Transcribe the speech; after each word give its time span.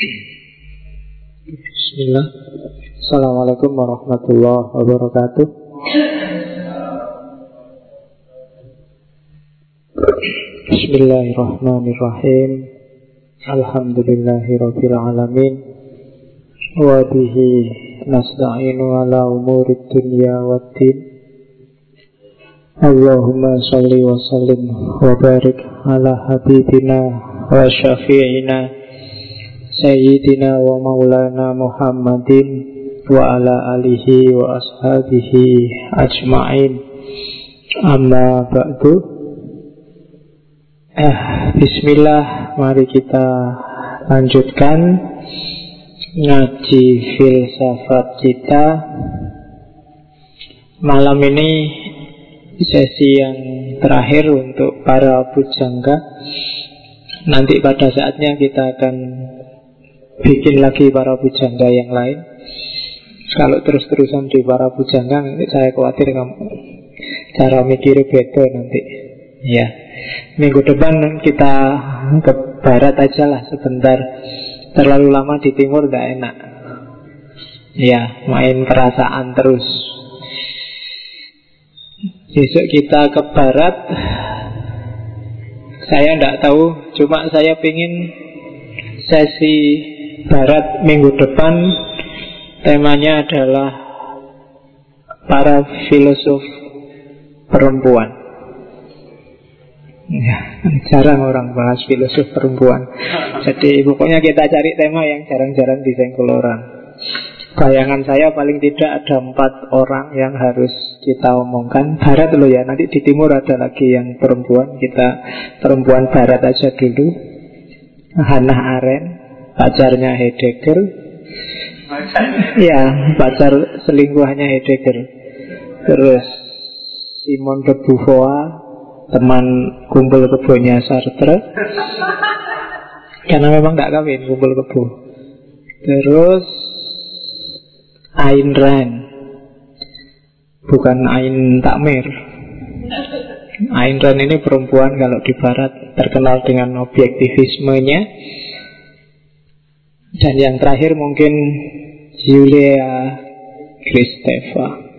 Bismillah. 0.00 2.24
Assalamualaikum 3.04 3.76
warahmatullahi 3.76 4.72
wabarakatuh. 4.80 5.46
Bismillahirrahmanirrahim. 10.72 12.50
Alhamdulillahirabbil 13.44 14.96
alamin 14.96 15.68
wa 16.80 17.04
bihi 17.04 17.48
nasta'inu 18.08 19.04
ala 19.04 19.28
umurid 19.28 19.84
dunya 19.92 20.48
waddin 20.48 20.96
Allahumma 22.80 23.60
salli 23.68 24.00
wa 24.00 24.16
sallim 24.16 24.64
wa 24.72 25.12
barik 25.20 25.60
ala 25.84 26.24
habibina 26.24 27.20
wa 27.52 27.68
syafi'ina 27.68 28.79
Sayyidina 29.80 30.60
wa 30.60 30.76
maulana 30.76 31.56
Muhammadin 31.56 32.48
wa 33.08 33.40
ala 33.40 33.80
alihi 33.80 34.28
wa 34.28 34.60
ashabihi 34.60 35.72
ajma'in. 35.96 36.72
Amma 37.88 38.44
ba'du. 38.44 38.92
Eh, 41.00 41.16
Bismillah 41.56 42.60
Mari 42.60 42.84
kita 42.92 43.24
lanjutkan 44.12 44.78
Ngaji 46.12 46.84
filsafat 47.16 48.06
kita. 48.20 48.64
Malam 50.84 51.24
ini 51.24 51.50
Sesi 52.60 53.16
yang 53.16 53.36
terakhir 53.80 54.28
untuk 54.28 54.84
para 54.84 55.32
pujangga. 55.32 55.96
Nanti 57.32 57.64
pada 57.64 57.88
saatnya 57.88 58.36
kita 58.36 58.76
akan 58.76 58.94
bikin 60.20 60.60
lagi 60.60 60.92
para 60.92 61.16
pujangga 61.16 61.68
yang 61.68 61.90
lain. 61.90 62.18
Kalau 63.30 63.62
terus-terusan 63.62 64.26
di 64.26 64.42
para 64.42 64.74
pujangga, 64.74 65.22
saya 65.48 65.70
khawatir 65.70 66.12
kamu 66.12 66.34
cara 67.38 67.62
mikir 67.64 67.96
beda 68.06 68.44
nanti. 68.52 68.80
Ya, 69.40 69.66
minggu 70.36 70.60
depan 70.60 71.24
kita 71.24 71.54
ke 72.20 72.32
barat 72.60 72.94
aja 73.00 73.24
lah 73.24 73.42
sebentar. 73.48 73.98
Terlalu 74.76 75.08
lama 75.08 75.40
di 75.40 75.50
timur 75.56 75.88
tidak 75.88 76.06
enak. 76.18 76.36
Ya, 77.74 78.26
main 78.28 78.68
perasaan 78.68 79.32
terus. 79.32 79.64
Besok 82.30 82.66
kita 82.68 83.00
ke 83.10 83.22
barat. 83.32 83.76
Saya 85.90 86.14
tidak 86.14 86.38
tahu, 86.38 86.94
cuma 86.94 87.26
saya 87.34 87.58
ingin 87.58 87.92
sesi 89.10 89.58
Barat 90.28 90.84
minggu 90.84 91.16
depan 91.16 91.54
temanya 92.60 93.24
adalah 93.24 93.70
para 95.24 95.64
filosof 95.88 96.42
perempuan. 97.48 98.08
Ya, 100.10 100.38
jarang 100.90 101.22
orang 101.22 101.54
bahas 101.54 101.80
filosof 101.86 102.34
perempuan. 102.34 102.90
Jadi 103.46 103.86
pokoknya 103.86 104.18
kita 104.18 104.50
cari 104.50 104.74
tema 104.74 105.06
yang 105.06 105.24
jarang-jarang 105.24 105.80
disengkuloran. 105.86 106.60
Bayangan 107.50 108.02
saya 108.06 108.34
paling 108.34 108.58
tidak 108.62 109.02
ada 109.02 109.16
empat 109.22 109.72
orang 109.74 110.14
yang 110.14 110.38
harus 110.38 110.70
kita 111.02 111.34
omongkan 111.34 111.98
Barat 111.98 112.30
loh 112.38 112.46
ya, 112.46 112.62
nanti 112.62 112.86
di 112.86 113.02
timur 113.02 113.26
ada 113.26 113.58
lagi 113.58 113.90
yang 113.90 114.22
perempuan 114.22 114.78
Kita 114.78 115.08
perempuan 115.58 116.14
barat 116.14 116.38
aja 116.46 116.70
dulu 116.70 117.10
Hannah 118.22 118.78
Arendt 118.78 119.19
pacarnya 119.60 120.16
Heidegger. 120.16 120.78
Ya 122.56 123.12
pacar 123.20 123.84
selingkuhannya 123.84 124.46
Heidegger. 124.56 124.96
Terus 125.84 126.24
Simon 127.20 127.60
de 127.68 127.76
Beauvoir 127.84 128.64
teman 129.12 129.44
kumpul 129.92 130.24
kebonya 130.30 130.80
Sartre 130.86 131.36
karena 133.26 133.48
memang 133.52 133.76
nggak 133.76 133.92
kawin 133.92 134.24
kumpul 134.24 134.56
kebo. 134.56 134.82
Terus 135.84 136.46
Ayn 138.16 138.56
Rand. 138.56 138.92
Bukan 140.66 140.98
Ayn 141.04 141.60
Takmir. 141.60 142.06
Ayn 143.70 143.96
Rand 144.00 144.18
ini 144.24 144.36
perempuan 144.40 144.96
kalau 144.96 145.20
di 145.20 145.32
barat 145.36 145.72
terkenal 145.96 146.42
dengan 146.48 146.80
objektivismenya 146.84 148.00
dan 150.16 150.34
yang 150.34 150.56
terakhir 150.58 150.98
mungkin 150.98 151.32
Julia 152.26 153.14
Kristeva. 153.86 154.90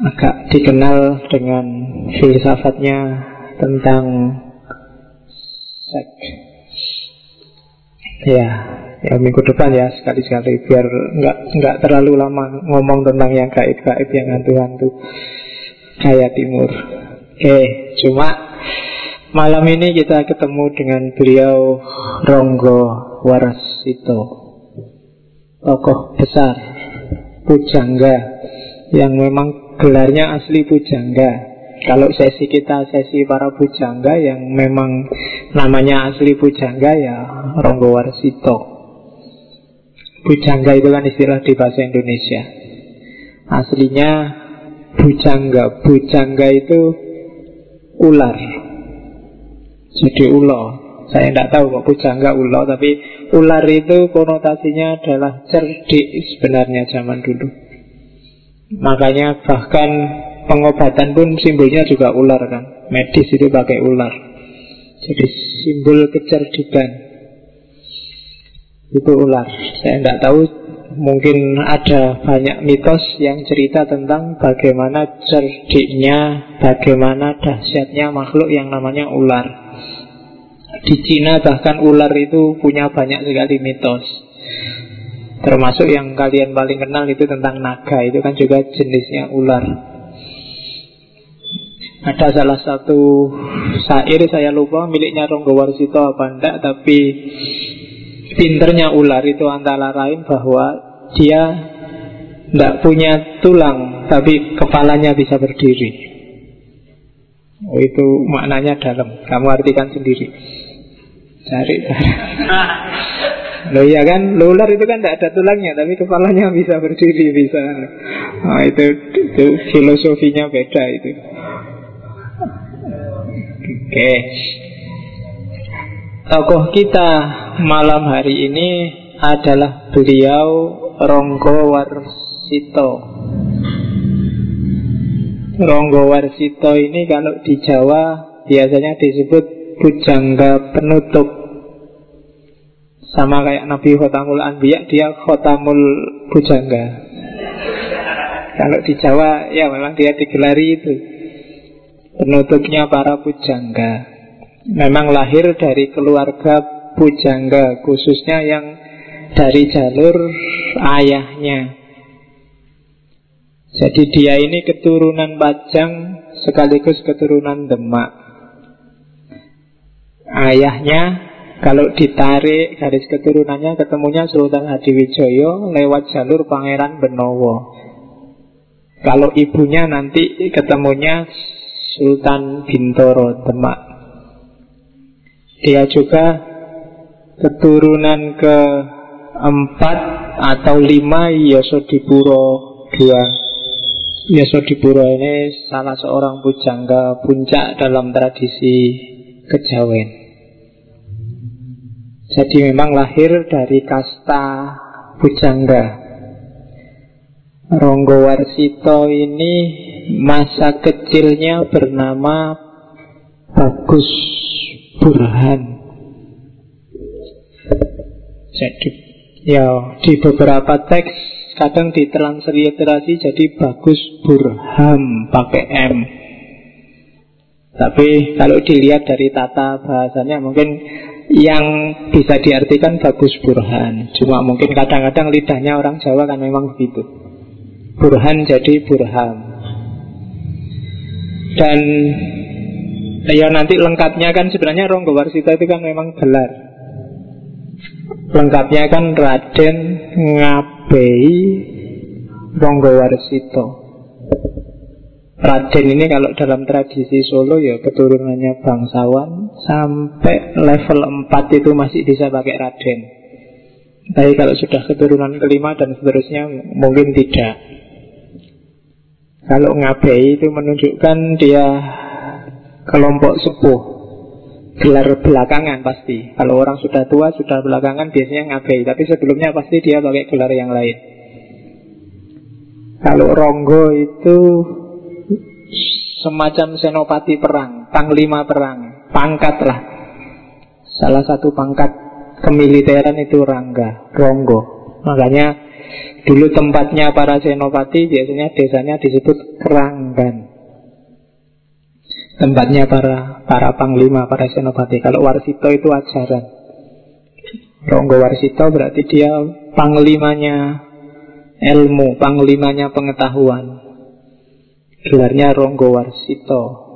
Agak 0.00 0.48
dikenal 0.50 1.28
dengan 1.28 1.66
filsafatnya 2.18 2.98
tentang 3.60 4.04
seks. 5.84 6.24
Ya, 8.24 8.48
ya 9.04 9.14
minggu 9.20 9.44
depan 9.44 9.72
ya 9.72 9.92
sekali-sekali 10.00 10.64
biar 10.64 10.84
nggak 11.20 11.36
nggak 11.56 11.76
terlalu 11.84 12.16
lama 12.16 12.64
ngomong 12.64 13.04
tentang 13.04 13.30
yang 13.32 13.48
gaib-gaib 13.52 14.08
yang 14.08 14.28
hantu-hantu 14.40 14.88
kayak 16.00 16.32
timur. 16.32 16.68
Oke, 17.36 17.58
cuma 18.04 18.28
malam 19.32 19.64
ini 19.68 19.96
kita 19.96 20.24
ketemu 20.28 20.64
dengan 20.76 21.02
beliau 21.16 21.80
Ronggo 22.24 23.09
Warasito 23.22 24.20
Tokoh 25.60 26.16
besar 26.16 26.56
Pujangga 27.44 28.16
Yang 28.90 29.12
memang 29.16 29.48
gelarnya 29.80 30.36
asli 30.36 30.66
Pujangga. 30.66 31.48
Kalau 31.80 32.12
sesi 32.12 32.48
kita 32.48 32.88
sesi 32.88 33.24
para 33.24 33.52
Pujangga 33.56 34.16
Yang 34.16 34.40
memang 34.50 35.08
namanya 35.56 36.12
asli 36.12 36.36
Pujangga 36.36 36.92
ya 36.96 37.16
Ronggo 37.60 37.92
Warsito. 37.92 38.56
Pujangga 40.20 40.76
itu 40.76 40.88
kan 40.92 41.04
istilah 41.04 41.40
di 41.40 41.52
bahasa 41.56 41.80
Indonesia. 41.80 42.42
Aslinya 43.48 44.10
Bujangga 45.00 45.80
Bujangga 45.80 46.48
itu 46.52 46.80
ular. 48.00 48.38
Jadi 49.90 50.24
ulo 50.28 50.89
saya 51.10 51.34
tidak 51.34 51.48
tahu 51.50 51.64
kok 51.74 51.84
pujangga 51.90 52.30
ular 52.38 52.64
Tapi 52.70 52.90
ular 53.34 53.64
itu 53.66 54.10
konotasinya 54.14 55.02
adalah 55.02 55.42
cerdik 55.50 56.06
sebenarnya 56.34 56.86
zaman 56.86 57.18
dulu. 57.22 57.46
Makanya 58.78 59.42
bahkan 59.42 59.90
pengobatan 60.46 61.18
pun 61.18 61.34
simbolnya 61.42 61.82
juga 61.86 62.14
ular 62.14 62.38
kan. 62.46 62.90
Medis 62.94 63.26
itu 63.26 63.46
pakai 63.50 63.82
ular. 63.82 64.14
Jadi 65.02 65.26
simbol 65.66 66.06
kecerdikan. 66.14 66.90
Itu 68.90 69.12
ular. 69.14 69.46
Saya 69.82 70.02
tidak 70.02 70.18
tahu 70.22 70.40
Mungkin 70.90 71.54
ada 71.62 72.18
banyak 72.18 72.66
mitos 72.66 73.14
yang 73.22 73.46
cerita 73.46 73.86
tentang 73.86 74.42
bagaimana 74.42 75.22
cerdiknya, 75.22 76.18
bagaimana 76.58 77.38
dahsyatnya 77.38 78.10
makhluk 78.10 78.50
yang 78.50 78.74
namanya 78.74 79.06
ular. 79.06 79.69
Di 80.70 80.96
Cina 81.02 81.42
bahkan 81.42 81.82
ular 81.82 82.14
itu 82.14 82.54
punya 82.62 82.94
banyak 82.94 83.26
sekali 83.26 83.58
mitos. 83.58 84.06
Termasuk 85.40 85.90
yang 85.90 86.14
kalian 86.14 86.52
paling 86.52 86.76
kenal 86.76 87.08
itu 87.08 87.24
tentang 87.24 87.64
naga 87.64 88.04
Itu 88.04 88.20
kan 88.20 88.36
juga 88.36 88.60
jenisnya 88.60 89.32
ular. 89.32 89.64
Ada 92.00 92.32
salah 92.32 92.60
satu 92.60 93.28
syair 93.84 94.24
saya 94.32 94.52
lupa 94.52 94.88
miliknya 94.88 95.28
Ronggo 95.28 95.52
Warsito 95.52 96.00
apa 96.00 96.32
enggak 96.32 96.64
Tapi 96.64 96.98
pinternya 98.40 98.92
ular 98.96 99.20
itu 99.20 99.44
antara 99.52 99.92
lain 99.92 100.24
bahwa 100.24 100.64
dia 101.18 101.42
tidak 102.52 102.80
punya 102.80 103.40
tulang 103.44 104.08
Tapi 104.08 104.56
kepalanya 104.56 105.18
bisa 105.18 105.34
berdiri. 105.36 106.08
Oh, 107.60 107.76
itu 107.76 108.24
maknanya 108.24 108.80
dalam. 108.80 109.20
Kamu 109.28 109.46
artikan 109.52 109.92
sendiri 109.92 110.59
Cari 111.50 111.76
Loh 113.70 113.84
iya 113.84 114.02
kan, 114.08 114.40
ular 114.40 114.66
itu 114.72 114.82
kan 114.88 115.04
tidak 115.04 115.20
ada 115.20 115.28
tulangnya 115.36 115.76
Tapi 115.76 115.92
kepalanya 115.94 116.48
bisa 116.50 116.80
berdiri 116.80 117.30
Bisa. 117.30 117.60
Nah, 118.40 118.64
itu, 118.64 118.86
itu 119.14 119.46
filosofinya 119.68 120.48
beda 120.48 120.82
itu. 120.90 121.10
Oke. 123.90 124.12
Tokoh 126.30 126.70
kita 126.70 127.08
malam 127.66 128.06
hari 128.06 128.48
ini 128.48 128.68
adalah 129.18 129.90
beliau 129.90 130.48
Ronggo 131.02 131.74
Warsito. 131.74 132.90
Ronggo 135.58 136.02
Warsito 136.06 136.72
ini 136.78 137.10
kalau 137.10 137.42
di 137.42 137.58
Jawa 137.60 138.02
biasanya 138.46 138.94
disebut 138.96 139.44
pujangga 139.82 140.70
penutup 140.76 141.39
Sama 143.10 143.42
kayak 143.42 143.66
Nabi 143.66 143.98
Khotamul 143.98 144.38
Anbiya 144.38 144.86
Dia 144.86 145.10
Khotamul 145.26 145.82
Bujangga. 146.30 146.84
Kalau 148.54 148.78
di 148.86 148.94
Jawa 149.02 149.50
Ya 149.50 149.66
memang 149.66 149.98
dia 149.98 150.14
digelari 150.14 150.78
itu. 150.78 150.94
Penutupnya 152.20 152.86
para 152.86 153.18
pujangga 153.24 154.06
Memang 154.70 155.10
lahir 155.10 155.56
dari 155.58 155.90
keluarga 155.90 156.62
pujangga 156.94 157.82
Khususnya 157.82 158.38
yang 158.44 158.64
dari 159.34 159.70
jalur 159.70 160.16
ayahnya. 160.98 161.78
Jadi 163.70 164.02
dia 164.10 164.34
ini 164.36 164.66
keturunan 164.66 165.38
Pajang 165.38 165.92
Sekaligus 166.42 166.98
keturunan 167.06 167.70
Demak. 167.70 168.10
Ayahnya 170.30 171.29
kalau 171.60 171.92
ditarik 171.92 172.80
garis 172.80 173.04
keturunannya 173.04 173.76
ketemunya 173.76 174.24
Sultan 174.32 174.64
Hadiwijoyo 174.64 175.68
lewat 175.76 176.08
jalur 176.08 176.48
Pangeran 176.48 177.04
Benowo. 177.04 177.76
Kalau 179.04 179.32
ibunya 179.36 179.84
nanti 179.84 180.52
ketemunya 180.52 181.28
Sultan 181.96 182.64
Bintoro 182.64 183.44
Demak. 183.44 183.78
Dia 185.60 185.84
juga 185.84 186.40
keturunan 187.36 188.40
ke 188.40 188.58
empat 189.36 189.98
atau 190.40 190.76
lima 190.80 191.28
Yosodipuro 191.28 192.44
dua. 192.96 193.22
Yosodipuro 194.32 195.04
ini 195.04 195.68
salah 195.68 195.96
seorang 195.96 196.40
pujangga 196.40 197.20
puncak 197.24 197.80
dalam 197.80 198.12
tradisi 198.12 198.76
kejawen. 199.48 200.19
Jadi 202.30 202.70
memang 202.70 202.94
lahir 202.94 203.50
dari 203.50 203.82
kasta 203.82 204.78
Bujangga. 205.18 205.98
Ronggo 207.70 208.26
Warsito 208.26 209.10
ini 209.10 209.54
masa 210.22 210.78
kecilnya 210.78 211.66
bernama 211.66 212.54
Bagus 213.50 214.10
Burhan. 215.02 215.62
Jadi 218.54 218.90
ya 219.46 219.98
di 219.98 220.18
beberapa 220.22 220.86
teks 220.86 221.14
kadang 221.58 221.90
ditransliterasi 221.90 223.12
jadi 223.26 223.44
Bagus 223.58 223.98
Burham 224.22 225.34
pakai 225.34 225.64
M. 225.66 225.96
Tapi 227.74 228.38
kalau 228.38 228.62
dilihat 228.62 229.02
dari 229.02 229.34
tata 229.34 229.82
bahasanya 229.82 230.38
mungkin 230.38 230.68
yang 231.30 231.64
bisa 232.10 232.42
diartikan 232.42 232.98
bagus 232.98 233.30
burhan. 233.46 234.10
Cuma 234.18 234.42
mungkin 234.42 234.74
kadang-kadang 234.74 235.30
lidahnya 235.30 235.78
orang 235.78 236.02
Jawa 236.02 236.26
kan 236.26 236.42
memang 236.42 236.74
begitu. 236.74 237.06
Burhan 237.94 238.42
jadi 238.50 238.82
burham. 238.82 239.36
Dan 241.54 241.78
ya 243.30 243.46
nanti 243.54 243.78
lengkapnya 243.78 244.34
kan 244.34 244.50
sebenarnya 244.50 244.90
Ronggo 244.90 245.14
Warsito 245.14 245.54
itu 245.54 245.64
kan 245.70 245.82
memang 245.86 246.18
gelar. 246.18 246.50
Lengkapnya 248.30 248.90
kan 248.90 249.14
Raden 249.14 249.76
Ngabei 250.18 251.30
Ronggo 252.58 252.90
Warsito. 252.98 253.79
Raden 255.40 255.86
ini 255.88 256.04
kalau 256.04 256.36
dalam 256.36 256.68
tradisi 256.68 257.24
Solo 257.24 257.56
ya 257.56 257.80
keturunannya 257.80 258.60
bangsawan 258.60 259.56
Sampai 259.64 260.52
level 260.52 261.00
4 261.32 261.58
itu 261.60 261.70
masih 261.72 262.04
bisa 262.04 262.28
pakai 262.28 262.60
Raden. 262.60 263.00
Tapi 264.10 264.32
kalau 264.34 264.54
sudah 264.58 264.82
keturunan 264.84 265.32
kelima 265.38 265.78
dan 265.78 265.94
seterusnya 265.96 266.48
mungkin 266.76 267.14
tidak. 267.14 267.56
Kalau 269.46 269.72
ngabei 269.76 270.36
itu 270.36 270.46
menunjukkan 270.50 271.16
dia 271.38 271.66
kelompok 272.88 273.38
sepuh. 273.38 273.80
Gelar 274.80 275.20
belakangan 275.20 275.84
pasti. 275.84 276.32
Kalau 276.34 276.56
orang 276.56 276.80
sudah 276.80 277.04
tua, 277.04 277.36
sudah 277.36 277.60
belakangan 277.60 278.16
biasanya 278.16 278.56
ngabei 278.56 278.80
Tapi 278.80 279.02
sebelumnya 279.04 279.52
pasti 279.52 279.76
dia 279.84 280.00
pakai 280.00 280.24
gelar 280.26 280.50
yang 280.50 280.72
lain. 280.72 280.96
Kalau 283.00 283.32
Ronggo 283.32 283.92
itu 283.96 284.38
semacam 286.20 286.76
senopati 286.76 287.40
perang, 287.40 287.88
panglima 287.94 288.44
perang, 288.44 289.08
pangkat 289.14 289.56
lah. 289.64 289.80
Salah 291.00 291.24
satu 291.24 291.54
pangkat 291.56 291.90
kemiliteran 292.44 293.16
itu 293.20 293.40
Rangga, 293.40 294.12
Ronggo. 294.12 294.60
Makanya 295.00 295.56
dulu 296.28 296.52
tempatnya 296.52 297.16
para 297.16 297.40
senopati 297.40 298.10
biasanya 298.10 298.52
desanya 298.52 299.00
disebut 299.00 299.64
Keranggan. 299.64 300.36
Tempatnya 302.40 302.88
para 302.88 303.44
para 303.44 303.76
panglima, 303.76 304.24
para 304.24 304.48
senopati. 304.48 305.00
Kalau 305.00 305.24
Warsito 305.24 305.68
itu 305.72 305.88
ajaran. 305.92 306.44
Ronggo 307.84 308.16
Warsito 308.20 308.64
berarti 308.68 309.04
dia 309.08 309.32
panglimanya 309.72 310.84
ilmu, 311.60 312.16
panglimanya 312.16 312.92
pengetahuan. 312.92 313.79
Gelarnya 315.00 315.56
Ronggo 315.56 315.96
Warsito. 315.96 316.92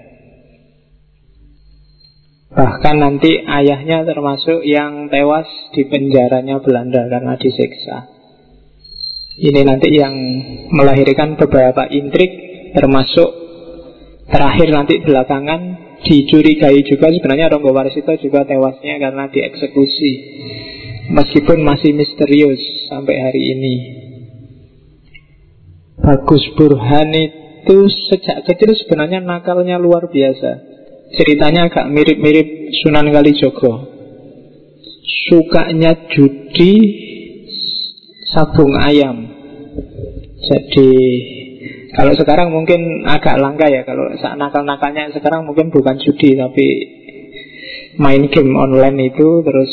Bahkan 2.53 2.97
nanti 3.01 3.41
ayahnya 3.41 4.05
termasuk 4.05 4.61
yang 4.69 5.09
tewas 5.09 5.49
di 5.73 5.89
penjaranya 5.89 6.61
Belanda 6.61 7.09
karena 7.09 7.41
disiksa. 7.41 8.13
Ini 9.41 9.65
nanti 9.65 9.89
yang 9.97 10.13
melahirkan 10.69 11.41
beberapa 11.41 11.89
intrik 11.89 12.29
termasuk 12.77 13.33
terakhir 14.29 14.69
nanti 14.69 15.01
belakangan 15.01 15.61
dicurigai 16.05 16.85
juga 16.85 17.09
sebenarnya 17.09 17.57
Ronggo 17.57 17.73
Warsito 17.73 18.13
juga 18.21 18.45
tewasnya 18.45 19.01
karena 19.01 19.33
dieksekusi. 19.33 20.13
Meskipun 21.09 21.65
masih 21.65 21.97
misterius 21.97 22.61
sampai 22.93 23.17
hari 23.17 23.43
ini. 23.57 23.75
Bagus 26.05 26.45
Burhan 26.53 27.17
itu 27.17 27.89
sejak 28.13 28.45
kecil 28.45 28.77
sebenarnya 28.77 29.25
nakalnya 29.25 29.81
luar 29.81 30.13
biasa. 30.13 30.72
Ceritanya 31.13 31.69
agak 31.69 31.93
mirip-mirip 31.93 32.73
Sunan 32.81 33.13
Kalijogo. 33.13 33.85
Sukanya 35.29 36.09
judi 36.09 36.73
sabung 38.33 38.73
ayam. 38.81 39.29
Jadi 40.41 40.91
kalau 41.93 42.17
sekarang 42.17 42.49
mungkin 42.49 43.05
agak 43.05 43.37
langka 43.37 43.69
ya. 43.69 43.85
Kalau 43.85 44.09
nakal-nakalnya 44.17 45.13
sekarang 45.13 45.45
mungkin 45.45 45.69
bukan 45.69 46.01
judi 46.01 46.33
Tapi 46.33 46.67
main 48.01 48.33
game 48.33 48.57
online 48.57 49.13
itu 49.13 49.45
terus 49.45 49.73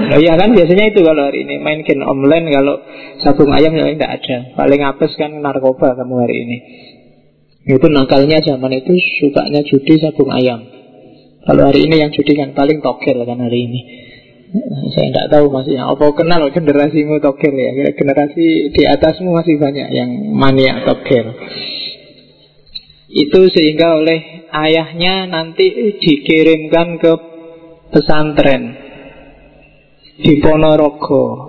Oh 0.00 0.18
iya 0.22 0.38
kan 0.38 0.54
biasanya 0.54 0.94
itu 0.94 1.02
kalau 1.02 1.28
hari 1.30 1.42
ini 1.42 1.58
Main 1.58 1.82
game 1.82 2.06
online 2.06 2.46
kalau 2.54 2.78
sabung 3.18 3.50
ayam 3.50 3.74
yang 3.74 3.90
tidak 3.98 4.22
ada. 4.22 4.54
Paling 4.54 4.80
apes 4.86 5.18
kan 5.18 5.34
narkoba 5.34 5.98
kamu 5.98 6.14
hari 6.22 6.36
ini 6.46 6.56
itu 7.68 7.86
nakalnya 7.92 8.40
zaman 8.40 8.72
itu 8.72 8.96
sukanya 9.20 9.60
judi 9.68 10.00
sabung 10.00 10.32
ayam. 10.32 10.64
Kalau 11.44 11.68
hari 11.68 11.88
ini 11.88 12.00
yang 12.00 12.12
judi 12.12 12.36
kan 12.36 12.52
paling 12.56 12.80
togel 12.80 13.24
kan 13.24 13.38
hari 13.40 13.68
ini. 13.68 13.80
Saya 14.90 15.14
tidak 15.14 15.26
tahu 15.30 15.46
masih 15.54 15.78
apa 15.78 16.06
kenal 16.16 16.48
generasimu 16.50 17.20
togel 17.22 17.54
ya. 17.54 17.92
Generasi 17.94 18.74
di 18.74 18.82
atasmu 18.84 19.30
masih 19.30 19.60
banyak 19.60 19.88
yang 19.92 20.10
mania 20.34 20.84
togel. 20.88 21.36
Itu 23.10 23.50
sehingga 23.50 23.98
oleh 23.98 24.46
ayahnya 24.54 25.26
nanti 25.26 25.98
dikirimkan 25.98 27.02
ke 27.02 27.12
pesantren 27.90 28.62
di 30.20 30.38
Ponorogo. 30.38 31.48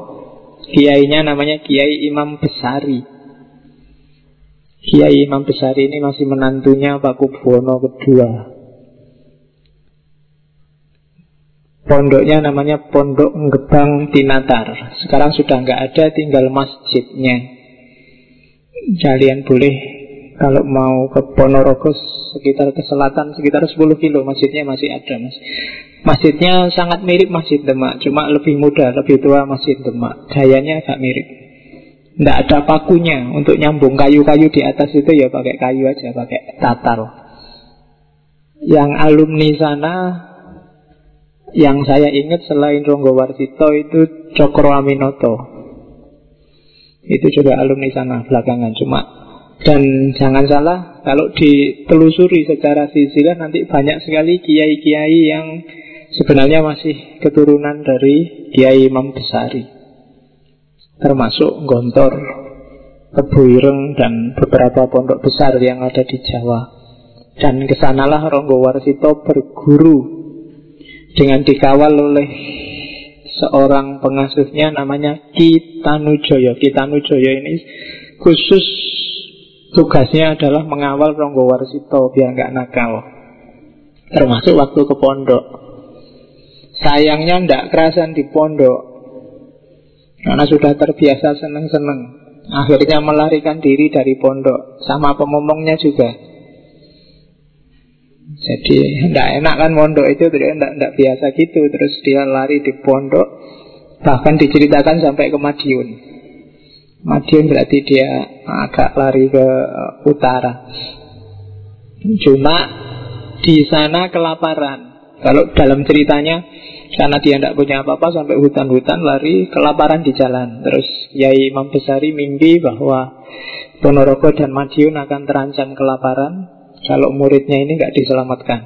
Kiainya 0.72 1.26
namanya 1.28 1.60
Kiai 1.62 2.08
Imam 2.08 2.40
Besari. 2.40 3.21
Kiai 4.82 5.30
Imam 5.30 5.46
Besari 5.46 5.86
ini 5.86 6.02
masih 6.02 6.26
menantunya 6.26 6.98
Pak 6.98 7.22
Kubono 7.22 7.78
kedua. 7.78 8.50
Pondoknya 11.86 12.42
namanya 12.42 12.90
Pondok 12.90 13.30
Gebang 13.30 14.10
Tinatar. 14.10 14.98
Sekarang 15.06 15.38
sudah 15.38 15.62
nggak 15.62 15.82
ada, 15.92 16.10
tinggal 16.10 16.50
masjidnya. 16.50 17.62
Kalian 18.98 19.46
boleh 19.46 19.76
kalau 20.42 20.66
mau 20.66 21.06
ke 21.14 21.22
Ponorogo 21.38 21.94
sekitar 22.34 22.74
ke 22.74 22.82
selatan 22.82 23.38
sekitar 23.38 23.62
10 23.62 23.78
kilo 24.02 24.26
masjidnya 24.26 24.66
masih 24.66 24.90
ada 24.90 25.22
mas. 25.22 25.38
Masjidnya 26.02 26.74
sangat 26.74 27.06
mirip 27.06 27.30
Masjid 27.30 27.62
Demak, 27.62 28.02
cuma 28.02 28.26
lebih 28.26 28.58
muda, 28.58 28.90
lebih 28.98 29.22
tua 29.22 29.46
Masjid 29.46 29.78
Demak. 29.78 30.34
Gayanya 30.34 30.82
agak 30.82 30.98
mirip. 30.98 31.41
Tidak 32.12 32.38
ada 32.48 32.58
pakunya 32.68 33.32
untuk 33.32 33.56
nyambung 33.56 33.96
kayu-kayu 33.96 34.52
di 34.52 34.62
atas 34.62 34.92
itu 34.92 35.12
ya 35.16 35.32
pakai 35.32 35.56
kayu 35.56 35.88
aja, 35.88 36.12
pakai 36.12 36.60
tatar. 36.60 37.00
Yang 38.62 38.90
alumni 39.00 39.50
sana 39.58 39.96
yang 41.52 41.84
saya 41.84 42.08
ingat 42.08 42.48
selain 42.48 42.84
Ronggo 42.88 43.12
Warsito 43.12 43.68
itu 43.76 44.32
Cokro 44.40 44.72
Aminoto 44.72 45.36
Itu 47.04 47.28
juga 47.34 47.60
alumni 47.60 47.92
sana 47.92 48.24
belakangan 48.24 48.72
Cuma 48.80 49.02
dan 49.62 49.84
jangan 50.18 50.46
salah 50.50 50.80
Kalau 51.06 51.30
ditelusuri 51.38 52.50
secara 52.50 52.90
silsilah 52.90 53.38
Nanti 53.38 53.68
banyak 53.70 54.02
sekali 54.02 54.42
kiai-kiai 54.42 55.20
yang 55.28 55.46
Sebenarnya 56.18 56.66
masih 56.66 57.20
keturunan 57.22 57.84
dari 57.86 58.50
Kiai 58.56 58.90
Imam 58.90 59.14
Besari 59.14 59.81
Termasuk 61.02 61.66
Gontor 61.66 62.14
Kebuireng 63.12 63.98
dan 63.98 64.38
beberapa 64.38 64.88
pondok 64.88 65.20
besar 65.26 65.58
yang 65.58 65.82
ada 65.82 66.06
di 66.06 66.18
Jawa 66.22 66.70
Dan 67.42 67.66
ke 67.66 67.74
sanalah 67.76 68.22
Ronggo 68.30 68.62
Warsito 68.62 69.26
berguru 69.26 70.22
dengan 71.12 71.44
dikawal 71.44 71.92
oleh 71.92 72.30
seorang 73.36 74.00
pengasuhnya 74.00 74.72
namanya 74.72 75.34
Kitanujoyo. 75.36 76.56
Kitanujoyo 76.56 77.32
ini 77.42 77.56
khusus 78.22 78.64
tugasnya 79.76 80.40
adalah 80.40 80.64
mengawal 80.64 81.18
Ronggo 81.18 81.50
Warsito 81.50 82.14
biar 82.16 82.32
nggak 82.36 82.54
nakal. 82.54 82.92
Termasuk 84.12 84.54
waktu 84.56 84.82
ke 84.86 84.96
pondok. 85.00 85.46
Sayangnya 86.82 87.44
ndak 87.48 87.64
kerasan 87.72 88.12
di 88.14 88.28
pondok 88.32 88.91
karena 90.22 90.44
sudah 90.46 90.72
terbiasa 90.78 91.38
seneng-seneng. 91.38 92.00
Akhirnya 92.52 93.00
melarikan 93.00 93.62
diri 93.62 93.94
dari 93.94 94.18
pondok 94.18 94.82
sama 94.86 95.14
pemomongnya 95.16 95.78
juga. 95.78 96.10
Jadi 98.32 99.12
tidak 99.12 99.28
enak 99.44 99.56
kan 99.60 99.72
pondok 99.78 100.08
itu 100.10 100.26
tidak 100.32 100.92
biasa 100.98 101.26
gitu 101.36 101.62
terus 101.70 101.94
dia 102.02 102.26
lari 102.26 102.64
di 102.64 102.74
pondok 102.82 103.28
bahkan 104.02 104.40
diceritakan 104.42 105.04
sampai 105.04 105.30
ke 105.30 105.38
Madiun. 105.38 105.88
Madiun 107.02 107.46
berarti 107.50 107.78
dia 107.86 108.10
agak 108.46 108.98
lari 108.98 109.26
ke 109.30 109.48
utara. 110.10 110.70
Cuma 112.02 112.56
di 113.42 113.66
sana 113.70 114.10
kelaparan. 114.10 114.80
Kalau 115.22 115.54
dalam 115.54 115.86
ceritanya 115.86 116.42
karena 116.92 117.18
dia 117.24 117.40
tidak 117.40 117.56
punya 117.56 117.88
apa-apa 117.88 118.12
sampai 118.12 118.36
hutan-hutan 118.36 119.00
lari 119.00 119.48
kelaparan 119.48 120.04
di 120.04 120.12
jalan. 120.12 120.60
Terus 120.60 120.88
Yai 121.16 121.48
Imam 121.48 121.72
Besari 121.72 122.12
mimpi 122.12 122.60
bahwa 122.60 123.24
Ponorogo 123.80 124.30
dan 124.36 124.52
Madiun 124.52 125.00
akan 125.00 125.22
terancam 125.24 125.74
kelaparan 125.74 126.52
kalau 126.86 127.16
muridnya 127.16 127.58
ini 127.64 127.80
nggak 127.80 127.96
diselamatkan. 127.96 128.62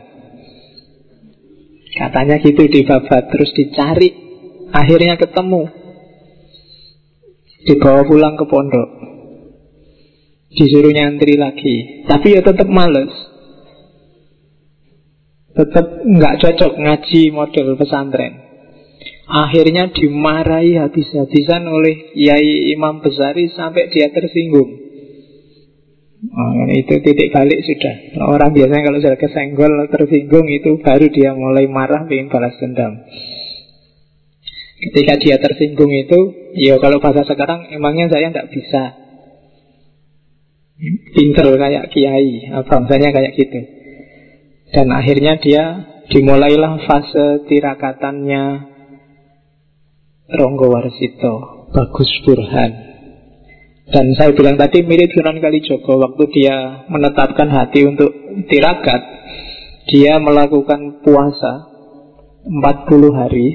Katanya 1.95 2.43
gitu 2.43 2.67
di 2.67 2.83
babat 2.83 3.31
terus 3.31 3.55
dicari, 3.55 4.11
akhirnya 4.75 5.15
ketemu, 5.15 5.63
dibawa 7.63 8.03
pulang 8.03 8.35
ke 8.35 8.43
pondok, 8.51 8.89
disuruh 10.51 10.91
nyantri 10.91 11.39
lagi, 11.39 12.03
tapi 12.03 12.35
ya 12.35 12.43
tetap 12.43 12.67
males, 12.67 13.15
tetap 15.55 15.85
nggak 16.03 16.37
cocok 16.43 16.73
ngaji 16.75 17.21
model 17.31 17.79
pesantren. 17.79 18.43
Akhirnya 19.25 19.89
dimarahi 19.89 20.77
habis-habisan 20.77 21.65
oleh 21.65 22.13
Yai 22.13 22.75
Imam 22.77 23.01
Besari 23.01 23.49
sampai 23.49 23.89
dia 23.89 24.13
tersinggung. 24.13 24.85
Oh, 26.25 26.51
itu 26.73 26.93
titik 27.01 27.33
balik 27.33 27.61
sudah. 27.65 27.95
Orang 28.25 28.53
biasanya 28.53 28.81
kalau 28.85 28.97
sudah 29.01 29.17
kesenggol, 29.17 29.89
tersinggung 29.93 30.45
itu 30.49 30.81
baru 30.81 31.05
dia 31.09 31.37
mulai 31.37 31.69
marah, 31.69 32.05
ingin 32.09 32.33
balas 32.33 32.57
dendam. 32.57 33.01
Ketika 34.89 35.21
dia 35.21 35.37
tersinggung 35.37 35.89
itu, 35.93 36.51
ya 36.57 36.77
kalau 36.81 37.01
bahasa 37.01 37.25
sekarang 37.25 37.69
emangnya 37.73 38.09
saya 38.09 38.29
tidak 38.29 38.49
bisa 38.53 38.83
pinter 41.13 41.45
kayak 41.55 41.89
kiai, 41.93 42.51
bangsanya 42.51 43.09
kayak 43.13 43.33
gitu. 43.37 43.74
Dan 44.75 44.91
akhirnya 44.91 45.39
dia 45.39 45.63
dimulailah 46.11 46.83
fase 46.83 47.47
tirakatannya 47.47 48.43
Ronggo 50.35 50.67
Warsito, 50.67 51.33
Bagus 51.71 52.11
Burhan. 52.27 52.71
Dan 53.87 54.11
saya 54.19 54.35
bilang 54.35 54.59
tadi 54.59 54.83
mirip 54.83 55.15
Sunan 55.15 55.39
Kalijogo 55.39 55.95
waktu 55.95 56.23
dia 56.35 56.83
menetapkan 56.91 57.47
hati 57.47 57.87
untuk 57.87 58.11
tirakat, 58.51 59.01
dia 59.87 60.19
melakukan 60.19 60.99
puasa 61.07 61.71
40 62.43 63.15
hari. 63.15 63.47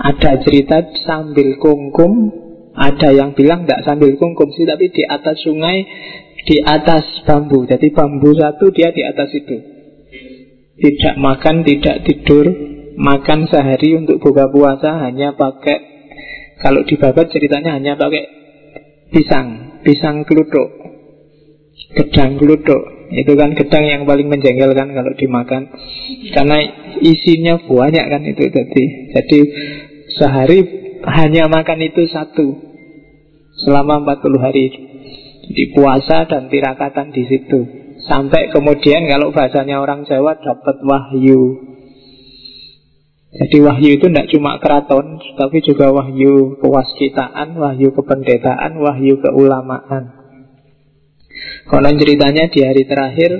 Ada 0.00 0.40
cerita 0.40 0.80
sambil 1.04 1.60
kungkum, 1.60 2.32
ada 2.72 3.12
yang 3.12 3.36
bilang 3.36 3.68
tidak 3.68 3.84
sambil 3.84 4.16
kungkum 4.16 4.48
sih, 4.48 4.64
tapi 4.64 4.88
di 4.88 5.04
atas 5.04 5.44
sungai, 5.44 5.84
di 6.48 6.56
atas 6.64 7.04
bambu. 7.28 7.68
Jadi 7.68 7.92
bambu 7.92 8.32
satu 8.32 8.72
dia 8.72 8.94
di 8.96 9.04
atas 9.04 9.28
itu. 9.36 9.75
Tidak 10.76 11.14
makan, 11.16 11.64
tidak 11.64 12.04
tidur, 12.04 12.46
makan 13.00 13.48
sehari 13.48 13.96
untuk 13.96 14.20
buka 14.20 14.52
puasa 14.52 15.00
hanya 15.08 15.32
pakai 15.32 15.96
kalau 16.60 16.84
di 16.88 16.96
babat 16.96 17.28
ceritanya 17.28 17.76
hanya 17.76 18.00
pakai 18.00 18.24
pisang, 19.12 19.80
pisang 19.84 20.24
keluduk, 20.24 20.68
gedang 21.96 22.40
keluduk. 22.40 22.82
Itu 23.06 23.38
kan 23.38 23.54
gedang 23.54 23.84
yang 23.86 24.02
paling 24.02 24.26
menjengkelkan 24.26 24.90
kalau 24.90 25.12
dimakan. 25.14 25.70
Karena 26.34 26.58
isinya 26.98 27.60
banyak 27.62 28.04
kan 28.10 28.22
itu 28.26 28.44
tadi. 28.50 28.84
Jadi 29.14 29.40
sehari 30.16 30.58
hanya 31.06 31.46
makan 31.46 31.86
itu 31.86 32.02
satu 32.10 32.66
Selama 33.56 34.04
40 34.04 34.36
hari 34.36 34.64
Jadi 35.46 35.64
puasa 35.72 36.26
dan 36.26 36.50
tirakatan 36.50 37.14
di 37.14 37.22
situ 37.26 37.60
Sampai 38.06 38.52
kemudian 38.52 39.08
kalau 39.08 39.32
bahasanya 39.32 39.80
orang 39.80 40.04
Jawa 40.04 40.36
dapat 40.38 40.76
wahyu 40.84 41.66
jadi 43.36 43.58
wahyu 43.60 44.00
itu 44.00 44.06
tidak 44.08 44.32
cuma 44.32 44.56
keraton, 44.56 45.20
tapi 45.36 45.60
juga 45.60 45.92
wahyu 45.92 46.56
kewaskitaan, 46.56 47.52
wahyu 47.60 47.92
kependetaan, 47.92 48.80
wahyu 48.80 49.20
keulamaan. 49.20 50.24
Konon 51.68 52.00
ceritanya 52.00 52.48
di 52.48 52.64
hari 52.64 52.88
terakhir 52.88 53.32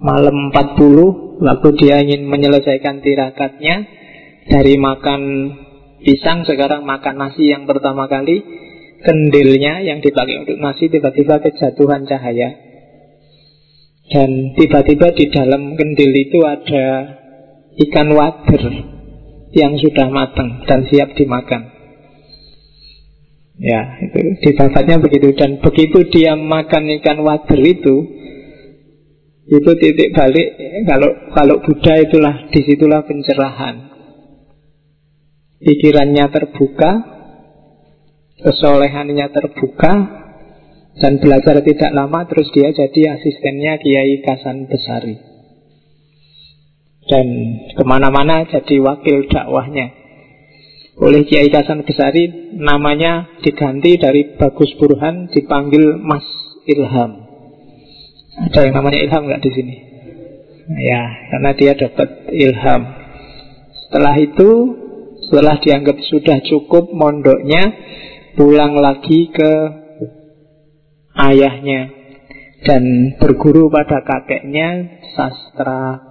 malam 0.00 0.54
40 0.56 1.44
waktu 1.44 1.68
dia 1.76 2.00
ingin 2.00 2.24
menyelesaikan 2.24 3.04
tirakatnya 3.04 3.76
dari 4.48 4.74
makan 4.80 5.20
pisang 6.00 6.48
sekarang 6.48 6.88
makan 6.88 7.14
nasi 7.18 7.52
yang 7.52 7.68
pertama 7.68 8.08
kali 8.08 8.40
kendilnya 9.04 9.84
yang 9.84 10.00
dipakai 10.00 10.46
untuk 10.46 10.56
nasi 10.60 10.88
tiba-tiba 10.88 11.42
kejatuhan 11.42 12.08
cahaya 12.08 12.66
dan 14.06 14.54
tiba-tiba 14.54 15.10
di 15.18 15.26
dalam 15.34 15.74
kendil 15.74 16.12
itu 16.14 16.38
ada 16.46 17.18
ikan 17.74 18.08
wader 18.14 18.62
yang 19.50 19.74
sudah 19.74 20.08
matang 20.12 20.62
dan 20.68 20.86
siap 20.86 21.16
dimakan. 21.18 21.74
Ya, 23.56 23.98
itu 24.04 24.20
di 24.44 24.50
babatnya 24.52 25.00
begitu 25.00 25.32
dan 25.32 25.64
begitu 25.64 26.04
dia 26.12 26.36
makan 26.36 26.92
ikan 27.00 27.24
wader 27.24 27.60
itu 27.64 27.94
itu 29.46 29.70
titik 29.80 30.12
balik 30.12 30.48
kalau 30.84 31.10
kalau 31.32 31.56
Buddha 31.64 31.94
itulah 32.04 32.52
di 32.52 32.60
situlah 32.62 33.02
pencerahan. 33.06 33.96
pikirannya 35.56 36.28
terbuka, 36.30 37.15
kesolehannya 38.46 39.26
terbuka, 39.34 39.92
dan 41.02 41.18
belajar 41.18 41.58
tidak 41.66 41.90
lama 41.90 42.24
terus 42.30 42.46
dia 42.54 42.70
jadi 42.70 43.18
asistennya 43.18 43.82
Kiai 43.82 44.22
Kasan 44.22 44.70
Besari. 44.70 45.18
Dan 47.06 47.26
ke 47.74 47.82
mana-mana 47.82 48.46
jadi 48.46 48.78
wakil 48.78 49.26
dakwahnya. 49.26 49.92
Oleh 51.02 51.26
Kiai 51.26 51.50
Kasan 51.50 51.82
Besari 51.82 52.54
namanya 52.54 53.42
diganti 53.42 53.98
dari 53.98 54.38
Bagus 54.38 54.72
Burhan 54.78 55.28
dipanggil 55.34 55.98
Mas 55.98 56.24
Ilham. 56.70 57.26
Ada 58.46 58.70
yang 58.70 58.74
namanya 58.78 58.98
Ilham 59.04 59.22
nggak 59.26 59.42
di 59.42 59.50
sini? 59.52 59.76
Ya, 60.66 61.02
karena 61.30 61.50
dia 61.54 61.72
dapat 61.78 62.26
ilham. 62.34 62.82
Setelah 63.86 64.18
itu, 64.18 64.50
setelah 65.22 65.62
dianggap 65.62 65.94
sudah 66.10 66.42
cukup 66.42 66.90
mondoknya, 66.90 67.70
pulang 68.36 68.76
lagi 68.76 69.32
ke 69.32 69.52
ayahnya. 71.16 71.96
Dan 72.62 73.16
berguru 73.20 73.72
pada 73.72 74.04
kakeknya 74.04 75.00
sastra. 75.16 76.02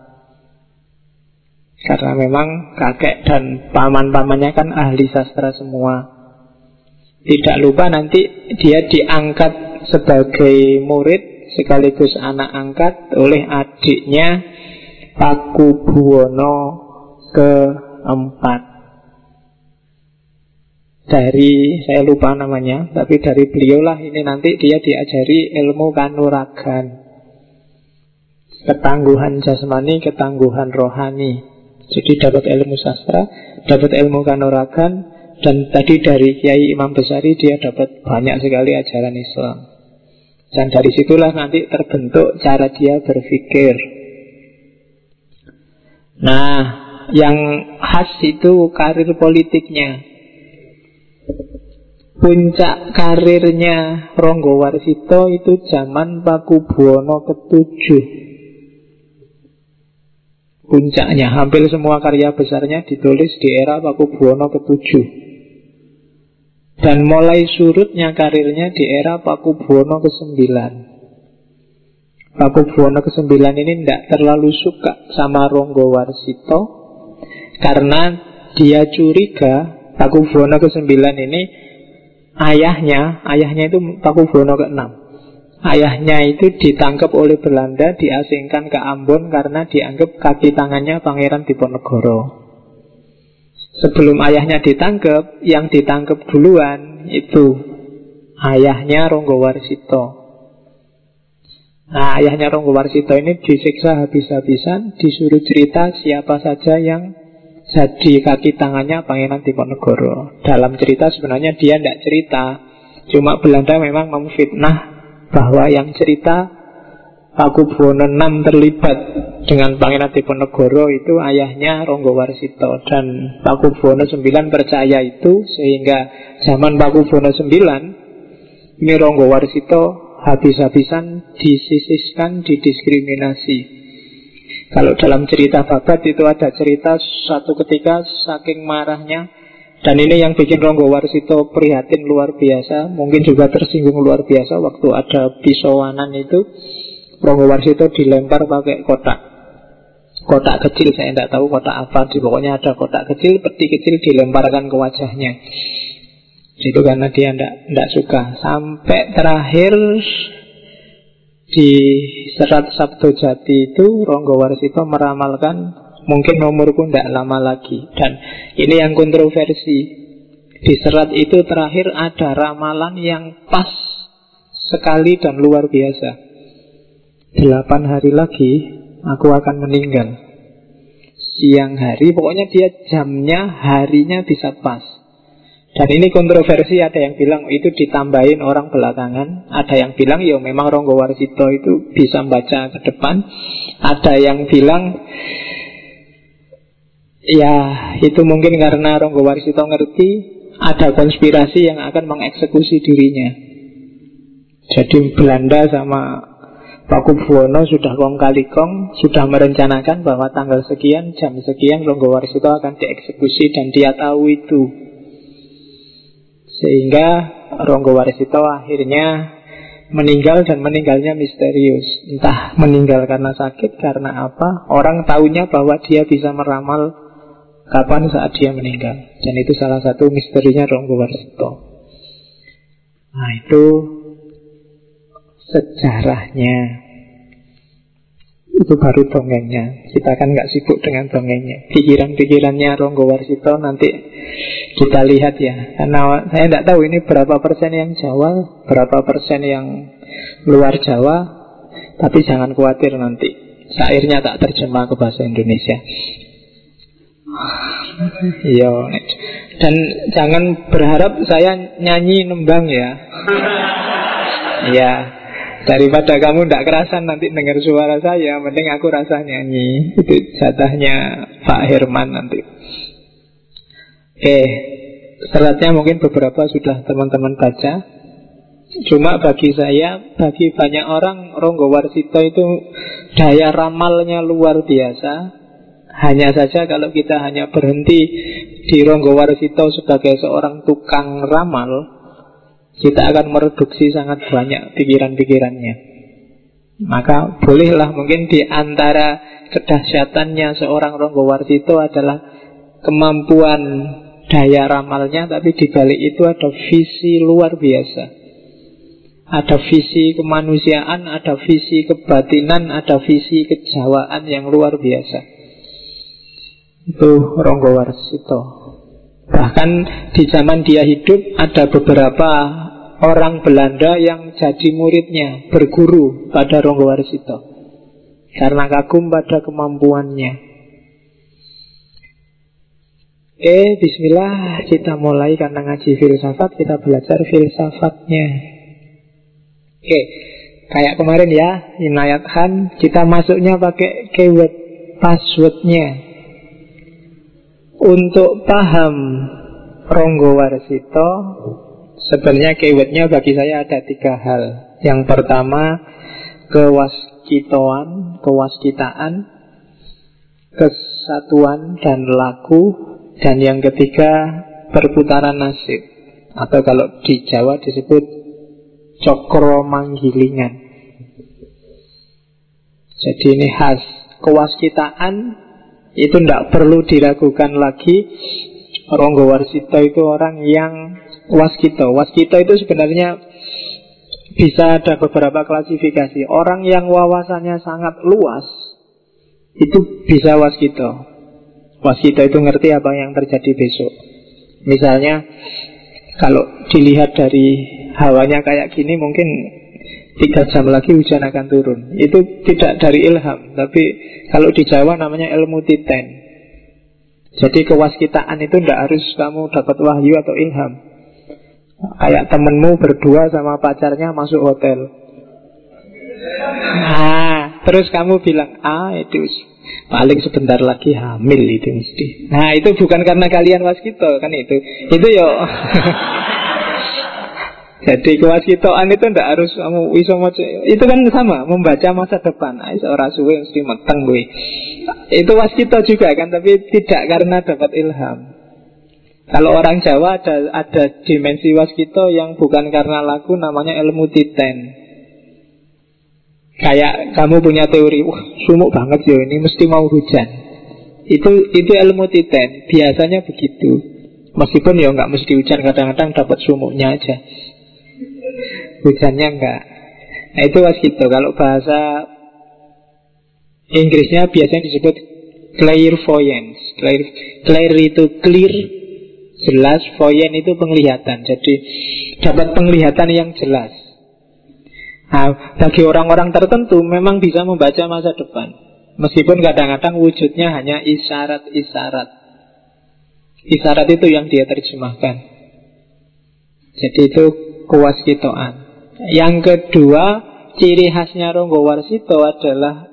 Karena 1.85 2.11
memang 2.17 2.73
kakek 2.73 3.27
dan 3.29 3.43
paman-pamannya 3.69 4.51
kan 4.57 4.73
ahli 4.73 5.05
sastra 5.09 5.53
semua. 5.53 6.15
Tidak 7.25 7.57
lupa 7.61 7.89
nanti 7.89 8.53
dia 8.61 8.85
diangkat 8.85 9.85
sebagai 9.89 10.81
murid 10.81 11.53
sekaligus 11.57 12.13
anak 12.17 12.49
angkat 12.53 12.93
oleh 13.17 13.45
adiknya 13.45 14.41
Paku 15.15 15.87
Buwono 15.87 16.57
keempat 17.31 18.74
dari 21.05 21.85
saya 21.85 22.01
lupa 22.01 22.33
namanya, 22.33 22.89
tapi 22.89 23.21
dari 23.21 23.45
beliau 23.49 23.85
lah 23.85 24.01
ini 24.01 24.25
nanti 24.25 24.57
dia 24.57 24.81
diajari 24.81 25.53
ilmu 25.53 25.93
kanuragan, 25.93 26.85
ketangguhan 28.65 29.45
jasmani, 29.45 30.01
ketangguhan 30.01 30.73
rohani. 30.73 31.45
Jadi 31.85 32.11
dapat 32.17 32.49
ilmu 32.49 32.73
sastra, 32.81 33.29
dapat 33.69 33.93
ilmu 34.01 34.25
kanuragan, 34.25 35.13
dan 35.45 35.69
tadi 35.69 36.01
dari 36.01 36.41
Kiai 36.41 36.73
Imam 36.73 36.97
Besari 36.97 37.37
dia 37.37 37.61
dapat 37.61 38.01
banyak 38.01 38.41
sekali 38.41 38.73
ajaran 38.73 39.13
Islam. 39.13 39.57
Dan 40.49 40.71
dari 40.71 40.89
situlah 40.95 41.35
nanti 41.35 41.67
terbentuk 41.67 42.39
cara 42.41 42.71
dia 42.71 43.03
berpikir. 43.03 43.75
Nah, 46.23 46.57
yang 47.11 47.35
khas 47.77 48.23
itu 48.23 48.71
karir 48.71 49.13
politiknya. 49.19 50.14
Puncak 52.15 52.95
karirnya 52.95 54.11
Ronggo 54.15 54.55
Warsito 54.63 55.27
itu 55.27 55.59
zaman 55.67 56.23
Paku 56.23 56.63
Buwono 56.63 57.27
ketujuh. 57.27 58.03
Puncaknya 60.65 61.27
hampir 61.35 61.67
semua 61.67 61.99
karya 61.99 62.31
besarnya 62.31 62.87
ditulis 62.87 63.35
di 63.35 63.49
era 63.51 63.83
Paku 63.83 64.15
Buwono 64.15 64.47
ketujuh. 64.47 65.05
Dan 66.79 67.03
mulai 67.03 67.43
surutnya 67.51 68.15
karirnya 68.15 68.71
di 68.71 68.83
era 68.95 69.19
Paku 69.19 69.59
Buwono 69.59 69.99
ke-9 69.99 70.39
Paku 72.35 72.61
Buwono 72.67 72.99
ke-9 72.99 73.31
ini 73.31 73.73
tidak 73.83 74.01
terlalu 74.11 74.51
suka 74.51 75.07
sama 75.15 75.47
Ronggo 75.47 75.87
Warsito 75.87 76.59
Karena 77.63 78.01
dia 78.59 78.83
curiga 78.91 79.87
Paku 79.95 80.27
Buwono 80.27 80.59
ke-9 80.59 80.91
ini 80.99 81.64
ayahnya, 82.39 83.23
ayahnya 83.23 83.71
itu 83.71 83.99
Paku 84.03 84.27
Buwono 84.27 84.55
ke-6. 84.59 84.81
Ayahnya 85.65 86.21
itu 86.29 86.61
ditangkap 86.61 87.09
oleh 87.15 87.41
Belanda, 87.41 87.97
diasingkan 87.97 88.69
ke 88.69 88.77
Ambon 88.77 89.33
karena 89.33 89.65
dianggap 89.65 90.21
kaki 90.21 90.53
tangannya 90.53 91.01
Pangeran 91.01 91.47
Diponegoro. 91.47 92.45
Sebelum 93.81 94.21
ayahnya 94.23 94.61
ditangkap, 94.61 95.41
yang 95.41 95.67
ditangkap 95.67 96.21
duluan 96.29 97.09
itu 97.11 97.59
ayahnya 98.39 99.09
Ronggo 99.09 99.41
Warsito. 99.41 100.03
Nah, 101.91 102.17
ayahnya 102.21 102.53
Ronggo 102.53 102.71
Warsito 102.71 103.17
ini 103.17 103.41
disiksa 103.41 104.05
habis-habisan, 104.05 104.95
disuruh 105.01 105.41
cerita 105.43 105.91
siapa 105.97 106.39
saja 106.39 106.77
yang 106.77 107.24
jadi 107.75 108.23
kaki 108.23 108.55
tangannya 108.55 109.03
Pangeran 109.03 109.43
Diponegoro. 109.43 110.39
Dalam 110.47 110.79
cerita 110.79 111.11
sebenarnya 111.11 111.59
dia 111.59 111.75
tidak 111.75 111.99
cerita, 111.99 112.43
cuma 113.11 113.43
Belanda 113.43 113.75
memang 113.83 114.07
memfitnah 114.07 114.75
bahwa 115.27 115.67
yang 115.67 115.91
cerita 115.91 116.55
Paku 117.35 117.67
Buwono 117.75 118.07
VI 118.07 118.47
terlibat 118.47 118.97
dengan 119.43 119.75
Pangeran 119.75 120.15
Diponegoro 120.15 120.87
itu 120.87 121.19
ayahnya 121.19 121.83
Ronggo 121.83 122.15
Warsito 122.15 122.79
dan 122.87 123.05
Paku 123.43 123.75
Buwono 123.75 124.07
IX 124.07 124.47
percaya 124.47 125.03
itu 125.03 125.43
sehingga 125.43 125.99
zaman 126.47 126.79
Paku 126.79 127.03
Buwono 127.11 127.35
IX 127.35 127.83
ini 128.79 128.93
Ronggo 128.95 129.27
Warsito 129.27 130.15
habis-habisan 130.23 131.35
disisiskan, 131.35 132.39
didiskriminasi. 132.39 133.74
Kalau 134.73 134.97
dalam 134.97 135.29
cerita 135.29 135.61
babat 135.61 136.01
itu 136.09 136.25
ada 136.25 136.49
cerita 136.49 136.97
satu 137.29 137.53
ketika 137.65 138.01
saking 138.25 138.65
marahnya. 138.65 139.29
Dan 139.85 140.01
ini 140.01 140.17
yang 140.17 140.33
bikin 140.33 140.57
Ronggo 140.57 140.89
Warsito 140.89 141.53
prihatin 141.53 142.09
luar 142.09 142.33
biasa. 142.33 142.89
Mungkin 142.89 143.21
juga 143.21 143.53
tersinggung 143.53 144.01
luar 144.01 144.25
biasa 144.25 144.57
Waktu 144.57 144.87
ada 144.89 145.21
pisauanan 145.45 146.09
itu. 146.17 146.41
Ronggo 147.21 147.45
Warsito 147.45 147.93
dilempar 147.93 148.49
pakai 148.49 148.81
kotak. 148.81 149.19
Kotak 150.25 150.57
kecil 150.65 150.89
saya 150.97 151.13
tidak 151.13 151.29
tahu 151.29 151.45
kotak 151.53 151.85
apa. 151.85 152.09
Pokoknya 152.09 152.57
ada 152.57 152.73
kotak 152.73 153.05
kecil, 153.13 153.45
peti 153.45 153.69
kecil 153.69 154.01
dilemparkan 154.01 154.65
ke 154.65 154.75
wajahnya. 154.75 155.31
Itu 156.57 156.81
karena 156.81 157.13
dia 157.13 157.35
tidak 157.37 157.89
suka. 157.93 158.41
Sampai 158.41 159.13
terakhir 159.13 159.75
di 161.55 161.71
Serat 162.35 162.75
Sabdo 162.75 163.15
Jati 163.15 163.71
itu 163.71 164.03
Ronggo 164.03 164.35
Warsito 164.35 164.83
meramalkan 164.83 165.71
mungkin 166.03 166.43
umurku 166.43 166.91
tidak 166.91 167.15
lama 167.15 167.39
lagi. 167.39 167.87
Dan 167.95 168.11
ini 168.59 168.75
yang 168.75 168.91
kontroversi. 168.91 170.03
Di 170.55 170.81
serat 170.81 171.13
itu 171.13 171.45
terakhir 171.45 171.93
ada 171.93 172.33
ramalan 172.33 172.97
yang 172.97 173.23
pas 173.45 173.69
sekali 174.71 175.15
dan 175.21 175.37
luar 175.37 175.69
biasa. 175.69 176.09
Delapan 177.37 177.81
hari 177.85 178.09
lagi 178.09 178.51
aku 179.05 179.29
akan 179.29 179.55
meninggal. 179.61 180.15
Siang 181.35 181.77
hari 181.77 182.15
pokoknya 182.15 182.49
dia 182.49 182.67
jamnya 182.89 183.51
harinya 183.51 184.23
bisa 184.25 184.57
pas 184.63 184.94
dan 185.75 185.91
ini 185.91 186.07
kontroversi 186.07 186.79
ada 186.79 186.95
yang 186.95 187.19
bilang 187.19 187.51
itu 187.51 187.67
ditambahin 187.67 188.39
orang 188.39 188.71
belakangan. 188.71 189.51
Ada 189.51 189.75
yang 189.75 189.91
bilang 189.99 190.23
ya 190.23 190.39
memang 190.39 190.71
Ronggo 190.71 190.95
Warsito 190.95 191.51
itu 191.51 191.91
bisa 191.91 192.23
baca 192.23 192.71
ke 192.71 192.79
depan. 192.79 193.19
Ada 193.83 194.15
yang 194.15 194.47
bilang 194.47 195.03
Ya 197.25 197.55
itu 197.99 198.23
mungkin 198.23 198.55
karena 198.55 199.03
Ronggo 199.03 199.19
Warsito 199.19 199.67
ngerti 199.67 200.09
Ada 200.55 200.95
konspirasi 200.95 201.67
yang 201.67 201.83
akan 201.83 202.07
mengeksekusi 202.07 202.79
dirinya. 202.79 203.35
Jadi 204.71 205.11
Belanda 205.11 205.67
sama 205.67 206.23
Paku 206.87 207.19
Buwono 207.19 207.67
sudah 207.67 207.99
kong 207.99 208.15
kali 208.15 208.47
kong 208.47 208.95
Sudah 209.03 209.27
merencanakan 209.27 210.07
bahwa 210.07 210.31
tanggal 210.31 210.63
sekian 210.63 211.19
Jam 211.19 211.35
sekian 211.43 211.83
Ronggo 211.83 212.15
Warsito 212.15 212.47
akan 212.47 212.79
dieksekusi 212.79 213.51
Dan 213.51 213.75
dia 213.75 213.91
tahu 213.91 214.31
itu 214.31 214.84
sehingga 216.59 217.07
Ronggo 217.67 217.91
Warisito 217.95 218.39
akhirnya 218.43 219.35
meninggal 219.91 220.47
dan 220.47 220.63
meninggalnya 220.63 221.13
misterius. 221.13 221.85
Entah 222.09 222.55
meninggal 222.57 223.05
karena 223.05 223.35
sakit, 223.35 223.77
karena 223.77 224.31
apa. 224.31 224.65
Orang 224.71 225.03
tahunya 225.05 225.51
bahwa 225.51 225.77
dia 225.83 226.07
bisa 226.07 226.31
meramal 226.31 226.95
kapan 227.69 228.07
saat 228.09 228.31
dia 228.37 228.55
meninggal. 228.55 228.95
Dan 228.95 229.35
itu 229.35 229.53
salah 229.57 229.83
satu 229.83 230.09
misterinya 230.09 230.63
Ronggo 230.65 230.95
Warisito. 230.95 231.49
Nah 233.15 233.31
itu 233.39 233.63
sejarahnya 235.45 236.84
itu 238.55 238.73
baru 238.79 239.11
dongengnya. 239.11 239.91
Kita 239.91 240.15
kan 240.15 240.31
nggak 240.31 240.47
sibuk 240.47 240.79
dengan 240.79 241.11
dongengnya. 241.11 241.67
Pikiran-pikirannya 241.75 242.79
Ronggo 242.79 243.03
Warsito 243.03 243.59
nanti 243.59 243.89
kita 244.79 245.03
lihat 245.03 245.35
ya. 245.35 245.75
Karena 245.75 246.23
saya 246.31 246.45
tidak 246.47 246.63
tahu 246.63 246.79
ini 246.87 247.03
berapa 247.03 247.35
persen 247.43 247.71
yang 247.75 247.91
Jawa 247.99 248.63
Berapa 248.63 249.03
persen 249.03 249.43
yang 249.43 249.65
luar 250.47 250.79
Jawa. 250.79 251.17
Tapi 251.99 252.19
jangan 252.23 252.55
khawatir 252.55 252.95
nanti. 252.95 253.27
Syairnya 253.75 254.23
tak 254.23 254.39
terjemah 254.39 254.87
ke 254.87 254.95
bahasa 254.95 255.27
Indonesia. 255.27 255.75
Iya 258.45 258.71
Dan 259.59 259.73
jangan 260.11 260.43
berharap 260.71 261.19
saya 261.27 261.75
nyanyi 261.79 262.23
nembang 262.27 262.67
ya. 262.71 262.89
Ya, 264.65 264.91
daripada 265.65 266.21
kamu 266.21 266.45
tidak 266.45 266.65
kerasan 266.69 267.09
nanti 267.09 267.33
dengar 267.33 267.57
suara 267.59 267.97
saya, 267.99 268.37
mending 268.39 268.69
aku 268.71 268.87
rasa 268.87 269.25
nyanyi. 269.25 269.97
Itu 269.97 270.15
jatahnya 270.37 270.95
Pak 271.43 271.61
Herman 271.67 272.13
nanti. 272.13 272.39
Oke, 274.15 274.39
seratnya 275.33 275.75
mungkin 275.75 275.99
beberapa 275.99 276.47
sudah 276.47 276.85
teman-teman 276.85 277.35
baca. 277.35 277.73
Cuma 278.87 279.21
bagi 279.21 279.55
saya, 279.55 280.15
bagi 280.19 280.51
banyak 280.51 280.85
orang, 280.85 281.17
Ronggo 281.39 281.71
Warsito 281.71 282.19
itu 282.19 282.45
daya 283.15 283.55
ramalnya 283.55 284.19
luar 284.19 284.67
biasa. 284.67 285.13
Hanya 285.95 286.35
saja 286.35 286.67
kalau 286.67 286.91
kita 286.91 287.23
hanya 287.23 287.47
berhenti 287.55 287.99
di 288.67 288.77
Ronggo 288.83 289.15
Warsito 289.15 289.71
sebagai 289.71 290.19
seorang 290.19 290.67
tukang 290.67 291.23
ramal, 291.23 291.94
kita 292.75 293.01
akan 293.11 293.31
mereduksi 293.31 293.91
sangat 293.95 294.27
banyak 294.27 294.75
pikiran-pikirannya. 294.75 295.75
Maka 296.83 297.39
bolehlah 297.39 297.95
mungkin 297.95 298.27
di 298.27 298.43
antara 298.43 299.23
kedahsyatannya 299.47 300.59
seorang 300.59 300.99
Ronggo 300.99 301.23
Warsito 301.23 301.79
adalah 301.79 302.19
kemampuan 302.83 303.61
daya 304.27 304.67
ramalnya, 304.67 305.31
tapi 305.31 305.55
di 305.55 305.71
balik 305.71 305.95
itu 305.95 306.21
ada 306.27 306.49
visi 306.51 307.23
luar 307.23 307.55
biasa. 307.55 308.27
Ada 309.25 309.57
visi 309.57 310.13
kemanusiaan, 310.13 311.09
ada 311.09 311.39
visi 311.41 311.87
kebatinan, 311.87 312.69
ada 312.69 313.01
visi 313.01 313.47
kejawaan 313.47 314.27
yang 314.27 314.51
luar 314.51 314.77
biasa. 314.77 315.35
Itu 316.85 317.33
Ronggo 317.33 317.73
Warsito 317.73 318.39
Bahkan 319.25 319.69
di 320.13 320.23
zaman 320.29 320.61
dia 320.61 320.85
hidup 320.85 321.17
Ada 321.33 321.65
beberapa 321.73 322.29
orang 323.01 323.43
Belanda 323.43 323.99
yang 323.99 324.35
jadi 324.35 324.69
muridnya 324.71 325.51
Berguru 325.51 326.31
pada 326.31 326.63
Ronggo 326.63 326.87
Warsito 326.87 327.37
Karena 328.35 328.67
kagum 328.67 329.07
pada 329.07 329.39
kemampuannya. 329.39 330.55
Eh, 333.35 333.79
bismillah. 333.79 334.63
Kita 334.67 334.99
mulai 334.99 335.39
karena 335.39 335.63
ngaji 335.63 335.95
filsafat. 335.95 336.55
Kita 336.59 336.79
belajar 336.83 337.19
filsafatnya. 337.23 338.27
Oke, 339.79 340.01
kayak 340.67 340.97
kemarin 340.99 341.29
ya, 341.31 341.51
Inayat 341.77 342.27
Khan 342.27 342.75
kita 342.81 343.07
masuknya 343.07 343.55
pakai 343.55 344.11
keyword 344.11 344.53
passwordnya. 344.99 346.03
Untuk 347.75 348.47
paham 348.49 348.95
Ronggo 349.85 350.35
Warsito 350.35 351.09
Sebenarnya 352.05 352.53
keywordnya 352.53 353.09
bagi 353.09 353.33
saya 353.33 353.65
ada 353.65 353.81
tiga 353.81 354.13
hal. 354.21 354.43
Yang 354.85 355.09
pertama 355.09 355.81
Kewaskitoan 356.53 358.21
Kewaskitaan 358.21 359.13
Kesatuan 360.53 361.81
dan 361.81 362.05
laku 362.05 362.75
Dan 363.17 363.41
yang 363.41 363.59
ketiga 363.65 364.45
Perputaran 364.69 365.41
nasib 365.41 365.81
Atau 366.37 366.61
kalau 366.61 367.01
di 367.01 367.25
Jawa 367.25 367.57
disebut 367.57 368.03
Cokro 369.01 369.65
manggilingan 369.65 370.53
Jadi 372.93 373.27
ini 373.33 373.49
khas 373.49 373.81
Kewaskitaan 374.21 375.45
itu 375.95 376.19
tidak 376.19 376.51
perlu 376.51 376.83
diragukan 376.83 377.55
lagi. 377.55 378.03
Ronggo 378.91 379.31
Warsito 379.31 379.79
itu 379.81 380.01
orang 380.03 380.43
yang 380.43 380.94
waskito 381.31 381.93
Waskito 381.93 382.35
itu 382.41 382.53
sebenarnya 382.65 383.17
bisa 384.35 384.81
ada 384.81 384.99
beberapa 384.99 385.47
klasifikasi 385.47 386.27
Orang 386.27 386.67
yang 386.67 386.91
wawasannya 386.91 387.61
sangat 387.63 388.03
luas 388.03 388.45
Itu 389.55 390.05
bisa 390.05 390.35
waskito 390.35 391.07
Waskito 391.79 392.21
itu 392.25 392.37
ngerti 392.41 392.73
apa 392.75 392.91
yang 392.93 393.15
terjadi 393.15 393.51
besok 393.55 393.93
Misalnya 394.67 395.23
Kalau 396.19 396.43
dilihat 396.73 397.15
dari 397.15 397.63
hawanya 397.95 398.43
kayak 398.43 398.75
gini 398.75 398.99
Mungkin 398.99 399.27
tiga 400.15 400.47
jam 400.49 400.65
lagi 400.71 400.95
hujan 400.95 401.21
akan 401.21 401.45
turun. 401.51 401.79
Itu 401.99 402.43
tidak 402.47 402.79
dari 402.79 403.03
ilham, 403.07 403.55
tapi 403.55 403.83
kalau 404.31 404.49
di 404.51 404.63
Jawa 404.63 404.95
namanya 404.95 405.31
ilmu 405.35 405.63
titen. 405.63 406.23
Jadi 407.35 407.67
kewaskitaan 407.67 408.39
itu 408.39 408.63
tidak 408.63 408.87
harus 408.87 409.03
kamu 409.19 409.51
dapat 409.51 409.75
wahyu 409.83 410.15
atau 410.15 410.35
ilham. 410.39 410.71
Kayak 411.75 412.31
temenmu 412.31 412.79
berdua 412.79 413.27
sama 413.29 413.59
pacarnya 413.59 414.15
masuk 414.15 414.39
hotel. 414.39 414.89
Nah, 416.75 417.61
terus 417.67 417.91
kamu 417.91 418.23
bilang, 418.23 418.63
ah 418.63 418.95
itu 418.95 419.27
paling 419.89 420.19
sebentar 420.23 420.57
lagi 420.61 420.95
hamil 420.95 421.41
itu 421.45 421.69
mesti. 421.69 422.31
Nah 422.33 422.57
itu 422.57 422.73
bukan 422.73 423.05
karena 423.05 423.27
kalian 423.29 423.61
waskito 423.61 424.17
kan 424.17 424.31
itu. 424.33 424.57
Itu 424.89 425.07
yo 425.13 425.27
Jadi 427.85 428.17
kewasitoan 428.17 428.89
itu 428.89 429.05
ndak 429.13 429.37
harus 429.37 429.53
kamu 429.53 429.93
iso 430.01 430.17
itu 430.65 430.83
kan 430.89 431.05
sama 431.13 431.45
membaca 431.45 431.93
masa 431.93 432.17
depan. 432.17 432.57
Ais 432.57 432.81
ora 432.81 433.13
suwe 433.13 433.45
mesti 433.45 433.61
meteng 433.61 434.09
gue. 434.09 434.25
Itu 435.13 435.37
waskito 435.37 435.85
juga 435.85 436.09
kan, 436.17 436.33
tapi 436.33 436.65
tidak 436.73 437.01
karena 437.05 437.45
dapat 437.45 437.69
ilham. 437.77 438.34
Kalau 439.25 439.57
orang 439.57 439.81
Jawa 439.81 440.21
ada 440.21 440.53
ada 440.53 440.83
dimensi 441.01 441.49
waskito 441.57 442.13
yang 442.13 442.37
bukan 442.37 442.69
karena 442.69 443.01
lagu 443.01 443.33
namanya 443.33 443.73
ilmu 443.81 444.05
titen. 444.13 444.85
Kayak 446.55 447.17
kamu 447.17 447.43
punya 447.43 447.67
teori, 447.67 448.05
wah 448.05 448.21
sumuk 448.47 448.71
banget 448.71 449.03
ya 449.03 449.17
ini 449.17 449.43
mesti 449.43 449.65
mau 449.67 449.89
hujan. 449.89 450.27
Itu 451.09 451.51
itu 451.51 451.71
ilmu 451.73 452.05
titen, 452.07 452.69
biasanya 452.69 453.25
begitu. 453.25 453.71
Meskipun 454.35 454.77
ya 454.77 454.93
nggak 454.93 455.11
mesti 455.11 455.31
hujan, 455.35 455.59
kadang-kadang 455.63 456.13
dapat 456.15 456.37
sumuknya 456.45 456.95
aja. 456.95 457.15
Hujannya 458.85 459.27
enggak 459.37 459.61
Nah 460.35 460.43
itu 460.45 460.57
waskito 460.61 461.05
Kalau 461.07 461.31
bahasa 461.33 462.11
Inggrisnya 463.65 464.29
biasanya 464.29 464.63
disebut 464.69 464.95
clairvoyance 465.57 466.59
Clair, 466.77 467.01
clair 467.47 467.71
itu 467.79 468.03
clear 468.21 468.53
Jelas 469.45 469.81
Voyant 470.01 470.33
itu 470.33 470.51
penglihatan. 470.57 471.23
Jadi 471.23 471.53
dapat 472.25 472.57
penglihatan 472.57 473.09
yang 473.13 473.29
jelas. 473.37 473.71
Nah 475.05 475.55
bagi 475.61 475.85
orang-orang 475.85 476.33
tertentu 476.33 476.81
Memang 476.81 477.21
bisa 477.21 477.45
membaca 477.45 477.85
masa 477.85 478.17
depan. 478.17 478.51
Meskipun 478.95 479.43
kadang-kadang 479.43 479.99
wujudnya 479.99 480.55
hanya 480.55 480.79
isyarat-isyarat. 480.79 482.09
Isyarat 483.45 483.87
itu 483.91 484.07
yang 484.07 484.31
dia 484.31 484.47
terjemahkan. 484.47 485.15
Jadi 486.75 486.99
itu 487.11 487.25
kewasitoan. 487.67 488.53
Yang 489.11 489.33
kedua, 489.43 490.05
ciri 490.55 490.87
khasnya 490.91 491.35
Ronggo 491.35 491.59
Warsito 491.63 492.15
adalah 492.23 492.84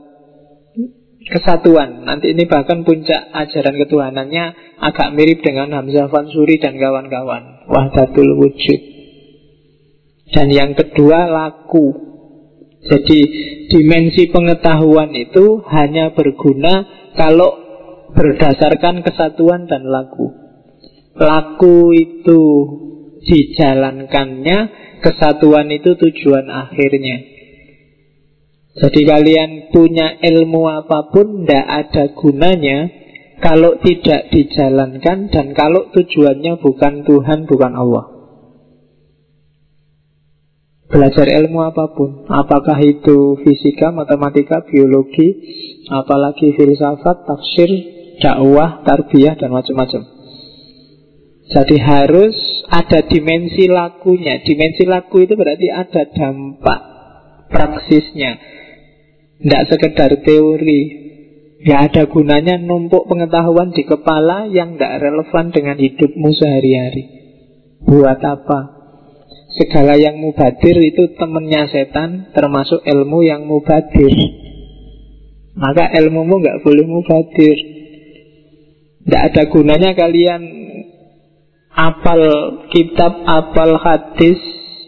kesatuan. 1.29 2.07
Nanti 2.07 2.33
ini 2.35 2.49
bahkan 2.49 2.83
puncak 2.83 3.31
ajaran 3.31 3.77
ketuhanannya 3.79 4.45
agak 4.83 5.09
mirip 5.15 5.43
dengan 5.45 5.71
Hamzah 5.75 6.11
Fansuri 6.11 6.59
dan 6.59 6.79
kawan-kawan. 6.79 7.69
Wahdatul 7.71 8.39
wujud. 8.39 8.81
Dan 10.33 10.49
yang 10.49 10.73
kedua 10.73 11.29
laku. 11.29 12.13
Jadi 12.83 13.21
dimensi 13.71 14.27
pengetahuan 14.27 15.15
itu 15.15 15.63
hanya 15.71 16.11
berguna 16.19 16.83
kalau 17.15 17.63
berdasarkan 18.11 19.07
kesatuan 19.07 19.71
dan 19.71 19.87
laku. 19.87 20.35
Laku 21.15 21.95
itu 21.95 22.43
dijalankannya 23.23 24.59
kesatuan 24.99 25.71
itu 25.71 25.95
tujuan 25.95 26.51
akhirnya. 26.51 27.32
Jadi 28.73 29.05
kalian 29.05 29.69
punya 29.69 30.17
ilmu 30.17 30.65
apa 30.65 31.13
pun 31.13 31.45
tidak 31.45 31.67
ada 31.69 32.05
gunanya 32.17 32.89
kalau 33.43 33.77
tidak 33.85 34.33
dijalankan 34.33 35.29
dan 35.29 35.53
kalau 35.53 35.93
tujuannya 35.93 36.57
bukan 36.63 37.05
Tuhan, 37.05 37.45
bukan 37.45 37.73
Allah. 37.75 38.05
Belajar 40.93 41.25
ilmu 41.25 41.61
apa 41.65 41.97
pun, 41.97 42.29
apakah 42.29 42.77
itu 42.85 43.41
fisika, 43.41 43.93
matematika, 43.93 44.61
biologi, 44.65 45.25
apalagi 45.89 46.53
filsafat, 46.53 47.25
tafsir, 47.25 47.71
dakwah, 48.21 48.85
tarbiyah, 48.85 49.41
dan 49.41 49.57
macam-macam. 49.57 50.05
Jadi 51.49 51.77
harus 51.81 52.37
ada 52.69 53.05
dimensi 53.09 53.69
lakunya. 53.69 54.41
Dimensi 54.45 54.89
laku 54.89 55.25
itu 55.25 55.37
berarti 55.37 55.69
ada 55.69 56.09
dampak 56.09 56.81
praksisnya. 57.53 58.62
Tidak 59.43 59.63
sekedar 59.67 60.11
teori. 60.23 61.03
Gak 61.63 61.81
ada 61.95 62.03
gunanya 62.11 62.59
numpuk 62.59 63.07
pengetahuan 63.07 63.71
di 63.71 63.87
kepala 63.87 64.51
yang 64.51 64.75
gak 64.79 64.99
relevan 64.99 65.55
dengan 65.55 65.79
hidupmu 65.79 66.31
sehari-hari. 66.35 67.05
Buat 67.83 68.19
apa? 68.23 68.61
Segala 69.59 69.99
yang 69.99 70.19
mubadir 70.19 70.75
itu 70.81 71.15
temennya 71.19 71.71
setan, 71.71 72.35
termasuk 72.35 72.83
ilmu 72.83 73.23
yang 73.23 73.47
mubadir. 73.47 74.15
Maka 75.55 75.91
ilmumu 76.03 76.43
gak 76.43 76.63
boleh 76.67 76.87
mubadir. 76.87 77.57
Gak 79.07 79.23
ada 79.35 79.43
gunanya 79.51 79.95
kalian 79.99 80.43
apal 81.75 82.23
kitab, 82.71 83.23
apal 83.27 83.77
hadis, 83.79 84.39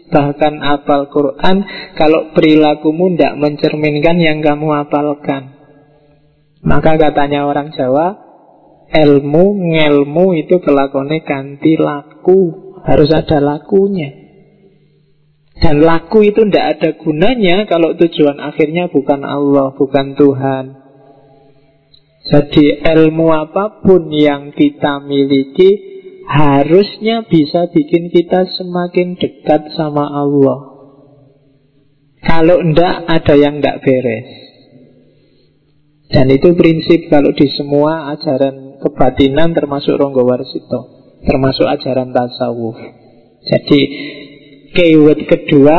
bahkan 0.09 0.61
apal 0.61 1.09
Quran 1.09 1.65
kalau 1.97 2.33
perilakumu 2.35 3.13
tidak 3.15 3.33
mencerminkan 3.41 4.17
yang 4.21 4.39
kamu 4.45 4.85
apalkan. 4.85 5.55
Maka 6.65 6.97
katanya 6.97 7.45
orang 7.45 7.69
Jawa, 7.77 8.17
ilmu, 8.89 9.45
ngelmu 9.73 10.33
itu 10.41 10.57
kelakonnya 10.61 11.21
ganti 11.21 11.77
laku. 11.77 12.65
Harus 12.85 13.09
ada 13.13 13.41
lakunya. 13.41 14.13
Dan 15.55 15.81
laku 15.81 16.21
itu 16.21 16.45
tidak 16.45 16.77
ada 16.77 16.89
gunanya 16.99 17.65
kalau 17.65 17.97
tujuan 17.97 18.37
akhirnya 18.37 18.91
bukan 18.91 19.25
Allah, 19.25 19.73
bukan 19.73 20.13
Tuhan. 20.13 20.65
Jadi 22.25 22.81
ilmu 22.81 23.29
apa 23.29 23.85
pun 23.85 24.09
yang 24.09 24.49
kita 24.49 25.01
miliki 25.05 25.94
harusnya 26.25 27.25
bisa 27.29 27.69
bikin 27.69 28.09
kita 28.09 28.49
semakin 28.49 29.17
dekat 29.17 29.71
sama 29.77 30.09
Allah. 30.09 30.73
Kalau 32.25 32.57
tidak 32.57 32.95
ada 33.05 33.35
yang 33.37 33.61
tidak 33.61 33.85
beres. 33.85 34.29
Dan 36.09 36.29
itu 36.33 36.53
prinsip 36.57 37.09
kalau 37.09 37.33
di 37.33 37.49
semua 37.53 38.13
ajaran 38.13 38.81
kebatinan 38.81 39.53
termasuk 39.53 39.97
Ronggo 39.97 40.25
Warsito, 40.25 40.81
termasuk 41.25 41.65
ajaran 41.65 42.13
tasawuf. 42.13 42.77
Jadi 43.45 43.81
keyword 44.73 45.21
kedua 45.29 45.77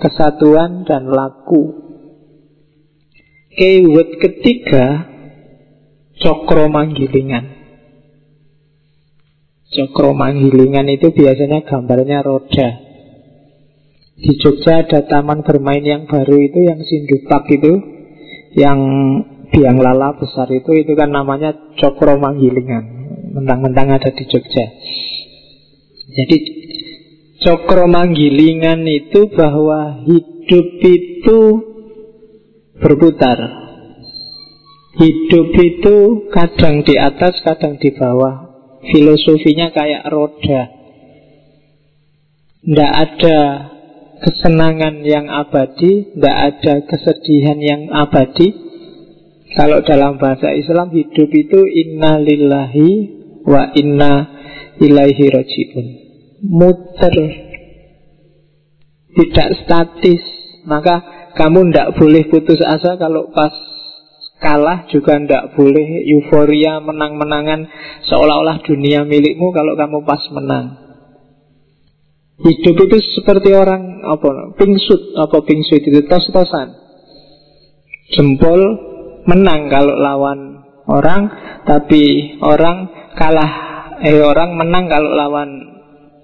kesatuan 0.00 0.84
dan 0.84 1.08
laku. 1.08 1.84
Keyword 3.56 4.20
ketiga 4.20 5.08
cokro 6.20 6.68
manggilingan. 6.68 7.55
Cokro 9.76 10.16
manggilingan 10.16 10.88
itu 10.88 11.12
biasanya 11.12 11.60
gambarnya 11.68 12.24
roda. 12.24 12.68
Di 14.16 14.32
Jogja 14.40 14.80
ada 14.80 15.04
taman 15.04 15.44
bermain 15.44 15.84
yang 15.84 16.08
baru 16.08 16.40
itu 16.40 16.64
yang 16.64 16.80
Sindupak 16.80 17.44
itu 17.52 17.72
yang 18.56 18.80
biang 19.52 19.76
lala 19.76 20.16
besar 20.16 20.48
itu 20.48 20.72
itu 20.72 20.96
kan 20.96 21.12
namanya 21.12 21.76
cokro 21.76 22.16
manggilingan 22.16 22.84
mentang-mentang 23.36 24.00
ada 24.00 24.08
di 24.08 24.24
Jogja. 24.24 24.64
Jadi 26.16 26.36
cokro 27.44 27.84
manggilingan 27.84 28.80
itu 28.88 29.28
bahwa 29.36 30.00
hidup 30.08 30.66
itu 30.80 31.38
berputar. 32.80 33.68
Hidup 34.96 35.52
itu 35.52 35.96
kadang 36.32 36.80
di 36.80 36.96
atas 36.96 37.44
kadang 37.44 37.76
di 37.76 37.92
bawah 37.92 38.45
filosofinya 38.92 39.74
kayak 39.74 40.06
roda 40.10 40.76
tidak 42.66 42.92
ada 42.98 43.38
kesenangan 44.26 45.06
yang 45.06 45.30
abadi, 45.30 46.18
tidak 46.18 46.36
ada 46.50 46.74
kesedihan 46.82 47.58
yang 47.62 47.86
abadi, 47.94 48.50
kalau 49.54 49.86
dalam 49.86 50.18
bahasa 50.18 50.50
Islam 50.50 50.90
hidup 50.90 51.30
itu 51.30 51.60
inna 51.62 52.18
lillahi 52.18 52.90
wa 53.46 53.70
inna 53.70 54.12
ilaihi 54.82 55.30
rojiun. 55.30 55.86
Muter. 56.42 57.16
Tidak 59.14 59.48
statis. 59.62 60.22
Maka 60.66 60.98
kamu 61.38 61.70
tidak 61.70 61.94
boleh 61.94 62.26
putus 62.26 62.58
asa 62.66 62.98
kalau 62.98 63.30
pas 63.30 63.54
kalah 64.46 64.86
juga 64.94 65.18
tidak 65.18 65.58
boleh 65.58 66.06
euforia 66.06 66.78
menang-menangan 66.78 67.66
seolah-olah 68.06 68.62
dunia 68.62 69.02
milikmu 69.02 69.50
kalau 69.50 69.74
kamu 69.74 70.06
pas 70.06 70.22
menang. 70.30 70.86
Hidup 72.46 72.76
itu 72.78 72.96
seperti 73.18 73.50
orang 73.58 74.06
apa 74.06 74.54
pingsut 74.54 75.18
apa 75.18 75.42
pingsut 75.42 75.82
itu 75.82 76.06
tos-tosan. 76.06 76.78
Jempol 78.14 78.62
menang 79.26 79.66
kalau 79.66 79.98
lawan 79.98 80.62
orang, 80.86 81.26
tapi 81.66 82.36
orang 82.38 82.86
kalah 83.18 83.52
eh 84.06 84.22
orang 84.22 84.54
menang 84.54 84.86
kalau 84.86 85.10
lawan 85.10 85.50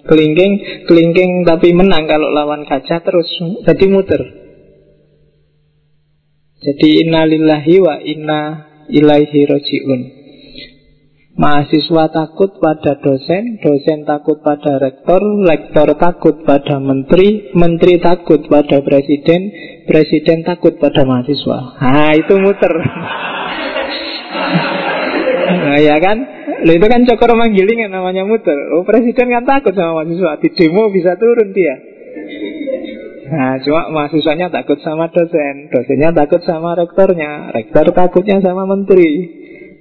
kelingking, 0.06 0.86
kelingking 0.86 1.42
tapi 1.42 1.74
menang 1.74 2.06
kalau 2.06 2.30
lawan 2.30 2.62
gajah 2.70 3.02
terus 3.02 3.26
jadi 3.66 3.84
muter. 3.90 4.41
Jadi 6.62 7.02
innalillahi 7.02 7.74
wa 7.82 7.98
inna 7.98 8.40
ilaihi 8.86 9.50
rojiun. 9.50 10.22
Mahasiswa 11.32 12.12
takut 12.12 12.60
pada 12.60 13.00
dosen, 13.02 13.58
dosen 13.58 14.04
takut 14.06 14.44
pada 14.44 14.78
rektor, 14.78 15.18
rektor 15.42 15.96
takut 15.98 16.44
pada 16.44 16.76
menteri, 16.78 17.50
menteri 17.56 17.98
takut 17.98 18.46
pada 18.46 18.78
presiden, 18.84 19.50
presiden 19.88 20.44
takut 20.44 20.76
pada 20.78 21.02
mahasiswa. 21.02 21.58
Nah, 21.82 22.12
itu 22.14 22.36
muter. 22.36 22.68
nah, 25.66 25.78
ya 25.80 25.96
kan? 25.98 26.20
Lalu 26.62 26.78
itu 26.78 26.86
kan 26.86 27.00
cokor 27.10 27.34
manggiling 27.34 27.90
yang 27.90 27.96
namanya 27.96 28.22
muter. 28.22 28.54
Oh, 28.78 28.86
presiden 28.86 29.32
kan 29.32 29.42
takut 29.48 29.74
sama 29.74 30.04
mahasiswa. 30.04 30.38
Di 30.38 30.52
demo 30.52 30.92
bisa 30.94 31.18
turun 31.18 31.50
dia. 31.50 31.74
Nah, 33.32 33.56
cuma 33.64 33.88
mahasiswanya 33.88 34.52
takut 34.52 34.76
sama 34.84 35.08
dosen, 35.08 35.72
dosennya 35.72 36.12
takut 36.12 36.44
sama 36.44 36.76
rektornya, 36.76 37.48
rektor 37.56 37.88
takutnya 37.96 38.44
sama 38.44 38.68
menteri, 38.68 39.08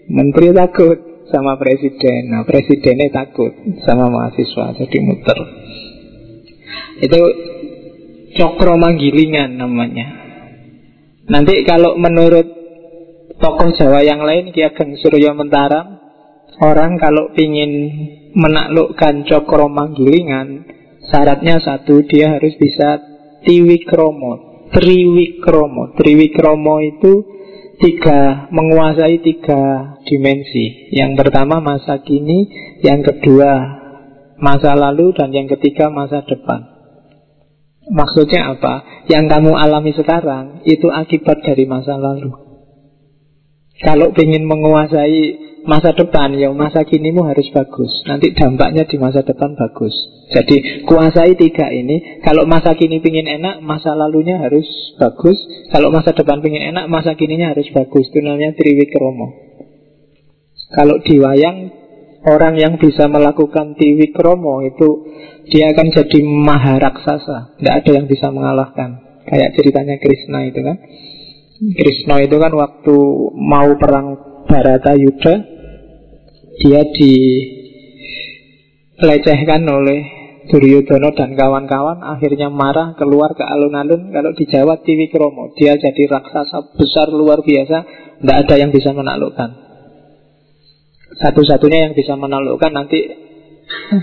menteri 0.08 0.56
takut 0.56 1.28
sama 1.28 1.60
presiden. 1.60 2.32
Nah, 2.32 2.48
presidennya 2.48 3.12
takut 3.12 3.52
sama 3.84 4.08
mahasiswa, 4.08 4.72
jadi 4.80 4.98
muter. 5.04 5.40
Itu 7.04 7.22
cokro 8.40 8.80
manggilingan 8.80 9.60
namanya. 9.60 10.08
Nanti 11.28 11.68
kalau 11.68 12.00
menurut 12.00 12.48
tokoh 13.36 13.76
Jawa 13.76 14.00
yang 14.00 14.24
lain, 14.24 14.56
Ki 14.56 14.64
Ageng 14.64 14.96
Suryo 14.96 15.36
Mentaram, 15.36 16.00
orang 16.64 16.96
kalau 16.96 17.36
ingin 17.36 17.72
menaklukkan 18.32 19.28
cokro 19.28 19.68
manggilingan, 19.68 20.64
syaratnya 21.12 21.60
satu, 21.60 22.00
dia 22.08 22.40
harus 22.40 22.56
bisa 22.56 23.11
tiwikromo. 23.46 24.52
Triwikromo. 24.72 25.98
Triwikromo 26.00 26.76
itu 26.80 27.14
tiga 27.82 28.48
menguasai 28.54 29.20
tiga 29.20 29.62
dimensi. 30.08 30.94
Yang 30.96 31.12
pertama 31.20 31.60
masa 31.60 32.00
kini, 32.06 32.48
yang 32.86 33.04
kedua 33.04 33.82
masa 34.40 34.74
lalu, 34.78 35.12
dan 35.18 35.34
yang 35.36 35.50
ketiga 35.52 35.92
masa 35.92 36.24
depan. 36.24 36.72
Maksudnya 37.92 38.56
apa? 38.56 39.06
Yang 39.10 39.26
kamu 39.28 39.52
alami 39.58 39.92
sekarang 39.92 40.64
itu 40.64 40.88
akibat 40.88 41.44
dari 41.44 41.66
masa 41.68 41.98
lalu. 41.98 42.32
Kalau 43.82 44.14
ingin 44.14 44.46
menguasai 44.46 45.51
masa 45.66 45.94
depan, 45.94 46.34
ya 46.38 46.50
masa 46.54 46.86
kinimu 46.86 47.26
harus 47.28 47.48
bagus. 47.54 47.92
Nanti 48.08 48.34
dampaknya 48.34 48.88
di 48.88 48.98
masa 48.98 49.22
depan 49.22 49.54
bagus. 49.54 49.94
Jadi 50.32 50.88
kuasai 50.88 51.36
tiga 51.36 51.68
ini. 51.70 52.24
Kalau 52.24 52.48
masa 52.48 52.74
kini 52.74 53.04
pingin 53.04 53.28
enak, 53.28 53.60
masa 53.60 53.94
lalunya 53.94 54.40
harus 54.40 54.66
bagus. 54.96 55.36
Kalau 55.70 55.92
masa 55.92 56.16
depan 56.16 56.40
pingin 56.40 56.72
enak, 56.72 56.88
masa 56.88 57.20
kininya 57.20 57.52
harus 57.52 57.68
bagus. 57.76 58.08
Itu 58.10 58.24
namanya 58.24 58.56
triwikromo. 58.56 59.28
Kalau 60.72 61.04
di 61.04 61.20
wayang, 61.20 61.58
orang 62.24 62.56
yang 62.56 62.74
bisa 62.80 63.12
melakukan 63.12 63.76
triwikromo 63.76 64.64
itu 64.64 64.90
dia 65.52 65.76
akan 65.76 65.88
jadi 65.92 66.20
maharaksasa. 66.24 67.60
Tidak 67.60 67.74
ada 67.84 67.92
yang 67.92 68.08
bisa 68.08 68.32
mengalahkan. 68.32 69.22
Kayak 69.28 69.54
ceritanya 69.60 70.00
Krishna 70.00 70.48
itu 70.48 70.64
kan. 70.64 70.78
Krishna 71.62 72.16
itu 72.26 72.36
kan 72.42 72.56
waktu 72.58 72.96
mau 73.38 73.70
perang 73.78 74.31
Barata 74.52 75.00
Yuda, 75.00 75.34
dia 76.60 76.84
dilecehkan 79.00 79.64
oleh 79.64 80.22
Duryudono 80.52 81.16
dan 81.16 81.40
kawan-kawan 81.40 82.04
akhirnya 82.04 82.52
marah 82.52 82.92
keluar 83.00 83.32
ke 83.32 83.48
alun-alun. 83.48 84.12
Kalau 84.12 84.36
di 84.36 84.44
Jawa 84.44 84.84
Tiwi 84.84 85.08
Kromo 85.08 85.56
dia 85.56 85.80
jadi 85.80 86.04
raksasa 86.12 86.76
besar 86.76 87.08
luar 87.16 87.40
biasa. 87.40 87.78
Tidak 88.20 88.38
ada 88.44 88.56
yang 88.60 88.76
bisa 88.76 88.92
menaklukkan. 88.92 89.50
Satu-satunya 91.24 91.88
yang 91.88 91.96
bisa 91.96 92.20
menaklukkan 92.20 92.68
nanti 92.76 93.00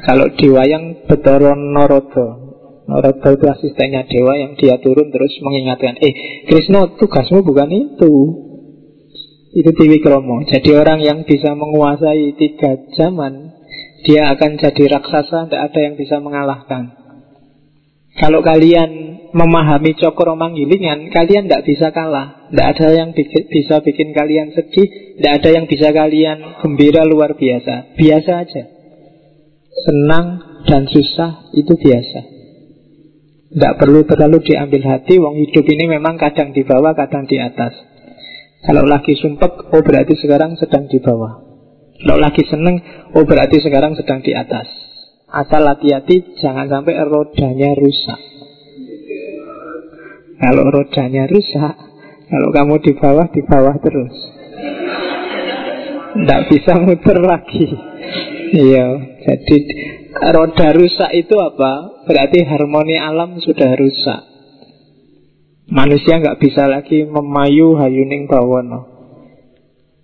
kalau 0.08 0.32
di 0.32 0.48
wayang 0.48 1.04
Betoro 1.04 1.52
Norodo 1.52 2.26
Norodo 2.88 3.28
itu 3.36 3.46
asistennya 3.52 4.08
dewa 4.08 4.40
yang 4.40 4.56
dia 4.56 4.80
turun 4.80 5.12
terus 5.12 5.36
mengingatkan 5.44 6.00
eh 6.00 6.44
Krishna 6.48 6.96
tugasmu 6.96 7.44
bukan 7.44 7.68
itu 7.68 8.12
Itu 9.48 9.72
Kromo. 9.74 10.44
Jadi 10.44 10.70
orang 10.76 11.00
yang 11.00 11.24
bisa 11.24 11.56
menguasai 11.56 12.36
tiga 12.36 12.76
zaman, 12.92 13.56
dia 14.04 14.30
akan 14.36 14.60
jadi 14.60 14.98
raksasa, 14.98 15.48
tidak 15.48 15.62
ada 15.72 15.80
yang 15.80 15.94
bisa 15.96 16.20
mengalahkan. 16.20 16.98
Kalau 18.18 18.42
kalian 18.42 18.90
memahami 19.30 19.94
cokro 19.94 20.34
manggilingan, 20.34 21.14
kalian 21.14 21.46
tidak 21.46 21.64
bisa 21.64 21.94
kalah. 21.94 22.50
Tidak 22.50 22.66
ada 22.66 22.88
yang 22.90 23.10
bisa 23.14 23.78
bikin 23.84 24.10
kalian 24.16 24.56
sedih, 24.56 24.88
tidak 25.20 25.32
ada 25.38 25.48
yang 25.54 25.64
bisa 25.70 25.94
kalian 25.94 26.58
gembira 26.58 27.06
luar 27.06 27.38
biasa. 27.38 27.94
Biasa 27.94 28.30
aja. 28.42 28.64
Senang 29.86 30.26
dan 30.66 30.90
susah 30.90 31.52
itu 31.54 31.78
biasa. 31.78 32.20
Tidak 33.48 33.74
perlu 33.80 34.04
terlalu 34.04 34.44
diambil 34.44 34.82
hati, 34.84 35.16
wong 35.16 35.38
hidup 35.40 35.64
ini 35.64 35.88
memang 35.88 36.20
kadang 36.20 36.52
di 36.52 36.66
bawah, 36.66 36.92
kadang 36.92 37.24
di 37.24 37.38
atas. 37.40 37.72
Kalau 38.58 38.82
lagi 38.82 39.14
sumpek, 39.14 39.70
oh 39.70 39.82
berarti 39.86 40.18
sekarang 40.18 40.58
sedang 40.58 40.90
di 40.90 40.98
bawah. 40.98 41.46
Kalau 41.98 42.18
lagi 42.18 42.42
seneng, 42.46 42.82
oh 43.14 43.22
berarti 43.22 43.62
sekarang 43.62 43.94
sedang 43.94 44.18
di 44.22 44.34
atas. 44.34 44.66
Asal 45.28 45.62
hati-hati, 45.66 46.40
jangan 46.42 46.66
sampai 46.66 46.98
rodanya 47.06 47.70
rusak. 47.78 48.20
Kalau 50.38 50.64
rodanya 50.70 51.26
rusak, 51.26 51.74
kalau 52.30 52.48
kamu 52.54 52.74
di 52.82 52.92
bawah, 52.94 53.26
di 53.30 53.42
bawah 53.46 53.76
terus. 53.78 54.16
Tidak 56.18 56.40
bisa 56.50 56.72
muter 56.82 57.18
lagi. 57.22 57.66
Iya, 58.48 58.86
jadi 59.22 59.58
roda 60.32 60.68
rusak 60.72 61.10
itu 61.14 61.36
apa? 61.36 62.04
Berarti 62.08 62.42
harmoni 62.42 62.96
alam 62.96 63.36
sudah 63.38 63.76
rusak. 63.76 64.37
Manusia 65.68 66.16
nggak 66.16 66.40
bisa 66.40 66.64
lagi 66.64 67.04
memayu 67.04 67.76
hayuning 67.76 68.24
bawono. 68.24 68.88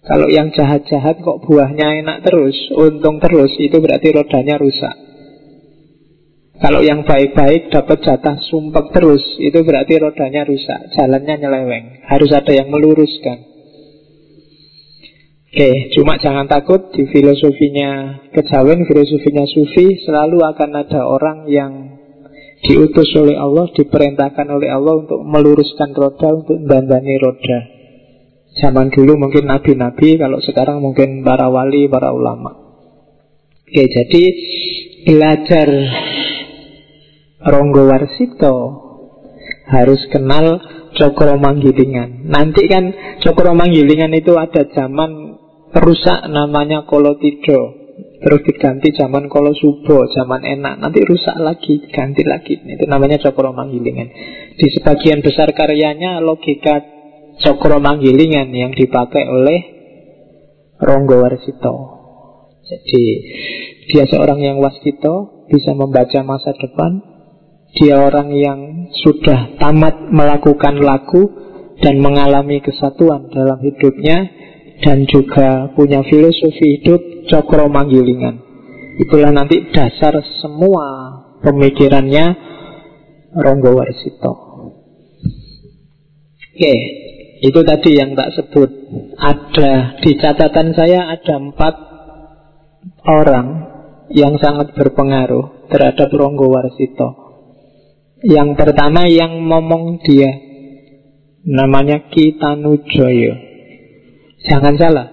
Kalau 0.04 0.28
yang 0.28 0.52
jahat-jahat 0.52 1.24
kok 1.24 1.40
buahnya 1.48 2.04
enak 2.04 2.28
terus, 2.28 2.52
untung 2.76 3.16
terus, 3.24 3.48
itu 3.56 3.80
berarti 3.80 4.12
rodanya 4.12 4.60
rusak. 4.60 4.92
Kalau 6.60 6.84
yang 6.84 7.08
baik-baik 7.08 7.72
dapat 7.72 8.04
jatah 8.04 8.36
sumpah 8.44 8.92
terus, 8.92 9.24
itu 9.40 9.56
berarti 9.64 9.96
rodanya 9.96 10.44
rusak, 10.44 10.92
jalannya 10.92 11.40
nyeleweng. 11.40 12.04
Harus 12.12 12.30
ada 12.36 12.52
yang 12.52 12.68
meluruskan. 12.68 13.38
Oke, 15.54 15.70
cuma 15.96 16.20
jangan 16.20 16.44
takut 16.50 16.92
di 16.92 17.08
filosofinya 17.08 18.20
kejawen, 18.36 18.84
filosofinya 18.84 19.48
sufi, 19.48 20.02
selalu 20.04 20.44
akan 20.44 20.70
ada 20.84 21.00
orang 21.08 21.48
yang 21.48 21.72
diutus 22.64 23.12
oleh 23.20 23.36
Allah, 23.36 23.68
diperintahkan 23.70 24.46
oleh 24.48 24.72
Allah 24.72 25.04
untuk 25.04 25.20
meluruskan 25.20 25.92
roda, 25.92 26.28
untuk 26.32 26.58
dandani 26.64 27.14
roda. 27.20 27.58
Zaman 28.64 28.88
dulu 28.88 29.20
mungkin 29.20 29.50
nabi-nabi, 29.50 30.16
kalau 30.16 30.40
sekarang 30.40 30.80
mungkin 30.80 31.20
para 31.26 31.52
wali, 31.52 31.90
para 31.90 32.14
ulama. 32.14 32.56
Oke, 33.68 33.84
jadi 33.90 34.22
belajar 35.04 35.68
Ronggo 37.44 37.84
Warsito 37.84 38.56
harus 39.68 40.00
kenal 40.08 40.62
Cokro 40.96 41.36
Manggilingan. 41.36 42.30
Nanti 42.30 42.64
kan 42.70 42.94
Cokro 43.20 43.52
Manggilingan 43.52 44.14
itu 44.16 44.32
ada 44.38 44.64
zaman 44.72 45.36
rusak 45.74 46.30
namanya 46.30 46.86
Kolotido. 46.86 47.83
Terus 48.24 48.40
diganti 48.40 48.88
zaman 48.96 49.28
kalau 49.28 49.52
subuh, 49.52 50.08
zaman 50.08 50.48
enak. 50.48 50.80
Nanti 50.80 51.04
rusak 51.04 51.36
lagi, 51.36 51.76
ganti 51.92 52.24
lagi. 52.24 52.56
Itu 52.56 52.88
namanya 52.88 53.20
cokro 53.20 53.52
manggilingan. 53.52 54.08
Di 54.56 54.66
sebagian 54.72 55.20
besar 55.20 55.52
karyanya 55.52 56.24
logika 56.24 56.80
cokro 57.44 57.84
manggilingan 57.84 58.48
Yang 58.48 58.88
dipakai 58.88 59.28
oleh 59.28 59.60
Ronggo 60.80 61.20
Warsito. 61.20 61.74
Jadi 62.64 63.04
dia 63.92 64.08
seorang 64.08 64.40
yang 64.40 64.56
wasito 64.56 65.44
Bisa 65.52 65.76
membaca 65.76 66.24
masa 66.24 66.56
depan. 66.56 67.04
Dia 67.76 68.08
orang 68.08 68.32
yang 68.32 68.88
sudah 69.04 69.60
tamat 69.60 70.00
melakukan 70.08 70.80
laku 70.80 71.28
Dan 71.76 72.00
mengalami 72.00 72.64
kesatuan 72.64 73.28
dalam 73.28 73.60
hidupnya 73.60 74.43
Dan 74.82 75.06
juga 75.06 75.70
punya 75.76 76.02
filosofi 76.02 76.80
hidup 76.80 77.30
cokro 77.30 77.70
manggilingan. 77.70 78.42
Itulah 78.98 79.30
nanti 79.34 79.70
dasar 79.74 80.18
semua 80.42 80.86
pemikirannya 81.42 82.26
Ronggo 83.34 83.74
Warsito. 83.74 84.32
Oke, 86.54 86.74
itu 87.42 87.60
tadi 87.66 87.98
yang 87.98 88.14
tak 88.14 88.30
sebut. 88.38 88.70
Ada 89.18 89.98
di 89.98 90.14
catatan 90.14 90.70
saya 90.78 91.10
ada 91.10 91.34
empat 91.42 91.74
orang 93.10 93.46
yang 94.14 94.38
sangat 94.38 94.72
berpengaruh 94.78 95.66
terhadap 95.66 96.14
Ronggo 96.14 96.46
Warsito. 96.54 97.08
Yang 98.24 98.56
pertama 98.56 99.04
yang 99.10 99.50
ngomong 99.50 100.00
dia 100.06 100.30
namanya 101.44 102.08
Kitanujoyo. 102.08 103.53
Jangan 104.44 104.74
salah, 104.76 105.06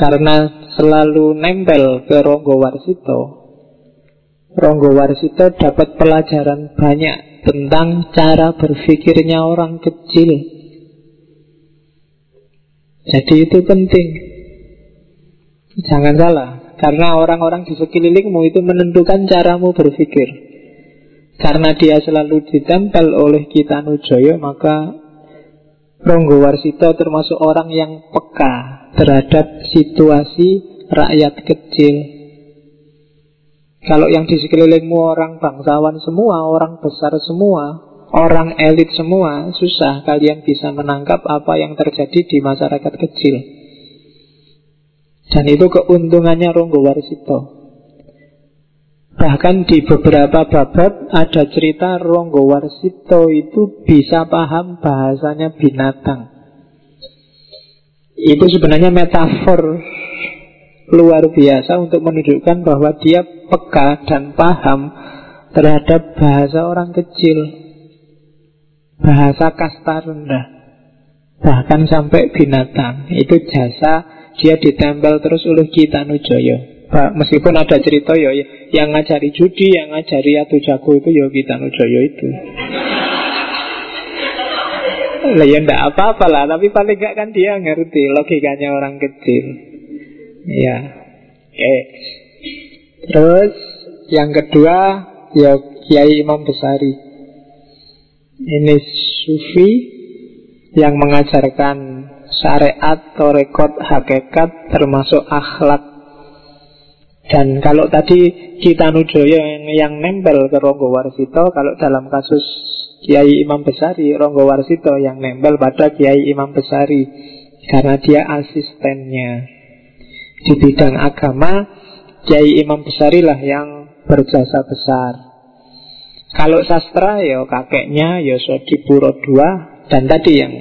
karena 0.00 0.36
selalu 0.76 1.36
nempel 1.36 2.04
ke 2.08 2.16
Ronggo 2.20 2.56
Warsito 2.60 3.46
Ronggo 4.56 4.96
Warsito 4.96 5.52
dapat 5.52 6.00
pelajaran 6.00 6.72
banyak 6.80 7.44
tentang 7.44 8.08
cara 8.16 8.56
berpikirnya 8.56 9.44
orang 9.44 9.84
kecil. 9.84 10.32
Jadi 13.04 13.34
itu 13.44 13.58
penting. 13.68 14.06
Jangan 15.84 16.16
salah. 16.16 16.50
Karena 16.80 17.20
orang-orang 17.20 17.68
di 17.68 17.76
sekelilingmu 17.76 18.40
itu 18.48 18.64
menentukan 18.64 19.28
caramu 19.28 19.76
berpikir. 19.76 20.28
Karena 21.36 21.76
dia 21.76 22.00
selalu 22.00 22.48
ditempel 22.48 23.12
oleh 23.12 23.44
kita 23.52 23.84
Nujoyo 23.84 24.40
Maka 24.40 25.05
Ronggo 26.06 26.38
Warsito 26.38 26.94
termasuk 26.94 27.34
orang 27.42 27.66
yang 27.74 28.14
peka 28.14 28.86
terhadap 28.94 29.66
situasi 29.74 30.62
rakyat 30.86 31.34
kecil. 31.42 31.94
Kalau 33.82 34.06
yang 34.06 34.30
di 34.30 34.38
sekelilingmu 34.38 34.94
orang 34.94 35.42
bangsawan 35.42 35.98
semua, 35.98 36.46
orang 36.46 36.78
besar 36.78 37.10
semua, 37.18 37.82
orang 38.14 38.54
elit 38.54 38.94
semua, 38.94 39.50
susah 39.50 40.06
kalian 40.06 40.46
bisa 40.46 40.70
menangkap 40.70 41.26
apa 41.26 41.58
yang 41.58 41.74
terjadi 41.74 42.22
di 42.22 42.38
masyarakat 42.38 42.94
kecil. 43.02 43.34
Dan 45.26 45.44
itu 45.50 45.66
keuntungannya 45.66 46.54
Ronggo 46.54 46.86
Warsito. 46.86 47.55
Bahkan 49.16 49.64
di 49.64 49.80
beberapa 49.80 50.44
babab 50.44 51.08
ada 51.08 51.42
cerita 51.48 51.96
Ronggo 51.96 52.44
Warsito 52.52 53.32
itu 53.32 53.80
bisa 53.88 54.28
paham 54.28 54.76
bahasanya 54.76 55.56
binatang. 55.56 56.36
Itu 58.12 58.44
sebenarnya 58.44 58.92
metafor 58.92 59.80
luar 60.92 61.32
biasa 61.32 61.80
untuk 61.80 62.04
menunjukkan 62.04 62.60
bahwa 62.60 63.00
dia 63.00 63.24
peka 63.24 64.04
dan 64.04 64.36
paham 64.36 64.92
terhadap 65.56 66.12
bahasa 66.20 66.68
orang 66.68 66.92
kecil, 66.92 67.38
bahasa 69.00 69.48
kasta 69.56 70.12
rendah, 70.12 70.44
bahkan 71.40 71.88
sampai 71.88 72.36
binatang. 72.36 73.08
Itu 73.16 73.40
jasa 73.48 74.04
dia 74.36 74.60
ditempel 74.60 75.24
terus 75.24 75.40
oleh 75.48 75.72
kita 75.72 76.04
Nujoyo. 76.04 76.75
Meskipun 76.86 77.54
ada 77.58 77.76
cerita 77.82 78.14
ya, 78.14 78.30
yang 78.70 78.94
ngajari 78.94 79.34
judi, 79.34 79.74
yang 79.74 79.90
ngajari 79.90 80.38
atu 80.38 80.56
jago 80.62 80.94
itu 80.94 81.10
ya 81.10 81.26
kita 81.26 81.58
Nujoyo 81.58 82.00
itu. 82.06 82.28
Lah 85.26 85.46
ya 85.50 85.58
ndak 85.58 85.82
apa-apa 85.92 86.26
lah, 86.30 86.44
tapi 86.46 86.70
paling 86.70 86.94
gak 86.94 87.18
kan 87.18 87.34
dia 87.34 87.58
ngerti 87.58 88.06
logikanya 88.14 88.70
orang 88.70 89.02
kecil. 89.02 89.44
Ya. 90.46 90.78
Oke. 91.50 91.76
Terus 93.10 93.54
yang 94.14 94.30
kedua 94.30 94.78
ya 95.34 95.58
Kiai 95.90 96.22
Imam 96.22 96.46
Besari. 96.46 96.94
Ini 98.36 98.76
sufi 99.26 99.70
yang 100.78 100.94
mengajarkan 101.00 101.76
syariat, 102.30 103.16
torekot, 103.18 103.80
hakikat 103.80 104.70
termasuk 104.70 105.24
akhlak 105.26 105.95
dan 107.26 107.58
kalau 107.58 107.90
tadi 107.90 108.54
kita 108.62 108.94
nujoyo 108.94 109.34
yang, 109.34 109.66
yang 109.66 109.94
nempel 109.98 110.46
ke 110.46 110.62
Ronggo 110.62 110.94
Warsito 110.94 111.50
Kalau 111.50 111.74
dalam 111.74 112.06
kasus 112.06 112.42
Kiai 113.02 113.42
Imam 113.42 113.66
Besari, 113.66 114.14
Ronggo 114.14 114.46
Warsito 114.46 114.94
yang 114.98 115.18
nempel 115.18 115.58
pada 115.58 115.90
Kiai 115.90 116.30
Imam 116.30 116.54
Besari 116.54 117.34
karena 117.66 117.98
dia 117.98 118.22
asistennya 118.30 119.42
di 120.46 120.54
bidang 120.54 120.94
agama. 120.94 121.66
Kiai 122.26 122.58
Imam 122.62 122.82
Besari 122.82 123.22
lah 123.22 123.38
yang 123.38 124.02
berjasa 124.06 124.62
besar. 124.66 125.14
Kalau 126.34 126.62
sastra 126.66 127.22
ya 127.22 127.46
kakeknya 127.46 128.22
ya 128.22 128.38
Sodipuro 128.42 129.14
II 129.22 129.38
dan 129.86 130.10
tadi 130.10 130.32
yang 130.34 130.54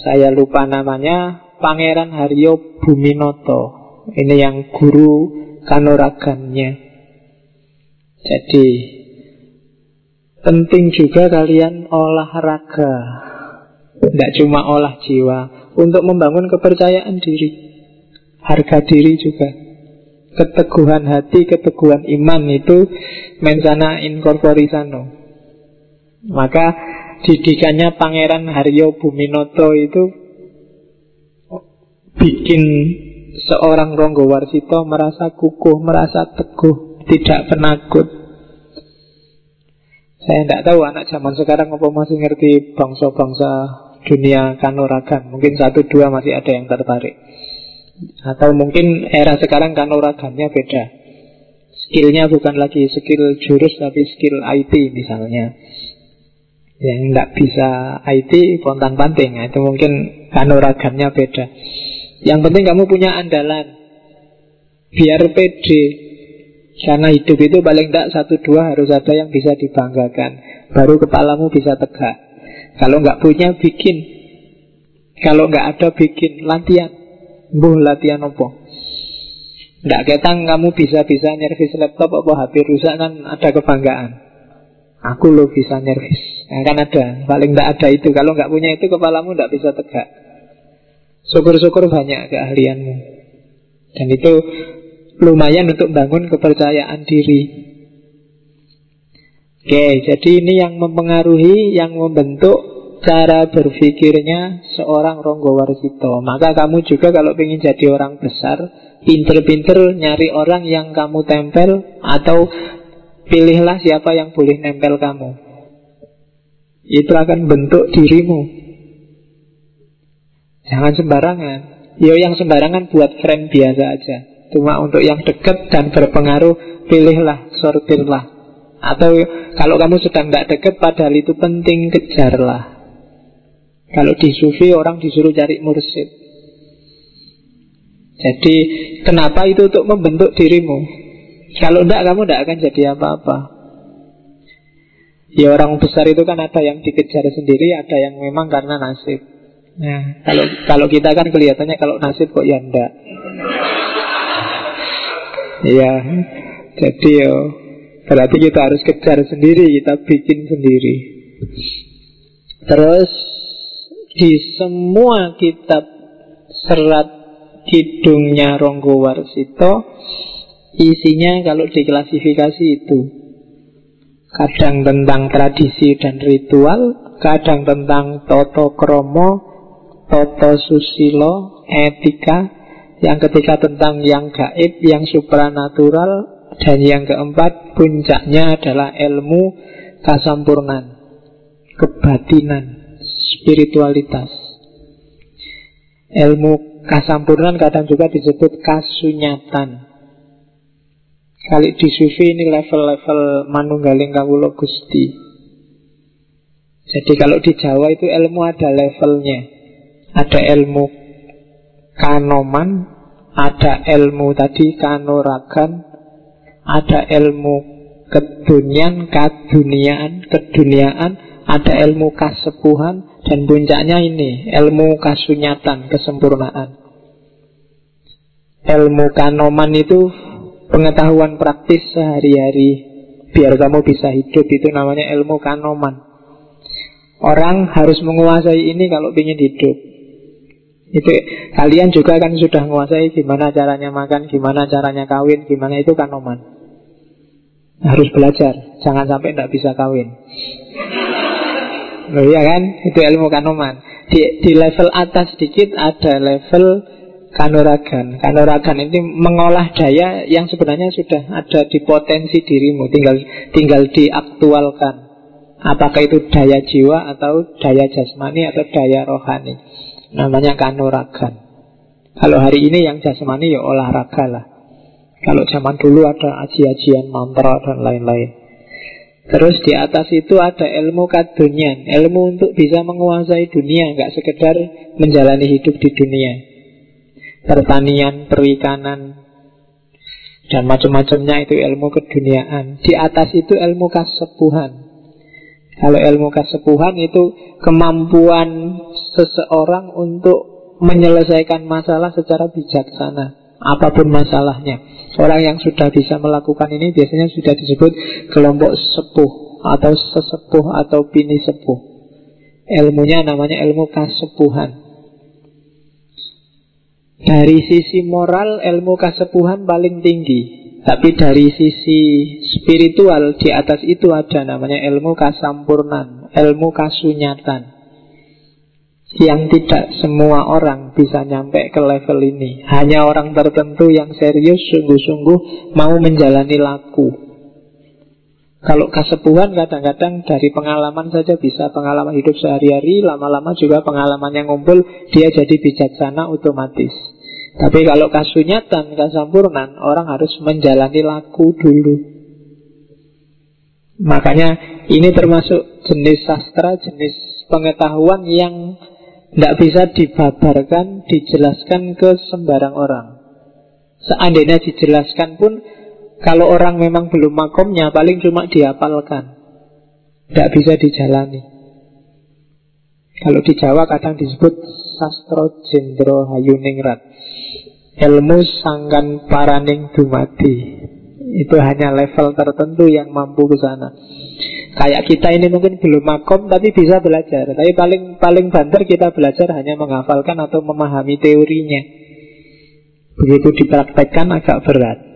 saya 0.00 0.32
lupa 0.32 0.64
namanya 0.64 1.44
Pangeran 1.60 2.16
Haryo 2.16 2.80
Buminoto. 2.80 3.80
Ini 4.16 4.36
yang 4.40 4.56
guru 4.72 5.39
kanuragannya. 5.64 6.70
Jadi 8.20 8.66
penting 10.44 10.92
juga 10.92 11.32
kalian 11.32 11.88
olahraga. 11.88 13.28
Tidak 14.00 14.30
cuma 14.40 14.64
olah 14.64 14.96
jiwa 15.04 15.38
Untuk 15.76 16.00
membangun 16.08 16.48
kepercayaan 16.48 17.20
diri 17.20 17.48
Harga 18.40 18.80
diri 18.80 19.20
juga 19.20 19.48
Keteguhan 20.30 21.04
hati, 21.04 21.44
keteguhan 21.44 22.08
iman 22.08 22.42
itu 22.48 22.88
Mensana 23.44 24.00
incorporisano 24.00 25.12
Maka 26.24 26.66
didikannya 27.28 28.00
Pangeran 28.00 28.48
Haryo 28.48 28.96
Buminoto 28.96 29.76
itu 29.76 30.02
Bikin 32.16 32.62
seorang 33.46 33.94
Ronggo 33.94 34.26
Warsito 34.26 34.82
merasa 34.86 35.30
kukuh, 35.34 35.78
merasa 35.82 36.30
teguh, 36.34 37.04
tidak 37.06 37.50
penakut. 37.50 38.06
Saya 40.20 40.44
tidak 40.44 40.62
tahu 40.68 40.84
anak 40.84 41.08
zaman 41.08 41.32
sekarang 41.32 41.72
apa 41.72 41.88
masih 41.88 42.20
ngerti 42.20 42.76
bangsa-bangsa 42.76 43.50
dunia 44.04 44.60
kanuragan. 44.60 45.32
Mungkin 45.32 45.56
satu 45.56 45.86
dua 45.88 46.12
masih 46.12 46.36
ada 46.36 46.50
yang 46.52 46.68
tertarik. 46.68 47.16
Atau 48.24 48.52
mungkin 48.56 49.08
era 49.08 49.36
sekarang 49.40 49.72
kanuragannya 49.72 50.48
beda. 50.52 50.84
Skillnya 51.88 52.28
bukan 52.28 52.54
lagi 52.60 52.86
skill 52.92 53.40
jurus 53.40 53.74
tapi 53.80 54.06
skill 54.06 54.44
IT 54.44 54.72
misalnya. 54.92 55.56
Yang 56.80 57.00
tidak 57.12 57.28
bisa 57.36 57.68
IT 58.08 58.32
pontang 58.64 58.96
panting. 58.96 59.36
Nah, 59.36 59.52
itu 59.52 59.60
mungkin 59.60 59.92
kanuragannya 60.32 61.12
beda. 61.12 61.44
Yang 62.20 62.40
penting 62.48 62.64
kamu 62.68 62.82
punya 62.84 63.16
andalan. 63.16 63.66
Biar 64.92 65.20
pede. 65.32 65.82
Karena 66.80 67.12
hidup 67.12 67.36
itu 67.36 67.60
paling 67.60 67.92
tidak 67.92 68.08
satu 68.12 68.40
dua 68.40 68.72
harus 68.72 68.88
ada 68.88 69.12
yang 69.12 69.28
bisa 69.28 69.52
dibanggakan. 69.56 70.40
Baru 70.72 70.96
kepalamu 70.96 71.52
bisa 71.52 71.76
tegak. 71.76 72.16
Kalau 72.80 73.04
nggak 73.04 73.20
punya 73.20 73.56
bikin. 73.56 73.96
Kalau 75.20 75.48
nggak 75.48 75.76
ada 75.76 75.88
bikin. 75.92 76.44
Latihan. 76.44 76.92
Buh 77.50 77.76
latihan 77.76 78.22
apa? 78.24 78.46
Nggak 79.80 80.02
ketang 80.06 80.44
kamu 80.44 80.76
bisa-bisa 80.76 81.34
nyervis 81.34 81.72
laptop 81.80 82.12
apa 82.20 82.32
HP 82.46 82.54
rusak 82.68 82.94
kan 83.00 83.12
ada 83.26 83.48
kebanggaan. 83.48 84.10
Aku 85.16 85.32
lo 85.32 85.48
bisa 85.48 85.80
nyervis. 85.80 86.20
Nah, 86.52 86.60
Kan 86.68 86.76
ada, 86.76 87.04
paling 87.24 87.56
tidak 87.56 87.68
ada 87.78 87.88
itu. 87.88 88.08
Kalau 88.12 88.36
nggak 88.36 88.52
punya 88.52 88.76
itu 88.76 88.92
kepalamu 88.92 89.32
nggak 89.32 89.48
bisa 89.48 89.72
tegak 89.72 90.19
Syukur-syukur 91.30 91.86
banyak 91.86 92.30
keahlianmu. 92.30 92.94
Dan 93.94 94.06
itu 94.10 94.32
lumayan 95.22 95.70
untuk 95.70 95.90
bangun 95.94 96.26
kepercayaan 96.30 97.06
diri. 97.06 97.40
Oke, 99.60 99.86
jadi 100.02 100.30
ini 100.40 100.54
yang 100.58 100.80
mempengaruhi, 100.80 101.76
yang 101.76 101.94
membentuk 101.94 102.58
cara 103.00 103.48
berpikirnya 103.48 104.60
seorang 104.76 105.24
Ronggo 105.24 105.56
Warsito 105.56 106.20
Maka 106.20 106.52
kamu 106.52 106.84
juga 106.84 107.08
kalau 107.08 107.32
ingin 107.32 107.64
jadi 107.64 107.96
orang 107.96 108.20
besar 108.20 108.60
Pinter-pinter 109.08 109.96
nyari 109.96 110.28
orang 110.28 110.68
yang 110.68 110.92
kamu 110.92 111.24
tempel 111.24 111.80
Atau 112.04 112.52
pilihlah 113.30 113.78
siapa 113.78 114.10
yang 114.12 114.34
boleh 114.34 114.58
nempel 114.58 114.98
kamu. 114.98 115.30
Itu 116.82 117.14
akan 117.14 117.46
bentuk 117.46 117.94
dirimu 117.94 118.59
Jangan 120.70 120.92
sembarangan. 120.94 121.58
Yo 121.98 122.14
yang 122.16 122.38
sembarangan 122.38 122.88
buat 122.94 123.18
friend 123.18 123.50
biasa 123.50 123.82
aja. 123.84 124.16
Cuma 124.54 124.78
untuk 124.82 125.02
yang 125.02 125.20
dekat 125.22 125.68
dan 125.68 125.90
berpengaruh, 125.90 126.86
pilihlah, 126.86 127.50
sortirlah. 127.58 128.24
Atau 128.80 129.12
kalau 129.58 129.76
kamu 129.76 130.00
sedang 130.00 130.32
tidak 130.32 130.48
dekat, 130.56 130.74
padahal 130.80 131.12
itu 131.12 131.36
penting, 131.36 131.92
kejarlah. 131.92 132.80
Kalau 133.90 134.14
di 134.16 134.30
sufi 134.32 134.70
orang 134.70 135.02
disuruh 135.02 135.34
cari 135.34 135.58
mursid. 135.58 136.08
Jadi 138.20 138.56
kenapa 139.02 139.48
itu 139.50 139.66
untuk 139.66 139.84
membentuk 139.84 140.30
dirimu? 140.38 140.78
Kalau 141.58 141.82
tidak 141.82 142.02
kamu 142.06 142.20
tidak 142.24 142.40
akan 142.46 142.56
jadi 142.62 142.82
apa-apa. 142.94 143.38
Ya 145.30 145.54
orang 145.54 145.78
besar 145.78 146.06
itu 146.10 146.22
kan 146.26 146.38
ada 146.38 146.60
yang 146.62 146.82
dikejar 146.82 147.22
sendiri, 147.30 147.74
ada 147.74 147.96
yang 147.98 148.18
memang 148.18 148.50
karena 148.50 148.78
nasib. 148.78 149.39
Nah, 149.80 150.20
kalau 150.28 150.44
kalau 150.68 150.86
kita 150.92 151.16
kan 151.16 151.32
kelihatannya 151.32 151.76
kalau 151.80 151.96
nasib 151.96 152.28
kok 152.28 152.44
ya 152.44 152.60
enggak. 152.60 152.90
Iya. 155.64 155.94
Jadi 156.76 157.10
yo 157.20 157.34
berarti 158.04 158.36
kita 158.36 158.60
harus 158.60 158.80
kejar 158.84 159.24
sendiri, 159.24 159.64
kita 159.80 160.04
bikin 160.04 160.38
sendiri. 160.48 160.94
Terus 162.68 163.10
di 164.20 164.36
semua 164.60 165.40
kitab 165.40 165.88
serat 166.68 167.08
hidungnya 167.64 168.60
Ronggo 168.60 169.00
Warsito 169.00 169.96
isinya 170.76 171.40
kalau 171.40 171.64
diklasifikasi 171.72 172.64
itu 172.84 173.00
kadang 174.30 174.86
tentang 174.86 175.26
tradisi 175.26 175.98
dan 175.98 176.22
ritual, 176.22 177.16
kadang 177.18 177.66
tentang 177.66 178.24
toto 178.30 178.78
kromo, 178.78 179.49
Toto 180.10 180.58
Susilo, 180.58 181.64
etika 181.70 182.50
Yang 182.98 183.30
ketiga 183.30 183.62
tentang 183.62 184.02
yang 184.02 184.34
gaib, 184.34 184.82
yang 184.82 185.06
supranatural 185.06 186.26
Dan 186.58 186.82
yang 186.82 187.06
keempat 187.06 187.78
puncaknya 187.78 188.58
adalah 188.58 188.90
ilmu 188.90 189.54
kasampurnan 190.02 190.98
Kebatinan, 191.78 192.98
spiritualitas. 193.40 194.28
Ilmu 196.12 196.84
kasampurnan 196.84 197.56
kadang 197.56 197.88
juga 197.88 198.12
disebut 198.12 198.60
kasunyatan. 198.60 199.88
Kali 201.40 201.72
di 201.80 201.88
sufi 201.88 202.36
ini 202.36 202.52
level-level 202.52 203.48
manunggaling 203.48 204.12
kawulo 204.12 204.52
gusti. 204.52 205.08
Jadi 206.84 207.12
kalau 207.16 207.40
di 207.40 207.56
Jawa 207.56 207.96
itu 207.96 208.04
ilmu 208.04 208.44
ada 208.44 208.68
levelnya 208.68 209.59
ada 210.14 210.40
ilmu 210.58 210.84
kanoman, 211.94 212.68
ada 213.36 213.84
ilmu 213.86 214.34
tadi 214.34 214.74
kanoragan, 214.80 215.86
ada 216.66 217.06
ilmu 217.06 217.56
kedunian, 218.10 219.06
kaduniaan, 219.06 220.26
keduniaan, 220.26 221.12
ada 221.46 221.72
ilmu 221.86 222.10
kasepuhan, 222.14 223.22
dan 223.22 223.38
puncaknya 223.46 224.02
ini, 224.02 224.50
ilmu 224.50 224.98
kasunyatan, 224.98 225.86
kesempurnaan. 225.88 226.78
Ilmu 228.60 229.06
kanoman 229.16 229.72
itu 229.72 230.10
pengetahuan 230.68 231.40
praktis 231.40 231.80
sehari-hari 231.96 232.90
biar 233.30 233.56
kamu 233.56 233.82
bisa 233.86 234.10
hidup 234.10 234.46
itu 234.46 234.68
namanya 234.74 235.10
ilmu 235.16 235.38
kanoman. 235.38 236.02
Orang 237.20 237.68
harus 237.72 238.00
menguasai 238.00 238.72
ini 238.74 238.88
kalau 238.88 239.12
ingin 239.12 239.38
hidup. 239.38 239.89
Itu 240.90 241.12
kalian 241.54 241.94
juga 241.94 242.18
kan 242.18 242.34
sudah 242.34 242.66
menguasai 242.66 243.14
gimana 243.14 243.54
caranya 243.54 243.94
makan, 243.94 244.26
gimana 244.26 244.66
caranya 244.66 245.06
kawin, 245.06 245.46
gimana 245.46 245.78
itu 245.78 245.94
kan 245.94 246.10
oman. 246.10 246.38
Harus 247.80 248.10
belajar, 248.12 248.52
jangan 248.82 249.06
sampai 249.06 249.32
tidak 249.32 249.54
bisa 249.54 249.72
kawin. 249.78 250.12
Oh 252.10 252.26
iya 252.26 252.42
kan, 252.42 252.62
itu 252.90 252.98
ilmu 252.98 253.30
kanoman. 253.30 253.86
Di, 254.10 254.42
di 254.42 254.52
level 254.58 254.90
atas 254.90 255.38
sedikit 255.38 255.78
ada 255.78 256.18
level 256.18 256.82
kanoragan. 257.30 258.18
Kanoragan 258.18 258.76
ini 258.82 258.98
mengolah 258.98 259.70
daya 259.70 260.26
yang 260.26 260.50
sebenarnya 260.50 260.90
sudah 260.90 261.30
ada 261.30 261.70
di 261.70 261.78
potensi 261.86 262.42
dirimu, 262.42 262.90
tinggal 262.90 263.16
tinggal 263.54 263.86
diaktualkan. 263.94 264.94
Apakah 265.60 266.02
itu 266.02 266.26
daya 266.34 266.58
jiwa 266.66 267.14
atau 267.14 267.54
daya 267.62 267.86
jasmani 267.86 268.48
atau 268.50 268.64
daya 268.66 269.06
rohani. 269.06 269.54
Namanya 270.10 270.58
kanuragan. 270.58 271.50
Kalau 272.18 272.42
hari 272.42 272.66
ini 272.66 272.82
yang 272.82 272.98
jasmani 272.98 273.54
ya 273.54 273.62
olahraga 273.62 274.26
lah. 274.26 274.44
Kalau 275.20 275.46
zaman 275.46 275.76
dulu 275.78 276.08
ada 276.08 276.42
aji-ajian 276.48 277.12
mantra 277.12 277.60
dan 277.62 277.78
lain-lain. 277.84 278.40
Terus 279.30 279.62
di 279.62 279.72
atas 279.78 280.10
itu 280.10 280.42
ada 280.42 280.66
ilmu 280.66 281.06
kadunian 281.06 281.86
Ilmu 281.86 282.34
untuk 282.34 282.50
bisa 282.50 282.82
menguasai 282.82 283.46
dunia 283.46 283.94
Nggak 283.94 284.10
sekedar 284.18 284.56
menjalani 284.98 285.46
hidup 285.46 285.78
di 285.78 285.90
dunia. 285.94 286.32
Pertanian, 287.46 288.26
perikanan 288.26 289.22
Dan 290.50 290.66
macam-macamnya 290.66 291.46
itu 291.46 291.54
ilmu 291.54 291.94
keduniaan. 291.94 292.82
Di 292.82 292.98
atas 292.98 293.30
itu 293.38 293.54
ilmu 293.54 293.86
kasepuhan. 293.86 294.90
Kalau 295.78 295.96
ilmu 295.96 296.28
kesepuhan 296.34 296.98
itu 296.98 297.54
kemampuan 297.62 298.48
seseorang 299.14 299.92
untuk 299.94 300.60
menyelesaikan 300.80 301.68
masalah 301.68 302.10
secara 302.16 302.48
bijaksana 302.48 303.40
apa 303.60 303.92
pun 303.92 304.08
masalahnya. 304.08 304.80
Orang 305.20 305.44
yang 305.44 305.56
sudah 305.60 305.92
bisa 305.92 306.16
melakukan 306.16 306.72
ini 306.72 306.96
biasanya 306.96 307.28
sudah 307.28 307.52
disebut 307.52 307.92
kelompok 308.32 308.72
sepuh 308.72 309.30
atau 309.60 309.92
sesepuh 309.92 310.66
atau 310.80 311.12
bini 311.12 311.36
sepuh. 311.44 311.78
Ilmunya 312.70 313.20
namanya 313.20 313.60
ilmu 313.68 313.92
kasepuhan. 313.92 314.80
Dari 317.20 317.58
sisi 317.68 318.00
moral 318.00 318.64
ilmu 318.64 318.96
kasepuhan 318.96 319.68
paling 319.68 320.00
tinggi 320.00 320.40
Tapi 320.80 321.12
dari 321.12 321.52
sisi 321.52 322.00
spiritual 322.48 323.36
di 323.36 323.52
atas 323.52 323.84
itu 323.84 324.08
ada 324.08 324.40
namanya 324.48 324.80
ilmu 324.88 325.12
kasampurnan 325.12 326.32
Ilmu 326.32 326.72
kasunyatan 326.72 327.79
Yang 329.10 329.40
tidak 329.58 329.90
semua 329.98 330.46
orang 330.46 330.94
bisa 330.94 331.26
nyampe 331.26 331.74
ke 331.74 331.80
level 331.82 332.18
ini 332.22 332.62
Hanya 332.62 333.02
orang 333.02 333.34
tertentu 333.34 333.90
yang 333.90 334.14
serius 334.14 334.62
sungguh-sungguh 334.70 335.38
mau 335.74 335.98
menjalani 335.98 336.54
laku 336.54 337.30
kalau 338.60 338.92
kasepuhan 338.92 339.56
kadang-kadang 339.56 340.20
dari 340.20 340.52
pengalaman 340.52 341.08
saja 341.08 341.40
bisa 341.40 341.72
pengalaman 341.72 342.12
hidup 342.12 342.36
sehari-hari, 342.36 343.00
lama-lama 343.00 343.56
juga 343.56 343.80
pengalaman 343.80 344.36
yang 344.36 344.52
ngumpul, 344.52 344.84
dia 345.08 345.32
jadi 345.32 345.48
bijaksana 345.48 346.28
otomatis. 346.28 346.92
Tapi 347.56 347.88
kalau 347.88 348.12
kasunyatan, 348.12 349.00
kasampurnan, 349.00 349.80
orang 349.80 350.12
harus 350.12 350.36
menjalani 350.44 351.00
laku 351.00 351.56
dulu. 351.56 351.96
Makanya 354.04 354.48
ini 354.92 355.08
termasuk 355.08 355.88
jenis 355.88 356.28
sastra, 356.28 356.76
jenis 356.76 357.16
pengetahuan 357.48 358.28
yang 358.28 358.76
tidak 359.30 359.54
bisa 359.62 359.82
dibabarkan, 359.94 361.06
dijelaskan 361.06 361.94
ke 361.94 362.18
sembarang 362.30 362.74
orang. 362.74 363.06
Seandainya 364.02 364.58
dijelaskan 364.58 365.38
pun 365.38 365.62
kalau 366.20 366.50
orang 366.50 366.76
memang 366.76 367.08
belum 367.08 367.32
makomnya 367.32 367.94
Paling 367.94 368.18
cuma 368.20 368.50
dihafalkan. 368.50 369.38
Tidak 370.30 370.48
bisa 370.50 370.72
dijalani. 370.76 371.42
Kalau 373.20 373.40
di 373.44 373.52
Jawa 373.54 373.84
kadang 373.86 374.16
disebut 374.16 374.54
Sastro 374.98 375.62
Jendro 375.68 376.26
Hayuningrat. 376.34 377.00
Ilmu 378.00 378.38
sangkan 378.64 379.28
paraning 379.28 379.92
dumati 379.92 380.56
Itu 381.36 381.60
hanya 381.60 381.92
level 381.92 382.32
tertentu 382.32 382.88
yang 382.88 383.12
mampu 383.12 383.44
ke 383.44 383.60
sana 383.60 383.92
Kayak 384.70 385.02
kita 385.10 385.34
ini 385.34 385.50
mungkin 385.50 385.82
belum 385.82 386.04
makom 386.06 386.46
tapi 386.46 386.70
bisa 386.70 387.02
belajar. 387.02 387.50
Tapi 387.52 387.70
paling 387.74 388.22
paling 388.22 388.46
banter 388.54 388.86
kita 388.86 389.10
belajar 389.10 389.50
hanya 389.58 389.74
menghafalkan 389.74 390.38
atau 390.38 390.62
memahami 390.62 391.18
teorinya. 391.18 391.82
Begitu 393.18 393.66
dipraktekkan 393.66 394.30
agak 394.30 394.62
berat. 394.64 395.10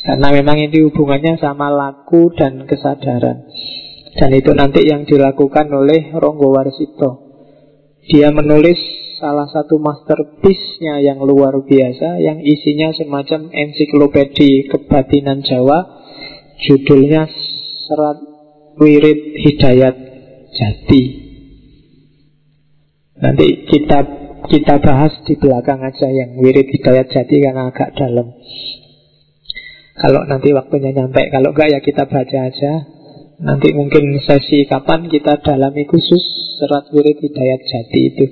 Karena 0.00 0.32
memang 0.32 0.56
ini 0.56 0.80
hubungannya 0.88 1.36
sama 1.36 1.68
laku 1.68 2.32
dan 2.32 2.64
kesadaran 2.64 3.44
Dan 4.16 4.30
itu 4.32 4.56
nanti 4.56 4.88
yang 4.88 5.04
dilakukan 5.04 5.68
oleh 5.68 6.16
Ronggo 6.16 6.56
Warsito 6.56 7.10
Dia 8.08 8.32
menulis 8.32 8.80
salah 9.20 9.44
satu 9.44 9.76
masterpiece-nya 9.76 11.04
yang 11.04 11.20
luar 11.20 11.52
biasa 11.60 12.16
Yang 12.16 12.38
isinya 12.48 12.96
semacam 12.96 13.52
ensiklopedi 13.52 14.72
kebatinan 14.72 15.44
Jawa 15.44 16.08
Judulnya 16.64 17.28
Serat 17.84 18.29
Wirid 18.80 19.20
Hidayat 19.36 19.96
Jati. 20.56 21.02
Nanti 23.20 23.46
kita 23.68 23.98
kita 24.48 24.74
bahas 24.80 25.12
di 25.28 25.36
belakang 25.36 25.84
aja 25.84 26.08
yang 26.08 26.40
Wirid 26.40 26.72
Hidayat 26.72 27.12
Jati 27.12 27.36
karena 27.44 27.68
agak 27.68 27.92
dalam. 27.92 28.32
Kalau 30.00 30.24
nanti 30.24 30.48
waktunya 30.56 30.96
nyampe 30.96 31.28
Kalau 31.28 31.52
enggak 31.52 31.76
ya 31.76 31.80
kita 31.84 32.08
baca 32.08 32.38
aja. 32.48 32.72
Nanti 33.40 33.72
mungkin 33.72 34.20
sesi 34.20 34.64
kapan 34.64 35.08
kita 35.12 35.40
dalami 35.44 35.84
khusus 35.84 36.40
Serat 36.60 36.92
wirid 36.92 37.16
hidayat 37.24 37.60
jati 37.64 38.00
itu. 38.12 38.24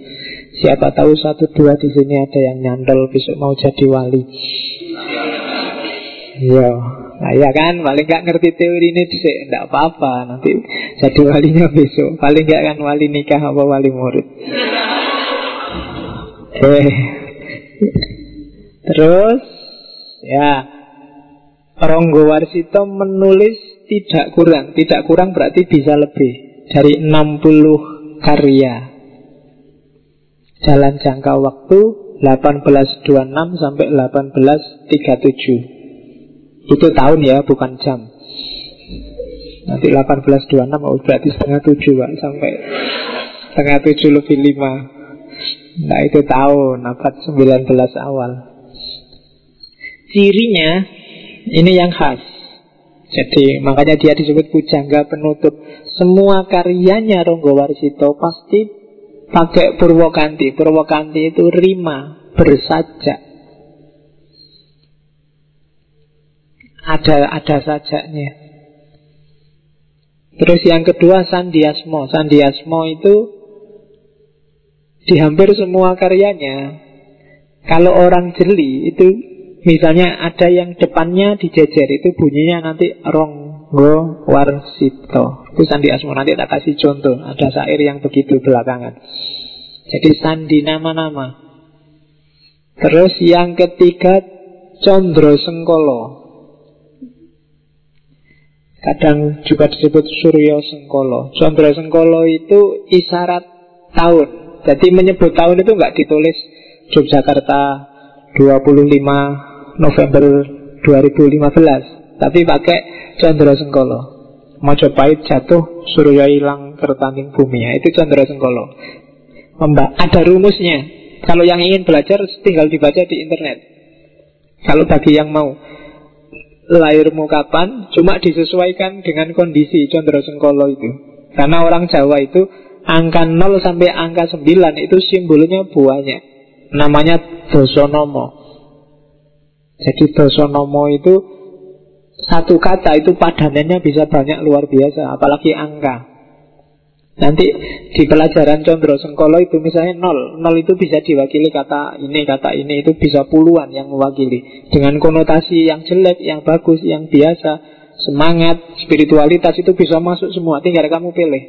Siapa 0.61 0.93
tahu 0.93 1.17
satu 1.17 1.49
dua 1.49 1.81
di 1.81 1.89
sini 1.89 2.13
ada 2.21 2.37
yang 2.37 2.61
nyandol 2.61 3.09
besok 3.09 3.41
mau 3.41 3.57
jadi 3.57 3.89
wali. 3.89 4.21
Iya 6.45 6.73
Nah 7.19 7.35
ya 7.35 7.51
kan, 7.51 7.83
paling 7.83 8.07
nggak 8.07 8.25
ngerti 8.31 8.55
teori 8.55 8.95
ini 8.95 9.03
sih, 9.11 9.51
enggak 9.51 9.67
apa-apa. 9.67 10.31
Nanti 10.31 10.55
jadi 11.03 11.21
walinya 11.27 11.67
besok. 11.67 12.15
Paling 12.23 12.45
nggak 12.47 12.63
kan 12.63 12.77
wali 12.79 13.07
nikah 13.11 13.43
apa 13.43 13.63
wali 13.63 13.91
murid. 13.91 14.27
Eh 16.59 16.91
Terus 18.89 19.43
Ya. 20.25 20.67
Ronggo 21.79 22.27
Warsito 22.27 22.83
menulis 22.91 23.55
tidak 23.87 24.35
kurang. 24.35 24.75
Tidak 24.75 25.07
kurang 25.07 25.31
berarti 25.31 25.63
bisa 25.63 25.95
lebih. 25.95 26.67
Dari 26.67 26.99
60 26.99 28.19
karya. 28.19 28.75
Jalan 30.67 30.99
jangka 30.99 31.39
waktu 31.39 31.79
1826 32.19 33.63
sampai 33.63 33.87
1837 33.95 35.78
Itu 36.69 36.87
tahun 36.93 37.19
ya 37.25 37.41
bukan 37.43 37.81
jam 37.81 38.13
Nanti 39.69 39.87
1826 39.93 40.65
oh, 40.81 40.97
berarti 41.01 41.29
setengah 41.33 41.61
tujuh 41.65 41.93
Pak 41.97 42.11
Sampai 42.21 42.51
setengah 43.53 43.79
tujuh 43.85 44.09
lebih 44.13 44.37
lima 44.37 44.73
Nah 45.89 45.99
itu 46.05 46.21
tahun 46.25 46.85
abad 46.85 47.15
19 47.25 47.69
awal 48.01 48.33
Cirinya 50.09 50.89
ini 51.53 51.73
yang 51.77 51.93
khas. 51.93 52.21
Jadi 53.09 53.61
makanya 53.61 54.01
dia 54.01 54.17
disebut 54.17 54.49
pujangga 54.49 55.05
penutup. 55.05 55.53
Semua 56.01 56.49
karyanya 56.49 57.25
Ronggo 57.25 57.57
Warsito 57.57 58.17
pasti 58.17 58.69
pakai 59.29 59.77
Purwokanti. 59.77 60.57
Purwokanti 60.57 61.33
itu 61.33 61.49
rima, 61.53 62.33
bersajak. 62.37 63.28
Ada 66.89 67.29
ada 67.29 67.57
sajaknya. 67.61 68.31
Terus 70.39 70.61
yang 70.65 70.89
kedua 70.89 71.29
Sandiasmo. 71.29 72.09
Sandiasmo 72.09 72.81
itu 72.89 73.15
di 75.05 75.21
hampir 75.21 75.53
semua 75.53 75.97
karyanya 76.01 76.81
kalau 77.69 77.93
orang 77.93 78.33
jeli 78.33 78.89
itu 78.89 79.29
Misalnya 79.69 80.23
ada 80.23 80.47
yang 80.47 80.79
depannya 80.79 81.35
dijejer 81.35 81.89
itu 82.01 82.15
bunyinya 82.15 82.73
nanti 82.73 82.95
ronggo 83.03 84.25
warsito. 84.31 85.51
Itu 85.51 85.63
sandi 85.67 85.91
asmo 85.91 86.15
nanti 86.15 86.39
tak 86.39 86.47
kasih 86.47 86.79
contoh. 86.79 87.19
Ada 87.19 87.51
syair 87.51 87.81
yang 87.83 87.99
begitu 87.99 88.39
belakangan. 88.39 89.03
Jadi 89.93 90.11
sandi 90.23 90.63
nama-nama. 90.63 91.37
Terus 92.79 93.19
yang 93.19 93.59
ketiga 93.59 94.23
Condro 94.79 95.35
Sengkolo. 95.43 96.18
Kadang 98.79 99.43
juga 99.43 99.67
disebut 99.67 100.07
Suryo 100.07 100.63
Sengkolo. 100.63 101.35
Condro 101.35 101.67
Sengkolo 101.75 102.23
itu 102.31 102.87
isyarat 102.87 103.43
tahun. 103.91 104.29
Jadi 104.63 104.87
menyebut 104.95 105.35
tahun 105.35 105.59
itu 105.59 105.73
nggak 105.75 105.95
ditulis. 105.99 106.39
Yogyakarta 106.89 107.61
25 108.39 109.77
November 109.77 110.25
2015 110.87 112.23
Tapi 112.23 112.39
pakai 112.47 112.79
Chandra 113.19 113.59
Sengkolo. 113.59 114.01
Mojopahit 114.63 115.27
jatuh 115.27 115.87
Surya 115.95 116.31
hilang 116.31 116.79
tertanding 116.79 117.35
bumi. 117.35 117.67
Ya, 117.67 117.71
Itu 117.83 117.91
Chandra 117.99 118.23
Sengkolo. 118.31 118.79
Memba 119.59 119.91
Ada 119.99 120.23
rumusnya. 120.23 120.87
Kalau 121.27 121.43
yang 121.43 121.59
ingin 121.59 121.83
belajar 121.83 122.23
tinggal 122.47 122.71
dibaca 122.71 123.03
di 123.03 123.17
internet. 123.27 123.59
Kalau 124.63 124.87
bagi 124.87 125.19
yang 125.19 125.35
mau 125.35 125.55
Lahirmu 126.69 127.25
kapan? 127.27 127.89
Cuma 127.97 128.21
disesuaikan 128.21 129.01
dengan 129.01 129.33
kondisi 129.33 129.89
Chandra 129.89 130.21
Sengkolo 130.21 130.69
itu. 130.69 130.91
Karena 131.33 131.65
orang 131.65 131.89
Jawa 131.89 132.21
itu 132.21 132.45
Angka 132.89 133.29
0 133.29 133.61
sampai 133.61 133.93
angka 133.93 134.33
9 134.33 134.49
itu 134.81 134.97
simbolnya 135.13 135.69
buahnya 135.69 136.19
Namanya 136.73 137.21
Dosonomo. 137.53 138.49
Jadi 139.79 140.11
dosonomo 140.11 140.91
itu 140.91 141.15
satu 142.19 142.59
kata 142.59 142.99
itu 142.99 143.15
padanannya 143.15 143.79
bisa 143.79 144.11
banyak 144.11 144.43
luar 144.43 144.67
biasa, 144.67 145.15
apalagi 145.15 145.55
angka. 145.55 146.08
Nanti 147.19 147.47
di 147.99 148.03
pelajaran 148.07 148.63
Condro 148.63 148.95
Sengkolo 148.95 149.43
itu 149.43 149.59
misalnya 149.59 149.99
nol. 149.99 150.39
Nol 150.39 150.63
itu 150.63 150.79
bisa 150.79 151.03
diwakili 151.03 151.51
kata 151.51 151.99
ini, 151.99 152.23
kata 152.23 152.55
ini. 152.55 152.87
Itu 152.87 152.95
bisa 152.95 153.27
puluhan 153.27 153.75
yang 153.75 153.91
mewakili. 153.91 154.71
Dengan 154.71 155.03
konotasi 155.03 155.67
yang 155.67 155.83
jelek, 155.83 156.23
yang 156.23 156.47
bagus, 156.47 156.79
yang 156.87 157.11
biasa 157.11 157.79
Semangat, 157.99 158.63
spiritualitas 158.87 159.59
itu 159.59 159.75
bisa 159.75 159.99
masuk 159.99 160.31
semua. 160.31 160.63
Tinggal 160.63 160.87
kamu 160.87 161.11
pilih. 161.11 161.43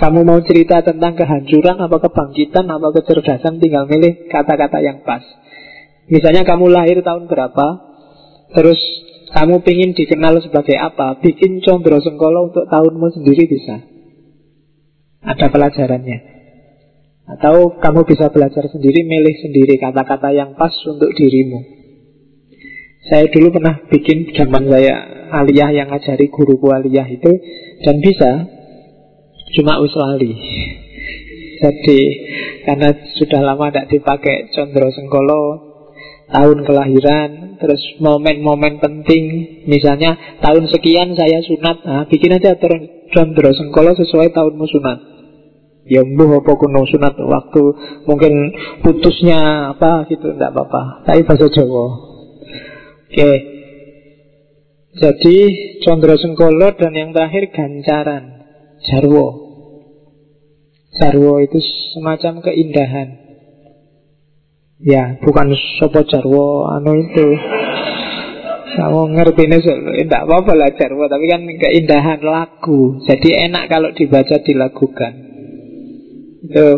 Kamu 0.00 0.24
mau 0.24 0.40
cerita 0.40 0.80
tentang 0.80 1.12
kehancuran 1.12 1.76
apa 1.76 1.96
kebangkitan 2.08 2.64
apa 2.70 2.88
kecerdasan 2.94 3.60
tinggal 3.60 3.84
milih 3.84 4.30
kata-kata 4.32 4.80
yang 4.80 5.04
pas. 5.04 5.20
Misalnya 6.08 6.46
kamu 6.48 6.72
lahir 6.72 7.04
tahun 7.04 7.28
berapa, 7.28 7.66
terus 8.56 8.80
kamu 9.36 9.60
ingin 9.60 9.92
dikenal 9.92 10.40
sebagai 10.40 10.78
apa, 10.80 11.20
bikin 11.20 11.60
condro 11.60 12.00
sengkolo 12.00 12.48
untuk 12.48 12.64
tahunmu 12.70 13.06
sendiri 13.12 13.44
bisa. 13.44 13.97
Ada 15.28 15.46
pelajarannya. 15.52 16.18
Atau 17.28 17.76
kamu 17.76 18.08
bisa 18.08 18.32
belajar 18.32 18.64
sendiri, 18.72 19.04
milih 19.04 19.36
sendiri 19.44 19.76
kata-kata 19.76 20.32
yang 20.32 20.56
pas 20.56 20.72
untuk 20.88 21.12
dirimu. 21.12 21.60
Saya 23.04 23.28
dulu 23.28 23.52
pernah 23.52 23.84
bikin 23.92 24.32
zaman 24.32 24.68
saya 24.68 24.94
aliyah 25.32 25.70
yang 25.76 25.88
ngajari 25.92 26.32
guru 26.32 26.56
aliyah 26.72 27.08
itu 27.08 27.32
dan 27.84 28.00
bisa 28.00 28.48
cuma 29.56 29.80
usulali. 29.80 30.32
Jadi 31.60 32.00
karena 32.64 32.88
sudah 33.16 33.40
lama 33.44 33.68
tidak 33.72 33.88
dipakai 33.92 34.52
condro 34.52 34.88
sengkolo 34.92 35.42
tahun 36.28 36.68
kelahiran, 36.68 37.56
terus 37.56 37.80
momen-momen 38.04 38.80
penting, 38.84 39.24
misalnya 39.64 40.40
tahun 40.44 40.68
sekian 40.68 41.16
saya 41.16 41.40
sunat, 41.40 41.76
nah, 41.88 42.04
bikin 42.04 42.36
aja 42.36 42.52
condro 43.12 43.50
sengkolo 43.56 43.96
sesuai 43.96 44.36
tahunmu 44.36 44.66
sunat. 44.68 45.17
Ya 45.88 46.04
mbuh 46.04 46.44
apa 46.44 46.52
kuno 46.52 46.84
sunat 46.84 47.16
waktu 47.16 47.62
mungkin 48.04 48.32
putusnya 48.84 49.72
apa 49.72 50.04
gitu 50.12 50.36
tidak 50.36 50.52
apa-apa. 50.52 51.08
Tapi 51.08 51.24
bahasa 51.24 51.48
Jawa. 51.48 51.86
Oke. 53.08 53.58
Jadi 54.98 55.36
Condro 55.86 56.18
Sengkolo 56.18 56.74
dan 56.74 56.90
yang 56.90 57.14
terakhir 57.14 57.54
Gancaran 57.54 58.24
Jarwo 58.82 59.28
Jarwo 60.98 61.38
itu 61.38 61.60
semacam 61.94 62.42
keindahan 62.42 63.08
Ya, 64.78 65.18
bukan 65.22 65.54
Sopo 65.78 66.02
Jarwo 66.02 66.66
Anu 66.66 66.98
itu 66.98 67.28
Kamu 68.74 69.14
ngerti 69.14 69.42
nih 69.46 69.60
Tidak 70.02 70.22
apa-apa 70.24 70.56
lah 70.56 70.70
Jarwo 70.74 71.06
Tapi 71.06 71.24
kan 71.30 71.46
keindahan 71.46 72.18
lagu 72.24 72.98
Jadi 73.04 73.28
enak 73.38 73.70
kalau 73.70 73.94
dibaca 73.94 74.40
dilakukan 74.42 75.27
Itu 76.38 76.68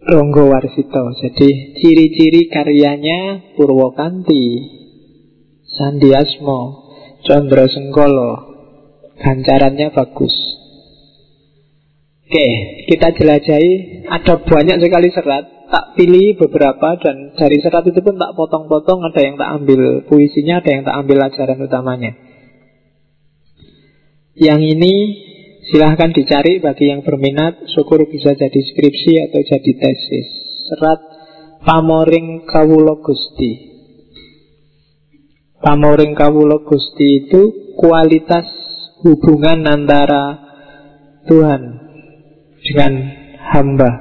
Ronggo 0.00 0.50
Warsito. 0.50 1.04
Jadi 1.22 1.76
ciri-ciri 1.78 2.50
karyanya 2.50 3.54
Purwokanti 3.54 4.46
Sandiasmo 5.70 6.90
Condro 7.22 7.68
Sengkolo 7.70 8.32
Gancarannya 9.20 9.92
bagus. 9.92 10.32
Oke, 12.24 12.48
kita 12.88 13.12
jelajahi. 13.12 14.06
Ada 14.08 14.40
banyak 14.40 14.76
sekali 14.80 15.08
serat. 15.12 15.44
Tak 15.70 15.94
pilih 15.94 16.34
beberapa 16.34 16.98
Dan 16.98 17.36
dari 17.36 17.60
serat 17.62 17.84
itu 17.86 18.00
pun 18.00 18.16
tak 18.16 18.32
potong-potong. 18.34 19.04
Ada 19.04 19.20
yang 19.20 19.36
tak 19.36 19.50
ambil 19.60 20.02
puisinya 20.08 20.64
Ada 20.64 20.70
yang 20.72 20.82
tak 20.88 20.96
ambil 21.04 21.18
ajaran 21.28 21.58
utamanya. 21.60 22.12
Yang 24.40 24.60
ini 24.72 24.94
silahkan 25.70 26.10
dicari 26.10 26.58
bagi 26.58 26.90
yang 26.90 27.06
berminat 27.06 27.62
Syukur 27.70 28.02
bisa 28.10 28.34
jadi 28.34 28.60
skripsi 28.60 29.12
atau 29.30 29.40
jadi 29.40 29.72
tesis 29.78 30.28
Serat 30.66 31.00
Pamoring 31.62 32.44
Kawulo 32.44 32.98
Gusti 33.00 33.70
Pamoring 35.60 36.16
Kawulo 36.16 36.66
Gusti 36.66 37.24
itu 37.26 37.74
kualitas 37.78 38.48
hubungan 39.04 39.64
antara 39.68 40.40
Tuhan 41.28 41.62
dengan 42.64 42.92
hamba. 43.50 43.92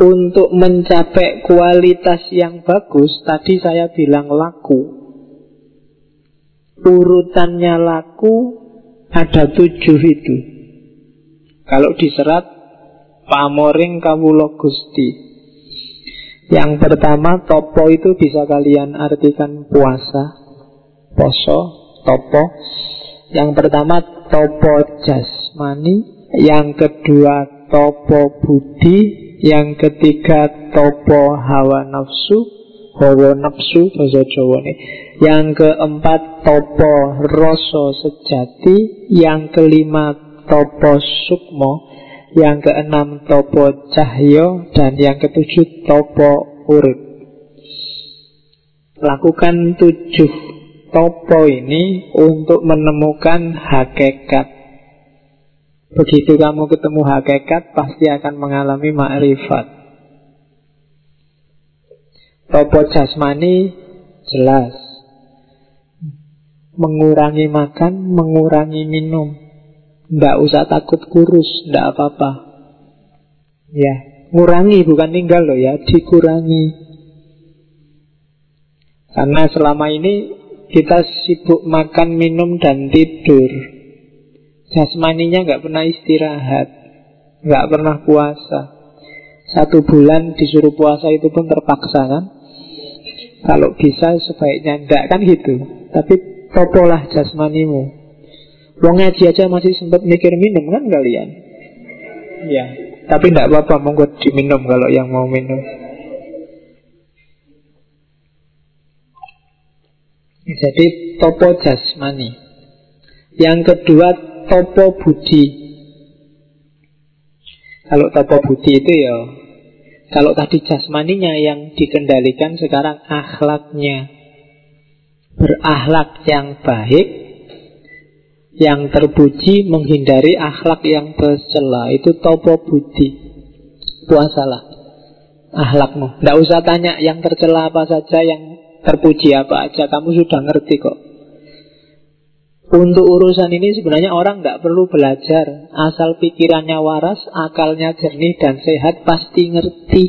Untuk 0.00 0.48
mencapai 0.56 1.44
kualitas 1.44 2.24
yang 2.32 2.64
bagus, 2.64 3.20
tadi 3.22 3.60
saya 3.60 3.92
bilang 3.92 4.32
laku. 4.32 4.98
Urutannya 6.80 7.76
laku 7.76 8.59
ada 9.10 9.50
tujuh 9.50 9.98
itu. 9.98 10.36
Kalau 11.66 11.94
diserat, 11.98 12.44
pamoring 13.26 14.02
kawulo 14.02 14.58
gusti. 14.58 15.30
Yang 16.50 16.82
pertama, 16.82 17.46
topo 17.46 17.86
itu 17.90 18.18
bisa 18.18 18.42
kalian 18.42 18.98
artikan 18.98 19.70
puasa, 19.70 20.34
poso, 21.14 21.60
topo. 22.02 22.42
Yang 23.30 23.50
pertama, 23.54 24.02
topo 24.30 25.02
jasmani 25.02 26.20
Yang 26.30 26.66
kedua 26.78 27.66
topo 27.66 28.38
budi 28.38 28.98
Yang 29.42 29.82
ketiga 29.82 30.70
topo 30.70 31.34
hawa 31.34 31.86
nafsu 31.90 32.59
Hawa 33.00 33.32
nafsu 33.32 33.88
bahasa 33.96 34.20
Jawa 34.28 34.60
nih 34.60 34.76
Yang 35.24 35.64
keempat 35.64 36.44
topo 36.44 36.94
rasa 37.24 37.84
sejati. 37.96 39.08
Yang 39.08 39.56
kelima 39.56 40.12
topo 40.44 41.00
sukmo 41.00 41.88
Yang 42.36 42.68
keenam 42.68 43.24
topo 43.24 43.88
cahyo 43.96 44.68
Dan 44.76 45.00
yang 45.00 45.16
ketujuh 45.16 45.88
topo 45.88 46.64
urip. 46.68 47.00
Lakukan 49.00 49.80
tujuh 49.80 50.32
topo 50.92 51.48
ini 51.48 52.12
untuk 52.12 52.60
menemukan 52.66 53.56
hakikat. 53.56 54.46
Begitu 55.90 56.38
kamu 56.38 56.70
ketemu 56.70 57.02
hakikat, 57.02 57.74
pasti 57.74 58.06
akan 58.06 58.34
mengalami 58.38 58.94
makrifat. 58.94 59.79
Topo 62.50 62.80
jasmani 62.90 63.70
jelas. 64.26 64.74
Mengurangi 66.74 67.46
makan, 67.46 68.10
mengurangi 68.10 68.82
minum. 68.90 69.38
Tidak 70.10 70.36
usah 70.42 70.66
takut 70.66 70.98
kurus, 71.06 71.46
tidak 71.66 71.94
apa-apa. 71.94 72.30
Ya, 73.70 73.94
ngurangi 74.34 74.82
bukan 74.82 75.14
tinggal 75.14 75.46
loh 75.46 75.54
ya, 75.54 75.78
dikurangi. 75.78 76.90
Karena 79.14 79.46
selama 79.46 79.86
ini 79.90 80.14
kita 80.70 81.02
sibuk 81.26 81.66
makan, 81.66 82.14
minum, 82.14 82.58
dan 82.62 82.94
tidur 82.94 83.50
Jasmaninya 84.70 85.42
nggak 85.42 85.62
pernah 85.66 85.82
istirahat 85.82 86.68
nggak 87.42 87.66
pernah 87.74 88.06
puasa 88.06 88.60
Satu 89.50 89.82
bulan 89.82 90.38
disuruh 90.38 90.70
puasa 90.78 91.10
itu 91.10 91.26
pun 91.34 91.50
terpaksa 91.50 92.06
kan 92.06 92.24
Kalau 93.40 93.72
bisa 93.72 94.20
sebaiknya 94.20 94.84
enggak 94.84 95.08
kan 95.08 95.20
gitu. 95.24 95.54
Tapi 95.90 96.14
topolah 96.52 97.08
jasmanimu. 97.08 97.82
Wong 98.80 98.96
ngaji 98.96 99.22
aja 99.28 99.48
masih 99.48 99.76
sempat 99.76 100.04
mikir 100.04 100.32
minum 100.36 100.64
kan 100.72 100.88
kalian? 100.88 101.28
Ya 102.48 102.66
Tapi 103.08 103.32
enggak 103.32 103.48
apa-apa 103.52 103.76
monggo 103.80 104.06
diminum 104.20 104.64
kalau 104.64 104.88
yang 104.92 105.08
mau 105.08 105.24
minum. 105.24 105.60
Jadi 110.50 111.16
topo 111.20 111.56
jasmani. 111.62 112.34
Yang 113.38 113.58
kedua 113.72 114.08
topo 114.50 114.98
budi. 115.00 115.44
Kalau 117.86 118.10
topo 118.12 118.36
budi 118.44 118.70
itu 118.78 118.92
ya 118.94 119.16
kalau 120.10 120.34
tadi 120.34 120.58
jasmaninya 120.66 121.38
yang 121.38 121.78
dikendalikan 121.78 122.58
sekarang 122.58 122.98
akhlaknya. 123.06 124.10
Berakhlak 125.38 126.26
yang 126.26 126.60
baik 126.60 127.08
yang 128.58 128.90
terpuji 128.90 129.70
menghindari 129.70 130.36
akhlak 130.36 130.82
yang 130.84 131.14
tercela 131.14 131.94
itu 131.94 132.18
topo 132.18 132.58
budi. 132.66 133.08
Puasalah 134.10 134.66
akhlakmu. 135.54 136.18
Tidak 136.20 136.36
usah 136.42 136.60
tanya 136.66 136.98
yang 136.98 137.22
tercela 137.22 137.70
apa 137.70 137.86
saja 137.86 138.26
yang 138.26 138.58
terpuji 138.82 139.30
apa 139.32 139.70
aja. 139.70 139.86
Kamu 139.86 140.10
sudah 140.10 140.40
ngerti 140.42 140.74
kok 140.82 141.09
untuk 142.70 143.02
urusan 143.02 143.50
ini 143.50 143.74
sebenarnya 143.74 144.14
orang 144.14 144.46
nggak 144.46 144.62
perlu 144.62 144.86
belajar. 144.86 145.70
Asal 145.74 146.22
pikirannya 146.22 146.78
waras 146.78 147.18
akalnya 147.34 147.98
jernih 147.98 148.38
dan 148.38 148.62
sehat 148.62 149.02
pasti 149.02 149.50
ngerti. 149.50 150.04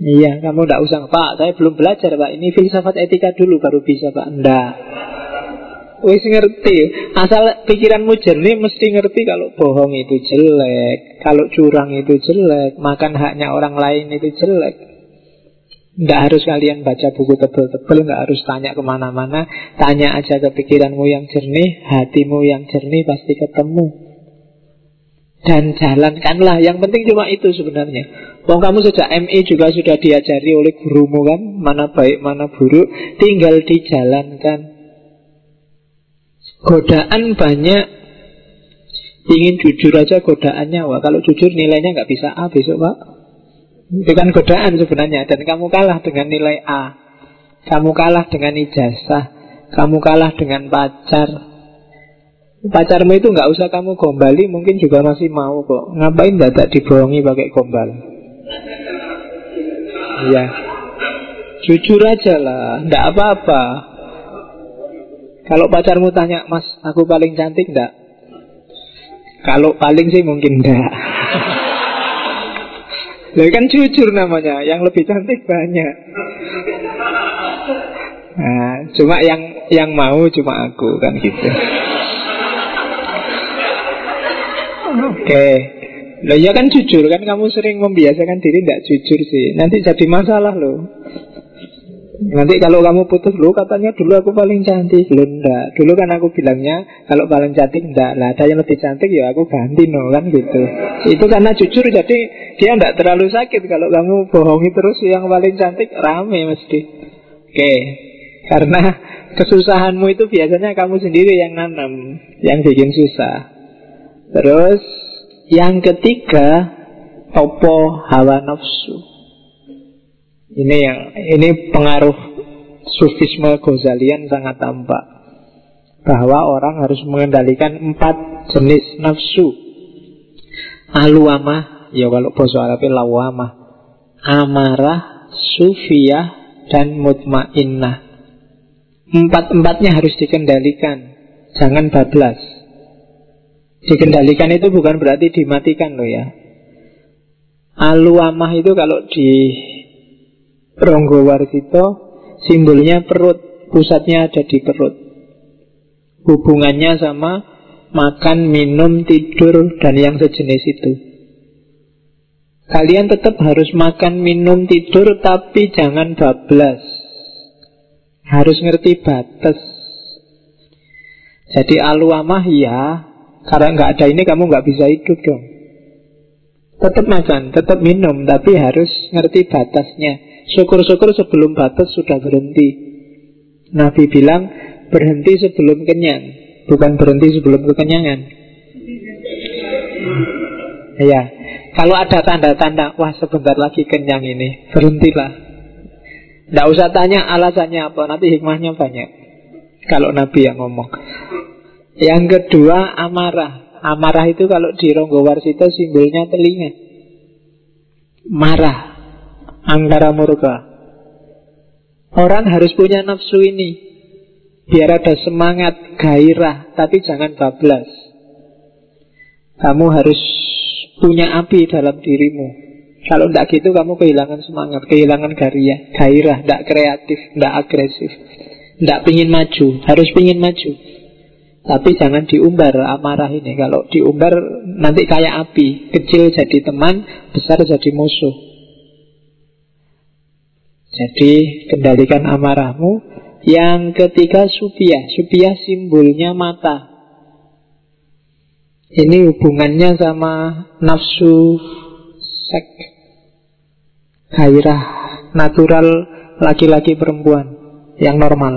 Iya 0.00 0.40
kamu 0.40 0.64
nggak 0.64 0.80
usah 0.80 1.12
pak 1.12 1.36
saya 1.36 1.52
belum 1.52 1.76
belajar 1.76 2.16
pak. 2.16 2.30
Ini 2.40 2.56
filsafat 2.56 2.96
etika 2.96 3.36
dulu 3.36 3.60
baru 3.60 3.84
bisa 3.84 4.16
pak. 4.16 4.26
Ndak. 4.32 4.72
Wis 6.08 6.24
ngerti. 6.24 6.76
Asal 7.12 7.68
pikiranmu 7.68 8.16
jernih 8.24 8.56
mesti 8.56 8.86
ngerti 8.96 9.20
Kalau 9.28 9.52
bohong 9.52 9.92
itu 9.92 10.16
jelek 10.24 11.20
Kalau 11.20 11.44
curang 11.52 11.92
itu 11.92 12.16
jelek 12.16 12.80
Makan 12.80 13.12
haknya 13.20 13.52
orang 13.52 13.76
lain 13.76 14.08
itu 14.08 14.32
jelek 14.32 14.89
Nggak 16.00 16.20
harus 16.32 16.42
kalian 16.48 16.80
baca 16.80 17.12
buku 17.12 17.36
tebel-tebel, 17.36 18.08
nggak 18.08 18.20
harus 18.24 18.40
tanya 18.48 18.72
ke 18.72 18.80
mana-mana. 18.80 19.44
Tanya 19.76 20.16
aja 20.16 20.40
ke 20.40 20.48
pikiranmu 20.48 21.04
yang 21.04 21.28
jernih, 21.28 21.84
hatimu 21.92 22.40
yang 22.40 22.64
jernih 22.72 23.04
pasti 23.04 23.36
ketemu. 23.36 23.86
Dan 25.44 25.76
jalankanlah. 25.76 26.64
Yang 26.64 26.88
penting 26.88 27.02
cuma 27.04 27.28
itu 27.28 27.52
sebenarnya. 27.52 28.04
Wong 28.48 28.64
kamu 28.64 28.80
sejak 28.80 29.12
MI 29.12 29.44
juga 29.44 29.68
sudah 29.68 30.00
diajari 30.00 30.50
oleh 30.56 30.72
gurumu 30.80 31.20
kan, 31.28 31.40
mana 31.60 31.92
baik 31.92 32.24
mana 32.24 32.48
buruk, 32.48 32.88
tinggal 33.20 33.60
dijalankan. 33.60 34.72
Godaan 36.64 37.36
banyak, 37.36 37.84
ingin 39.28 39.54
jujur 39.60 39.92
aja 40.00 40.24
godaannya. 40.24 40.80
Wah, 40.80 41.00
kalau 41.04 41.20
jujur 41.20 41.52
nilainya 41.52 41.92
nggak 41.92 42.08
bisa 42.08 42.32
A 42.32 42.48
besok 42.48 42.80
pak. 42.80 43.19
Itu 43.90 44.12
kan 44.14 44.30
godaan 44.30 44.78
sebenarnya. 44.78 45.26
Dan 45.26 45.42
kamu 45.42 45.66
kalah 45.66 45.98
dengan 45.98 46.30
nilai 46.30 46.62
A. 46.62 46.94
Kamu 47.66 47.90
kalah 47.90 48.30
dengan 48.30 48.54
ijazah. 48.54 49.34
Kamu 49.74 49.98
kalah 49.98 50.30
dengan 50.38 50.70
pacar. 50.70 51.50
Pacarmu 52.60 53.16
itu 53.16 53.32
nggak 53.32 53.56
usah 53.56 53.72
kamu 53.72 53.96
gombali 53.96 54.44
Mungkin 54.44 54.76
juga 54.76 55.00
masih 55.02 55.32
mau 55.32 55.64
kok. 55.66 55.96
Ngapain 55.96 56.38
dadak 56.38 56.70
dibohongi 56.70 57.24
pakai 57.24 57.48
gombal? 57.50 57.88
Ya 60.28 60.44
Jujur 61.64 62.02
aja 62.04 62.36
lah 62.36 62.84
Nggak 62.84 63.04
apa-apa. 63.14 63.62
Kalau 65.48 65.66
pacarmu 65.66 66.12
tanya 66.14 66.46
Mas 66.46 66.68
aku 66.84 67.08
paling 67.08 67.34
cantik 67.34 67.66
nggak? 67.72 67.92
Kalau 69.40 69.74
paling 69.80 70.12
sih 70.12 70.20
mungkin 70.20 70.60
enggak 70.60 70.84
Lah 73.30 73.46
kan 73.54 73.64
jujur 73.70 74.10
namanya, 74.10 74.66
yang 74.66 74.82
lebih 74.82 75.06
cantik 75.06 75.46
banyak. 75.46 75.94
Nah, 78.40 78.74
cuma 78.96 79.22
yang 79.22 79.68
yang 79.70 79.90
mau 79.94 80.26
cuma 80.32 80.70
aku 80.70 80.98
kan 80.98 81.14
gitu. 81.18 81.48
Oke. 84.90 85.22
Okay. 85.22 85.54
Lah 86.20 86.36
ya 86.36 86.52
kan 86.52 86.68
jujur 86.68 87.08
kan 87.08 87.22
kamu 87.24 87.48
sering 87.48 87.80
membiasakan 87.80 88.44
diri 88.44 88.60
tidak 88.60 88.80
jujur 88.84 89.20
sih. 89.24 89.56
Nanti 89.56 89.80
jadi 89.80 90.04
masalah 90.04 90.52
loh. 90.52 90.84
Nanti 92.20 92.60
kalau 92.60 92.84
kamu 92.84 93.08
putus 93.08 93.32
lu 93.40 93.48
katanya 93.56 93.96
dulu 93.96 94.12
aku 94.20 94.36
paling 94.36 94.60
cantik. 94.60 95.08
Lu 95.08 95.24
enggak. 95.24 95.72
Dulu 95.72 95.96
kan 95.96 96.12
aku 96.20 96.28
bilangnya 96.36 96.84
Kalau 97.08 97.24
paling 97.24 97.56
cantik 97.56 97.80
enggak. 97.80 98.12
Lah 98.20 98.36
ada 98.36 98.44
yang 98.44 98.60
lebih 98.60 98.76
cantik 98.76 99.08
ya 99.08 99.32
aku 99.32 99.48
ganti 99.48 99.88
no 99.88 100.12
kan 100.12 100.28
gitu. 100.28 100.62
Itu 101.16 101.24
karena 101.24 101.56
jujur 101.56 101.88
jadi 101.88 102.18
Dia 102.60 102.76
enggak 102.76 103.00
terlalu 103.00 103.32
sakit. 103.32 103.64
Kalau 103.64 103.88
kamu 103.88 104.28
bohongi 104.28 104.68
terus 104.68 105.00
yang 105.00 105.24
paling 105.32 105.56
cantik 105.56 105.88
Rame 105.96 106.40
mesti. 106.52 106.80
Oke. 107.48 107.74
Karena 108.52 108.82
kesusahanmu 109.40 110.04
itu 110.12 110.28
biasanya 110.28 110.76
kamu 110.76 111.00
sendiri 111.00 111.40
yang 111.40 111.56
nanam 111.56 112.20
Yang 112.44 112.58
bikin 112.68 112.90
susah. 112.92 113.36
Terus 114.36 114.84
Yang 115.48 115.88
ketiga 115.88 116.76
Topo 117.32 118.04
hawa 118.12 118.44
nafsu 118.44 119.09
ini 120.50 120.76
yang 120.82 120.98
ini 121.14 121.70
pengaruh 121.70 122.16
sufisme 122.98 123.54
Ghazalian 123.62 124.26
sangat 124.26 124.58
tampak 124.58 125.02
bahwa 126.02 126.48
orang 126.48 126.82
harus 126.82 127.00
mengendalikan 127.06 127.76
empat 127.76 128.16
jenis 128.50 128.98
nafsu. 128.98 129.52
Aluamah, 130.90 131.92
ya 131.94 132.10
kalau 132.10 132.34
bahasa 132.34 132.66
Arabnya 132.66 132.98
lawamah, 132.98 133.50
amarah, 134.26 135.30
sufiyah, 135.54 136.26
dan 136.66 136.98
mutmainnah. 136.98 138.10
Empat-empatnya 139.10 139.94
harus 139.94 140.14
dikendalikan, 140.18 141.14
jangan 141.58 141.94
bablas. 141.94 142.38
Dikendalikan 143.86 144.50
itu 144.50 144.66
bukan 144.70 144.98
berarti 144.98 145.30
dimatikan 145.30 145.94
loh 145.94 146.06
ya. 146.10 146.30
Aluamah 147.78 148.50
itu 148.58 148.74
kalau 148.74 149.06
di 149.08 149.30
Ronggo 150.80 151.28
Warsito 151.28 151.84
simbolnya 152.48 153.04
perut, 153.04 153.68
pusatnya 153.68 154.32
ada 154.32 154.40
di 154.40 154.58
perut. 154.64 154.94
Hubungannya 156.24 156.96
sama 156.96 157.32
makan, 157.92 158.48
minum, 158.48 159.04
tidur, 159.04 159.76
dan 159.80 159.94
yang 159.96 160.16
sejenis 160.16 160.62
itu. 160.64 160.92
Kalian 162.70 163.10
tetap 163.10 163.34
harus 163.42 163.74
makan, 163.74 164.22
minum, 164.22 164.64
tidur, 164.64 165.18
tapi 165.20 165.74
jangan 165.74 166.14
bablas. 166.14 166.80
Harus 168.22 168.62
ngerti 168.62 169.02
batas. 169.02 169.58
Jadi 171.50 171.82
aluamah 171.82 172.46
ya, 172.46 173.10
karena 173.50 173.74
nggak 173.74 173.90
ada 173.98 174.06
ini 174.06 174.22
kamu 174.22 174.46
nggak 174.46 174.66
bisa 174.70 174.86
hidup 174.86 175.18
dong. 175.18 175.42
Tetap 176.78 177.04
makan, 177.10 177.50
tetap 177.50 177.82
minum, 177.82 178.22
tapi 178.22 178.54
harus 178.54 178.88
ngerti 179.10 179.50
batasnya. 179.50 180.29
Syukur-syukur 180.50 181.14
sebelum 181.14 181.54
batas 181.54 181.94
sudah 181.94 182.18
berhenti. 182.18 182.90
Nabi 183.70 184.10
bilang 184.10 184.50
berhenti 184.90 185.38
sebelum 185.38 185.86
kenyang, 185.86 186.22
bukan 186.66 186.98
berhenti 186.98 187.38
sebelum 187.38 187.62
kekenyangan. 187.70 188.18
Ya, 191.00 191.22
kalau 191.78 191.94
ada 191.96 192.18
tanda-tanda, 192.20 192.98
wah 192.98 193.14
sebentar 193.16 193.54
lagi 193.54 193.86
kenyang 193.86 194.26
ini, 194.26 194.68
berhentilah. 194.74 195.30
Tidak 196.50 196.66
usah 196.66 196.90
tanya 196.90 197.30
alasannya 197.30 197.94
apa, 197.94 198.10
nanti 198.10 198.26
hikmahnya 198.26 198.74
banyak. 198.74 199.08
Kalau 199.86 200.10
Nabi 200.10 200.50
yang 200.50 200.58
ngomong. 200.58 200.90
Yang 201.94 202.22
kedua, 202.26 202.98
amarah. 202.98 203.80
Amarah 203.80 204.28
itu 204.28 204.44
kalau 204.44 204.76
di 204.76 204.92
Ronggo 204.92 205.24
Warsito 205.24 205.70
simbolnya 205.72 206.28
telinga. 206.28 206.70
Marah. 208.28 208.89
Angkara 209.70 210.10
murka. 210.10 210.66
Orang 212.10 212.50
harus 212.50 212.74
punya 212.74 213.06
nafsu 213.06 213.38
ini. 213.38 213.86
Biar 214.66 214.98
ada 214.98 215.14
semangat, 215.22 215.98
gairah 215.98 216.74
Tapi 216.74 216.98
jangan 217.06 217.38
bablas. 217.38 217.86
Kamu 219.62 219.86
harus 219.94 220.18
punya 220.98 221.38
api 221.38 221.70
dalam 221.70 222.02
dirimu. 222.02 222.48
Kalau 223.06 223.30
tidak 223.30 223.46
gitu 223.54 223.72
kamu 223.72 223.96
kehilangan 223.96 224.44
semangat 224.44 224.84
Kehilangan 224.90 225.32
gairah, 225.38 225.78
gairah 225.96 226.38
Tidak 226.42 226.60
kreatif, 226.66 227.18
tidak 227.38 227.52
agresif. 227.62 228.12
Tidak 228.82 228.98
pingin 229.06 229.30
maju, 229.30 229.66
harus 229.86 230.08
pingin 230.10 230.42
maju. 230.42 230.72
Tapi 231.62 231.90
jangan 231.94 232.26
diumbar 232.26 232.74
amarah 232.74 233.30
ini. 233.30 233.54
Kalau 233.54 233.86
diumbar 233.86 234.34
nanti 234.66 235.06
kayak 235.06 235.46
api 235.46 235.94
Kecil 235.94 236.34
jadi 236.34 236.58
teman, 236.66 237.06
besar 237.30 237.62
jadi 237.62 237.90
musuh 237.94 238.49
jadi 240.90 241.32
kendalikan 241.70 242.26
amarahmu. 242.26 243.02
Yang 243.40 243.96
ketiga 243.96 244.44
supia 244.52 245.08
Supia 245.16 245.56
simbolnya 245.64 246.36
mata. 246.36 246.92
Ini 248.90 249.32
hubungannya 249.32 249.96
sama 249.96 250.34
nafsu 250.82 251.56
seks 252.20 252.84
Gairah 254.34 254.82
natural 255.32 255.86
laki-laki 256.42 256.98
perempuan 256.98 257.54
Yang 257.96 258.16
normal. 258.18 258.54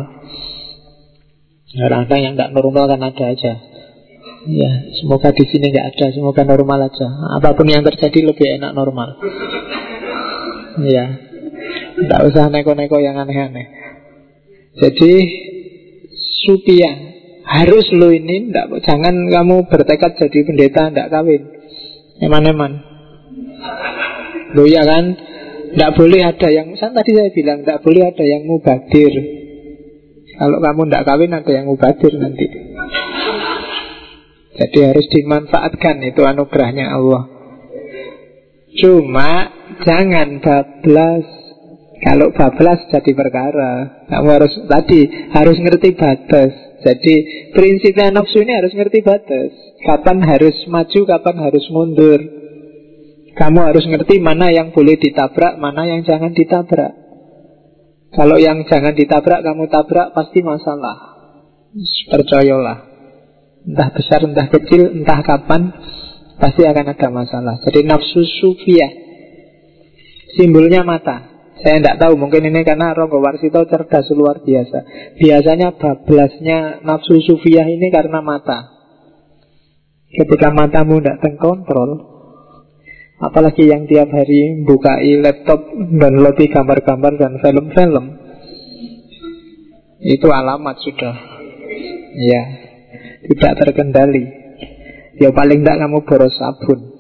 Kadang-kadang 1.74 2.22
yang 2.22 2.34
nggak 2.36 2.54
normal 2.54 2.86
kan 2.86 3.02
ada 3.02 3.26
aja. 3.34 3.54
Ya, 4.44 4.72
semoga 5.00 5.32
di 5.34 5.48
sini 5.48 5.74
nggak 5.74 5.96
ada, 5.96 6.06
semoga 6.14 6.44
normal 6.46 6.92
aja. 6.92 7.08
Apa 7.40 7.58
pun 7.58 7.66
yang 7.66 7.82
terjadi 7.82 8.30
lebih 8.30 8.62
enak 8.62 8.78
normal. 8.78 9.18
Ya, 10.86 11.33
tidak 11.94 12.20
usah 12.30 12.50
neko-neko 12.50 12.98
yang 12.98 13.18
aneh-aneh. 13.20 13.68
Jadi 14.74 15.14
supia 16.44 16.92
harus 17.44 17.86
lo 17.94 18.10
ini 18.10 18.50
enggak, 18.50 18.72
jangan 18.82 19.30
kamu 19.30 19.68
bertekad 19.70 20.18
jadi 20.18 20.40
pendeta 20.48 20.90
tidak 20.90 21.12
kawin. 21.12 21.44
Eman-eman. 22.24 22.72
Lo 24.58 24.64
ya 24.70 24.86
kan 24.86 25.18
tidak 25.74 25.92
boleh 25.98 26.22
ada 26.22 26.50
yang 26.54 26.78
Kan 26.78 26.94
tadi 26.94 27.12
saya 27.18 27.34
bilang 27.34 27.66
tidak 27.66 27.82
boleh 27.82 28.04
ada 28.06 28.24
yang 28.24 28.46
mubadir. 28.46 29.14
Kalau 30.34 30.58
kamu 30.62 30.82
tidak 30.90 31.06
kawin 31.06 31.32
ada 31.34 31.52
yang 31.52 31.66
mubadir 31.70 32.12
nanti. 32.18 32.46
Jadi 34.54 34.80
harus 34.86 35.08
dimanfaatkan 35.10 35.98
itu 36.06 36.22
anugerahnya 36.22 36.94
Allah. 36.94 37.24
Cuma 38.78 39.50
jangan 39.82 40.42
bablas 40.42 41.43
kalau 42.04 42.36
bablas 42.36 42.84
jadi 42.92 43.12
perkara 43.16 44.04
Kamu 44.12 44.28
harus 44.28 44.54
tadi 44.68 45.08
harus 45.32 45.56
ngerti 45.56 45.96
batas 45.96 46.52
Jadi 46.84 47.16
prinsipnya 47.56 48.12
nafsu 48.12 48.44
ini 48.44 48.52
harus 48.52 48.76
ngerti 48.76 49.00
batas 49.00 49.56
Kapan 49.88 50.20
harus 50.20 50.56
maju, 50.68 51.00
kapan 51.08 51.36
harus 51.40 51.66
mundur 51.72 52.20
Kamu 53.40 53.60
harus 53.64 53.88
ngerti 53.88 54.20
mana 54.20 54.52
yang 54.52 54.76
boleh 54.76 55.00
ditabrak 55.00 55.56
Mana 55.56 55.88
yang 55.88 56.04
jangan 56.04 56.36
ditabrak 56.36 57.04
Kalau 58.14 58.38
yang 58.38 58.62
jangan 58.70 58.94
ditabrak 58.94 59.42
kamu 59.42 59.66
tabrak 59.74 60.14
pasti 60.14 60.46
masalah. 60.46 61.18
Percayalah. 62.14 62.78
Entah 63.66 63.90
besar, 63.90 64.22
entah 64.22 64.48
kecil, 64.54 65.02
entah 65.02 65.26
kapan 65.26 65.74
pasti 66.38 66.62
akan 66.62 66.94
ada 66.94 67.10
masalah. 67.10 67.58
Jadi 67.66 67.90
nafsu 67.90 68.22
sufia 68.22 68.86
simbolnya 70.38 70.86
mata. 70.86 71.33
Saya 71.64 71.80
tidak 71.80 71.96
tahu, 72.04 72.20
mungkin 72.20 72.44
ini 72.44 72.68
karena 72.68 72.92
Ronggo 72.92 73.24
Warsito 73.24 73.64
cerdas 73.72 74.12
luar 74.12 74.44
biasa. 74.44 74.84
Biasanya 75.16 75.80
bablasnya 75.80 76.84
nafsu 76.84 77.24
sufia 77.24 77.64
ini 77.64 77.88
karena 77.88 78.20
mata. 78.20 78.68
Ketika 80.12 80.52
matamu 80.52 81.00
tidak 81.00 81.24
terkontrol, 81.24 82.14
Apalagi 83.24 83.72
yang 83.72 83.88
tiap 83.88 84.12
hari 84.12 84.68
bukai 84.68 85.24
laptop 85.24 85.64
dan 85.96 86.20
loti 86.20 86.52
gambar-gambar 86.52 87.16
dan 87.16 87.40
film-film 87.40 88.20
Itu 90.04 90.28
alamat 90.28 90.76
sudah 90.84 91.16
Ya 92.20 92.44
Tidak 93.24 93.54
terkendali 93.64 94.28
Ya 95.24 95.32
paling 95.32 95.64
tidak 95.64 95.88
kamu 95.88 96.04
boros 96.04 96.36
sabun 96.36 96.80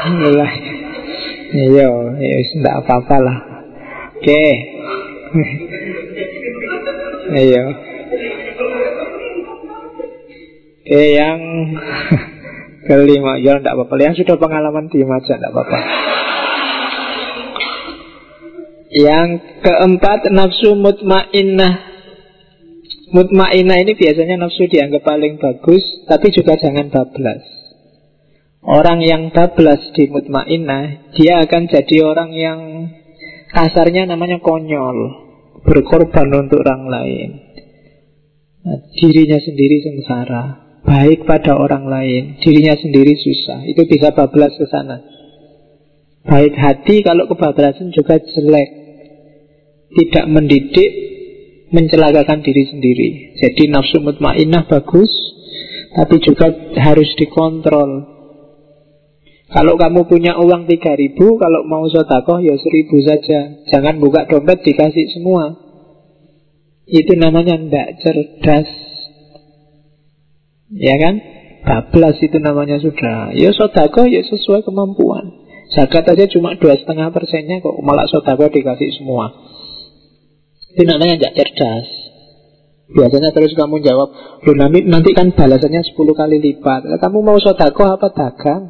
Alhamdulillah 0.00 0.69
Iya, 1.50 1.90
ya 2.14 2.38
tidak 2.54 2.74
apa-apa 2.86 3.16
lah. 3.18 3.38
Oke. 4.18 4.42
Iya 7.30 7.62
Oke, 10.90 11.04
yang 11.14 11.38
kelima. 12.90 13.38
Ya 13.38 13.62
tidak 13.62 13.78
apa-apa. 13.78 13.94
Yang 14.02 14.26
sudah 14.26 14.36
pengalaman 14.42 14.90
di 14.90 15.06
aja 15.06 15.38
tidak 15.38 15.54
apa-apa. 15.54 15.78
Yang 18.90 19.28
keempat 19.62 20.34
nafsu 20.34 20.74
mutmainnah. 20.74 21.74
Mutmainnah 23.14 23.78
ini 23.78 23.94
biasanya 23.94 24.42
nafsu 24.42 24.66
dianggap 24.66 25.06
paling 25.06 25.38
bagus 25.38 25.82
tapi 26.10 26.34
juga 26.34 26.58
jangan 26.58 26.90
bablas 26.90 27.59
orang 28.64 29.00
yang 29.04 29.22
bablas 29.32 29.80
di 29.96 30.08
mutmainnah 30.08 31.14
dia 31.16 31.40
akan 31.44 31.62
jadi 31.68 31.96
orang 32.04 32.30
yang 32.32 32.60
kasarnya 33.52 34.08
namanya 34.08 34.40
konyol 34.40 34.96
berkorban 35.64 36.28
untuk 36.34 36.64
orang 36.64 36.88
lain 36.88 37.28
nah, 38.64 38.78
dirinya 38.96 39.38
sendiri 39.40 39.76
sengsara 39.84 40.70
baik 40.84 41.28
pada 41.28 41.56
orang 41.56 41.86
lain, 41.86 42.40
dirinya 42.40 42.76
sendiri 42.76 43.14
susah. 43.16 43.64
Itu 43.68 43.84
bisa 43.86 44.12
bablas 44.16 44.56
ke 44.56 44.66
sana. 44.68 44.98
Baik 46.24 46.54
hati 46.56 47.00
kalau 47.00 47.28
kebablasan 47.28 47.92
juga 47.92 48.20
jelek. 48.20 48.70
Tidak 49.90 50.24
mendidik, 50.30 50.90
mencelakakan 51.74 52.46
diri 52.46 52.64
sendiri. 52.70 53.08
Jadi 53.42 53.66
nafsu 53.66 53.98
mutmainah 53.98 54.70
bagus, 54.70 55.10
tapi 55.98 56.22
juga 56.22 56.54
harus 56.78 57.10
dikontrol. 57.18 58.19
Kalau 59.50 59.74
kamu 59.74 60.06
punya 60.06 60.38
uang 60.38 60.70
3000 60.70 61.18
Kalau 61.18 61.60
mau 61.66 61.82
sotakoh 61.90 62.38
ya 62.38 62.54
1000 62.54 62.86
saja. 63.02 63.40
Jangan 63.66 63.98
buka 63.98 64.30
dompet 64.30 64.62
dikasih 64.62 65.10
semua. 65.10 65.58
Itu 66.86 67.18
namanya 67.18 67.58
tidak 67.58 67.88
cerdas. 68.02 68.68
Ya 70.70 70.94
kan? 70.98 71.14
Bablas 71.60 72.16
itu 72.22 72.38
namanya 72.38 72.78
sudah. 72.78 73.34
Ya 73.34 73.50
sodako 73.54 74.06
ya 74.06 74.22
sesuai 74.26 74.64
kemampuan. 74.66 75.38
Zakat 75.70 76.02
aja 76.02 76.26
cuma 76.26 76.58
dua 76.58 76.74
setengah 76.74 77.14
persennya 77.14 77.62
kok 77.62 77.78
Malah 77.78 78.10
sodako 78.10 78.50
dikasih 78.50 78.90
semua. 78.96 79.30
Itu 80.74 80.86
namanya 80.86 81.18
tidak 81.18 81.34
cerdas. 81.36 81.86
Biasanya 82.90 83.30
terus 83.30 83.54
kamu 83.54 83.86
jawab 83.86 84.10
nanti, 84.58 84.82
nanti 84.82 85.10
kan 85.14 85.30
balasannya 85.30 85.82
10 85.94 85.94
kali 85.94 86.42
lipat. 86.42 86.90
Kamu 86.98 87.22
mau 87.22 87.38
sodako 87.38 87.86
apa 87.86 88.10
dagang? 88.10 88.62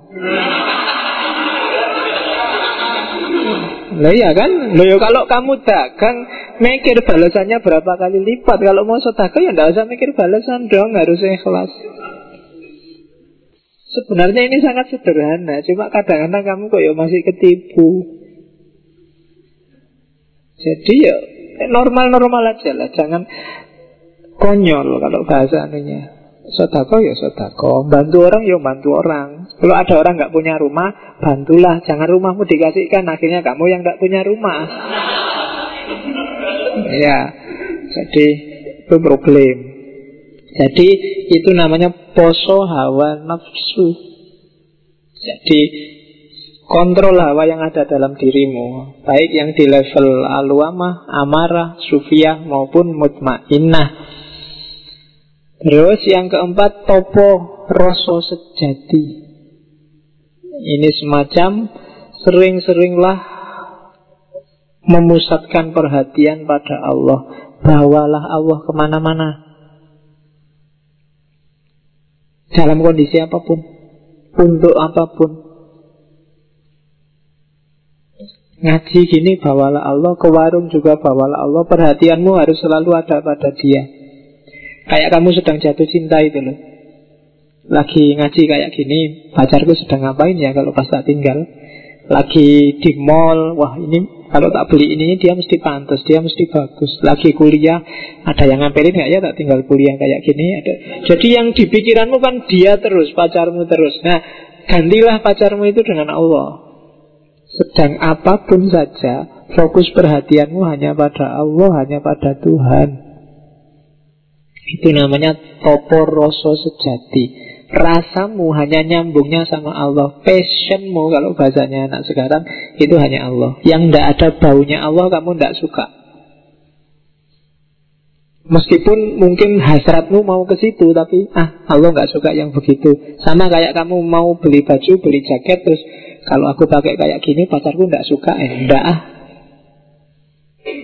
Lah 4.00 4.12
iya 4.16 4.32
kan? 4.32 4.72
Loh 4.80 4.86
ya 4.88 4.96
kalau 4.96 5.28
kamu 5.28 5.60
dagang 5.60 6.24
mikir 6.56 7.04
balasannya 7.04 7.60
berapa 7.60 7.92
kali 8.00 8.18
lipat. 8.24 8.58
Kalau 8.64 8.88
mau 8.88 8.96
sedekah 8.96 9.40
ya 9.44 9.52
enggak 9.52 9.76
usah 9.76 9.84
mikir 9.84 10.16
balasan 10.16 10.72
dong, 10.72 10.96
harus 10.96 11.20
ikhlas. 11.20 11.68
Sebenarnya 13.90 14.46
ini 14.46 14.62
sangat 14.62 14.88
sederhana, 14.88 15.66
cuma 15.66 15.90
kadang-kadang 15.90 16.46
kamu 16.46 16.62
kok 16.70 16.80
ya 16.80 16.92
masih 16.94 17.20
ketipu. 17.26 17.88
Jadi 20.60 20.94
ya 21.02 21.16
normal-normal 21.68 22.54
aja 22.54 22.70
lah, 22.70 22.88
jangan 22.94 23.26
konyol 24.38 24.88
kalau 25.02 25.20
bahasa 25.26 25.66
anunya. 25.66 26.19
Sodako 26.40 27.04
ya 27.04 27.12
sodako 27.12 27.84
Bantu 27.84 28.24
orang 28.24 28.42
ya 28.48 28.56
bantu 28.56 28.96
orang. 28.96 29.44
Kalau 29.60 29.74
ada 29.76 29.94
orang 30.00 30.14
nggak 30.16 30.32
punya 30.32 30.56
rumah 30.56 30.88
Bantulah, 31.20 31.84
jangan 31.84 32.08
rumahmu 32.08 32.48
dikasihkan 32.48 33.04
Akhirnya 33.04 33.44
kamu 33.44 33.64
yang 33.68 33.80
nggak 33.84 34.00
punya 34.00 34.24
rumah. 34.24 34.60
Ya 36.96 37.18
Jadi 37.90 38.26
itu 38.88 38.96
problem. 38.98 39.56
Jadi 40.50 40.88
itu 41.30 41.50
namanya 41.54 41.92
Poso 42.16 42.64
hawa 42.66 43.20
nafsu. 43.22 43.88
Jadi 45.20 45.60
Kontrol 46.70 47.18
hawa 47.18 47.50
yang 47.50 47.58
ada 47.66 47.82
dalam 47.82 48.14
dirimu. 48.14 49.02
Baik 49.02 49.30
yang 49.34 49.50
di 49.58 49.66
level 49.66 50.22
aluamah, 50.22 51.02
amarah, 51.10 51.74
sufiah 51.82 52.38
maupun 52.38 52.94
mutmainnah 52.94 54.09
Terus 55.60 56.00
yang 56.08 56.32
keempat 56.32 56.88
topo 56.88 57.60
rasa 57.68 58.16
sejati. 58.24 59.28
Ini 60.60 60.88
semacam 61.04 61.68
sering-seringlah 62.24 63.18
memusatkan 64.88 65.76
perhatian 65.76 66.48
pada 66.48 66.80
Allah. 66.80 67.20
Bawalah 67.60 68.24
Allah 68.24 68.58
ke 68.64 68.72
mana-mana. 68.72 69.28
Dalam 72.56 72.80
kondisi 72.80 73.20
apa 73.20 73.36
pun. 73.44 73.60
Untuk 74.40 74.72
apa 74.80 75.12
pun. 75.12 75.30
Ngaji 78.60 79.00
gini 79.08 79.40
bawalah 79.40 79.84
Allah, 79.84 80.16
ke 80.16 80.28
warung 80.28 80.72
juga 80.72 80.96
bawalah 80.96 81.44
Allah. 81.44 81.68
Perhatianmu 81.68 82.32
harus 82.36 82.56
selalu 82.60 82.96
ada 82.96 83.20
pada 83.20 83.52
dia. 83.56 83.99
Kayak 84.90 85.14
kamu 85.14 85.28
sedang 85.38 85.62
jatuh 85.62 85.86
cinta 85.86 86.18
itu 86.18 86.42
loh. 86.42 86.56
Lagi 87.70 88.18
ngaji 88.18 88.42
kayak 88.50 88.70
gini 88.74 89.30
Pacarku 89.30 89.78
sedang 89.78 90.02
ngapain 90.02 90.34
ya 90.34 90.50
kalau 90.50 90.74
pas 90.74 90.90
tak 90.90 91.06
tinggal? 91.06 91.46
Lagi 92.10 92.74
di 92.82 92.90
mall 92.98 93.54
Wah 93.54 93.78
ini 93.78 94.26
kalau 94.30 94.50
tak 94.50 94.70
beli 94.70 94.94
ini 94.98 95.14
dia 95.22 95.38
mesti 95.38 95.62
pantas 95.62 96.02
Dia 96.02 96.18
mesti 96.18 96.50
bagus. 96.50 96.98
Lagi 97.06 97.30
kuliah 97.30 97.78
Ada 98.26 98.50
yang 98.50 98.66
ngapain 98.66 98.90
nggak 98.90 99.10
ya 99.14 99.22
tak 99.22 99.38
tinggal 99.38 99.62
kuliah 99.70 99.94
kayak 99.94 100.26
gini? 100.26 100.58
Ada. 100.58 100.74
Jadi 101.06 101.26
yang 101.30 101.54
di 101.54 101.70
pikiranmu 101.70 102.18
kan 102.18 102.50
dia 102.50 102.74
terus 102.82 103.14
Pacarmu 103.14 103.70
terus. 103.70 104.02
Nah 104.02 104.18
gantilah 104.66 105.22
pacarmu 105.22 105.70
itu 105.70 105.86
dengan 105.86 106.10
Allah. 106.10 106.66
Sedang 107.50 108.02
apa 108.02 108.46
pun 108.50 108.66
saja 108.66 109.46
Fokus 109.54 109.90
perhatianmu 109.90 110.62
hanya 110.70 110.94
pada 110.94 111.42
Allah 111.42 111.82
Hanya 111.82 111.98
pada 111.98 112.38
Tuhan 112.38 113.09
itu 114.70 114.94
namanya 114.94 115.34
topo 115.58 116.06
rasa 116.06 116.54
sejati. 116.54 117.24
Rasamu 117.70 118.50
hanya 118.54 118.82
nyambungnya 118.82 119.46
sama 119.46 119.70
Allah. 119.74 120.22
Passionmu 120.26 121.06
kalau 121.14 121.38
bahasanya 121.38 121.86
anak 121.86 122.02
sekarang 122.02 122.42
Itu 122.82 122.98
hanya 122.98 123.30
Allah. 123.30 123.62
Yang 123.62 123.94
tidak 123.94 124.06
ada 124.14 124.28
baunya 124.42 124.78
Allah 124.82 125.06
kamu 125.06 125.38
tidak 125.38 125.54
suka. 125.62 125.86
Meskipun 128.50 129.22
mungkin 129.22 129.62
hasratmu 129.62 130.26
mau 130.26 130.42
ke 130.42 130.58
situ 130.58 130.90
Tapi 130.90 131.30
ah 131.38 131.62
Allah 131.70 131.94
nggak 131.94 132.10
suka 132.10 132.34
yang 132.34 132.50
begitu. 132.50 133.18
Sama 133.22 133.46
kayak 133.46 133.78
kamu 133.78 134.02
mau 134.02 134.34
beli 134.38 134.66
baju, 134.66 134.92
beli 134.98 135.22
jaket 135.22 135.62
Terus 135.62 135.82
kalau 136.26 136.50
aku 136.50 136.66
pakai 136.66 136.98
kayak 136.98 137.22
gini 137.22 137.46
pacarku 137.46 137.86
nggak 137.86 138.06
suka. 138.06 138.34
Eh 138.34 138.66
enggak 138.66 138.82
ah. 138.82 138.98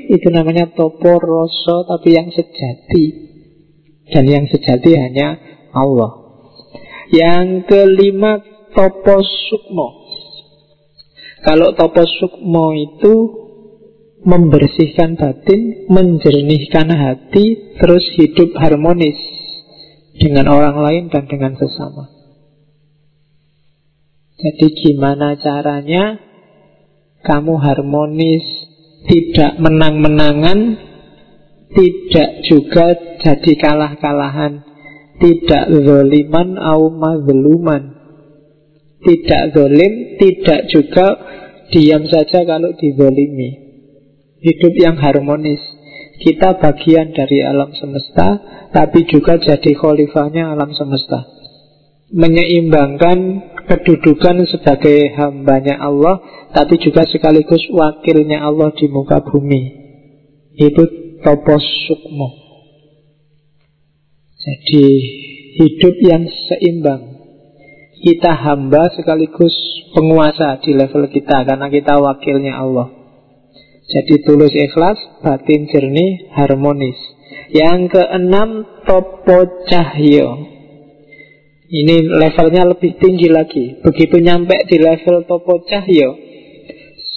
Itu 0.06 0.30
namanya 0.30 0.70
topo 0.70 1.18
rasa 1.18 1.82
tapi 1.82 2.14
yang 2.14 2.30
sejati 2.30 3.25
dan 4.10 4.24
yang 4.26 4.46
sejati 4.46 4.94
hanya 4.94 5.38
Allah. 5.74 6.26
Yang 7.10 7.70
kelima 7.70 8.42
Topo 8.74 9.22
Sukmo. 9.22 9.88
Kalau 11.46 11.72
Topo 11.78 12.02
Sukmo 12.02 12.74
itu 12.74 13.14
Membersihkan 14.26 15.14
batin 15.14 15.86
Menjernihkan 15.86 16.90
hati 16.90 17.78
Terus 17.78 18.02
hidup 18.18 18.58
harmonis 18.58 19.14
Dengan 20.18 20.50
orang 20.50 20.82
lain 20.82 21.04
dan 21.12 21.30
dengan 21.30 21.54
sesama. 21.54 22.16
Jadi 24.36 24.66
gimana 24.76 25.36
caranya? 25.40 26.20
Kamu 27.24 27.56
harmonis, 27.56 28.44
tidak 29.08 29.56
menang-menangan, 29.58 30.58
tidak 31.74 32.30
juga 32.46 32.86
jadi 33.18 33.52
kalah-kalahan, 33.58 34.62
tidak 35.18 35.64
zoliman 35.72 36.60
au 36.60 36.92
mazluman. 36.92 37.96
Tidak 38.96 39.54
zolim, 39.54 40.18
tidak 40.18 40.66
juga 40.72 41.06
diam 41.70 42.06
saja 42.10 42.42
kalau 42.42 42.74
dizolimi. 42.74 43.50
Hidup 44.42 44.74
yang 44.78 44.96
harmonis. 44.98 45.62
Kita 46.16 46.56
bagian 46.56 47.12
dari 47.12 47.44
alam 47.44 47.76
semesta, 47.76 48.40
tapi 48.72 49.04
juga 49.04 49.36
jadi 49.36 49.76
khalifahnya 49.76 50.48
alam 50.48 50.72
semesta. 50.72 51.28
Menyeimbangkan 52.08 53.18
kedudukan 53.68 54.48
sebagai 54.48 55.12
hambanya 55.12 55.76
Allah, 55.76 56.22
tapi 56.56 56.80
juga 56.80 57.04
sekaligus 57.04 57.68
wakilnya 57.68 58.42
Allah 58.42 58.72
di 58.72 58.86
muka 58.88 59.20
bumi. 59.20 59.62
Itu 60.56 61.05
topos 61.26 61.66
sukmo. 61.90 62.30
Jadi 64.38 64.86
hidup 65.58 65.96
yang 66.06 66.22
seimbang. 66.46 67.18
Kita 67.98 68.30
hamba 68.30 68.86
sekaligus 68.94 69.56
penguasa 69.90 70.62
di 70.62 70.78
level 70.78 71.10
kita 71.10 71.42
karena 71.42 71.66
kita 71.66 71.98
wakilnya 71.98 72.54
Allah. 72.54 72.94
Jadi 73.90 74.22
tulus 74.22 74.54
ikhlas, 74.54 74.98
batin 75.26 75.66
jernih, 75.66 76.30
harmonis. 76.30 76.94
Yang 77.50 77.98
keenam, 77.98 78.62
topo 78.86 79.66
cahyo. 79.66 80.46
Ini 81.66 82.06
levelnya 82.06 82.70
lebih 82.70 83.02
tinggi 83.02 83.26
lagi. 83.26 83.82
Begitu 83.82 84.22
nyampe 84.22 84.54
di 84.70 84.78
level 84.78 85.26
topo 85.26 85.66
cahyo, 85.66 86.14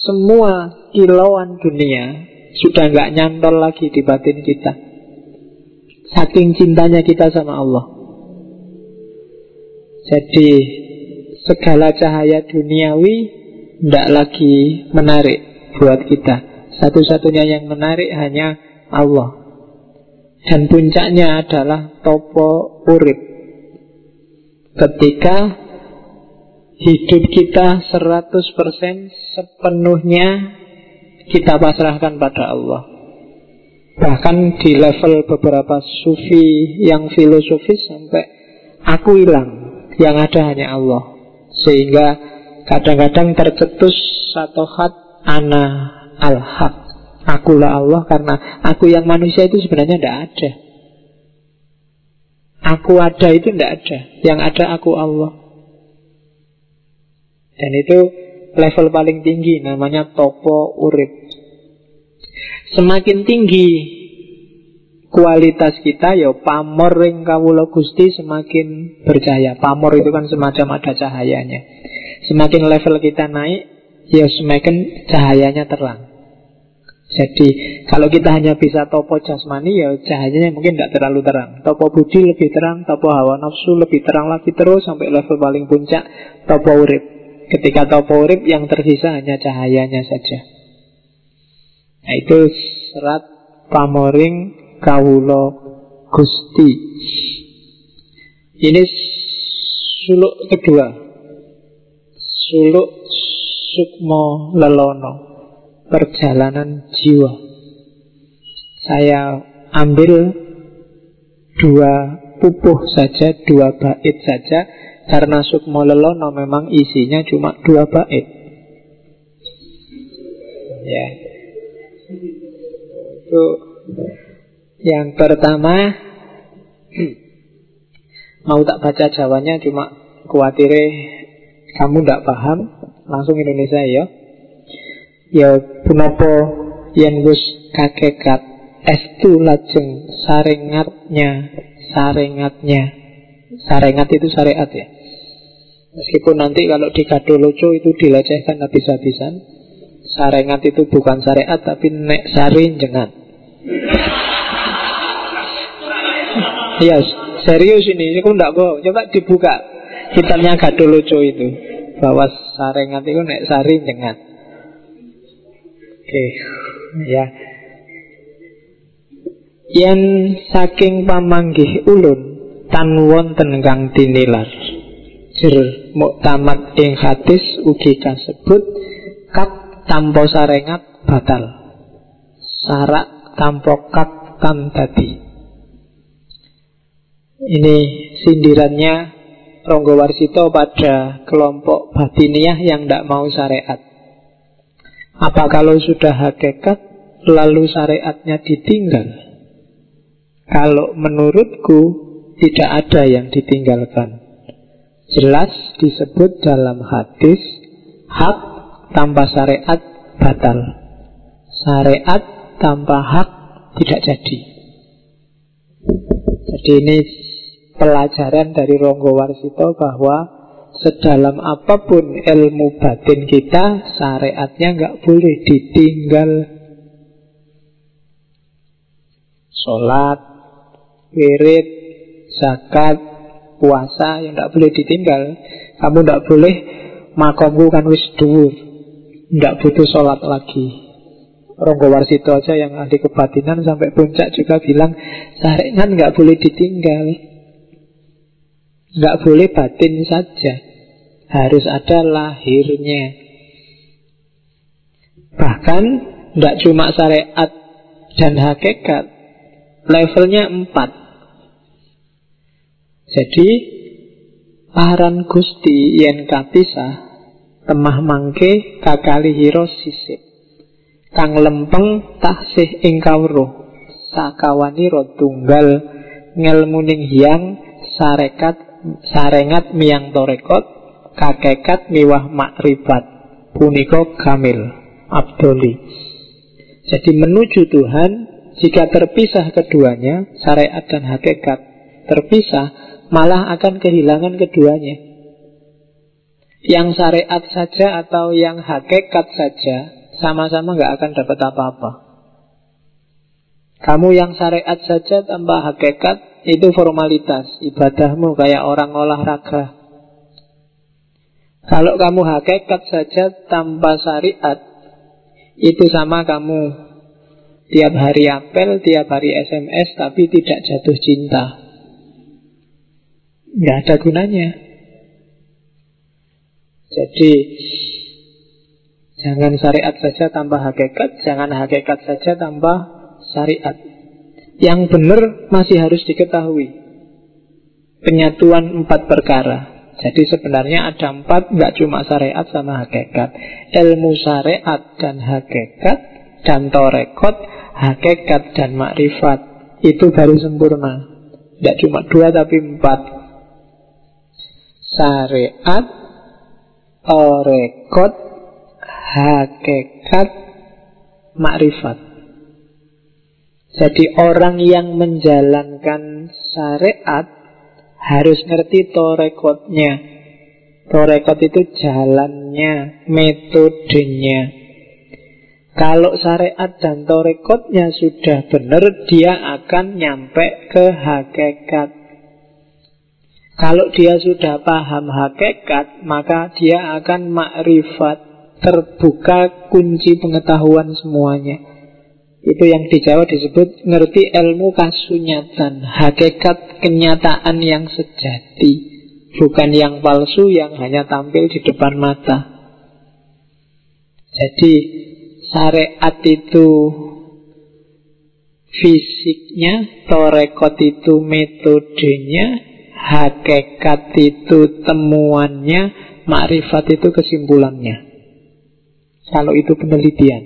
semua 0.02 0.90
kilauan 0.90 1.62
dunia 1.62 2.29
sudah 2.58 2.90
nggak 2.90 3.12
nyantol 3.14 3.54
lagi 3.60 3.92
di 3.92 4.00
batin 4.02 4.42
kita. 4.42 4.72
Saking 6.10 6.58
cintanya 6.58 7.06
kita 7.06 7.30
sama 7.30 7.62
Allah. 7.62 7.84
Jadi 10.10 10.50
segala 11.46 11.94
cahaya 11.94 12.42
duniawi 12.42 13.16
tidak 13.78 14.06
lagi 14.10 14.90
menarik 14.90 15.38
buat 15.78 16.02
kita. 16.10 16.50
Satu-satunya 16.80 17.44
yang 17.44 17.68
menarik 17.68 18.08
hanya 18.16 18.56
Allah 18.88 19.36
Dan 20.48 20.64
puncaknya 20.72 21.44
adalah 21.44 22.00
topo 22.00 22.80
urip 22.88 23.20
Ketika 24.72 25.36
hidup 26.80 27.22
kita 27.28 27.84
100% 27.84 29.12
sepenuhnya 29.36 30.28
kita 31.30 31.62
pasrahkan 31.62 32.18
pada 32.18 32.50
Allah. 32.50 32.82
Bahkan 34.00 34.36
di 34.58 34.74
level 34.74 35.28
beberapa 35.28 35.78
sufi 36.02 36.80
yang 36.82 37.12
filosofis 37.12 37.84
sampai 37.84 38.24
aku 38.82 39.20
hilang 39.20 39.50
Yang 40.00 40.16
ada 40.30 40.40
hanya 40.50 40.66
Allah. 40.74 41.02
Sehingga 41.52 42.06
kadang-kadang 42.64 43.36
tercetus 43.36 43.94
satu 44.32 44.64
hat 44.64 44.94
ana 45.28 45.64
al-haq. 46.16 46.74
Akulah 47.28 47.76
Allah 47.76 48.08
karena 48.08 48.64
aku 48.64 48.88
yang 48.88 49.04
manusia 49.04 49.44
itu 49.44 49.60
sebenarnya 49.60 50.00
tidak 50.00 50.16
ada. 50.32 50.50
Aku 52.60 53.00
ada 53.00 53.28
itu 53.32 53.56
tidak 53.56 53.70
ada 53.80 53.98
Yang 54.24 54.38
ada 54.40 54.64
aku 54.80 54.90
Allah. 54.96 55.30
Dan 57.60 57.70
itu 57.76 57.98
level 58.56 58.88
paling 58.88 59.20
tinggi 59.20 59.60
Namanya 59.60 60.16
topo 60.16 60.80
urip 60.80 61.19
Semakin 62.70 63.26
tinggi 63.26 63.68
kualitas 65.10 65.82
kita 65.82 66.14
ya 66.14 66.30
pamor 66.38 66.94
ring 66.94 67.26
kawula 67.26 67.66
Gusti 67.66 68.14
semakin 68.14 69.02
bercahaya. 69.02 69.58
Pamor 69.58 69.98
itu 69.98 70.14
kan 70.14 70.30
semacam 70.30 70.78
ada 70.78 70.94
cahayanya. 70.94 71.60
Semakin 72.30 72.70
level 72.70 73.02
kita 73.02 73.26
naik, 73.26 73.60
ya 74.06 74.30
semakin 74.30 75.06
cahayanya 75.10 75.66
terang. 75.66 76.06
Jadi 77.10 77.48
kalau 77.90 78.06
kita 78.06 78.30
hanya 78.30 78.54
bisa 78.54 78.86
topo 78.86 79.18
jasmani 79.18 79.74
ya 79.74 79.90
cahayanya 79.98 80.54
mungkin 80.54 80.78
tidak 80.78 80.94
terlalu 80.94 81.26
terang. 81.26 81.66
Topo 81.66 81.90
budi 81.90 82.22
lebih 82.22 82.54
terang, 82.54 82.86
topo 82.86 83.10
hawa 83.10 83.34
nafsu 83.42 83.74
lebih 83.74 84.06
terang 84.06 84.30
lagi 84.30 84.54
terus 84.54 84.86
sampai 84.86 85.10
level 85.10 85.42
paling 85.42 85.66
puncak 85.66 86.06
topo 86.46 86.86
urip. 86.86 87.02
Ketika 87.50 87.90
topo 87.90 88.14
urip 88.14 88.46
yang 88.46 88.70
tersisa 88.70 89.10
hanya 89.10 89.42
cahayanya 89.42 90.06
saja. 90.06 90.59
Itu 92.00 92.38
serat 92.92 93.22
pamoring 93.68 94.36
kawulo 94.80 95.44
gusti. 96.08 96.70
Ini 98.60 98.82
suluk 100.04 100.34
kedua. 100.48 100.86
Suluk 102.50 102.88
sukmo 103.72 104.56
lelono 104.56 105.12
perjalanan 105.90 106.88
jiwa. 106.94 107.32
Saya 108.86 109.44
ambil 109.76 110.32
dua 111.60 111.94
pupuh 112.40 112.88
saja, 112.96 113.36
dua 113.44 113.76
bait 113.76 114.16
saja, 114.24 114.64
karena 115.06 115.44
Sukmo 115.44 115.84
Lelono 115.84 116.32
memang 116.32 116.72
isinya 116.72 117.20
cuma 117.28 117.60
dua 117.60 117.84
bait. 117.84 118.26
Ya. 120.80 121.06
Itu 123.30 123.46
yang 124.82 125.14
pertama 125.14 125.94
mau 128.50 128.58
tak 128.66 128.82
baca 128.82 129.06
Jawanya 129.06 129.62
cuma 129.62 129.86
khawatir 130.26 130.66
kamu 131.78 132.02
tidak 132.02 132.26
paham, 132.26 132.58
langsung 133.06 133.38
Indonesia 133.38 133.86
ya. 133.86 134.04
Ya 135.30 135.50
punapa 135.86 136.32
yen 136.98 137.22
wis 137.22 137.38
kakekat? 137.70 138.50
Estu 138.82 139.38
lajeng 139.38 140.10
sarengatnya 140.26 141.30
sarengatnya 141.94 142.82
sarengat 143.70 144.10
itu 144.10 144.26
syariat 144.26 144.66
ya. 144.66 144.90
Meskipun 145.94 146.34
nanti 146.34 146.66
kalau 146.66 146.90
di 146.90 147.06
lucu 147.38 147.78
itu 147.78 147.94
dilecehkan 147.94 148.58
habis-habisan 148.58 149.38
sarengat 150.18 150.66
itu 150.66 150.90
bukan 150.90 151.22
syariat 151.22 151.62
tapi 151.62 151.94
nek 151.94 152.34
sari 152.34 152.74
jengat 152.74 153.19
Iya, 156.80 156.96
serius 157.44 157.84
ini. 157.84 158.16
Ini 158.16 158.24
aku 158.24 158.32
enggak 158.32 158.54
bohong. 158.56 158.80
Coba 158.80 159.12
dibuka 159.12 159.54
kitabnya 160.16 160.56
lucu 160.88 161.18
itu. 161.20 161.46
Bahwa 162.00 162.24
sarengat 162.56 163.04
itu 163.04 163.20
nek 163.20 163.44
sari 163.44 163.84
jengat. 163.84 164.16
Oke, 166.00 166.24
ya. 167.06 167.24
Yang 169.70 170.00
saking 170.50 171.06
pamanggih 171.06 171.86
ulun 171.86 172.20
tan 172.72 172.96
wonten 173.06 173.60
kang 173.60 173.92
tinilar. 173.92 174.48
Jir 175.36 175.92
muktamad 175.94 176.74
ing 176.80 176.98
hadis 176.98 177.62
ugi 177.62 178.00
kasebut 178.02 178.62
kat 179.30 179.50
tanpa 179.86 180.26
sarengat 180.26 181.04
batal. 181.06 181.42
Sarak 182.66 183.19
tanpa 183.40 183.88
kat 183.88 184.10
tam 184.44 184.68
tadi. 184.68 185.16
Ini 187.40 187.78
sindirannya 188.20 188.94
Ronggo 189.64 189.96
Warsito 189.96 190.52
pada 190.52 191.24
kelompok 191.24 191.96
batiniah 191.96 192.60
yang 192.60 192.84
tidak 192.84 193.08
mau 193.08 193.24
syariat. 193.32 193.80
Apa 195.16 195.48
kalau 195.48 195.80
sudah 195.80 196.12
hakikat 196.12 196.80
lalu 197.24 197.64
syariatnya 197.68 198.44
ditinggal? 198.44 199.08
Kalau 200.48 200.92
menurutku 200.96 201.80
tidak 202.40 202.88
ada 202.88 203.08
yang 203.08 203.28
ditinggalkan. 203.28 204.20
Jelas 205.12 205.52
disebut 205.80 206.40
dalam 206.40 206.80
hadis 206.80 207.40
hak 208.08 208.38
tanpa 208.96 209.28
syariat 209.28 209.80
batal. 210.16 210.58
Syariat 211.68 212.39
tanpa 212.60 213.00
hak 213.00 213.28
tidak 213.80 214.00
jadi. 214.04 214.38
Jadi 216.50 216.72
ini 216.76 216.98
pelajaran 217.80 218.52
dari 218.52 218.76
Ronggo 218.76 219.16
Warsito 219.16 219.72
bahwa 219.74 220.38
Sedalam 220.70 221.42
apa 221.42 221.82
pun 221.82 222.14
ilmu 222.14 222.78
batin 222.78 223.26
kita 223.26 223.90
Syariatnya 223.98 224.68
nggak 224.78 224.94
boleh 225.02 225.34
ditinggal. 225.42 226.30
Sholat 229.50 230.20
Wirid 231.10 231.66
Zakat 232.38 232.96
Puasa 233.58 234.24
yang 234.24 234.38
nggak 234.38 234.52
boleh 234.56 234.70
ditinggal. 234.72 235.22
Kamu 235.82 235.98
nggak 236.06 236.24
boleh 236.28 236.54
Makomku 237.18 237.66
kan 237.68 237.84
wis 237.90 238.14
dhuwur 238.14 238.54
Tidak 239.28 239.54
butuh 239.60 239.86
sholat 239.90 240.22
lagi 240.22 240.89
Ronggo 241.60 241.92
Warsito 241.92 242.32
aja 242.32 242.56
yang 242.56 242.72
ahli 242.72 242.96
kebatinan 242.96 243.60
Sampai 243.60 243.92
puncak 243.92 244.32
juga 244.32 244.56
bilang 244.64 244.96
Saringan 245.44 245.92
nggak 245.92 246.16
boleh 246.16 246.40
ditinggal. 246.40 247.06
Nggak 248.96 249.18
boleh 249.20 249.48
batin 249.52 249.94
saja. 250.08 250.54
Harus 251.28 251.64
ada 251.68 252.00
lahirnya. 252.00 253.04
Bahkan 255.36 255.84
Tidak 256.30 256.56
cuma 256.64 256.96
syariat 256.96 257.50
dan 258.16 258.34
hakikat 258.40 259.04
Levelnya 259.90 260.48
empat. 260.48 260.90
Jadi 263.10 263.48
Paran 264.70 265.26
Gusti 265.26 265.98
yen 265.98 266.30
kapisa 266.30 267.10
temah 267.66 267.98
mangke 267.98 268.78
kakali 268.78 269.34
hiro 269.34 269.66
sisip 269.66 270.29
kang 271.14 271.34
lempeng 271.38 272.18
taksih 272.22 272.82
ing 272.86 273.02
kawruh. 273.02 273.58
Sakawani 274.10 274.90
tunggal 275.14 275.66
ngelmuning 276.34 277.06
hiang 277.06 277.42
sarekat 277.94 278.58
sarengat 279.06 279.70
miang 279.70 280.10
torekot 280.10 280.64
kakekat 281.14 281.90
miwah 281.94 282.26
makribat. 282.26 283.06
Puniko 283.50 284.14
kamil 284.14 284.62
abdoli. 285.10 285.74
Jadi 286.86 287.10
menuju 287.18 287.66
Tuhan 287.70 288.10
jika 288.62 288.90
terpisah 288.90 289.50
keduanya 289.54 290.26
syariat 290.42 290.86
dan 290.86 291.02
hakikat 291.06 291.58
terpisah 292.06 292.66
malah 293.10 293.50
akan 293.58 293.82
kehilangan 293.82 294.38
keduanya. 294.38 294.96
Yang 296.62 296.98
syariat 296.98 297.42
saja 297.50 298.06
atau 298.06 298.34
yang 298.34 298.62
hakikat 298.62 299.26
saja 299.34 299.99
sama-sama 300.20 300.76
nggak 300.76 300.92
akan 301.00 301.10
dapat 301.16 301.38
apa-apa. 301.40 301.90
Kamu 303.80 304.12
yang 304.12 304.36
syariat 304.36 304.76
saja 304.84 305.24
tanpa 305.24 305.64
hakikat 305.72 306.44
itu 306.44 306.68
formalitas, 306.76 307.48
ibadahmu 307.64 308.36
kayak 308.36 308.60
orang 308.60 308.92
olahraga. 308.92 309.74
Kalau 311.64 311.96
kamu 311.96 312.20
hakikat 312.24 312.82
saja 312.92 313.24
tanpa 313.48 313.96
syariat, 314.00 314.60
itu 315.56 315.84
sama 315.88 316.28
kamu 316.28 316.88
tiap 317.72 317.94
hari 317.96 318.28
apel, 318.28 318.84
tiap 318.84 319.08
hari 319.08 319.32
SMS, 319.48 319.96
tapi 319.96 320.28
tidak 320.28 320.60
jatuh 320.60 320.98
cinta 321.00 321.70
nggak 323.60 323.76
ada 323.86 323.94
gunanya. 323.98 324.48
Jadi 326.90 327.32
jangan 329.20 329.52
syariat 329.60 329.94
saja 330.00 330.32
tanpa 330.32 330.60
hakikat, 330.60 331.22
jangan 331.24 331.52
hakikat 331.52 331.98
saja 332.04 332.36
tanpa 332.36 332.72
syariat. 333.32 333.76
Yang 334.60 334.80
benar 334.92 335.20
masih 335.48 335.80
harus 335.80 336.04
diketahui. 336.04 336.68
Penyatuan 338.00 338.84
empat 338.84 339.08
perkara. 339.08 339.80
Jadi 340.00 340.24
sebenarnya 340.32 340.96
ada 340.96 341.12
empat, 341.12 341.52
nggak 341.52 341.76
cuma 341.76 342.04
syariat 342.08 342.48
sama 342.48 342.84
hakikat. 342.84 343.36
Ilmu 343.76 344.16
syariat 344.16 344.96
dan 344.96 345.20
hakikat, 345.20 345.98
dan 346.44 346.72
torekot, 346.72 347.36
hakikat 347.76 348.56
dan 348.56 348.76
makrifat. 348.76 349.40
Itu 349.84 350.12
baru 350.12 350.36
sempurna. 350.40 351.08
Tidak 351.60 351.76
cuma 351.84 352.04
dua 352.08 352.32
tapi 352.32 352.56
empat 352.56 353.00
syariat, 354.96 355.84
orekot, 357.04 358.29
hakikat, 359.10 360.28
makrifat. 361.34 361.98
Jadi 363.70 364.04
orang 364.18 364.58
yang 364.58 364.98
menjalankan 364.98 366.34
syariat 366.54 367.26
harus 368.00 368.38
ngerti 368.42 368.90
torekotnya. 368.90 369.92
Torekot 370.90 371.38
itu 371.38 371.60
jalannya, 371.78 373.06
metodenya. 373.06 374.40
Kalau 375.78 376.18
syariat 376.18 376.76
dan 376.82 377.06
torekotnya 377.06 377.94
sudah 377.94 378.50
benar, 378.50 379.06
dia 379.06 379.32
akan 379.62 380.02
nyampe 380.02 380.46
ke 380.74 380.84
hakikat. 380.90 381.90
Kalau 383.54 383.92
dia 383.94 384.18
sudah 384.18 384.66
paham 384.66 385.06
hakikat, 385.06 386.02
maka 386.02 386.50
dia 386.58 386.98
akan 386.98 387.30
makrifat, 387.30 388.18
terbuka 388.60 389.68
kunci 389.72 390.20
pengetahuan 390.20 390.92
semuanya. 390.96 391.58
Itu 392.40 392.64
yang 392.64 392.88
di 392.88 393.04
Jawa 393.04 393.28
disebut 393.28 393.84
ngerti 393.84 394.32
ilmu 394.32 394.72
kasunyatan, 394.72 395.84
hakikat 395.84 396.80
kenyataan 396.80 397.60
yang 397.60 397.84
sejati, 397.92 398.72
bukan 399.36 399.70
yang 399.76 399.94
palsu 400.00 400.48
yang 400.48 400.72
hanya 400.80 401.04
tampil 401.04 401.52
di 401.52 401.60
depan 401.60 402.00
mata. 402.00 402.48
Jadi 404.32 404.74
syariat 405.52 406.16
itu 406.24 406.68
fisiknya, 408.72 410.06
torekot 410.08 410.80
itu 410.80 411.20
metodenya, 411.20 412.70
Hakikat 413.00 414.12
itu 414.20 414.84
temuannya, 414.84 415.82
makrifat 416.28 417.00
itu 417.00 417.08
kesimpulannya. 417.08 418.09
Kalau 419.30 419.52
itu 419.54 419.72
penelitian. 419.78 420.42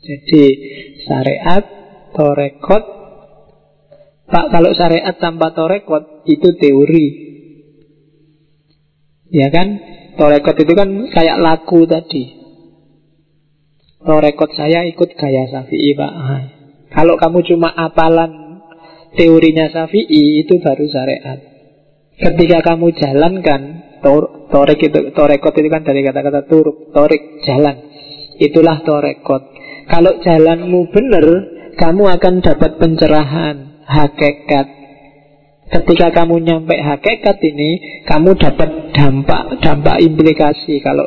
Jadi 0.00 0.44
syariat, 1.04 1.64
torekot, 2.16 2.84
Pak 4.26 4.46
kalau 4.50 4.74
syariat 4.74 5.14
tanpa 5.22 5.54
torekot 5.54 6.26
itu 6.26 6.48
teori. 6.58 7.06
Ya 9.30 9.54
kan? 9.54 9.78
Torekot 10.18 10.56
itu 10.58 10.72
kan 10.74 10.88
kayak 11.12 11.38
laku 11.38 11.86
tadi. 11.86 12.34
Torekot 14.02 14.50
saya 14.54 14.86
ikut 14.86 15.14
gaya 15.14 15.50
Syafi'i 15.50 15.94
Pak. 15.94 16.12
Kalau 16.94 17.18
kamu 17.18 17.42
cuma 17.46 17.70
apalan 17.70 18.62
teorinya 19.14 19.70
Syafi'i 19.70 20.46
itu 20.46 20.58
baru 20.58 20.86
syariat. 20.90 21.38
Ketika 22.16 22.64
kamu 22.64 22.96
jalankan 22.96 23.75
tor, 24.00 24.48
torek 24.48 24.80
itu 24.80 25.12
torekot 25.12 25.54
itu 25.56 25.68
kan 25.68 25.82
dari 25.84 26.00
kata-kata 26.04 26.48
turuk, 26.50 26.90
torik 26.90 27.44
jalan. 27.44 27.76
Itulah 28.36 28.84
torekot. 28.84 29.42
Kalau 29.86 30.20
jalanmu 30.20 30.92
benar, 30.92 31.26
kamu 31.78 32.04
akan 32.20 32.34
dapat 32.44 32.70
pencerahan, 32.76 33.86
hakikat. 33.86 34.66
Ketika 35.66 36.14
kamu 36.14 36.46
nyampe 36.46 36.76
hakikat 36.78 37.38
ini, 37.42 38.02
kamu 38.06 38.38
dapat 38.38 38.94
dampak, 38.94 39.58
dampak 39.64 39.96
implikasi. 39.98 40.78
Kalau 40.84 41.06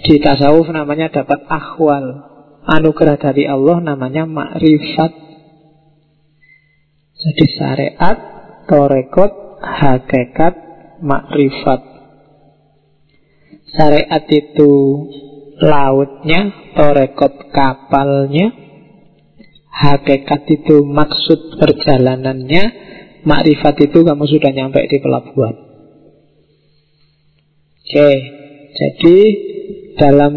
di 0.00 0.16
tasawuf 0.22 0.68
namanya 0.72 1.12
dapat 1.12 1.44
akhwal. 1.48 2.30
Anugerah 2.60 3.16
dari 3.16 3.48
Allah 3.48 3.80
namanya 3.80 4.28
makrifat 4.28 5.30
jadi 7.20 7.46
syariat, 7.52 8.18
torekot, 8.64 9.60
hakikat, 9.60 10.54
makrifat. 11.04 11.80
Syariat 13.70 14.24
itu 14.26 14.72
lautnya, 15.60 16.72
torekot 16.74 17.54
kapalnya, 17.54 18.50
hakikat 19.70 20.42
itu 20.50 20.82
maksud 20.82 21.60
perjalanannya, 21.60 22.64
makrifat 23.22 23.76
itu 23.86 24.02
kamu 24.02 24.24
sudah 24.26 24.50
nyampe 24.50 24.80
di 24.90 24.98
pelabuhan. 24.98 25.56
Oke, 27.80 28.10
jadi 28.74 29.18
dalam 29.98 30.34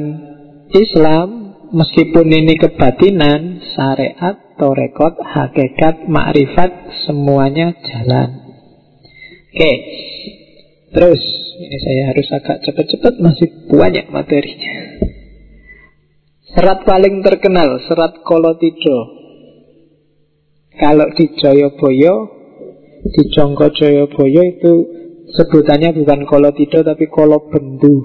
Islam 0.74 1.28
meskipun 1.74 2.28
ini 2.30 2.54
kebatinan, 2.58 3.62
syariat 3.74 4.58
torekot, 4.58 5.18
hakikat, 5.22 6.06
makrifat, 6.06 6.72
semuanya 7.06 7.74
jalan. 7.82 8.30
Oke, 9.54 9.74
terus 10.94 11.43
ini 11.64 11.78
saya 11.80 12.12
harus 12.12 12.28
agak 12.36 12.60
cepat-cepat 12.68 13.14
masih 13.24 13.48
banyak 13.72 14.12
materinya. 14.12 14.76
Serat 16.54 16.84
paling 16.84 17.24
terkenal, 17.24 17.82
serat 17.88 18.22
Kolotido. 18.22 19.00
Kalau 20.76 21.08
di 21.16 21.26
Joyoboyo, 21.40 22.16
di 23.10 23.22
Jongko 23.32 23.72
Joyoboyo 23.74 24.42
itu 24.44 24.74
sebutannya 25.34 25.96
bukan 25.98 26.28
Kolotido 26.28 26.84
tapi 26.84 27.08
Kolobendu. 27.08 27.96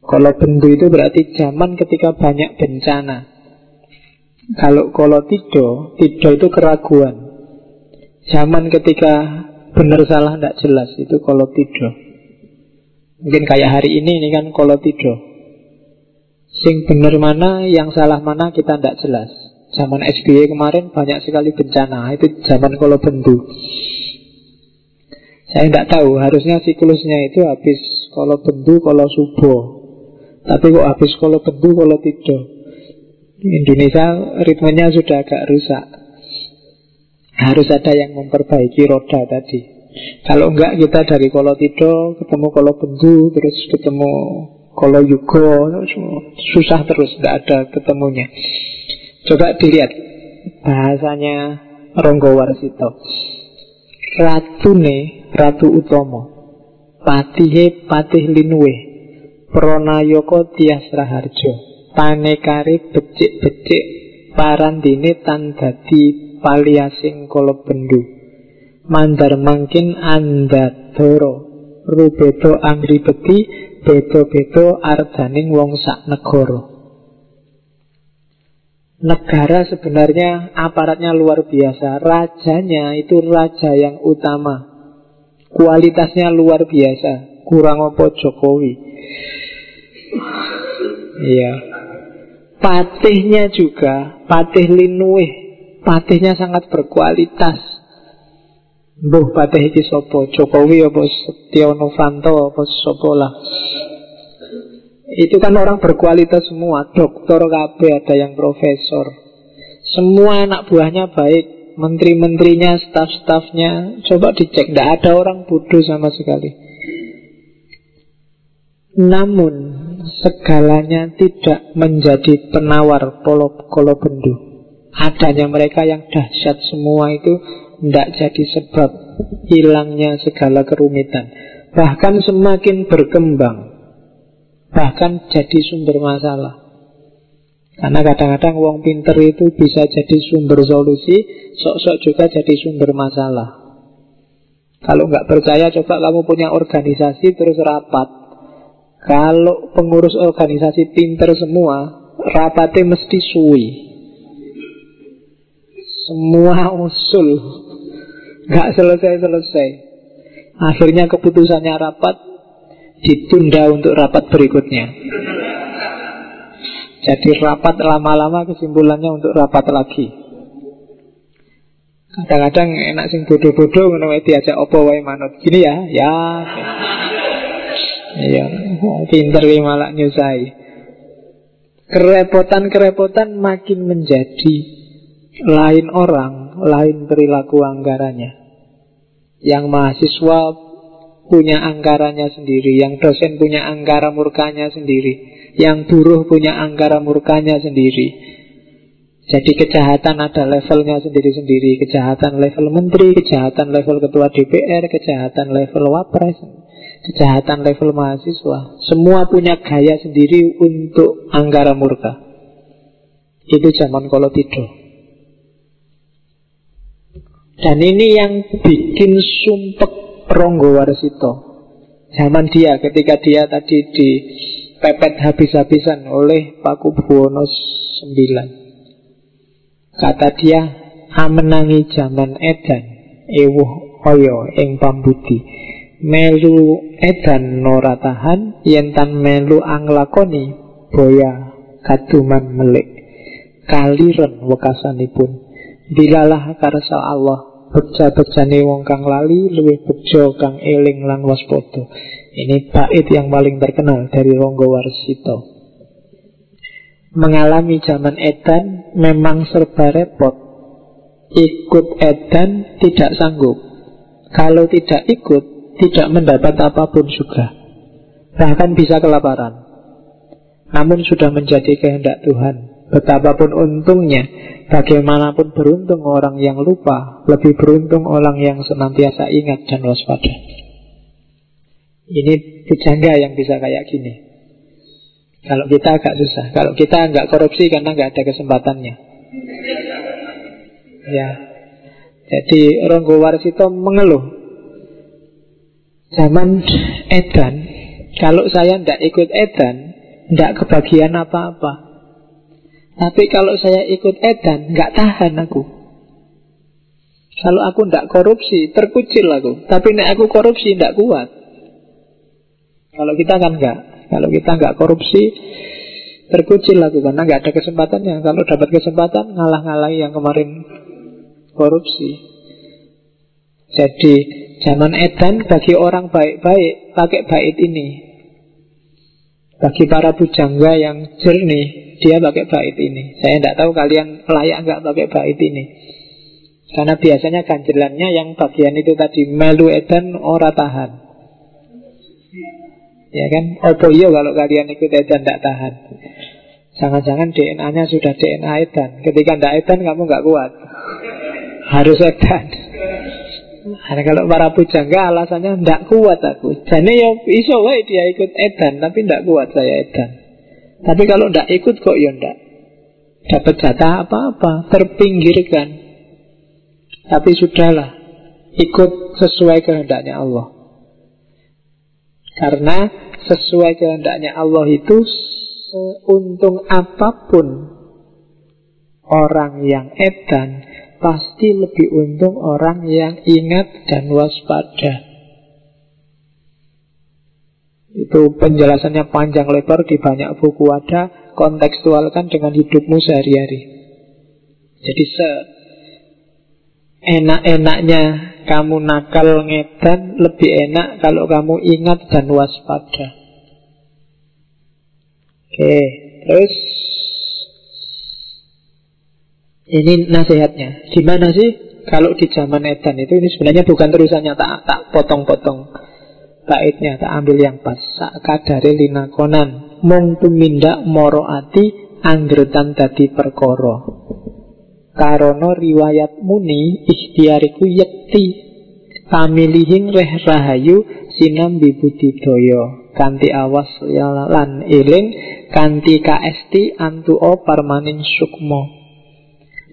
Kolobendu 0.00 0.72
itu 0.72 0.88
berarti 0.88 1.36
zaman 1.36 1.76
ketika 1.76 2.16
banyak 2.16 2.56
bencana. 2.56 3.28
Kalau 4.56 4.88
kalau 4.96 5.28
tido, 5.28 5.92
tido 6.00 6.32
itu 6.32 6.48
keraguan. 6.48 7.28
Zaman 8.32 8.72
ketika 8.72 9.44
benar 9.78 10.02
salah 10.10 10.34
tidak 10.34 10.58
jelas 10.58 10.90
itu 10.98 11.22
kalau 11.22 11.46
tido. 11.54 12.08
Mungkin 13.18 13.46
kayak 13.46 13.70
hari 13.78 13.98
ini 13.98 14.22
ini 14.22 14.28
kan 14.30 14.50
kalau 14.54 14.78
tidur. 14.78 15.18
Sing 16.58 16.86
bener 16.86 17.18
mana, 17.18 17.66
yang 17.66 17.90
salah 17.94 18.18
mana 18.22 18.50
kita 18.50 18.78
tidak 18.78 18.98
jelas. 19.02 19.30
Zaman 19.74 20.00
SBY 20.00 20.50
kemarin 20.50 20.90
banyak 20.90 21.22
sekali 21.22 21.54
bencana. 21.54 22.14
Itu 22.14 22.42
zaman 22.46 22.78
kalau 22.78 22.98
bendu. 22.98 23.46
Saya 25.50 25.66
tidak 25.66 25.86
tahu, 25.90 26.18
harusnya 26.18 26.60
siklusnya 26.62 27.32
itu 27.32 27.42
habis 27.42 27.78
kalau 28.14 28.38
bendu, 28.38 28.78
kalau 28.82 29.06
subuh. 29.06 29.62
Tapi 30.46 30.66
kok 30.72 30.88
habis 30.88 31.12
kalau 31.18 31.38
bendu, 31.42 31.70
kalau 31.74 31.96
tidur. 31.98 32.42
Indonesia 33.38 34.06
ritmenya 34.46 34.90
sudah 34.94 35.22
agak 35.22 35.46
rusak. 35.46 35.84
Harus 37.38 37.70
ada 37.70 37.94
yang 37.94 38.18
memperbaiki 38.18 38.82
roda 38.90 39.22
tadi. 39.30 39.78
Kalau 40.26 40.52
enggak 40.52 40.78
kita 40.78 41.00
dari 41.06 41.28
kalau 41.30 41.54
tidur 41.54 42.18
ketemu 42.18 42.46
kalau 42.50 42.72
bendu 42.76 43.30
terus 43.32 43.56
ketemu 43.72 44.12
kalau 44.74 45.00
yugo 45.02 45.70
susah 46.54 46.82
terus 46.86 47.14
tidak 47.18 47.34
ada 47.46 47.58
ketemunya. 47.70 48.26
Coba 49.26 49.54
dilihat 49.58 49.90
bahasanya 50.62 51.36
Ronggo 51.98 52.36
Warsito. 52.38 52.98
Ratune 54.18 55.30
Ratu 55.30 55.70
Utomo 55.70 56.22
Patihe 57.06 57.86
Patih 57.86 58.26
Linwe 58.34 58.74
Pronayoko 59.52 60.50
Tias 60.58 60.90
Raharjo 60.90 61.52
Panekari 61.94 62.90
becik-becik 62.90 63.84
Parandini 64.34 65.22
tandadi 65.22 66.27
paliasing 66.40 67.26
kolo 67.30 67.62
bendu. 67.66 68.18
Mandar 68.88 69.36
mangkin 69.36 70.00
anda 70.00 70.94
doro 70.96 71.44
Rubedo 71.84 72.56
angri 72.56 73.04
beti 73.04 73.38
Bedo-bedo 73.84 74.80
ardaning 74.80 75.52
wong 75.52 75.76
sak 75.76 76.08
negoro 76.08 76.76
Negara 78.98 79.62
sebenarnya 79.62 80.50
aparatnya 80.58 81.14
luar 81.14 81.46
biasa. 81.46 82.02
Rajanya 82.02 82.98
itu 82.98 83.22
raja 83.22 83.70
yang 83.78 84.02
utama. 84.02 84.66
Kualitasnya 85.54 86.34
luar 86.34 86.66
biasa. 86.66 87.46
Kurang 87.46 87.78
apa 87.78 88.10
Jokowi? 88.10 88.74
Iya. 91.30 91.52
Patihnya 92.58 93.54
juga 93.54 94.26
Patih 94.26 94.66
Linuih 94.66 95.47
Patihnya 95.82 96.34
sangat 96.34 96.66
berkualitas. 96.70 97.58
Buh 98.98 99.30
patih 99.30 99.70
iki 99.70 99.86
sopo 99.86 100.26
Jokowi 100.26 100.82
apa 100.82 101.06
Setia 101.06 101.70
Novanto 101.70 102.50
apa 102.50 102.62
sopo 102.66 103.14
lah. 103.14 103.30
Itu 105.08 105.38
kan 105.38 105.54
orang 105.54 105.78
berkualitas 105.78 106.50
semua. 106.50 106.90
Dokter 106.90 107.38
KB 107.38 107.80
ada 107.94 108.14
yang 108.18 108.34
profesor. 108.34 109.06
Semua 109.94 110.44
anak 110.44 110.66
buahnya 110.66 111.14
baik. 111.14 111.58
Menteri-menterinya, 111.78 112.74
staf-stafnya 112.74 114.02
Coba 114.02 114.34
dicek, 114.34 114.74
tidak 114.74 114.98
ada 114.98 115.14
orang 115.14 115.46
bodoh 115.46 115.78
sama 115.78 116.10
sekali. 116.10 116.50
Namun 118.98 119.54
Segalanya 120.08 121.14
tidak 121.14 121.76
menjadi 121.78 122.50
penawar 122.50 123.22
polo, 123.22 123.70
kolo 123.70 123.94
bendu 124.00 124.47
Adanya 124.98 125.46
mereka 125.46 125.86
yang 125.86 126.10
dahsyat 126.10 126.58
semua 126.66 127.14
itu 127.14 127.38
Tidak 127.78 128.08
jadi 128.18 128.44
sebab 128.58 128.90
Hilangnya 129.46 130.18
segala 130.22 130.66
kerumitan 130.66 131.30
Bahkan 131.70 132.26
semakin 132.26 132.90
berkembang 132.90 133.68
bahkan 134.72 135.28
jadi 135.32 135.58
sumber 135.64 135.96
masalah. 136.00 136.60
Karena 137.78 138.02
kadang-kadang 138.02 138.58
wong 138.58 138.82
pinter 138.82 139.14
itu 139.22 139.54
bisa 139.54 139.86
jadi 139.86 140.18
sumber 140.28 140.66
solusi, 140.66 141.14
sok-sok 141.54 141.96
juga 142.02 142.24
jadi 142.26 142.54
sumber 142.58 142.90
masalah. 142.90 143.54
Kalau 144.82 145.06
nggak 145.10 145.26
percaya, 145.30 145.70
coba 145.70 145.94
kamu 146.02 146.20
punya 146.26 146.48
organisasi 146.50 147.34
terus 147.38 147.58
rapat. 147.58 148.08
Kalau 148.98 149.70
pengurus 149.78 150.18
organisasi 150.18 150.90
pinter 150.90 151.30
semua, 151.38 152.10
rapatnya 152.18 152.98
mesti 152.98 153.18
suwi. 153.22 153.66
Semua 156.08 156.72
usul 156.72 157.28
nggak 158.48 158.80
selesai-selesai. 158.80 159.68
Akhirnya 160.56 161.04
keputusannya 161.04 161.74
rapat 161.76 162.16
ditunda 163.04 163.68
untuk 163.68 163.92
rapat 163.92 164.32
berikutnya. 164.32 164.88
Jadi 167.04 167.28
rapat 167.44 167.76
lama-lama 167.84 168.48
kesimpulannya 168.48 169.20
untuk 169.20 169.36
rapat 169.36 169.68
lagi. 169.68 170.08
Kadang-kadang 172.08 172.72
enak 172.72 173.12
sing 173.12 173.28
bodoh-bodoh 173.28 173.92
ngono 173.92 174.16
diajak 174.24 174.56
opo 174.56 174.88
wae 174.88 175.04
manut. 175.04 175.36
Gini 175.44 175.60
ya, 175.60 175.76
ya. 175.92 176.14
Iya, 178.18 178.44
pinter 179.12 179.44
ki 179.44 179.60
malah 179.60 179.92
nyusai. 179.92 180.56
Kerepotan-kerepotan 181.86 183.36
makin 183.36 183.86
menjadi 183.86 184.77
lain 185.44 185.86
orang, 185.92 186.58
lain 186.58 187.06
perilaku 187.06 187.62
anggarannya. 187.62 188.34
Yang 189.38 189.64
mahasiswa 189.70 190.40
punya 191.28 191.62
anggarannya 191.62 192.28
sendiri, 192.34 192.80
yang 192.80 192.98
dosen 192.98 193.38
punya 193.38 193.68
anggaran 193.68 194.16
murkanya 194.16 194.72
sendiri, 194.72 195.14
yang 195.54 195.86
buruh 195.86 196.26
punya 196.26 196.56
anggaran 196.58 197.04
murkanya 197.04 197.60
sendiri. 197.62 198.36
Jadi 199.28 199.52
kejahatan 199.60 200.24
ada 200.24 200.48
levelnya 200.48 201.04
sendiri-sendiri, 201.04 201.84
kejahatan 201.84 202.40
level 202.40 202.72
menteri, 202.72 203.12
kejahatan 203.12 203.68
level 203.76 204.00
ketua 204.00 204.32
DPR, 204.32 204.88
kejahatan 204.88 205.52
level 205.52 205.84
wapres, 205.92 206.40
kejahatan 207.04 207.60
level 207.60 207.92
mahasiswa. 207.92 208.80
Semua 208.88 209.28
punya 209.28 209.60
gaya 209.60 210.00
sendiri 210.00 210.56
untuk 210.56 211.28
anggaran 211.28 211.76
murka. 211.76 212.16
Itu 213.44 213.68
zaman 213.68 214.08
kalau 214.08 214.32
tidur. 214.32 214.77
Dan 217.58 217.82
ini 217.82 218.14
yang 218.14 218.46
bikin 218.62 219.18
sumpek 219.18 219.90
Ronggo 220.30 220.78
Warsito. 220.78 221.32
Zaman 222.14 222.46
dia 222.54 222.78
ketika 222.78 223.18
dia 223.18 223.50
tadi 223.50 223.82
dipepet 223.90 225.18
habis-habisan 225.18 226.06
oleh 226.06 226.62
Paku 226.62 226.94
Buwono 226.94 227.42
IX 227.42 228.46
Kata 229.90 230.28
dia 230.38 230.60
Amenangi 231.18 231.90
zaman 231.90 232.38
edan 232.38 232.84
Ewuh 233.26 234.06
oyo 234.06 234.54
ing 234.54 234.78
pambudi. 234.78 235.42
Melu 236.06 236.78
edan 237.02 237.66
noratahan 237.66 238.62
Yentan 238.62 239.18
melu 239.18 239.58
anglakoni 239.66 240.54
Boya 240.94 241.58
kaduman 241.82 242.54
melik. 242.54 242.86
Kaliren 243.66 244.46
wekasanipun 244.46 245.47
Bilalah 245.88 246.52
karsa 246.60 246.98
Allah. 247.00 247.48
Beja-bejane 247.68 248.64
wong 248.64 248.80
kang 248.88 249.04
lali 249.04 249.52
Luwih 249.52 249.84
bejo 249.84 250.36
kang 250.40 250.56
eling 250.56 251.04
lan 251.04 251.20
waspada. 251.24 251.84
Ini 252.32 252.72
bait 252.72 253.06
yang 253.12 253.28
paling 253.28 253.60
terkenal 253.60 254.08
Dari 254.08 254.32
Ronggo 254.36 254.68
Warsito. 254.68 255.36
Mengalami 257.16 257.80
zaman 257.80 258.16
edan 258.20 258.92
Memang 258.96 259.48
serba 259.48 259.92
repot. 259.92 260.36
Ikut 261.32 261.86
edan 262.00 262.80
Tidak 262.80 263.10
sanggup. 263.16 263.56
Kalau 264.32 264.68
tidak 264.68 265.08
ikut 265.08 265.76
Tidak 265.76 266.08
mendapat 266.08 266.56
apa 266.56 266.88
pun 266.92 267.08
juga. 267.08 267.52
Bahkan 268.36 268.76
bisa 268.76 269.00
kelaparan. 269.00 269.64
Namun 270.68 271.00
sudah 271.00 271.32
menjadi 271.32 271.80
kehendak 271.80 272.20
Tuhan 272.28 272.67
Betapapun 272.88 273.52
untungnya 273.52 274.24
Bagaimanapun 274.68 275.52
beruntung 275.52 276.00
orang 276.04 276.40
yang 276.40 276.60
lupa 276.60 277.24
Lebih 277.28 277.56
beruntung 277.56 278.08
orang 278.08 278.36
yang 278.40 278.60
senantiasa 278.64 279.28
ingat 279.28 279.68
dan 279.68 279.84
waspada. 279.84 280.32
Ini 282.08 282.64
pujangga 282.64 283.20
yang 283.20 283.36
bisa 283.36 283.60
kayak 283.60 283.84
gini. 283.92 284.24
Kalau 285.44 285.68
kita 285.68 286.00
agak 286.00 286.14
susah 286.16 286.46
Kalau 286.56 286.72
kita 286.72 287.12
nggak 287.12 287.28
korupsi 287.28 287.68
karena 287.68 287.92
nggak 287.92 288.16
ada 288.16 288.22
kesempatannya. 288.24 288.94
Ya. 291.08 291.28
Jadi 292.28 292.88
Ronggo 292.88 293.20
Warsito 293.20 293.68
mengeluh. 293.68 294.36
Zaman 296.12 296.64
Edan 297.12 297.54
Kalau 298.16 298.48
saya 298.48 298.80
tidak 298.80 299.00
ikut 299.04 299.28
Edan 299.28 299.76
Tidak 300.32 300.64
kebagian 300.64 301.12
apa-apa 301.12 301.87
tapi 302.98 303.30
kalau 303.30 303.54
saya 303.54 303.86
ikut 303.86 304.18
edan, 304.18 304.74
nggak 304.74 304.90
tahan 304.98 305.38
aku. 305.46 305.62
Kalau 307.38 307.62
aku 307.62 307.86
tidak 307.86 308.10
korupsi, 308.10 308.74
terkucil 308.74 309.30
aku. 309.30 309.70
Tapi 309.70 309.94
nek 309.94 310.18
aku 310.18 310.26
korupsi, 310.26 310.74
tidak 310.74 310.98
kuat. 310.98 311.30
Kalau 312.90 313.14
kita 313.14 313.38
kan 313.38 313.62
enggak. 313.62 314.10
Kalau 314.10 314.26
kita 314.26 314.50
enggak 314.58 314.74
korupsi, 314.74 315.22
terkucil 316.34 316.82
lagu 316.82 316.98
karena 316.98 317.22
enggak 317.22 317.46
ada 317.46 317.50
kesempatannya. 317.54 318.26
Kalau 318.26 318.42
dapat 318.42 318.68
kesempatan, 318.74 319.30
ngalah-ngalahi 319.30 320.02
yang 320.02 320.10
kemarin 320.10 320.66
korupsi. 321.54 322.10
Jadi 323.78 324.14
zaman 324.66 324.98
edan 324.98 325.46
bagi 325.46 325.78
orang 325.78 326.10
baik-baik 326.10 326.98
pakai 326.98 327.22
bait 327.30 327.56
ini. 327.62 328.07
Bagi 329.58 329.84
para 329.90 330.14
pujangga 330.14 330.78
yang 330.78 331.18
jernih, 331.18 331.98
dia 331.98 332.22
pakai 332.22 332.46
bait 332.46 332.76
ini. 332.78 333.18
Saya 333.18 333.42
tidak 333.42 333.54
tahu 333.58 333.70
kalian 333.74 334.22
layak 334.22 334.58
nggak 334.62 334.82
pakai 334.86 335.06
bait 335.10 335.38
ini. 335.38 335.64
Karena 336.68 336.94
biasanya 336.94 337.42
ganjelannya 337.42 338.08
yang 338.12 338.28
bagian 338.36 338.76
itu 338.76 338.92
tadi 338.94 339.26
melu 339.26 339.72
edan 339.72 340.14
ora 340.14 340.52
tahan. 340.54 340.90
Ya 343.08 343.26
kan? 343.32 343.44
Opo 343.72 343.88
iyo 343.88 344.12
kalau 344.12 344.36
kalian 344.36 344.68
ikut 344.68 344.92
edan 344.92 345.24
tidak 345.24 345.40
tahan. 345.40 345.74
Jangan-jangan 346.78 347.34
DNA-nya 347.34 347.90
sudah 347.90 348.14
DNA 348.14 348.52
edan. 348.68 348.90
Ketika 349.02 349.34
tidak 349.40 349.64
edan 349.64 349.80
kamu 349.82 350.02
nggak 350.06 350.24
kuat. 350.28 350.52
Harus 351.72 351.98
edan. 351.98 352.46
Nah, 353.76 354.02
kalau 354.06 354.24
para 354.30 354.56
pujangga 354.56 355.12
alasannya 355.12 355.60
tidak 355.60 355.80
kuat 355.92 356.20
aku. 356.24 356.64
Jadi 356.64 356.92
ya 356.96 357.10
iso 357.28 357.60
wae 357.60 357.84
dia 357.84 358.08
ikut 358.16 358.30
edan 358.32 358.80
tapi 358.80 359.04
tidak 359.04 359.28
kuat 359.28 359.52
saya 359.52 359.84
edan. 359.84 360.10
Tapi 360.84 361.02
kalau 361.04 361.28
tidak 361.28 361.48
ikut 361.52 361.74
kok 361.82 361.96
ya 361.98 362.12
tidak 362.16 362.36
dapat 363.28 363.54
jatah 363.60 364.08
apa-apa, 364.08 364.72
terpinggirkan. 364.72 365.68
Tapi 367.08 367.30
sudahlah, 367.36 367.90
ikut 368.56 368.90
sesuai 369.16 369.64
kehendaknya 369.64 370.20
Allah. 370.20 370.52
Karena 372.36 372.78
sesuai 373.28 373.72
kehendaknya 373.76 374.36
Allah 374.36 374.64
itu 374.68 375.02
seuntung 375.68 376.64
apa 376.68 377.28
pun 377.28 377.46
orang 379.08 379.64
yang 379.64 379.92
edan 379.96 380.67
pasti 380.98 381.54
lebih 381.54 381.88
untung 381.94 382.36
orang 382.38 382.86
yang 382.86 383.22
ingat 383.22 383.88
dan 383.90 384.10
waspada. 384.10 385.08
Itu 387.94 388.38
penjelasannya 388.38 389.10
panjang 389.10 389.48
lebar 389.50 389.82
di 389.82 389.98
banyak 389.98 390.38
buku 390.38 390.70
ada, 390.70 391.32
kontekstualkan 391.34 392.30
dengan 392.30 392.54
hidupmu 392.54 392.98
sehari-hari. 393.02 393.60
Jadi 394.78 395.04
se 395.06 395.30
enak-enaknya 396.98 398.02
kamu 398.46 398.76
nakal 398.82 399.46
ngedan 399.46 400.18
lebih 400.18 400.50
enak 400.70 401.02
kalau 401.02 401.26
kamu 401.26 401.58
ingat 401.62 402.06
dan 402.10 402.26
waspada. 402.30 403.18
Oke, 405.48 405.74
terus 406.22 406.54
ini 409.68 410.08
nasihatnya. 410.08 410.88
Gimana 410.96 411.28
sih 411.30 411.82
kalau 411.84 412.16
di 412.16 412.28
zaman 412.32 412.64
edan 412.64 412.96
itu 412.96 413.20
ini 413.20 413.28
sebenarnya 413.32 413.64
bukan 413.68 413.88
terusannya 413.92 414.32
tak 414.36 414.64
tak 414.64 414.80
potong-potong. 414.92 415.72
Baitnya 416.48 416.96
tak 416.96 417.12
ambil 417.12 417.36
yang 417.36 417.60
pas. 417.60 417.76
Sak 417.76 418.24
kadare 418.24 418.72
linakonan 418.72 419.80
mung 419.84 420.16
tumindak 420.16 420.80
moro 420.88 421.28
ati 421.28 421.96
anggertan 422.00 422.72
dadi 422.72 423.12
perkara. 423.12 423.84
Karono 424.96 425.52
riwayat 425.52 426.24
muni 426.24 426.88
ikhtiariku 426.88 427.64
yekti. 427.68 428.48
Pamilihin 429.08 429.88
reh 429.88 430.20
rahayu 430.20 430.84
sinambi 431.16 431.80
budidaya 431.80 432.92
kanti 432.92 433.32
awas 433.32 433.80
lan 434.28 434.68
eling 434.68 435.06
kanti 435.48 436.04
kaesti 436.04 436.76
antuo 436.76 437.40
parmanin 437.40 438.04
sukmo 438.04 438.77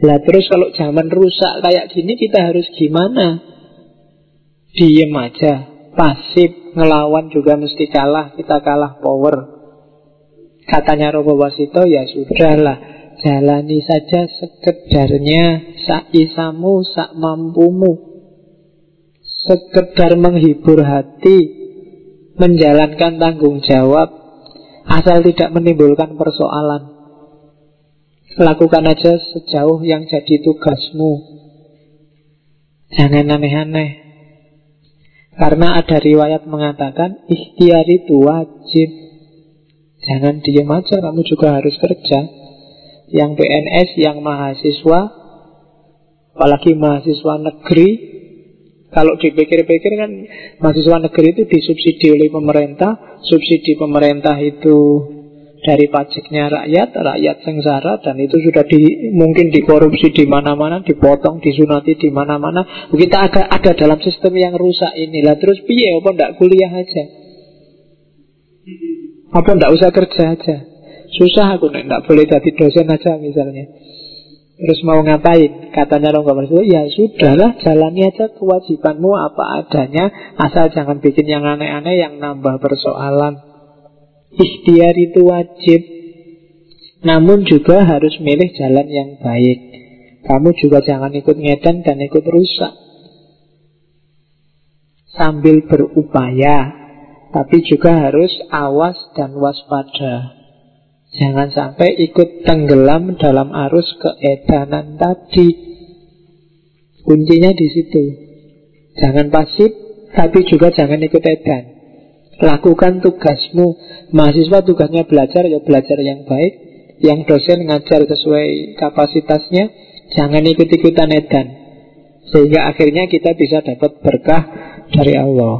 lah 0.03 0.19
terus 0.19 0.51
kalau 0.51 0.75
zaman 0.75 1.07
rusak 1.07 1.63
kayak 1.63 1.87
gini 1.95 2.19
kita 2.19 2.51
harus 2.51 2.67
gimana? 2.75 3.39
Diem 4.75 5.15
aja, 5.15 5.71
pasif, 5.95 6.75
ngelawan 6.75 7.31
juga 7.31 7.55
mesti 7.55 7.87
kalah, 7.87 8.35
kita 8.35 8.59
kalah 8.59 8.99
power. 8.99 9.55
Katanya 10.67 11.15
Robo 11.15 11.39
Wasito, 11.39 11.87
ya 11.87 12.03
sudahlah, 12.03 12.75
jalani 13.23 13.79
saja 13.87 14.27
sekedarnya, 14.27 15.79
sak 15.87 16.11
isamu, 16.11 16.83
sak 16.83 17.15
mampumu. 17.15 18.19
Sekedar 19.47 20.19
menghibur 20.19 20.83
hati, 20.83 21.37
menjalankan 22.35 23.15
tanggung 23.15 23.63
jawab, 23.63 24.11
asal 24.91 25.23
tidak 25.23 25.55
menimbulkan 25.55 26.19
persoalan. 26.19 26.94
Lakukan 28.35 28.83
aja 28.83 29.15
sejauh 29.15 29.79
yang 29.87 30.11
jadi 30.11 30.43
tugasmu. 30.43 31.23
Jangan 32.91 33.31
aneh-aneh. 33.31 34.03
Karena 35.39 35.79
ada 35.79 35.99
riwayat 35.99 36.43
mengatakan 36.43 37.23
Ikhtiar 37.31 37.87
itu 37.87 38.19
wajib. 38.19 38.89
Jangan 40.03 40.43
diem 40.43 40.67
aja 40.67 40.99
Kamu 40.99 41.23
juga 41.23 41.55
harus 41.55 41.79
kerja. 41.79 42.19
Yang 43.15 43.31
PNS, 43.39 43.89
yang 44.03 44.19
mahasiswa 44.19 44.99
Apalagi 46.35 46.75
mahasiswa 46.75 47.33
negeri 47.39 47.89
Kalau 48.91 49.15
dipikir-pikir 49.15 49.91
kan 49.95 50.11
Mahasiswa 50.59 50.97
negeri 50.99 51.39
itu 51.39 51.43
disubsidi 51.47 52.11
oleh 52.11 52.27
pemerintah 52.27 53.23
Subsidi 53.23 53.79
pemerintah 53.79 54.35
itu 54.43 54.77
dari 55.65 55.89
pajaknya 55.89 56.45
rakyat, 56.53 56.93
rakyat 56.93 57.37
sengsara 57.41 57.97
dan 58.05 58.21
itu 58.21 58.37
sudah 58.37 58.61
di, 58.69 59.09
mungkin 59.17 59.49
dikorupsi 59.49 60.13
di 60.13 60.29
mana-mana, 60.29 60.85
dipotong, 60.85 61.41
disunati 61.41 61.97
di 61.97 62.13
mana-mana. 62.13 62.93
Kita 62.93 63.17
ada 63.25 63.49
ada 63.49 63.73
dalam 63.73 63.97
sistem 63.97 64.37
yang 64.37 64.53
rusak 64.53 64.93
inilah. 64.93 65.41
Terus 65.41 65.65
piye 65.65 65.97
apa 65.97 66.13
ndak 66.13 66.37
kuliah 66.37 66.69
aja? 66.69 67.03
Apa 69.33 69.49
ndak 69.57 69.73
usah 69.73 69.89
kerja 69.89 70.37
aja? 70.37 70.55
Susah 71.17 71.57
aku 71.57 71.73
nek 71.73 71.89
ndak 71.89 72.01
boleh 72.05 72.29
jadi 72.29 72.49
dosen 72.53 72.85
aja 72.85 73.17
misalnya. 73.17 73.65
Terus 74.55 74.79
mau 74.87 75.03
ngapain? 75.03 75.75
Katanya 75.75 76.15
Rongga 76.15 76.31
Marsudo, 76.31 76.63
ya 76.63 76.87
sudahlah 76.87 77.59
jalani 77.59 78.07
aja 78.07 78.31
kewajibanmu 78.31 79.11
apa 79.11 79.43
adanya 79.59 80.07
Asal 80.39 80.71
jangan 80.71 81.03
bikin 81.03 81.27
yang 81.27 81.43
aneh-aneh 81.43 81.99
yang 81.99 82.23
nambah 82.23 82.63
persoalan 82.63 83.44
Ikhtiar 84.35 84.95
itu 84.99 85.21
wajib. 85.23 85.81
Namun 87.05 87.47
juga 87.47 87.85
harus 87.87 88.19
milih 88.19 88.51
jalan 88.57 88.87
yang 88.89 89.09
baik. 89.21 89.59
Kamu 90.25 90.57
juga 90.57 90.81
jangan 90.81 91.13
ikut 91.13 91.37
ngedan 91.37 91.85
dan 91.85 91.97
ikut 92.01 92.25
rusak. 92.25 92.73
Sambil 95.15 95.63
berupaya 95.63 96.83
Tapi 97.31 97.67
juga 97.67 97.99
harus 97.99 98.31
awas 98.47 98.95
dan 99.11 99.35
waspada. 99.35 100.39
Jangan 101.19 101.51
sampai 101.51 101.91
ikut 102.07 102.47
tenggelam 102.47 103.19
dalam 103.19 103.51
arus 103.51 103.91
keedanan 103.99 104.95
tadi. 104.95 105.51
Kuncinya 107.03 107.51
di 107.51 107.67
situ. 107.71 108.03
Jangan 109.03 109.27
pasif 109.27 109.71
Tapi 110.15 110.47
juga 110.47 110.71
jangan 110.71 111.03
ikut 111.03 111.23
edan 111.23 111.74
Lakukan 112.41 112.99
tugasmu. 112.99 113.67
Mahasiswa 114.11 114.59
tugasnya 114.65 115.07
belajar 115.07 115.47
Ya 115.47 115.59
belajar 115.63 115.97
yang 115.99 116.27
baik. 116.27 116.53
Yang 116.99 117.19
dosen 117.27 117.67
ngajar 117.67 118.07
sesuai 118.07 118.79
kapasitasnya 118.79 119.85
Jangan 120.13 120.43
ikut-ikutan 120.45 121.09
edan. 121.09 121.47
Sehingga 122.29 122.69
akhirnya 122.69 123.09
kita 123.09 123.33
bisa 123.33 123.65
dapat 123.65 124.01
berkah 124.05 124.43
dari 124.93 125.13
Allah. 125.17 125.57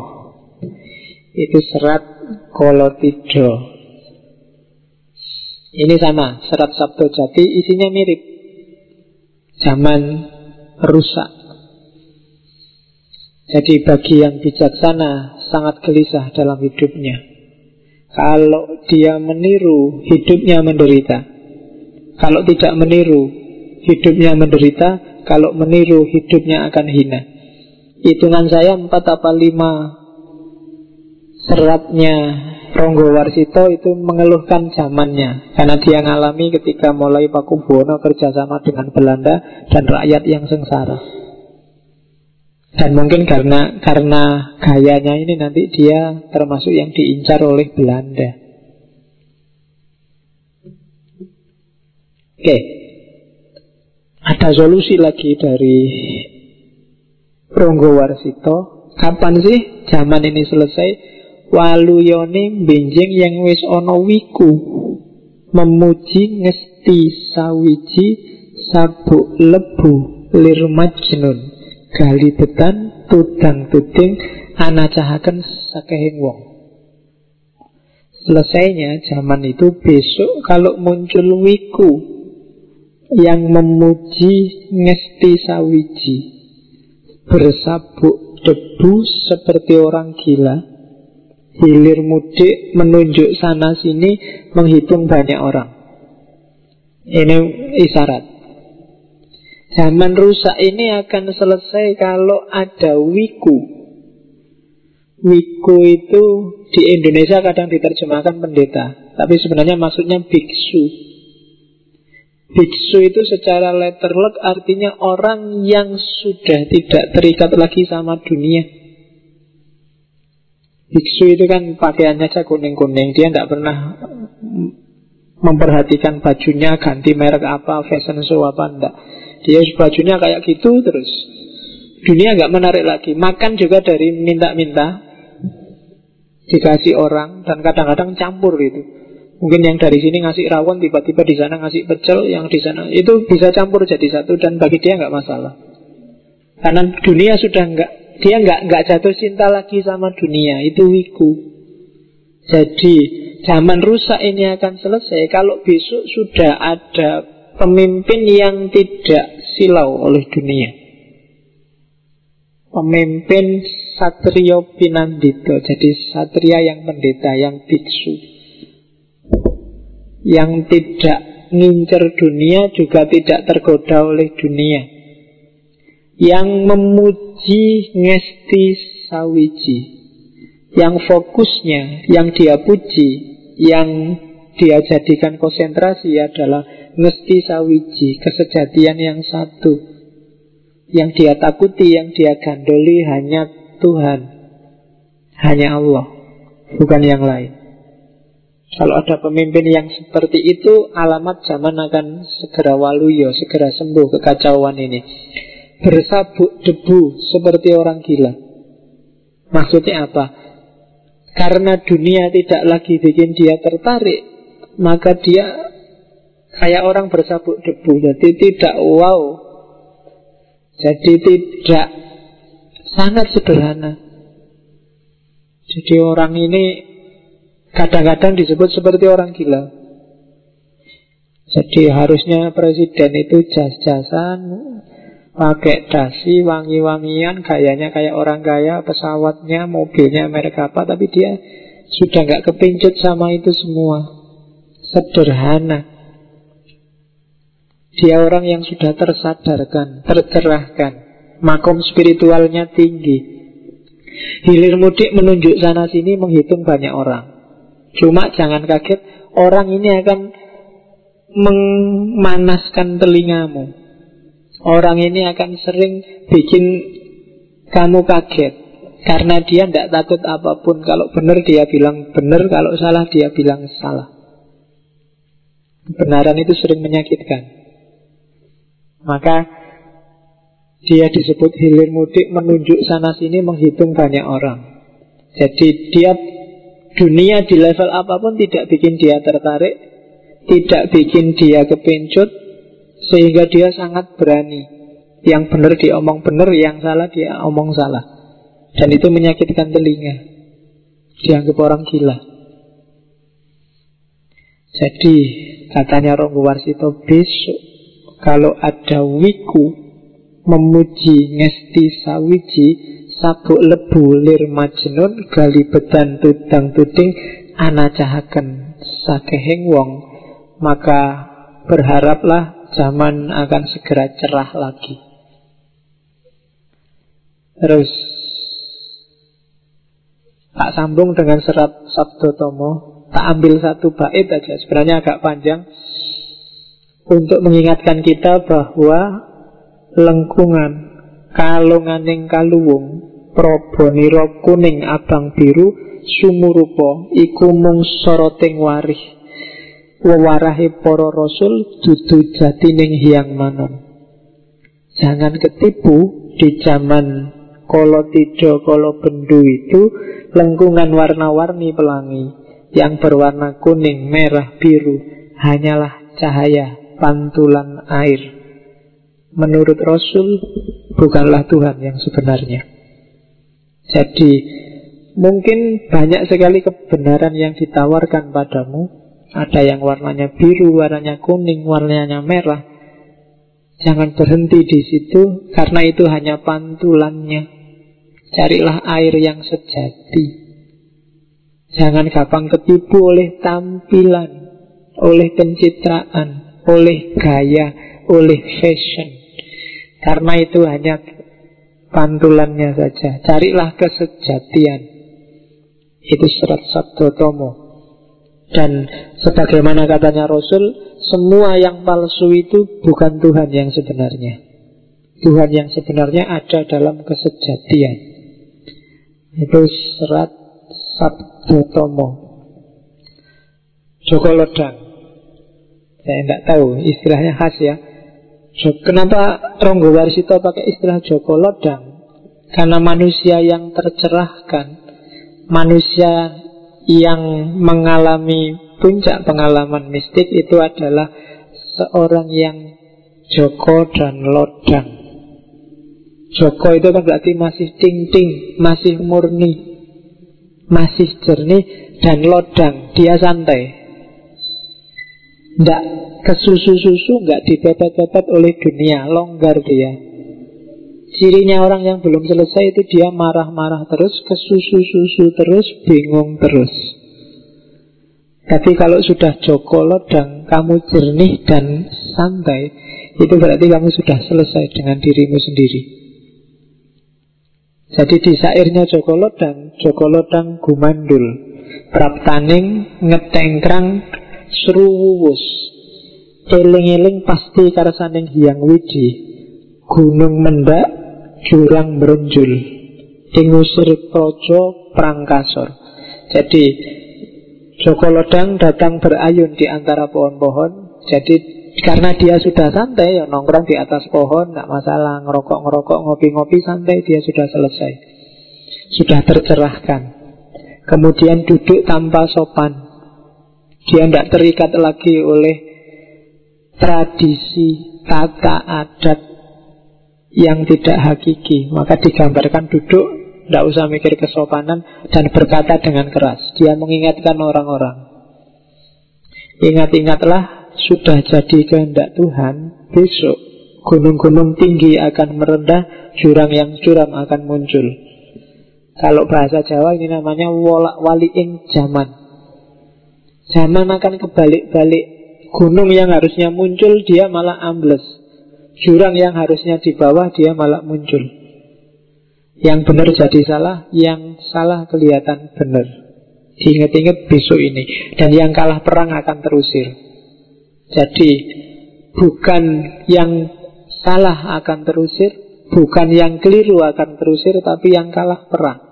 Itu 1.36 1.60
serat 1.60 2.04
kolotido 2.56 3.76
Ini 5.76 6.00
sama 6.00 6.40
Serat 6.48 6.72
Sabdo 6.72 7.12
Jati 7.12 7.44
isinya 7.44 7.92
mirip. 7.92 8.22
Zaman 9.60 10.02
rusak. 10.80 11.32
Jadi 13.52 13.84
bagi 13.84 14.24
yang 14.24 14.40
bijaksana 14.40 15.35
sangat 15.50 15.82
gelisah 15.84 16.32
dalam 16.34 16.58
hidupnya. 16.62 17.22
Kalau 18.16 18.80
dia 18.88 19.20
meniru, 19.20 20.06
hidupnya 20.08 20.64
menderita. 20.64 21.18
Kalau 22.16 22.48
tidak 22.48 22.74
meniru, 22.80 23.28
hidupnya 23.84 24.40
menderita. 24.40 25.22
Kalau 25.28 25.52
meniru, 25.52 26.08
hidupnya 26.08 26.72
akan 26.72 26.86
hina. 26.88 27.22
Hitungan 28.06 28.46
saya 28.48 28.78
empat 28.78 29.04
apa 29.10 29.34
lima 29.34 29.98
seratnya 31.50 32.16
Ronggo 32.76 33.08
Warsito 33.16 33.72
itu 33.72 33.96
mengeluhkan 33.96 34.68
zamannya 34.76 35.56
karena 35.56 35.76
dia 35.80 36.04
ngalami 36.04 36.52
ketika 36.60 36.92
mulai 36.92 37.32
Paku 37.32 37.64
Buwono 37.64 38.04
kerjasama 38.04 38.60
dengan 38.68 38.92
Belanda 38.92 39.66
dan 39.72 39.88
rakyat 39.88 40.24
yang 40.28 40.44
sengsara. 40.46 41.15
Dan 42.76 42.92
mungkin 42.92 43.24
karena 43.24 43.80
karena 43.80 44.56
gayanya 44.60 45.16
ini 45.16 45.40
nanti 45.40 45.72
dia 45.72 46.28
termasuk 46.28 46.76
yang 46.76 46.92
diincar 46.92 47.40
oleh 47.40 47.72
Belanda. 47.72 48.36
Oke, 52.36 52.58
ada 54.20 54.50
solusi 54.52 55.00
lagi 55.00 55.40
dari 55.40 55.78
Ronggo 57.48 57.96
Warsito. 57.96 58.92
Kapan 59.00 59.40
sih 59.40 59.88
zaman 59.88 60.24
ini 60.28 60.44
selesai? 60.44 60.90
Waluyone 61.56 62.68
benjing 62.68 63.12
yang 63.16 63.46
wis 63.48 63.64
ono 63.64 64.04
wiku 64.04 64.52
memuji 65.56 66.44
ngesti 66.44 67.00
sawiji 67.32 68.08
sabuk 68.76 69.40
lebu 69.40 69.94
lir 70.36 70.68
majnun 70.68 71.55
gali 71.96 72.36
betan 72.36 73.08
tudang 73.08 73.72
tuding 73.72 74.20
anacahaken 74.60 75.40
sakehing 75.72 76.20
wong. 76.20 76.40
Selesainya 78.26 79.06
zaman 79.08 79.48
itu 79.48 79.80
besok 79.80 80.44
kalau 80.44 80.76
muncul 80.82 81.46
wiku 81.46 81.92
yang 83.16 83.48
memuji 83.48 84.68
ngesti 84.74 85.32
sawiji 85.46 86.18
bersabuk 87.30 88.42
debu 88.44 88.94
seperti 89.30 89.78
orang 89.78 90.18
gila 90.18 90.58
hilir 91.56 92.04
mudik 92.04 92.76
menunjuk 92.76 93.40
sana 93.40 93.78
sini 93.80 94.20
menghitung 94.52 95.08
banyak 95.08 95.40
orang. 95.40 95.70
Ini 97.06 97.38
isyarat 97.86 98.35
Zaman 99.76 100.16
rusak 100.16 100.56
ini 100.64 100.88
akan 101.04 101.36
selesai 101.36 102.00
kalau 102.00 102.48
ada 102.48 102.96
wiku. 102.96 103.76
Wiku 105.20 105.78
itu 105.84 106.24
di 106.72 106.82
Indonesia 106.96 107.44
kadang 107.44 107.68
diterjemahkan 107.68 108.40
pendeta, 108.40 109.16
tapi 109.20 109.36
sebenarnya 109.36 109.76
maksudnya 109.76 110.24
biksu. 110.24 110.84
Biksu 112.56 113.04
itu 113.04 113.20
secara 113.28 113.76
letterlock 113.76 114.40
artinya 114.40 114.96
orang 114.96 115.68
yang 115.68 116.00
sudah 116.00 116.72
tidak 116.72 117.12
terikat 117.12 117.52
lagi 117.60 117.84
sama 117.84 118.24
dunia. 118.24 118.64
Biksu 120.88 121.36
itu 121.36 121.52
kan 121.52 121.76
pakaiannya 121.76 122.32
saja 122.32 122.48
kuning-kuning, 122.48 123.12
dia 123.12 123.28
tidak 123.28 123.52
pernah 123.52 124.00
memperhatikan 125.44 126.24
bajunya 126.24 126.80
ganti 126.80 127.12
merek 127.12 127.44
apa, 127.44 127.84
fashion 127.92 128.24
show 128.24 128.40
apa, 128.48 128.64
enggak. 128.72 128.96
Dia 129.46 129.62
bajunya 129.78 130.18
kayak 130.18 130.42
gitu 130.42 130.82
terus. 130.82 131.10
Dunia 132.02 132.34
nggak 132.34 132.54
menarik 132.54 132.86
lagi. 132.86 133.14
Makan 133.14 133.58
juga 133.62 133.86
dari 133.86 134.10
minta-minta. 134.14 135.06
Dikasih 136.46 136.94
orang 136.98 137.42
dan 137.42 137.62
kadang-kadang 137.66 138.14
campur 138.14 138.58
gitu. 138.62 139.06
Mungkin 139.42 139.62
yang 139.68 139.78
dari 139.82 140.00
sini 140.00 140.24
ngasih 140.24 140.48
rawon, 140.48 140.80
tiba-tiba 140.80 141.28
di 141.28 141.36
sana 141.36 141.60
ngasih 141.60 141.90
pecel, 141.90 142.24
yang 142.30 142.48
di 142.48 142.60
sana 142.64 142.88
itu 142.88 143.28
bisa 143.28 143.52
campur 143.52 143.84
jadi 143.84 144.22
satu 144.22 144.40
dan 144.40 144.56
bagi 144.56 144.80
dia 144.80 144.96
nggak 144.96 145.12
masalah. 145.12 145.60
Karena 146.56 146.88
dunia 147.04 147.36
sudah 147.36 147.66
nggak, 147.68 147.92
dia 148.24 148.36
nggak 148.40 148.60
nggak 148.72 148.84
jatuh 148.88 149.14
cinta 149.18 149.52
lagi 149.52 149.84
sama 149.84 150.16
dunia, 150.16 150.64
itu 150.64 150.88
wiku. 150.88 151.32
Jadi 152.48 152.96
zaman 153.44 153.84
rusak 153.84 154.22
ini 154.24 154.56
akan 154.56 154.80
selesai 154.80 155.28
kalau 155.28 155.60
besok 155.66 156.08
sudah 156.08 156.56
ada 156.56 157.10
pemimpin 157.60 158.22
yang 158.24 158.56
tidak 158.72 159.35
silau 159.56 160.04
oleh 160.04 160.28
dunia. 160.30 160.70
Pemimpin 162.76 163.64
Satrio 163.96 164.76
Pinandito, 164.76 165.64
jadi 165.64 165.90
Satria 166.12 166.60
yang 166.60 166.84
pendeta, 166.84 167.32
yang 167.40 167.64
biksu. 167.64 168.14
Yang 170.28 170.52
tidak 170.68 171.20
ngincer 171.56 172.04
dunia 172.20 172.68
juga 172.76 173.08
tidak 173.08 173.48
tergoda 173.48 174.04
oleh 174.04 174.36
dunia. 174.36 174.82
Yang 176.20 176.48
memuji 176.68 177.96
ngesti 177.96 178.66
sawiji. 179.08 179.80
Yang 180.76 181.08
fokusnya, 181.08 182.12
yang 182.12 182.36
dia 182.36 182.60
puji, 182.60 183.10
yang 183.56 184.20
dia 184.60 184.84
jadikan 184.84 185.40
konsentrasi 185.40 186.20
adalah 186.20 186.68
Ngesti 186.96 187.38
sawiji, 187.44 188.24
kesejatian 188.24 188.96
yang 188.96 189.20
satu. 189.20 189.96
Yang 190.90 191.10
dia 191.18 191.34
takuti, 191.36 191.92
yang 191.92 192.14
dia 192.14 192.38
gandoli 192.38 193.02
hanya 193.10 193.50
Tuhan 193.82 194.20
Hanya 195.34 195.82
Allah 195.82 196.06
Bukan 196.78 197.02
yang 197.02 197.26
lain. 197.26 197.52
Kalau 198.76 199.02
ada 199.02 199.18
pemimpin 199.18 199.66
yang 199.66 199.88
seperti 199.90 200.42
itu 200.42 200.94
Alamat 200.94 201.42
zaman 201.50 201.74
akan 201.90 202.26
segera 202.26 202.78
waluyo 202.78 203.34
Segera 203.34 203.74
sembuh 203.74 204.08
kekacauan 204.18 204.78
ini. 204.78 205.00
Bersabuk 205.82 206.62
debu 206.62 207.18
Seperti 207.34 207.74
orang 207.74 208.06
gila. 208.06 208.34
Maksudnya 209.54 210.06
apa? 210.06 210.26
Karena 211.36 211.82
dunia 211.82 212.30
tidak 212.30 212.62
lagi 212.66 213.02
bikin 213.02 213.34
dia 213.34 213.58
tertarik 213.58 214.22
Maka 214.78 215.18
dia 215.18 215.75
kayak 216.60 216.84
orang 216.88 217.12
bersabuk 217.12 217.60
debu. 217.62 217.94
Jadi 218.02 218.30
tidak 218.40 218.76
wow. 218.80 219.22
Jadi 220.76 221.14
tidak 221.24 221.88
sangat 222.96 223.32
sederhana. 223.32 224.00
Jadi 225.66 225.96
orang 226.00 226.36
ini 226.36 226.66
kadang-kadang 227.76 228.40
disebut 228.40 228.72
seperti 228.72 229.06
orang 229.08 229.36
gila. 229.36 229.72
Jadi 231.46 231.88
harusnya 231.88 232.52
presiden 232.52 233.12
itu 233.16 233.48
jas-jasan, 233.48 234.40
pakai 235.32 235.88
dasi, 235.88 236.44
wangi-wangian, 236.44 237.44
gayanya 237.44 237.96
kayak 237.96 238.16
orang 238.16 238.44
kaya, 238.44 238.84
pesawatnya, 238.84 239.64
mobilnya 239.68 240.28
merek 240.28 240.60
apa, 240.60 240.84
tapi 240.84 241.08
dia 241.08 241.38
sudah 242.02 242.28
nggak 242.28 242.44
kepincut 242.50 243.00
sama 243.00 243.32
itu 243.32 243.52
semua. 243.56 244.04
Sederhana. 244.92 245.95
Dia 247.96 248.20
orang 248.20 248.44
yang 248.44 248.62
sudah 248.68 248.92
tersadarkan, 248.92 250.04
tercerahkan. 250.04 250.94
Makom 251.40 251.80
spiritualnya 251.84 252.72
tinggi. 252.72 253.36
Hilir 254.48 254.76
mudik 254.80 255.12
menunjuk 255.16 255.60
sana 255.60 255.88
sini 255.88 256.16
menghitung 256.16 256.64
banyak 256.64 256.92
orang. 256.92 257.36
Cuma 257.96 258.32
jangan 258.36 258.68
kaget, 258.68 259.32
orang 259.36 259.68
ini 259.72 260.04
akan 260.04 260.20
memanaskan 261.36 263.00
telingamu. 263.00 263.76
Orang 264.64 265.00
ini 265.00 265.28
akan 265.32 265.60
sering 265.60 265.94
bikin 266.32 266.64
kamu 267.72 268.04
kaget. 268.08 268.54
Karena 269.06 269.38
dia 269.46 269.70
tidak 269.70 269.94
takut 269.94 270.22
apa 270.26 270.66
pun. 270.66 270.82
Kalau 270.82 271.14
benar 271.14 271.46
dia 271.46 271.70
bilang 271.70 272.10
benar, 272.12 272.50
kalau 272.50 272.74
salah 272.76 273.06
dia 273.08 273.30
bilang 273.30 273.70
salah. 273.78 274.10
Kebenaran 275.86 276.42
itu 276.42 276.58
sering 276.58 276.82
menyakitkan. 276.82 277.65
Maka 279.06 279.46
dia 280.86 281.10
disebut 281.10 281.54
hilir 281.58 281.90
mudik 281.94 282.30
menunjuk 282.34 282.82
sana 282.86 283.14
sini 283.18 283.42
menghitung 283.46 283.94
banyak 283.94 284.26
orang. 284.26 284.82
Jadi 285.38 285.94
dia 285.94 286.14
dunia 286.98 287.46
di 287.46 287.56
level 287.58 287.90
apa 287.90 288.18
pun 288.18 288.34
tidak 288.38 288.66
bikin 288.70 288.98
dia 288.98 289.22
tertarik, 289.22 289.76
tidak 290.50 290.84
bikin 290.90 291.38
dia 291.38 291.66
kepincut, 291.70 292.30
sehingga 293.14 293.46
dia 293.46 293.70
sangat 293.74 294.18
berani. 294.18 294.74
Yang 295.26 295.44
benar 295.54 295.74
dia 295.78 295.98
omong 295.98 296.22
benar, 296.22 296.50
yang 296.54 296.82
salah 296.82 297.10
dia 297.10 297.42
omong 297.46 297.74
salah. 297.74 298.06
Dan 298.78 298.94
itu 298.94 299.10
menyakitkan 299.10 299.74
telinga. 299.74 300.16
Dianggap 301.26 301.58
orang 301.58 301.82
gila. 301.88 302.18
Jadi 304.76 305.16
katanya 305.72 306.20
Ronggo 306.20 306.44
Warsito 306.44 307.02
besok 307.08 307.75
kalau 308.26 308.58
ada 308.58 309.06
wiku 309.06 309.78
memuji 310.50 311.38
ngesti 311.38 312.02
sawiji 312.02 312.68
sabuk 313.22 313.62
lebu 313.62 314.18
lir 314.18 314.50
majnun 314.50 315.30
gali 315.30 315.70
bedan 315.70 316.18
tudang 316.18 316.74
tuding 316.74 317.14
anacahaken 317.54 318.82
sakehing 319.06 319.70
wong 319.70 320.10
maka 320.58 321.30
berharaplah 321.70 322.70
zaman 322.74 323.30
akan 323.30 323.64
segera 323.70 324.10
cerah 324.18 324.50
lagi. 324.58 324.96
Terus 327.56 327.90
tak 330.56 330.72
sambung 330.76 331.14
dengan 331.14 331.40
serat 331.46 331.88
Sabdo 331.94 332.36
Tomo 332.36 332.72
tak 333.12 333.38
ambil 333.38 333.60
satu 333.64 333.96
bait 333.96 334.28
aja 334.28 334.60
sebenarnya 334.60 335.00
agak 335.04 335.24
panjang 335.24 335.68
untuk 337.06 337.40
mengingatkan 337.46 338.02
kita 338.02 338.46
bahwa 338.50 339.30
lengkungan 339.94 340.72
kalunganing 341.38 342.26
kaluwung 342.26 343.06
proboniro 343.38 344.42
kuning 344.42 344.82
abang 344.82 345.38
biru 345.38 346.00
sumurupa 346.02 347.14
iku 347.14 347.54
mung 347.54 347.86
soroting 348.02 348.58
warih 348.58 349.02
wewarahe 350.02 350.82
para 350.82 351.10
rasul 351.10 351.82
dudu 351.82 352.38
jatining 352.38 352.94
hiang 353.02 353.34
manon. 353.34 353.82
Jangan 354.96 355.36
ketipu 355.36 356.30
di 356.40 356.62
zaman 356.64 357.36
kolo 357.66 358.14
tido 358.14 358.62
kolo 358.64 359.02
bendu 359.02 359.42
itu 359.44 359.82
lengkungan 360.32 360.94
warna-warni 360.94 361.74
pelangi 361.74 362.26
yang 362.76 363.00
berwarna 363.00 363.60
kuning, 363.60 364.08
merah, 364.08 364.56
biru 364.62 365.00
hanyalah 365.40 366.16
cahaya 366.16 366.85
pantulan 366.98 367.84
air. 367.88 368.22
Menurut 369.36 369.76
Rasul, 369.80 370.40
bukanlah 370.96 371.44
Tuhan 371.52 371.78
yang 371.84 371.98
sebenarnya. 372.00 372.64
Jadi, 373.86 374.32
mungkin 375.20 375.92
banyak 375.92 376.32
sekali 376.32 376.64
kebenaran 376.64 377.36
yang 377.36 377.54
ditawarkan 377.54 378.32
padamu. 378.32 379.04
Ada 379.36 379.68
yang 379.68 379.84
warnanya 379.84 380.32
biru, 380.40 380.80
warnanya 380.80 381.20
kuning, 381.20 381.68
warnanya 381.68 382.24
merah. 382.24 382.64
Jangan 383.84 384.16
berhenti 384.16 384.64
di 384.64 384.80
situ, 384.88 385.52
karena 385.52 385.84
itu 385.84 386.08
hanya 386.08 386.40
pantulannya. 386.40 387.52
Carilah 388.32 388.88
air 388.88 389.12
yang 389.20 389.44
sejati. 389.44 390.46
Jangan 391.76 392.08
gampang 392.08 392.48
ketipu 392.48 393.12
oleh 393.12 393.36
tampilan, 393.44 394.32
oleh 394.96 395.36
pencitraan, 395.36 396.45
oleh 396.66 397.14
gaya, 397.18 397.68
oleh 398.10 398.40
fashion. 398.62 399.10
Karena 400.02 400.34
itu 400.38 400.62
hanya 400.66 401.02
pantulannya 401.90 402.78
saja. 402.78 403.22
Carilah 403.26 403.74
kesejatian. 403.74 404.82
Itu 406.06 406.26
serat 406.30 406.62
sabdo 406.70 407.14
tomo. 407.18 407.52
Dan 408.46 408.86
sebagaimana 409.26 409.90
katanya 409.90 410.30
Rasul, 410.30 410.78
semua 411.10 411.58
yang 411.58 411.82
palsu 411.82 412.30
itu 412.30 412.86
bukan 412.86 413.18
Tuhan 413.18 413.50
yang 413.50 413.70
sebenarnya. 413.74 414.46
Tuhan 415.26 415.50
yang 415.50 415.68
sebenarnya 415.74 416.30
ada 416.30 416.70
dalam 416.70 417.02
kesejatian. 417.02 417.98
Itu 419.34 419.66
serat 419.98 420.30
sabdo 421.02 421.60
tomo. 421.74 422.10
Joko 424.06 424.30
Lodang 424.30 424.85
saya 426.06 426.20
tidak 426.22 426.42
tahu 426.46 426.66
istilahnya 426.86 427.34
khas 427.34 427.56
ya. 427.58 427.76
Kenapa 428.86 429.42
Ronggo 429.60 429.92
Warsito 429.92 430.38
pakai 430.40 430.70
istilah 430.70 431.02
Joko 431.02 431.36
Lodang? 431.36 432.06
Karena 432.54 432.78
manusia 432.80 433.42
yang 433.42 433.74
tercerahkan, 433.74 434.80
manusia 435.50 436.40
yang 436.86 437.52
mengalami 437.58 438.56
puncak 438.80 439.26
pengalaman 439.26 439.90
mistik 439.90 440.30
itu 440.30 440.62
adalah 440.62 441.10
seorang 441.76 442.30
yang 442.30 442.58
Joko 443.34 443.90
dan 443.92 444.22
Lodang. 444.22 444.88
Joko 446.36 446.70
itu 446.76 446.88
kan 446.94 447.02
berarti 447.02 447.32
masih 447.34 447.76
ting-ting, 447.80 448.60
masih 448.60 449.00
murni, 449.00 449.76
masih 450.68 451.16
jernih, 451.24 451.64
dan 452.04 452.28
lodang, 452.28 452.92
dia 452.92 453.16
santai. 453.16 453.85
Tidak 455.56 455.82
kesusu-susu, 456.28 457.24
nggak 457.24 457.44
dipepet-pepet 457.48 458.26
oleh 458.28 458.54
dunia, 458.60 459.08
longgar 459.08 459.56
dia. 459.64 459.92
Cirinya 461.16 461.64
orang 461.64 461.88
yang 461.88 462.00
belum 462.04 462.28
selesai 462.28 462.76
itu 462.76 462.82
dia 462.92 463.08
marah-marah 463.08 463.88
terus, 463.88 464.12
kesusu-susu 464.28 465.32
terus, 465.32 465.68
bingung 465.88 466.36
terus. 466.44 466.74
Tapi 468.46 468.76
kalau 468.76 469.00
sudah 469.00 469.40
Joko 469.40 469.82
Lodang, 469.82 470.44
kamu 470.44 470.76
jernih 470.92 471.48
dan 471.48 471.88
santai, 472.14 472.62
itu 473.16 473.34
berarti 473.40 473.66
kamu 473.72 473.90
sudah 473.96 474.20
selesai 474.28 474.76
dengan 474.76 475.00
dirimu 475.00 475.40
sendiri. 475.40 475.82
Jadi 477.96 478.16
di 478.20 478.34
sairnya 478.36 478.84
Joko 478.84 479.16
Lodang, 479.16 479.72
Joko 479.80 480.12
Lodang 480.12 480.60
gumandul, 480.60 481.26
praptaning 481.96 483.00
ngetengkrang 483.00 484.04
Seruwus 484.64 485.44
Eling-eling 486.46 487.26
pasti 487.26 487.74
karasaning 487.74 488.30
hiang 488.30 488.62
wiji. 488.62 489.08
Gunung 489.90 490.46
mendak 490.46 490.88
Jurang 491.50 491.98
merenjul 491.98 492.52
Ingusir 493.36 494.14
projo 494.14 494.94
prangkasor. 494.96 495.70
Jadi 496.32 496.66
Joko 497.84 498.08
Lodang 498.08 498.56
datang 498.56 499.04
berayun 499.04 499.60
di 499.60 499.68
antara 499.68 500.08
pohon-pohon. 500.08 501.04
Jadi 501.04 501.36
karena 501.84 502.16
dia 502.16 502.40
sudah 502.40 502.72
santai 502.72 503.20
ya 503.20 503.28
nongkrong 503.28 503.68
di 503.68 503.76
atas 503.76 504.08
pohon 504.08 504.56
nggak 504.56 504.72
masalah 504.72 505.20
ngerokok 505.28 505.60
ngerokok 505.68 506.00
ngopi 506.08 506.28
ngopi 506.32 506.58
santai 506.64 507.04
dia 507.04 507.20
sudah 507.20 507.46
selesai. 507.52 507.92
Sudah 508.96 509.20
tercerahkan. 509.28 510.02
Kemudian 510.88 511.44
duduk 511.44 511.84
tanpa 511.84 512.30
sopan 512.32 512.85
dia 513.86 514.04
tidak 514.10 514.34
terikat 514.34 514.72
lagi 514.74 515.16
oleh 515.22 515.56
tradisi, 516.82 518.02
tata 518.06 518.66
adat 518.66 519.20
yang 520.34 520.66
tidak 520.66 520.98
hakiki. 521.00 521.70
Maka 521.70 522.02
digambarkan 522.02 522.68
duduk, 522.68 523.06
tidak 523.48 523.64
usah 523.70 523.86
mikir 523.88 524.18
kesopanan, 524.18 524.82
dan 525.14 525.30
berkata 525.30 525.78
dengan 525.80 526.10
keras. 526.10 526.42
Dia 526.58 526.74
mengingatkan 526.74 527.38
orang-orang. 527.38 528.10
Ingat-ingatlah, 529.62 530.74
sudah 530.76 531.24
jadi 531.24 531.60
kehendak 531.64 532.18
Tuhan, 532.20 532.90
besok 532.92 533.38
gunung-gunung 533.86 534.58
tinggi 534.58 534.98
akan 534.98 535.38
merendah, 535.38 536.12
jurang 536.18 536.50
yang 536.50 536.74
curam 536.82 537.14
akan 537.14 537.42
muncul. 537.46 537.86
Kalau 538.98 539.30
bahasa 539.30 539.62
Jawa 539.62 539.94
ini 539.94 540.10
namanya 540.10 540.50
waliing 541.00 541.70
zaman. 541.70 542.25
Zaman 543.46 543.86
akan 543.86 544.18
kebalik-balik 544.18 545.06
Gunung 545.54 545.94
yang 545.94 546.10
harusnya 546.10 546.50
muncul 546.50 547.06
Dia 547.06 547.30
malah 547.30 547.62
ambles. 547.62 548.02
Jurang 548.82 549.16
yang 549.16 549.38
harusnya 549.38 549.78
di 549.78 549.94
bawah 549.94 550.34
Dia 550.34 550.58
malah 550.58 550.82
muncul. 550.82 551.22
Yang 552.58 552.80
benar 552.90 553.08
jadi 553.14 553.42
salah 553.46 553.78
Yang 553.94 554.42
salah 554.50 554.90
kelihatan 554.90 555.54
benar. 555.54 555.86
Ingat-ingat 556.56 557.30
besok 557.30 557.60
ini. 557.62 558.16
Dan 558.18 558.34
yang 558.34 558.52
kalah 558.52 558.82
perang 558.82 559.14
akan 559.14 559.38
terusir. 559.46 559.94
Jadi 560.90 561.32
Bukan 562.16 562.64
yang 563.12 563.32
salah 564.02 564.58
akan 564.58 564.88
terusir 564.88 565.32
Bukan 565.70 566.08
yang 566.14 566.42
keliru 566.42 566.82
akan 566.82 567.20
terusir 567.20 567.62
Tapi 567.62 567.94
yang 567.94 568.10
kalah 568.10 568.48
perang 568.50 568.85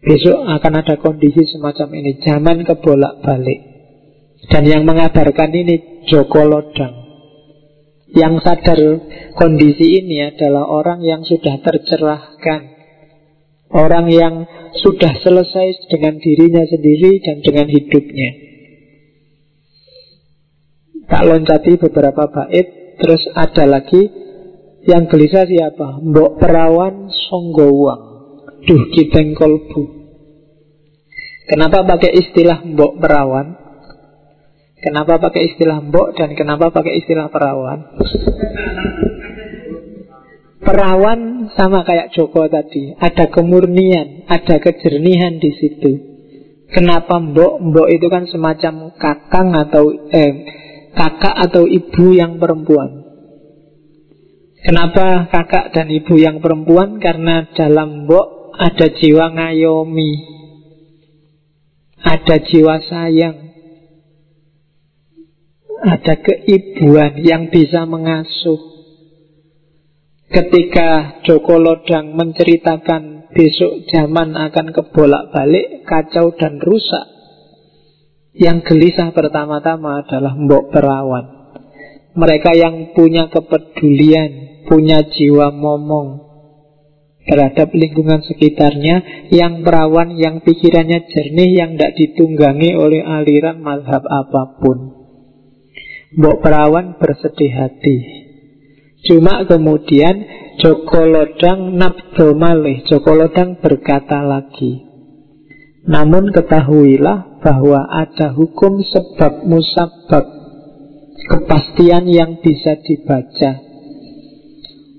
Besok 0.00 0.48
akan 0.48 0.72
ada 0.80 0.96
kondisi 0.96 1.44
semacam 1.44 1.88
ini. 2.00 2.24
Zaman 2.24 2.64
kebolak 2.64 3.20
balik 3.20 3.60
Dan 4.48 4.64
yang 4.64 4.88
mengabarkan 4.88 5.52
ini 5.52 6.08
Joko 6.08 6.48
Lodang. 6.48 6.96
Yang 8.10 8.42
sadar 8.42 8.80
kondisi 9.36 10.00
ini 10.00 10.24
adalah 10.24 10.66
orang 10.66 11.04
yang 11.04 11.22
sudah 11.22 11.60
tercerahkan. 11.60 12.80
Orang 13.70 14.10
yang 14.10 14.48
sudah 14.82 15.20
selesai 15.20 15.86
dengan 15.92 16.18
dirinya 16.18 16.64
sendiri 16.66 17.22
dan 17.22 17.38
dengan 17.44 17.70
hidupnya. 17.70 18.30
Tak 21.06 21.22
loncati 21.26 21.74
beberapa 21.74 22.30
bait 22.30 22.94
Terus 23.00 23.26
ada 23.34 23.64
lagi 23.66 24.02
Yang 24.86 25.04
gelisah 25.10 25.46
siapa? 25.48 25.98
Mbok 26.00 26.38
Perawan 26.38 27.10
Songgowang 27.10 28.09
Duh 28.60 28.82
kiteng 28.92 29.32
kolbu 29.32 30.00
Kenapa 31.50 31.82
pakai 31.82 32.14
istilah 32.14 32.62
mbok 32.62 33.02
perawan? 33.02 33.58
Kenapa 34.78 35.18
pakai 35.18 35.50
istilah 35.50 35.82
mbok 35.82 36.14
dan 36.14 36.38
kenapa 36.38 36.70
pakai 36.70 37.02
istilah 37.02 37.26
perawan? 37.26 37.90
Perawan 40.62 41.50
sama 41.58 41.82
kayak 41.82 42.14
Joko 42.14 42.46
tadi, 42.46 42.94
ada 42.94 43.26
kemurnian, 43.34 44.30
ada 44.30 44.62
kejernihan 44.62 45.42
di 45.42 45.50
situ. 45.58 45.92
Kenapa 46.70 47.18
mbok? 47.18 47.58
Mbok 47.58 47.88
itu 47.98 48.06
kan 48.06 48.30
semacam 48.30 48.94
kakang 48.94 49.50
atau 49.50 49.90
eh, 49.90 50.32
kakak 50.94 51.34
atau 51.50 51.66
ibu 51.66 52.14
yang 52.14 52.38
perempuan. 52.38 53.10
Kenapa 54.62 55.26
kakak 55.34 55.74
dan 55.74 55.90
ibu 55.90 56.14
yang 56.14 56.38
perempuan? 56.38 57.02
Karena 57.02 57.50
dalam 57.58 58.06
mbok 58.06 58.39
ada 58.60 58.86
jiwa 58.92 59.32
ngayomi. 59.32 60.12
Ada 62.04 62.36
jiwa 62.44 62.76
sayang. 62.84 63.36
Ada 65.80 66.20
keibuan 66.20 67.16
yang 67.24 67.48
bisa 67.48 67.88
mengasuh. 67.88 68.60
Ketika 70.28 71.20
Joko 71.24 71.56
Lodang 71.56 72.14
menceritakan 72.14 73.32
besok 73.32 73.88
zaman 73.88 74.36
akan 74.36 74.76
kebolak-balik, 74.76 75.88
kacau 75.88 76.36
dan 76.36 76.60
rusak, 76.60 77.06
yang 78.36 78.62
gelisah 78.62 79.10
pertama-tama 79.10 80.04
adalah 80.04 80.36
Mbok 80.36 80.70
Perawan. 80.70 81.26
Mereka 82.14 82.52
yang 82.54 82.92
punya 82.92 83.26
kepedulian, 83.32 84.62
punya 84.68 85.02
jiwa 85.02 85.50
momong 85.50 86.29
terhadap 87.28 87.72
lingkungan 87.72 88.24
sekitarnya, 88.24 89.28
yang 89.32 89.60
perawan, 89.64 90.16
yang 90.16 90.40
pikirannya 90.40 91.08
jernih, 91.10 91.50
yang 91.60 91.76
tidak 91.76 91.96
ditunggangi 91.96 92.76
oleh 92.76 93.04
aliran 93.04 93.60
mazhab 93.60 94.04
apa 94.06 94.60
pun. 94.60 95.00
Mbok 96.10 96.42
Perawan 96.42 96.98
bersedih 96.98 97.54
hati 97.54 97.96
Cuma 99.06 99.46
kemudian 99.46 100.26
Joko 100.58 101.06
Lodang 101.06 101.78
nabdo 101.78 102.34
malih 102.34 102.82
Joko 102.90 103.14
Lodang 103.14 103.62
berkata 103.62 104.18
lagi 104.18 104.82
Namun 105.86 106.34
ketahuilah 106.34 107.38
bahwa 107.38 107.86
ada 107.94 108.34
hukum 108.34 108.82
sebab 108.82 109.46
musabab 109.46 110.26
Kepastian 111.30 112.10
yang 112.10 112.42
bisa 112.42 112.82
dibaca 112.82 113.69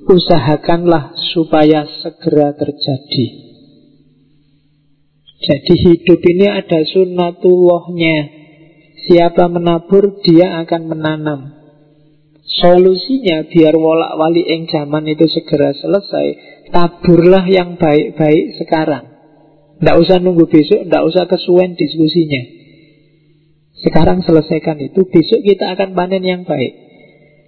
Usahakanlah 0.02 1.14
supaya 1.34 1.86
segera 2.02 2.58
terjadi. 2.58 3.26
Jadi 5.42 5.74
hidup 5.74 6.22
ini 6.26 6.48
ada 6.50 6.80
sunnatullahnya. 6.86 8.18
Siapa 9.02 9.50
menabur 9.50 10.22
dia 10.22 10.62
akan 10.62 10.82
menanam. 10.90 11.40
Solusinya 12.42 13.50
biar 13.50 13.74
wolak 13.78 14.18
wali 14.18 14.46
eng 14.46 14.70
zaman 14.70 15.08
itu 15.10 15.26
segera 15.30 15.74
selesai 15.74 16.28
Taburlah 16.72 17.46
yang 17.52 17.76
baik-baik 17.76 18.56
sekarang. 18.64 19.12
Tidak 19.78 19.96
usah 19.98 20.24
nunggu 20.24 20.48
besok, 20.48 20.88
tidak 20.88 21.04
usah 21.04 21.28
kesuwen 21.28 21.76
diskusinya. 21.76 22.44
Sekarang 23.82 24.24
selesaikan 24.24 24.80
itu, 24.80 25.04
besok 25.10 25.42
kita 25.44 25.74
akan 25.76 25.98
panen 25.98 26.24
yang 26.24 26.48
baik 26.48 26.91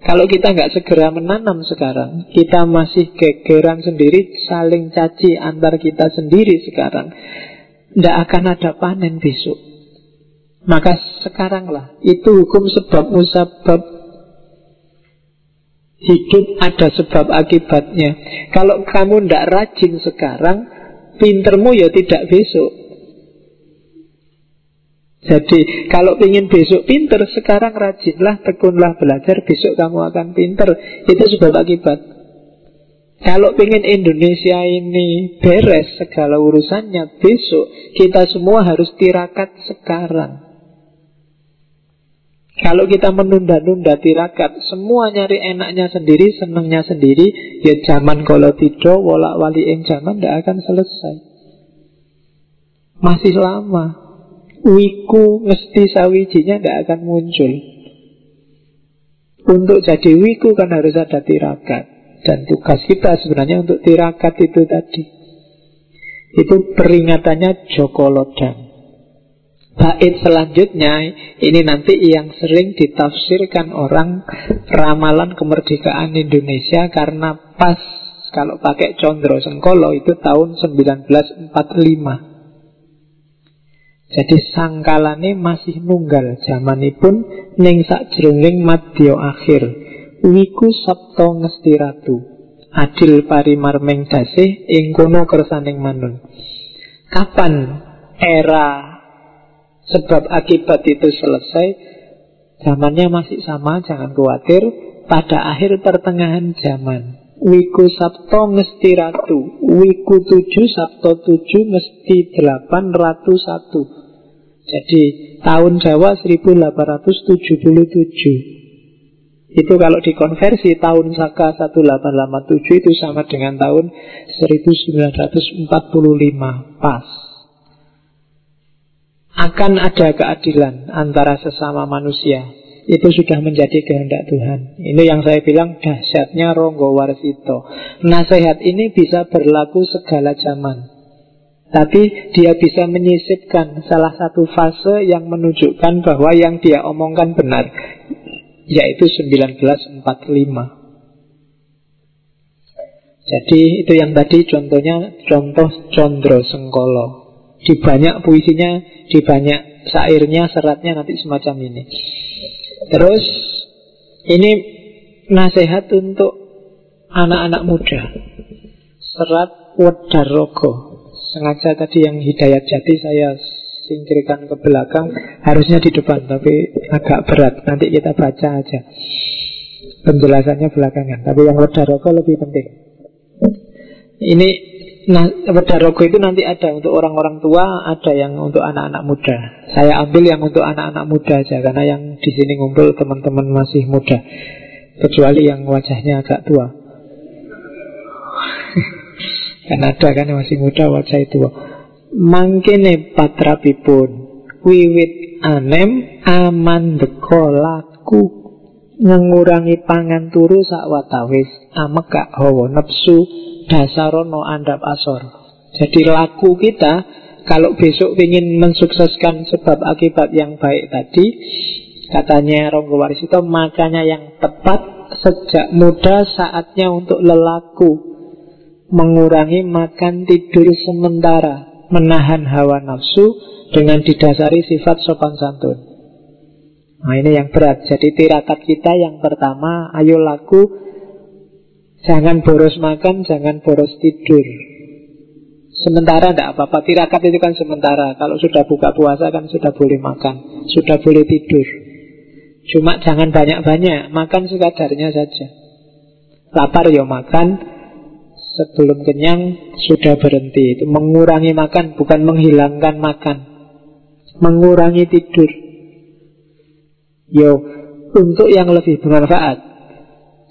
Kalau 0.03 0.27
kita 0.27 0.51
nggak 0.51 0.75
segera 0.75 1.15
menanam 1.15 1.63
sekarang 1.63 2.27
Kita 2.35 2.67
masih 2.67 3.15
gegeran 3.15 3.79
sendiri, 3.79 4.35
saling 4.51 4.91
caci 4.91 5.39
antar 5.39 5.79
kita 5.79 6.11
sendiri 6.11 6.59
sekarang 6.67 7.07
Tidak 7.95 8.15
akan 8.27 8.43
ada 8.51 8.75
panen 8.75 9.23
besok. 9.23 9.55
Maka 10.67 10.99
sekaranglah 11.23 11.95
Itu 12.03 12.35
hukum 12.43 12.67
sebab 12.67 13.15
musabab 13.15 13.81
Hidup 16.03 16.59
ada 16.59 16.91
sebab 16.91 17.31
akibatnya. 17.31 18.11
Kalau 18.51 18.83
kamu 18.83 19.23
tidak 19.23 19.47
rajin 19.55 20.03
sekarang 20.03 20.57
Pintermu 21.15 21.71
ya 21.71 21.87
tidak 21.87 22.27
besok 22.27 22.82
Jadi 25.23 25.87
kalau 25.87 26.19
ingin 26.19 26.51
besok 26.51 26.83
pinter 26.83 27.23
Sekarang 27.31 27.71
rajinlah, 27.71 28.43
tekunlah 28.43 28.99
belajar 28.99 29.39
Besok 29.47 29.79
kamu 29.79 30.11
akan 30.11 30.27
pinter 30.35 30.69
Itu 31.07 31.23
sebab 31.37 31.63
akibat 31.63 31.99
Kalau 33.23 33.55
ingin 33.55 33.87
Indonesia 33.87 34.59
ini 34.67 35.39
beres 35.39 35.95
segala 35.95 36.43
urusannya 36.43 37.23
Besok 37.23 37.65
kita 37.95 38.27
semua 38.27 38.67
harus 38.67 38.91
tirakat 38.99 39.55
sekarang 39.63 40.43
kalau 42.53 42.85
kita 42.85 43.09
menunda-nunda 43.09 43.97
tirakat, 43.97 44.61
semua 44.69 45.09
nyari 45.09 45.41
enaknya 45.41 45.89
sendiri, 45.89 46.37
senangnya 46.37 46.85
sendiri, 46.85 47.59
ya 47.65 47.81
zaman 47.81 48.21
kalau 48.29 48.53
tidak, 48.53 48.93
wolak 49.01 49.41
wali 49.41 49.73
yang 49.73 49.81
zaman 49.81 50.21
tidak 50.21 50.45
akan 50.45 50.57
selesai. 50.61 51.15
Masih 53.01 53.33
lama. 53.35 54.02
Wiku 54.63 55.43
mesti 55.43 55.91
sawijinya 55.91 56.63
tidak 56.63 56.77
akan 56.87 56.99
muncul. 57.03 57.51
Untuk 59.43 59.83
jadi 59.83 60.11
wiku 60.15 60.55
kan 60.55 60.71
harus 60.71 60.95
ada 60.95 61.19
tirakat. 61.19 61.83
Dan 62.23 62.47
tugas 62.47 62.79
kita 62.87 63.19
sebenarnya 63.19 63.67
untuk 63.67 63.83
tirakat 63.83 64.39
itu 64.39 64.63
tadi. 64.63 65.03
Itu 66.39 66.71
peringatannya 66.79 67.67
Joko 67.75 68.07
Lodang. 68.07 68.71
Bait 69.73 70.21
selanjutnya 70.23 71.01
ini 71.41 71.59
nanti 71.65 71.97
yang 71.99 72.31
sering 72.37 72.77
ditafsirkan 72.77 73.73
orang 73.73 74.23
ramalan 74.69 75.33
kemerdekaan 75.35 76.15
Indonesia 76.15 76.87
karena 76.93 77.57
pas 77.57 77.81
kalau 78.31 78.61
pakai 78.61 78.95
Condro 79.01 79.41
Sengkolo 79.43 79.91
itu 79.97 80.15
tahun 80.17 80.55
1945. 80.61 82.32
Jadi 84.13 84.37
sangkalane 84.53 85.33
masih 85.33 85.81
nunggal 85.81 86.37
zamanipun 86.45 87.25
ning 87.57 87.81
sakjroning 87.81 88.61
madya 88.61 89.17
akhir. 89.17 89.61
Wiku 90.21 90.69
Sabto 90.85 91.41
Ngestiratu. 91.41 92.15
Adil 92.73 93.25
parimar 93.25 93.81
mengdasih 93.81 94.69
ing 94.69 94.93
kono 94.93 95.25
kersaning 95.25 95.81
manun. 95.81 96.21
Kapan 97.09 97.81
era 98.17 98.93
sebab 99.89 100.31
akibat 100.31 100.81
itu 100.87 101.11
selesai 101.11 101.67
Zamannya 102.63 103.11
masih 103.11 103.43
sama, 103.43 103.83
jangan 103.83 104.15
khawatir 104.15 104.63
Pada 105.11 105.51
akhir 105.51 105.83
pertengahan 105.83 106.55
zaman 106.55 107.19
Wiku 107.43 107.91
Sabto 107.91 108.55
ngesti 108.55 108.95
ratu 108.95 109.59
Wiku 109.67 110.23
tujuh 110.23 110.65
Sabto 110.71 111.19
tujuh 111.19 111.63
mesti 111.67 112.31
delapan 112.39 112.95
ratu 112.95 113.35
satu 113.35 114.02
Jadi 114.63 115.35
tahun 115.43 115.83
Jawa 115.83 116.15
1877 116.23 117.11
Itu 119.53 119.77
kalau 119.77 120.01
dikonversi 120.01 120.79
tahun 120.79 121.13
Saka 121.13 121.53
1887 121.59 122.79
itu 122.81 122.91
sama 122.97 123.21
dengan 123.27 123.59
tahun 123.59 123.91
1945 123.91 125.67
Pas 126.79 127.23
akan 129.33 129.81
ada 129.81 130.13
keadilan 130.13 130.93
antara 130.93 131.41
sesama 131.41 131.89
manusia. 131.89 132.53
Itu 132.83 133.09
sudah 133.15 133.39
menjadi 133.39 133.79
kehendak 133.81 134.27
Tuhan. 134.27 134.77
Ini 134.77 135.03
yang 135.07 135.23
saya 135.23 135.39
bilang 135.39 135.79
dahsyatnya 135.79 136.51
Ronggo 136.51 136.91
Warsito. 136.93 137.65
Nasihat 138.03 138.59
ini 138.59 138.91
bisa 138.91 139.23
berlaku 139.25 139.87
segala 139.87 140.35
zaman. 140.35 140.92
Tapi 141.73 142.29
dia 142.37 142.53
bisa 142.53 142.85
menyisipkan 142.85 143.81
salah 143.89 144.13
satu 144.13 144.45
fase 144.45 145.09
yang 145.09 145.25
menunjukkan 145.25 146.05
bahwa 146.05 146.29
yang 146.37 146.61
dia 146.61 146.85
omongkan 146.85 147.33
benar. 147.33 147.65
Yaitu 148.69 149.09
1945. 149.09 150.05
Jadi 153.23 153.61
itu 153.81 153.93
yang 153.97 154.13
tadi 154.13 154.45
contohnya 154.45 155.17
contoh 155.25 155.89
Condro 155.89 156.45
Sengkolo. 156.45 157.07
Di 157.57 157.81
banyak 157.81 158.21
puisinya, 158.21 158.77
di 159.09 159.19
banyak 159.25 159.89
syairnya, 159.89 160.53
seratnya 160.53 161.01
nanti 161.01 161.17
semacam 161.17 161.55
ini. 161.57 161.83
Terus 162.93 163.23
ini 164.29 164.51
nasihat 165.33 165.89
untuk 165.89 166.37
anak-anak 167.09 167.65
muda. 167.65 168.01
Serat 169.01 169.51
Wedarogo. 169.81 170.92
Sengaja 171.33 171.73
tadi 171.73 172.05
yang 172.05 172.21
hidayat 172.21 172.61
jati 172.61 172.93
saya 173.01 173.33
singkirkan 173.89 174.45
ke 174.45 174.53
belakang 174.61 175.09
Harusnya 175.41 175.81
di 175.81 175.89
depan 175.89 176.29
tapi 176.29 176.69
agak 176.93 177.25
berat 177.25 177.65
Nanti 177.65 177.89
kita 177.89 178.13
baca 178.13 178.61
aja 178.61 178.79
Penjelasannya 180.05 180.69
belakangan 180.69 181.25
Tapi 181.25 181.41
yang 181.41 181.57
Wedarogo 181.57 182.09
lebih 182.13 182.37
penting 182.37 182.67
Ini 184.21 184.49
Nah, 185.03 185.27
Wedarogo 185.51 185.99
itu 186.07 186.15
nanti 186.15 186.47
ada 186.47 186.71
untuk 186.71 186.95
orang-orang 186.95 187.43
tua, 187.43 187.83
ada 187.91 188.15
yang 188.15 188.39
untuk 188.39 188.63
anak-anak 188.63 189.03
muda. 189.03 189.35
Saya 189.75 189.99
ambil 189.99 190.23
yang 190.23 190.39
untuk 190.39 190.63
anak-anak 190.63 191.11
muda 191.11 191.43
aja, 191.43 191.59
karena 191.59 191.83
yang 191.83 192.15
di 192.23 192.31
sini 192.31 192.55
ngumpul 192.55 192.95
teman-teman 192.95 193.51
masih 193.51 193.83
muda, 193.83 194.23
kecuali 195.03 195.51
yang 195.51 195.67
wajahnya 195.67 196.23
agak 196.23 196.47
tua. 196.47 196.71
karena 199.63 199.95
ada 199.95 200.09
kan 200.11 200.27
yang 200.27 200.39
masih 200.43 200.59
muda 200.59 200.91
wajah 200.91 201.19
itu. 201.23 201.39
Mangkene 202.13 203.15
patrapipun 203.15 204.09
wiwit 204.61 205.43
anem 205.43 206.21
aman 206.23 206.99
dekolaku 206.99 208.43
mengurangi 209.01 209.81
pangan 209.83 210.29
turu 210.29 210.61
sak 210.61 210.85
watawis 210.87 211.49
amekak 211.73 212.29
hawa 212.37 212.69
nepsu 212.69 213.25
dasarono 213.67 214.45
andap 214.45 214.79
asor. 214.83 215.21
Jadi 215.73 216.05
laku 216.05 216.53
kita 216.59 216.93
kalau 217.43 217.75
besok 217.75 218.15
ingin 218.15 218.55
mensukseskan 218.55 219.43
sebab 219.51 219.83
akibat 219.83 220.31
yang 220.31 220.55
baik 220.55 220.87
tadi, 220.87 221.25
katanya 222.07 222.71
Ronggo 222.71 222.95
Warisito, 222.95 223.43
makanya 223.43 223.99
yang 224.07 224.39
tepat 224.39 225.11
sejak 225.19 225.75
muda 225.75 226.23
saatnya 226.23 226.87
untuk 226.87 227.19
lelaku 227.19 228.12
mengurangi 228.93 229.65
makan 229.65 230.29
tidur 230.29 230.69
sementara, 230.85 231.89
menahan 231.89 232.45
hawa 232.45 232.77
nafsu 232.77 233.25
dengan 233.73 234.05
didasari 234.05 234.61
sifat 234.61 235.01
sopan 235.01 235.33
santun. 235.33 235.77
Nah 237.03 237.19
ini 237.19 237.35
yang 237.35 237.49
berat. 237.49 237.83
Jadi 237.89 238.13
tirakat 238.15 238.63
kita 238.63 238.93
yang 238.95 239.17
pertama, 239.19 239.91
ayo 239.97 240.21
laku, 240.21 240.61
jangan 242.05 242.45
boros 242.45 242.77
makan, 242.77 243.25
jangan 243.25 243.59
boros 243.65 243.97
tidur. 243.97 244.45
Sementara 245.73 246.31
tidak 246.31 246.53
apa-apa, 246.53 246.85
tirakat 246.85 247.27
itu 247.27 247.41
kan 247.41 247.57
sementara. 247.57 248.13
Kalau 248.15 248.37
sudah 248.37 248.63
buka 248.69 248.93
puasa 248.93 249.33
kan 249.33 249.49
sudah 249.49 249.73
boleh 249.73 249.99
makan, 249.99 250.69
sudah 250.69 251.01
boleh 251.01 251.25
tidur. 251.25 251.65
Cuma 252.71 253.01
jangan 253.03 253.33
banyak-banyak, 253.33 254.13
makan 254.13 254.47
sekadarnya 254.47 255.11
saja. 255.11 255.47
Lapar 256.53 256.87
ya 256.87 257.03
makan, 257.03 257.72
sebelum 258.53 259.01
kenyang 259.01 259.73
sudah 259.89 260.17
berhenti. 260.17 260.79
Itu 260.79 260.85
mengurangi 260.89 261.51
makan, 261.51 261.97
bukan 261.97 262.19
menghilangkan 262.23 262.95
makan. 263.01 263.37
Mengurangi 264.41 265.05
tidur. 265.09 265.49
Yo, 267.33 267.51
untuk 268.13 268.49
yang 268.49 268.69
lebih 268.69 269.01
bermanfaat. 269.01 269.73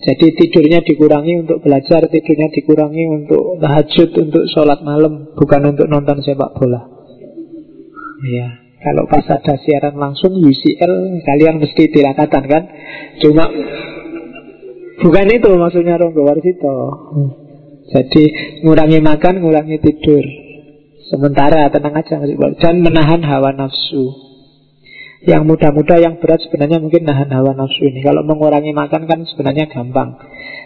Jadi 0.02 0.34
tidurnya 0.34 0.82
dikurangi 0.82 1.46
untuk 1.46 1.62
belajar, 1.62 2.02
tidurnya 2.10 2.50
dikurangi 2.50 3.22
untuk 3.22 3.62
tahajud, 3.62 4.10
untuk 4.18 4.44
sholat 4.50 4.82
malam, 4.82 5.30
bukan 5.38 5.70
untuk 5.70 5.86
nonton 5.86 6.18
sepak 6.26 6.58
bola. 6.58 6.90
Ya, 8.26 8.50
kalau 8.82 9.06
pas 9.06 9.22
ada 9.30 9.54
siaran 9.62 9.94
langsung 9.94 10.34
UCL, 10.42 11.22
kalian 11.22 11.62
mesti 11.62 11.86
tirakatan 11.86 12.42
kan? 12.50 12.62
Cuma 13.22 13.46
bukan 15.06 15.26
itu 15.30 15.50
maksudnya 15.54 16.02
Ronggo 16.02 16.26
Warsito. 16.26 16.74
Jadi 17.92 18.24
ngurangi 18.64 18.98
makan, 19.04 19.44
ngurangi 19.44 19.76
tidur. 19.84 20.24
Sementara 21.12 21.68
tenang 21.68 21.92
aja 21.92 22.24
dan 22.56 22.74
menahan 22.80 23.20
hawa 23.20 23.52
nafsu. 23.52 24.32
Yang 25.22 25.42
muda-muda, 25.46 26.02
yang 26.02 26.18
berat 26.18 26.42
sebenarnya 26.42 26.82
mungkin 26.82 27.06
nahan 27.06 27.30
hawa 27.30 27.54
nafsu 27.54 27.84
ini. 27.84 28.02
Kalau 28.02 28.26
mengurangi 28.26 28.74
makan 28.74 29.06
kan 29.06 29.22
sebenarnya 29.22 29.70
gampang. 29.70 30.18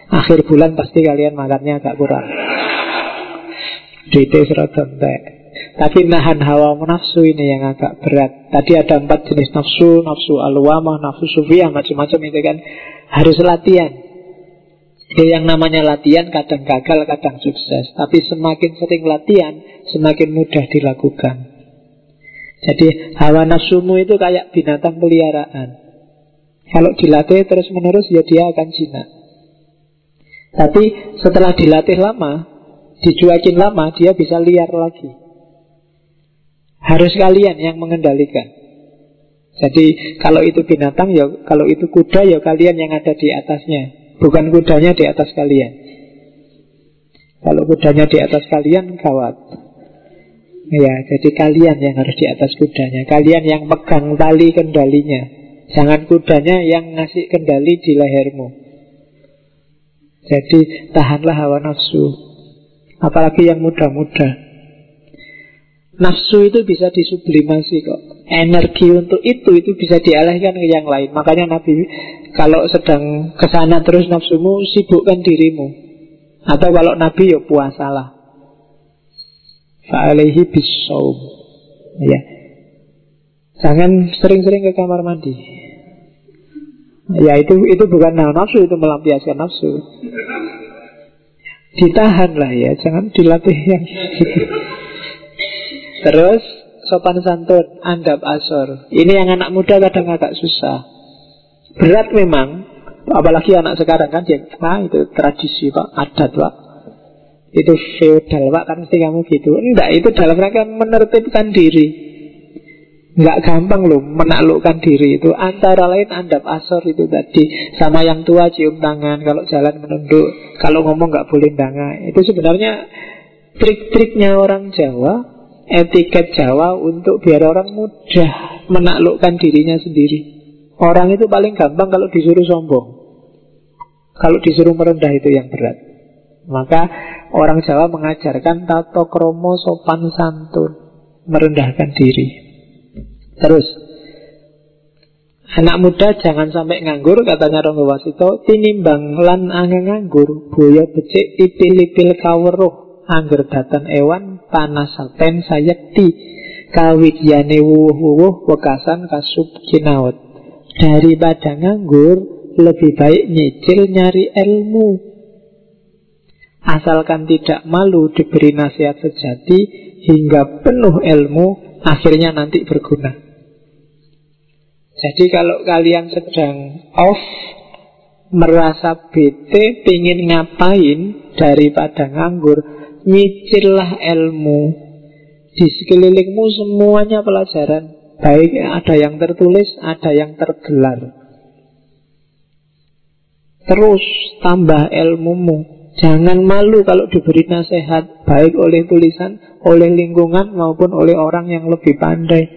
Akhir 0.09 0.47
bulan 0.49 0.79
pasti 0.79 1.05
kalian 1.05 1.37
makannya 1.37 1.83
agak 1.83 1.99
kurang. 1.99 2.25
Dite 4.07 4.47
Tapi 5.77 5.99
nahan 6.09 6.41
hawa 6.41 6.73
nafsu 6.79 7.21
ini 7.27 7.53
yang 7.53 7.75
agak 7.75 8.01
berat. 8.01 8.55
Tadi 8.55 8.73
ada 8.81 8.97
empat 9.03 9.29
jenis 9.29 9.51
nafsu, 9.53 10.01
nafsu 10.01 10.41
alwamah, 10.41 11.03
nafsu 11.05 11.27
sufiyah, 11.27 11.69
macam-macam 11.69 12.21
itu 12.23 12.39
kan 12.41 12.57
harus 13.13 13.37
latihan. 13.43 14.06
Ya, 15.17 15.25
yang 15.41 15.49
namanya 15.49 15.81
latihan 15.81 16.29
kadang 16.29 16.69
gagal, 16.69 17.09
kadang 17.09 17.41
sukses. 17.41 17.89
Tapi 17.97 18.21
semakin 18.29 18.73
sering 18.77 19.03
latihan, 19.09 19.55
semakin 19.89 20.29
mudah 20.29 20.65
dilakukan. 20.69 21.57
Jadi 22.67 23.17
hawa 23.17 23.49
nafsumu 23.49 23.97
itu 23.97 24.21
kayak 24.21 24.53
binatang 24.53 25.01
peliharaan. 25.01 25.81
Kalau 26.69 26.93
dilatih 26.99 27.49
terus 27.49 27.69
menerus 27.73 28.11
ya 28.13 28.21
dia 28.27 28.45
akan 28.45 28.69
jinak. 28.69 29.07
Tapi 30.57 30.85
setelah 31.21 31.53
dilatih 31.57 31.97
lama, 32.01 32.33
dicuekin 33.01 33.57
lama, 33.57 33.93
dia 33.97 34.13
bisa 34.13 34.41
liar 34.41 34.69
lagi. 34.69 35.15
Harus 36.81 37.13
kalian 37.17 37.57
yang 37.57 37.77
mengendalikan. 37.81 38.53
Jadi 39.57 40.19
kalau 40.21 40.45
itu 40.45 40.61
binatang 40.69 41.13
ya, 41.17 41.25
kalau 41.49 41.65
itu 41.65 41.89
kuda 41.89 42.29
ya 42.29 42.39
kalian 42.45 42.77
yang 42.77 42.93
ada 42.93 43.17
di 43.17 43.33
atasnya. 43.33 44.06
Bukan 44.17 44.49
kudanya 44.49 44.97
di 44.97 45.05
atas 45.05 45.29
kalian. 45.37 45.73
Kalau 47.45 47.63
kudanya 47.69 48.05
di 48.09 48.19
atas 48.19 48.45
kalian 48.49 48.97
Gawat. 48.97 49.37
Ya, 50.67 50.95
jadi 51.07 51.31
kalian 51.31 51.79
yang 51.79 51.95
harus 51.95 52.17
di 52.19 52.27
atas 52.27 52.51
kudanya. 52.59 53.07
Kalian 53.07 53.45
yang 53.47 53.63
pegang 53.71 54.19
tali 54.19 54.51
kendalinya. 54.51 55.23
Jangan 55.71 56.11
kudanya 56.11 56.63
yang 56.63 56.95
ngasih 56.99 57.31
kendali 57.31 57.79
di 57.79 57.93
lehermu. 57.95 58.49
Jadi 60.27 60.91
tahanlah 60.91 61.37
hawa 61.39 61.63
nafsu. 61.63 62.05
Apalagi 62.99 63.47
yang 63.47 63.63
muda-muda 63.63 64.46
Nafsu 65.97 66.45
itu 66.45 66.61
bisa 66.69 66.93
disublimasi 66.93 67.77
kok. 67.81 68.01
Energi 68.29 68.93
untuk 68.93 69.21
itu 69.25 69.49
Itu 69.57 69.73
bisa 69.81 69.97
dialihkan 69.97 70.53
ke 70.53 70.67
yang 70.69 70.85
lain. 70.85 71.09
Makanya 71.17 71.57
Nabi 71.57 71.73
kalau 72.37 72.69
sedang 72.69 73.33
ke 73.33 73.49
sana 73.49 73.81
terus 73.81 74.05
nafsumu 74.13 74.61
Sibukkan 74.77 75.25
dirimu. 75.25 75.69
Atau 76.45 76.69
kalau 76.77 77.01
Nabi 77.01 77.33
ya 77.33 77.41
puasalah. 77.41 78.13
Fa'alaihi 79.89 80.43
bisawm 80.51 81.17
Ya. 81.97 82.21
Jangan 83.65 84.13
sering-sering 84.21 84.69
ke 84.69 84.77
kamar 84.77 85.01
mandi. 85.01 85.33
Ya 87.25 87.41
itu 87.41 87.57
itu 87.73 87.85
bukan 87.89 88.21
nafsu 88.21 88.69
Itu 88.69 88.77
melampiaskan 88.77 89.41
nafsu. 89.41 89.81
Ditahan 91.77 92.37
lah 92.37 92.53
ya 92.53 92.73
Jangan 92.81 93.13
dilatih 93.13 93.59
yang 93.69 93.85
Terus 96.07 96.43
sopan 96.87 97.19
santun, 97.19 97.83
andap 97.83 98.23
asor. 98.23 98.87
Ini 98.95 99.11
yang 99.11 99.29
anak 99.35 99.51
muda 99.51 99.83
kadang 99.83 100.07
agak 100.07 100.39
susah. 100.39 100.87
Berat 101.83 102.15
memang, 102.15 102.63
apalagi 103.11 103.59
anak 103.59 103.75
sekarang 103.75 104.15
kan 104.15 104.23
dia, 104.23 104.47
nah 104.63 104.87
itu 104.87 105.11
tradisi 105.11 105.75
pak, 105.75 105.87
adat 105.99 106.31
pak. 106.31 106.55
Itu 107.51 107.75
feodal 107.99 108.55
pak, 108.55 108.65
kan 108.71 108.77
mesti 108.87 108.97
kamu 109.03 109.27
gitu. 109.27 109.51
Enggak, 109.59 109.89
itu 109.99 110.09
dalam 110.15 110.39
rangka 110.39 110.63
menertibkan 110.63 111.51
diri. 111.51 111.87
Enggak 113.17 113.49
gampang 113.49 113.89
loh 113.89 114.05
menaklukkan 114.05 114.77
diri 114.85 115.17
itu 115.17 115.33
Antara 115.33 115.89
lain 115.89 116.13
andap 116.13 116.45
asor 116.45 116.85
itu 116.85 117.09
tadi 117.09 117.73
Sama 117.81 118.05
yang 118.05 118.29
tua 118.29 118.53
cium 118.53 118.77
tangan 118.77 119.25
Kalau 119.25 119.49
jalan 119.49 119.81
menunduk 119.81 120.29
Kalau 120.61 120.85
ngomong 120.85 121.09
nggak 121.09 121.25
boleh 121.33 121.49
danga 121.57 121.97
Itu 122.13 122.21
sebenarnya 122.29 122.85
trik-triknya 123.57 124.37
orang 124.37 124.69
Jawa 124.69 125.36
etiket 125.67 126.33
Jawa 126.35 126.79
untuk 126.79 127.23
biar 127.23 127.43
orang 127.43 127.75
mudah 127.75 128.31
menaklukkan 128.71 129.39
dirinya 129.39 129.77
sendiri. 129.83 130.39
Orang 130.77 131.11
itu 131.11 131.27
paling 131.27 131.57
gampang 131.57 131.89
kalau 131.89 132.07
disuruh 132.13 132.45
sombong. 132.45 132.87
Kalau 134.17 134.39
disuruh 134.41 134.73
merendah 134.73 135.13
itu 135.13 135.29
yang 135.29 135.49
berat. 135.53 135.77
Maka 136.47 136.89
orang 137.35 137.61
Jawa 137.67 137.91
mengajarkan 137.91 138.71
tato 138.71 139.11
kromo 139.11 139.59
sopan 139.59 140.15
santun, 140.15 140.73
merendahkan 141.27 141.91
diri. 141.91 142.27
Terus, 143.37 143.67
anak 145.59 145.77
muda 145.83 146.17
jangan 146.23 146.55
sampai 146.55 146.87
nganggur, 146.87 147.27
katanya 147.27 147.67
Ronggo 147.67 147.91
Wasito, 147.91 148.47
tinimbang 148.47 149.19
lan 149.19 149.51
angin 149.51 149.91
nganggur, 149.91 150.55
boya 150.55 150.87
becik 150.87 151.35
ipil-ipil 151.35 152.15
kaweruh, 152.23 152.86
Angger 153.07 153.47
datan 153.47 153.87
ewan 153.87 154.43
panasaten 154.51 155.47
sayekti 155.47 156.07
kawidyane 156.75 157.63
wuwuh-wuwuh 157.63 158.51
wekasan 158.51 159.07
kasub 159.07 159.49
kinaut. 159.71 160.19
Daripada 160.77 161.57
nganggur 161.57 162.37
lebih 162.59 162.93
baik 162.99 163.25
nyicil 163.31 163.89
nyari 163.89 164.29
ilmu. 164.35 164.89
Asalkan 166.67 167.31
tidak 167.31 167.63
malu 167.63 168.11
diberi 168.11 168.51
nasihat 168.51 168.99
sejati 168.99 169.61
hingga 170.03 170.67
penuh 170.67 170.99
ilmu 171.01 171.81
akhirnya 171.87 172.35
nanti 172.35 172.67
berguna. 172.67 173.15
Jadi 174.97 175.25
kalau 175.31 175.63
kalian 175.63 176.11
sedang 176.11 176.57
off 176.97 177.23
merasa 178.33 179.13
bete, 179.13 179.87
pingin 179.87 180.27
ngapain 180.27 181.31
daripada 181.39 182.11
nganggur, 182.11 182.59
Nyicillah 183.07 184.03
ilmu. 184.03 184.61
Di 185.55 185.67
sekelilingmu 185.71 186.45
semuanya 186.51 187.23
pelajaran. 187.23 187.95
Baik 188.19 188.51
ada 188.57 188.95
yang 188.97 189.21
tertulis 189.23 189.69
Ada 189.79 190.11
yang 190.11 190.35
tergelar. 190.35 191.15
Terus 193.63 194.03
tambah 194.43 194.91
ilmumu. 194.91 195.91
Jangan 195.97 196.45
malu 196.45 196.85
kalau 196.85 197.09
diberi 197.09 197.49
nasihat 197.49 198.29
Baik 198.29 198.53
oleh 198.53 198.85
tulisan 198.85 199.41
Oleh 199.65 199.89
lingkungan 199.89 200.53
maupun 200.53 200.93
oleh 200.93 201.17
orang 201.17 201.49
yang 201.49 201.71
lebih 201.71 201.97
pandai. 201.97 202.51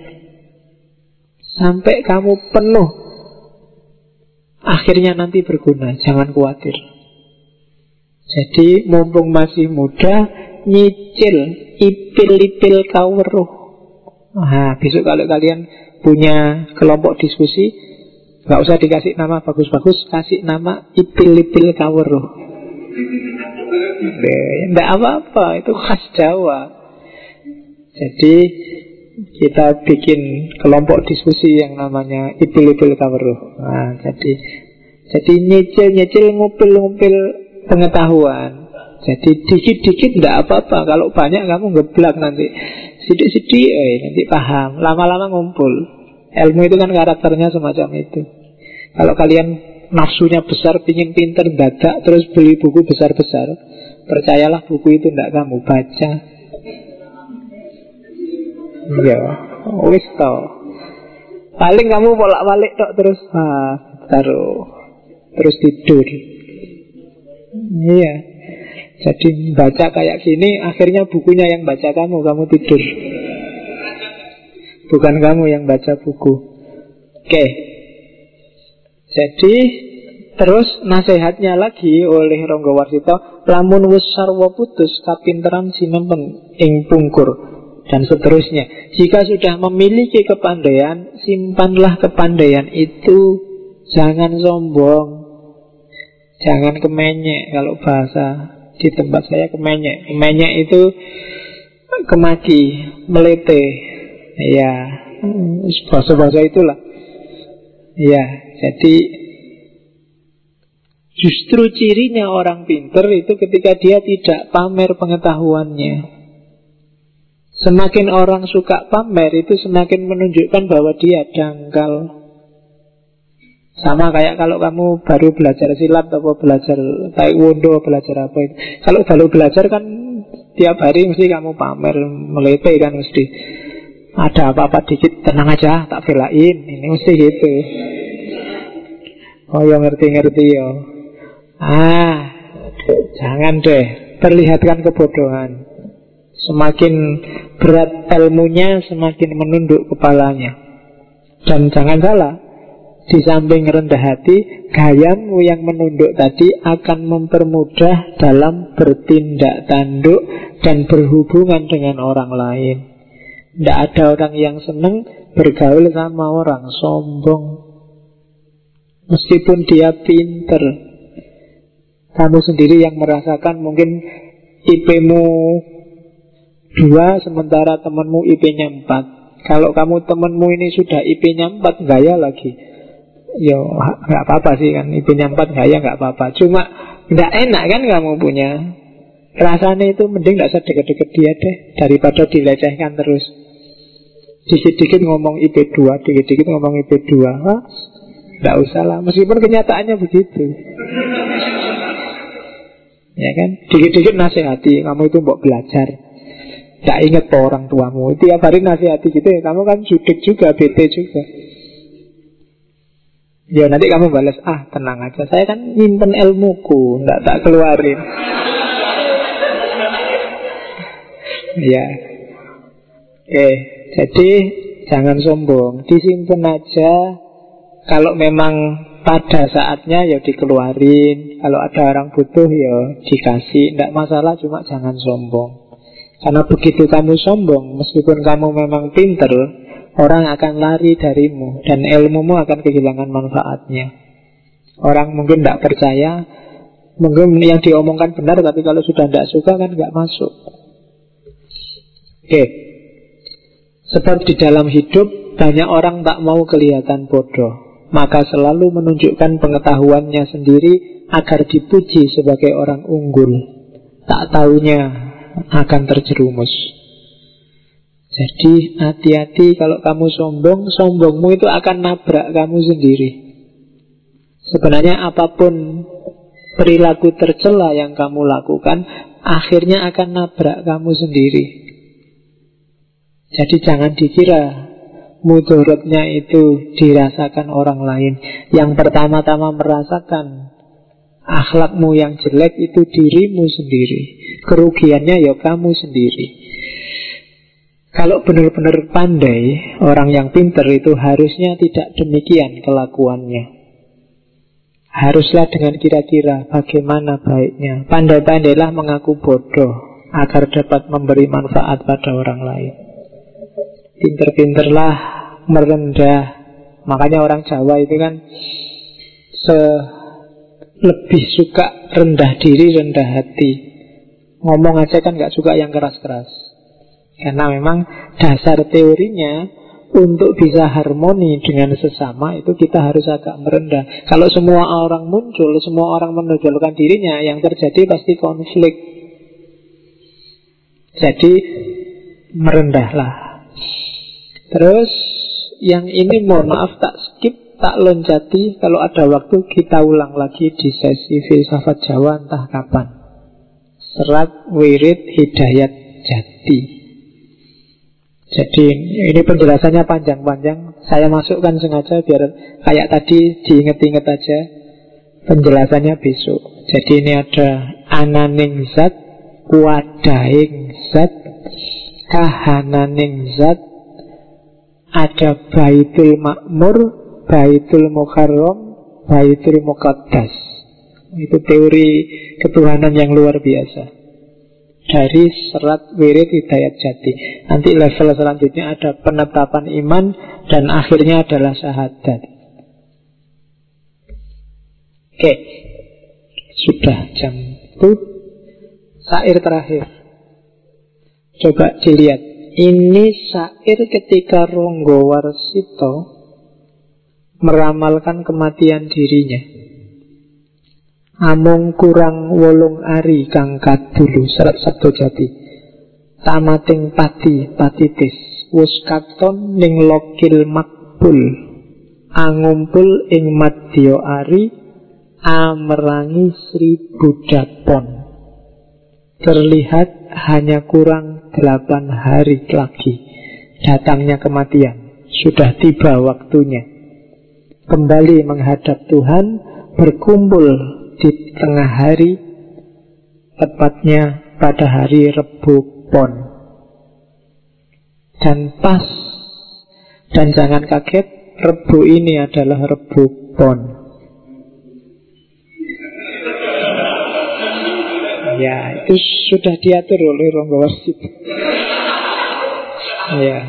Sampai 1.61 2.01
kamu 2.01 2.51
penuh 2.51 2.89
Akhirnya 4.59 5.15
nanti 5.15 5.39
berguna. 5.39 5.95
Jangan 6.03 6.35
khawatir 6.35 6.98
jadi 8.29 8.85
mumpung 8.85 9.33
masih 9.33 9.67
muda 9.67 10.29
Nyicil 10.69 11.37
Ipil-ipil 11.81 12.85
kaweruh 12.93 13.49
Nah 14.37 14.77
besok 14.77 15.01
kalau 15.07 15.25
kalian 15.25 15.65
punya 16.05 16.69
kelompok 16.77 17.17
diskusi 17.17 17.89
Gak 18.49 18.65
usah 18.65 18.81
dikasih 18.81 19.13
nama 19.13 19.45
bagus-bagus, 19.45 20.09
kasih 20.09 20.41
nama 20.41 20.89
ipil-ipil 20.97 21.69
kawero. 21.77 22.33
Tidak 24.73 24.87
apa-apa, 24.89 25.61
itu 25.61 25.69
khas 25.69 26.03
Jawa. 26.17 26.73
Jadi 27.93 28.35
kita 29.37 29.85
bikin 29.85 30.49
kelompok 30.65 31.05
diskusi 31.05 31.61
yang 31.61 31.77
namanya 31.77 32.33
ipil-ipil 32.41 32.97
kawero. 32.97 33.59
Nah, 33.61 34.01
jadi 34.01 34.31
jadi 35.13 35.33
nyicil-nyicil 35.45 36.33
ngupil-ngupil 36.33 37.15
pengetahuan. 37.69 38.67
Jadi 38.99 39.47
dikit-dikit 39.47 40.19
tidak 40.19 40.45
apa-apa. 40.45 40.83
Kalau 40.83 41.13
banyak 41.15 41.47
kamu 41.47 41.65
geblak 41.77 42.19
nanti. 42.19 42.51
Sidik-sidik, 43.07 43.69
eh, 43.71 43.95
nanti 44.03 44.23
paham. 44.27 44.83
Lama-lama 44.83 45.31
ngumpul. 45.31 45.71
Ilmu 46.29 46.61
itu 46.67 46.75
kan 46.77 46.91
karakternya 46.91 47.49
semacam 47.49 47.89
itu. 47.95 48.21
Kalau 48.93 49.13
kalian 49.17 49.47
nafsunya 49.89 50.45
besar, 50.45 50.81
pingin 50.85 51.17
pinter, 51.17 51.49
dadak, 51.53 52.05
terus 52.05 52.29
beli 52.33 52.57
buku 52.61 52.85
besar-besar, 52.85 53.47
percayalah 54.05 54.65
buku 54.69 55.01
itu 55.01 55.09
tidak 55.09 55.33
kamu 55.33 55.65
baca. 55.65 56.11
Iya, 58.89 59.21
wis 59.89 60.05
tau. 60.17 60.37
Paling 61.59 61.87
kamu 61.91 62.09
bolak-balik 62.15 62.73
tok 62.79 62.95
terus 62.95 63.19
ah, 63.35 63.73
taruh 64.07 64.63
terus 65.35 65.55
tidur. 65.61 66.07
Iya. 67.53 68.13
Jadi 68.99 69.55
baca 69.55 69.85
kayak 69.95 70.21
gini 70.21 70.59
akhirnya 70.59 71.07
bukunya 71.07 71.47
yang 71.47 71.63
baca 71.63 71.89
kamu, 71.95 72.19
kamu 72.19 72.43
tidur. 72.51 72.81
Bukan 74.89 75.15
kamu 75.23 75.43
yang 75.47 75.63
baca 75.69 76.01
buku. 76.01 76.33
Oke, 77.29 77.45
jadi 79.09 79.55
terus 80.37 80.65
nasihatnya 80.85 81.57
lagi 81.57 82.05
oleh 82.05 82.41
Ronggo 82.45 82.73
Warsito 82.77 83.43
lamun 83.45 83.89
wis 83.89 84.05
putus 84.57 85.01
kapinteran 85.05 85.73
sinempen 85.73 86.53
ing 86.57 86.85
pungkur 86.85 87.27
dan 87.89 88.05
seterusnya. 88.05 88.93
Jika 88.95 89.25
sudah 89.25 89.57
memiliki 89.69 90.21
kepandaian, 90.21 91.17
simpanlah 91.25 91.97
kepandaian 91.97 92.69
itu 92.69 93.17
jangan 93.97 94.37
sombong. 94.37 95.18
Jangan 96.39 96.79
kemenyek 96.79 97.51
kalau 97.51 97.75
bahasa 97.83 98.27
di 98.79 98.89
tempat 98.95 99.27
saya 99.27 99.51
kemenyek. 99.51 100.07
Kemenyek 100.07 100.51
itu 100.67 100.81
kemaki, 102.07 102.63
melete. 103.11 103.63
Ya, 104.39 104.71
bahasa-bahasa 105.91 106.39
itulah. 106.47 106.79
Ya, 107.99 108.23
jadi 108.55 108.95
justru 111.19 111.67
cirinya 111.75 112.31
orang 112.31 112.63
pinter 112.63 113.03
itu 113.11 113.35
ketika 113.35 113.75
dia 113.75 113.99
tidak 113.99 114.55
pamer 114.55 114.95
pengetahuannya. 114.95 116.19
Semakin 117.59 118.07
orang 118.07 118.47
suka 118.47 118.87
pamer 118.87 119.43
itu 119.43 119.59
semakin 119.59 120.07
menunjukkan 120.07 120.71
bahwa 120.71 120.95
dia 120.95 121.27
dangkal. 121.35 122.18
Sama 123.79 124.11
kayak 124.11 124.35
kalau 124.35 124.59
kamu 124.59 125.07
baru 125.07 125.31
belajar 125.31 125.71
silat 125.79 126.11
atau 126.11 126.35
belajar 126.35 126.75
taekwondo, 127.15 127.79
belajar 127.79 128.27
apa 128.27 128.37
itu. 128.43 128.53
Kalau 128.83 129.07
baru 129.07 129.25
belajar 129.31 129.65
kan 129.71 129.83
tiap 130.59 130.77
hari 130.83 131.07
mesti 131.07 131.31
kamu 131.31 131.55
pamer, 131.55 131.95
melete 132.03 132.75
kan 132.75 132.91
mesti. 132.91 133.23
Ada 134.19 134.51
apa-apa 134.51 134.83
dikit, 134.83 135.23
tenang 135.23 135.47
aja, 135.47 135.87
tak 135.87 136.03
belain. 136.03 136.55
Ini 136.59 136.87
mesti 136.91 137.11
gitu. 137.15 137.51
Oh 139.55 139.63
yang 139.63 139.81
ngerti-ngerti 139.87 140.45
ya. 140.51 140.67
Ah, 141.63 142.35
jangan 143.15 143.63
deh 143.63 143.85
perlihatkan 144.19 144.83
kebodohan. 144.83 145.65
Semakin 146.35 146.93
berat 147.59 148.11
ilmunya, 148.11 148.83
semakin 148.87 149.29
menunduk 149.35 149.87
kepalanya. 149.91 150.55
Dan 151.47 151.71
jangan 151.71 151.99
salah, 152.03 152.33
di 153.09 153.25
samping 153.25 153.65
rendah 153.65 153.97
hati, 153.97 154.69
gayamu 154.69 155.41
yang 155.41 155.65
menunduk 155.65 156.13
tadi 156.13 156.53
akan 156.61 157.09
mempermudah 157.09 158.21
dalam 158.21 158.77
bertindak 158.77 159.65
tanduk 159.65 160.21
dan 160.61 160.85
berhubungan 160.85 161.65
dengan 161.65 161.97
orang 161.97 162.29
lain. 162.29 162.77
Tidak 163.57 163.77
ada 163.89 164.13
orang 164.13 164.33
yang 164.37 164.61
senang 164.61 165.09
bergaul 165.33 165.89
sama 165.89 166.25
orang 166.29 166.69
sombong. 166.69 167.65
Meskipun 169.09 169.65
dia 169.65 169.89
pinter. 170.05 170.61
Kamu 172.13 172.39
sendiri 172.45 172.77
yang 172.77 172.93
merasakan 172.93 173.57
mungkin 173.57 174.05
IP-mu 174.69 175.25
dua 176.77 177.17
sementara 177.25 177.81
temanmu 177.81 178.21
IP-nya 178.37 178.69
empat. 178.69 179.03
Kalau 179.49 179.73
kamu 179.73 180.05
temanmu 180.05 180.45
ini 180.53 180.67
sudah 180.77 181.01
IP-nya 181.01 181.57
empat, 181.57 181.89
gaya 181.89 182.21
lagi. 182.21 182.68
Ya 183.37 183.61
nggak 184.09 184.23
apa-apa 184.25 184.57
sih 184.57 184.73
kan. 184.73 184.89
IP-nya 184.89 185.29
empat 185.29 185.53
gaya 185.53 185.77
nggak 185.77 186.01
apa-apa. 186.01 186.33
Cuma 186.33 186.65
nggak 187.05 187.31
enak 187.45 187.63
kan 187.69 187.81
kamu 187.85 188.11
punya. 188.17 188.49
Rasanya 189.39 189.93
itu 189.93 190.09
mending 190.09 190.41
gak 190.41 190.51
usah 190.51 190.63
deket-deket 190.65 191.09
dia 191.13 191.31
deh 191.37 191.55
Daripada 191.77 192.25
dilecehkan 192.25 192.97
terus. 192.97 193.23
Dikit-dikit 194.49 195.05
ngomong 195.05 195.37
IP2 195.45 195.77
Dikit-dikit 196.01 196.47
ngomong 196.49 196.81
IP2 196.83 197.11
Wah, 197.21 197.61
Gak 198.39 198.55
usah 198.59 198.83
lah. 198.83 198.99
Meskipun 199.05 199.37
kenyataannya 199.37 199.95
begitu. 200.01 200.43
Ya 203.15 203.31
kan? 203.37 203.49
Dikit-dikit 203.69 204.15
nasihati 204.17 204.81
Kamu 204.81 205.07
itu 205.07 205.19
mau 205.21 205.37
belajar. 205.37 205.87
Gak 206.83 206.99
inget 207.05 207.29
po 207.29 207.45
orang 207.45 207.69
tuamu. 207.69 208.17
Tiap 208.17 208.41
hari 208.41 208.59
nasihati 208.65 209.13
gitu 209.13 209.27
ya. 209.29 209.39
Kamu 209.45 209.61
kan 209.63 209.85
judik 209.85 210.19
juga 210.25 210.57
Bete 210.57 210.89
juga 210.89 211.21
Ya 213.49 213.65
nanti 213.65 213.89
kamu 213.89 214.13
balas 214.13 214.37
Ah 214.45 214.69
tenang 214.69 215.01
aja 215.01 215.25
Saya 215.25 215.43
kan 215.49 215.73
nyimpen 215.73 216.13
ilmuku 216.13 217.01
Gak 217.05 217.21
tak 217.25 217.37
keluarin 217.45 217.99
Ya 221.57 221.85
Oke 223.29 223.49
jadi 223.89 224.29
jangan 224.89 225.17
sombong, 225.21 225.85
disimpan 225.85 226.61
aja. 226.61 226.93
Kalau 227.89 228.13
memang 228.13 228.53
pada 229.01 229.49
saatnya 229.49 230.05
ya 230.05 230.21
dikeluarin. 230.21 231.41
Kalau 231.41 231.59
ada 231.61 231.81
orang 231.89 232.13
butuh 232.13 232.45
ya 232.45 232.75
dikasih. 233.01 233.73
Tidak 233.73 233.91
masalah, 233.95 234.37
cuma 234.37 234.61
jangan 234.61 234.93
sombong. 234.93 235.73
Karena 236.19 236.43
begitu 236.43 236.83
kamu 236.85 237.15
sombong, 237.17 237.79
meskipun 237.79 238.19
kamu 238.21 238.47
memang 238.51 238.91
pinter, 238.91 239.31
orang 239.99 240.31
akan 240.31 240.53
lari 240.57 240.95
darimu 240.95 241.59
dan 241.67 241.83
ilmumu 241.83 242.39
akan 242.39 242.63
kehilangan 242.63 243.11
manfaatnya. 243.11 243.91
Orang 244.79 245.11
mungkin 245.11 245.43
tidak 245.43 245.59
percaya, 245.59 246.23
mungkin 246.95 247.35
yang 247.43 247.59
diomongkan 247.59 248.15
benar, 248.15 248.39
tapi 248.39 248.63
kalau 248.63 248.79
sudah 248.79 249.11
tidak 249.11 249.27
suka 249.27 249.59
kan 249.59 249.75
nggak 249.75 249.91
masuk. 249.91 250.31
Oke, 252.23 252.31
okay. 252.31 252.47
Sebab 253.89 254.21
di 254.21 254.37
dalam 254.37 254.69
hidup 254.69 255.35
banyak 255.35 255.65
orang 255.65 256.05
tak 256.05 256.21
mau 256.21 256.45
kelihatan 256.45 257.09
bodoh 257.09 257.81
Maka 257.89 258.21
selalu 258.21 258.69
menunjukkan 258.69 259.41
pengetahuannya 259.41 260.29
sendiri 260.29 260.73
Agar 261.09 261.49
dipuji 261.49 262.05
sebagai 262.13 262.53
orang 262.53 262.85
unggul 262.85 263.33
Tak 264.05 264.29
tahunya 264.29 265.09
akan 265.49 265.81
terjerumus 265.89 266.78
Jadi 268.09 268.81
hati-hati 268.81 269.53
kalau 269.53 269.85
kamu 269.85 270.09
sombong 270.09 270.65
Sombongmu 270.73 271.37
itu 271.37 271.45
akan 271.45 271.77
nabrak 271.85 272.33
kamu 272.33 272.57
sendiri 272.65 273.09
Sebenarnya 274.49 275.05
apa 275.05 275.37
pun 275.37 275.85
perilaku 276.57 277.13
tercela 277.13 277.69
yang 277.77 277.93
kamu 277.93 278.25
lakukan 278.25 278.81
Akhirnya 279.21 279.85
akan 279.93 280.07
nabrak 280.09 280.65
kamu 280.65 280.91
sendiri 280.97 281.69
jadi 283.29 283.55
jangan 283.61 283.93
dikira 283.93 284.41
mudorotnya 285.21 286.01
itu 286.17 286.73
dirasakan 286.75 287.53
orang 287.53 287.79
lain. 287.85 288.13
Yang 288.49 288.73
pertama-tama 288.73 289.53
merasakan 289.53 290.49
akhlakmu 291.21 291.93
yang 291.93 292.17
jelek 292.17 292.57
itu 292.57 292.81
dirimu 292.89 293.45
sendiri. 293.45 294.01
Kerugiannya 294.49 295.15
ya 295.29 295.33
kamu 295.37 295.77
sendiri. 295.77 296.27
Kalau 297.89 298.21
benar-benar 298.21 298.93
pandai, 298.93 299.75
orang 299.81 300.13
yang 300.13 300.27
pinter 300.29 300.65
itu 300.69 300.93
harusnya 300.93 301.57
tidak 301.57 301.97
demikian 301.97 302.61
kelakuannya. 302.61 303.57
Haruslah 304.89 305.49
dengan 305.49 305.77
kira-kira 305.77 306.45
bagaimana 306.49 307.17
baiknya. 307.21 307.89
Pandai-pandailah 307.89 308.69
mengaku 308.73 309.17
bodoh 309.17 310.05
agar 310.13 310.49
dapat 310.49 310.89
memberi 310.89 311.29
manfaat 311.29 311.85
pada 311.85 312.09
orang 312.13 312.41
lain. 312.45 312.73
Pinter-pinterlah 313.99 314.95
merendah 315.49 316.39
Makanya 316.89 317.21
orang 317.21 317.45
Jawa 317.45 317.77
itu 317.85 317.95
kan 318.01 318.13
se 319.29 319.57
lebih 320.81 321.23
suka 321.37 321.93
rendah 321.93 322.41
diri, 322.41 322.73
rendah 322.73 323.07
hati. 323.19 323.51
Ngomong 324.41 324.81
aja 324.81 324.97
kan 325.05 325.13
nggak 325.13 325.35
suka 325.37 325.53
yang 325.53 325.69
keras-keras. 325.69 326.48
Karena 327.19 327.51
memang 327.51 327.83
dasar 328.15 328.63
teorinya 328.71 329.59
untuk 329.89 330.37
bisa 330.37 330.69
harmoni 330.69 331.41
dengan 331.41 331.73
sesama 331.73 332.37
itu 332.37 332.53
kita 332.53 332.79
harus 332.79 333.03
agak 333.09 333.41
merendah. 333.41 334.05
Kalau 334.05 334.29
semua 334.29 334.85
orang 334.85 335.09
muncul, 335.09 335.49
semua 335.59 335.97
orang 335.97 336.13
menonjolkan 336.13 336.77
dirinya, 336.77 337.19
yang 337.25 337.41
terjadi 337.41 337.89
pasti 337.89 338.13
konflik. 338.15 338.73
Jadi 340.99 341.33
merendahlah. 342.37 343.43
Terus 344.49 344.91
yang 345.59 345.89
ini 345.89 346.21
mohon 346.23 346.49
maaf 346.49 346.77
tak 346.77 346.95
skip, 346.97 347.57
tak 347.57 347.81
loncati. 347.81 348.61
Kalau 348.61 348.79
ada 348.79 349.09
waktu 349.09 349.37
kita 349.49 349.81
ulang 349.81 350.13
lagi 350.13 350.53
di 350.53 350.69
sesi 350.69 351.19
filsafat 351.25 351.81
Jawa 351.83 352.23
entah 352.23 352.45
kapan. 352.47 352.87
Serat 353.79 354.53
wirid 354.53 354.99
hidayat 355.17 355.71
jati. 356.05 356.78
Jadi 358.29 358.65
ini 359.09 359.21
penjelasannya 359.25 359.89
panjang-panjang. 359.89 360.85
Saya 360.85 361.09
masukkan 361.09 361.57
sengaja 361.57 362.05
biar 362.05 362.23
kayak 362.61 362.87
tadi 362.93 363.41
diinget-inget 363.41 364.05
aja. 364.05 364.39
Penjelasannya 365.25 365.97
besok. 365.97 366.41
Jadi 366.69 366.93
ini 367.01 367.11
ada 367.17 367.49
ananing 367.89 368.69
zat, 368.77 368.93
wadaing 369.49 370.77
zat, 370.93 371.09
kahananing 372.13 373.33
zat, 373.33 373.57
ada 374.93 375.49
Baitul 375.49 376.21
Makmur, 376.21 376.77
Baitul 377.25 377.89
Mukarram, 377.89 378.57
Baitul 379.09 379.61
Muqaddas. 379.65 380.33
Itu 381.17 381.41
teori 381.41 381.89
ketuhanan 382.45 382.93
yang 382.93 383.09
luar 383.09 383.41
biasa. 383.41 383.98
Dari 384.89 385.23
serat 385.53 385.93
wirid 385.93 386.29
hidayat 386.33 386.73
jati. 386.81 387.11
Nanti 387.45 387.77
level 387.77 388.09
selanjutnya 388.17 388.73
ada 388.73 388.97
penetapan 388.97 389.69
iman 389.85 390.05
dan 390.49 390.65
akhirnya 390.65 391.21
adalah 391.21 391.53
syahadat. 391.53 392.21
Oke, 395.13 395.33
sudah 396.57 396.99
jam 397.13 397.33
itu. 397.37 397.89
Sair 399.05 399.37
terakhir. 399.41 399.89
Coba 401.39 401.81
dilihat 401.81 402.21
ini 402.59 403.31
syair 403.31 403.79
ketika 403.87 404.45
Ronggo 404.49 405.07
Warsito 405.07 405.93
meramalkan 407.39 408.27
kematian 408.27 408.91
dirinya. 408.91 409.58
Amung 411.19 411.75
kurang 411.75 412.31
wolung 412.31 412.79
ari 412.79 413.27
kang 413.27 413.59
dulu 413.59 414.23
serat 414.31 414.55
sabdo 414.63 414.87
jati. 414.95 415.27
Tamating 416.23 416.95
pati 416.95 417.59
patitis 417.59 418.47
wus 418.55 418.71
katon 418.87 419.59
ning 419.59 419.83
lokil 419.83 420.47
makbul 420.47 421.19
angumpul 422.15 423.11
ing 423.11 423.35
madya 423.35 423.99
ari 423.99 424.47
amerangi 425.19 426.31
Sri 426.39 426.95
Budapon. 426.95 427.85
Terlihat 429.19 430.15
hanya 430.23 430.63
kurang 430.71 431.35
delapan 431.35 431.91
hari 431.99 432.47
lagi 432.47 432.95
datangnya 433.67 434.23
kematian. 434.23 435.03
Sudah 435.19 435.59
tiba 435.59 435.99
waktunya. 435.99 436.63
Kembali 437.67 438.23
menghadap 438.23 438.87
Tuhan, 438.87 439.43
berkumpul 439.75 440.78
di 440.99 441.31
tengah 441.31 441.69
hari, 441.79 442.19
tepatnya 443.39 444.35
pada 444.35 444.67
hari 444.67 445.07
Rebu 445.15 445.87
Pon. 445.87 446.11
Dan 448.19 448.59
pas, 448.59 448.83
dan 450.11 450.35
jangan 450.35 450.67
kaget, 450.67 451.07
Rebu 451.39 451.87
ini 451.87 452.19
adalah 452.19 452.67
Rebu 452.67 453.31
Pon. 453.39 453.59
Ya, 458.39 458.83
itu 458.87 458.95
sudah 459.31 459.55
diatur 459.59 459.99
oleh 459.99 460.27
Ronggo 460.31 460.63
ya. 463.19 463.39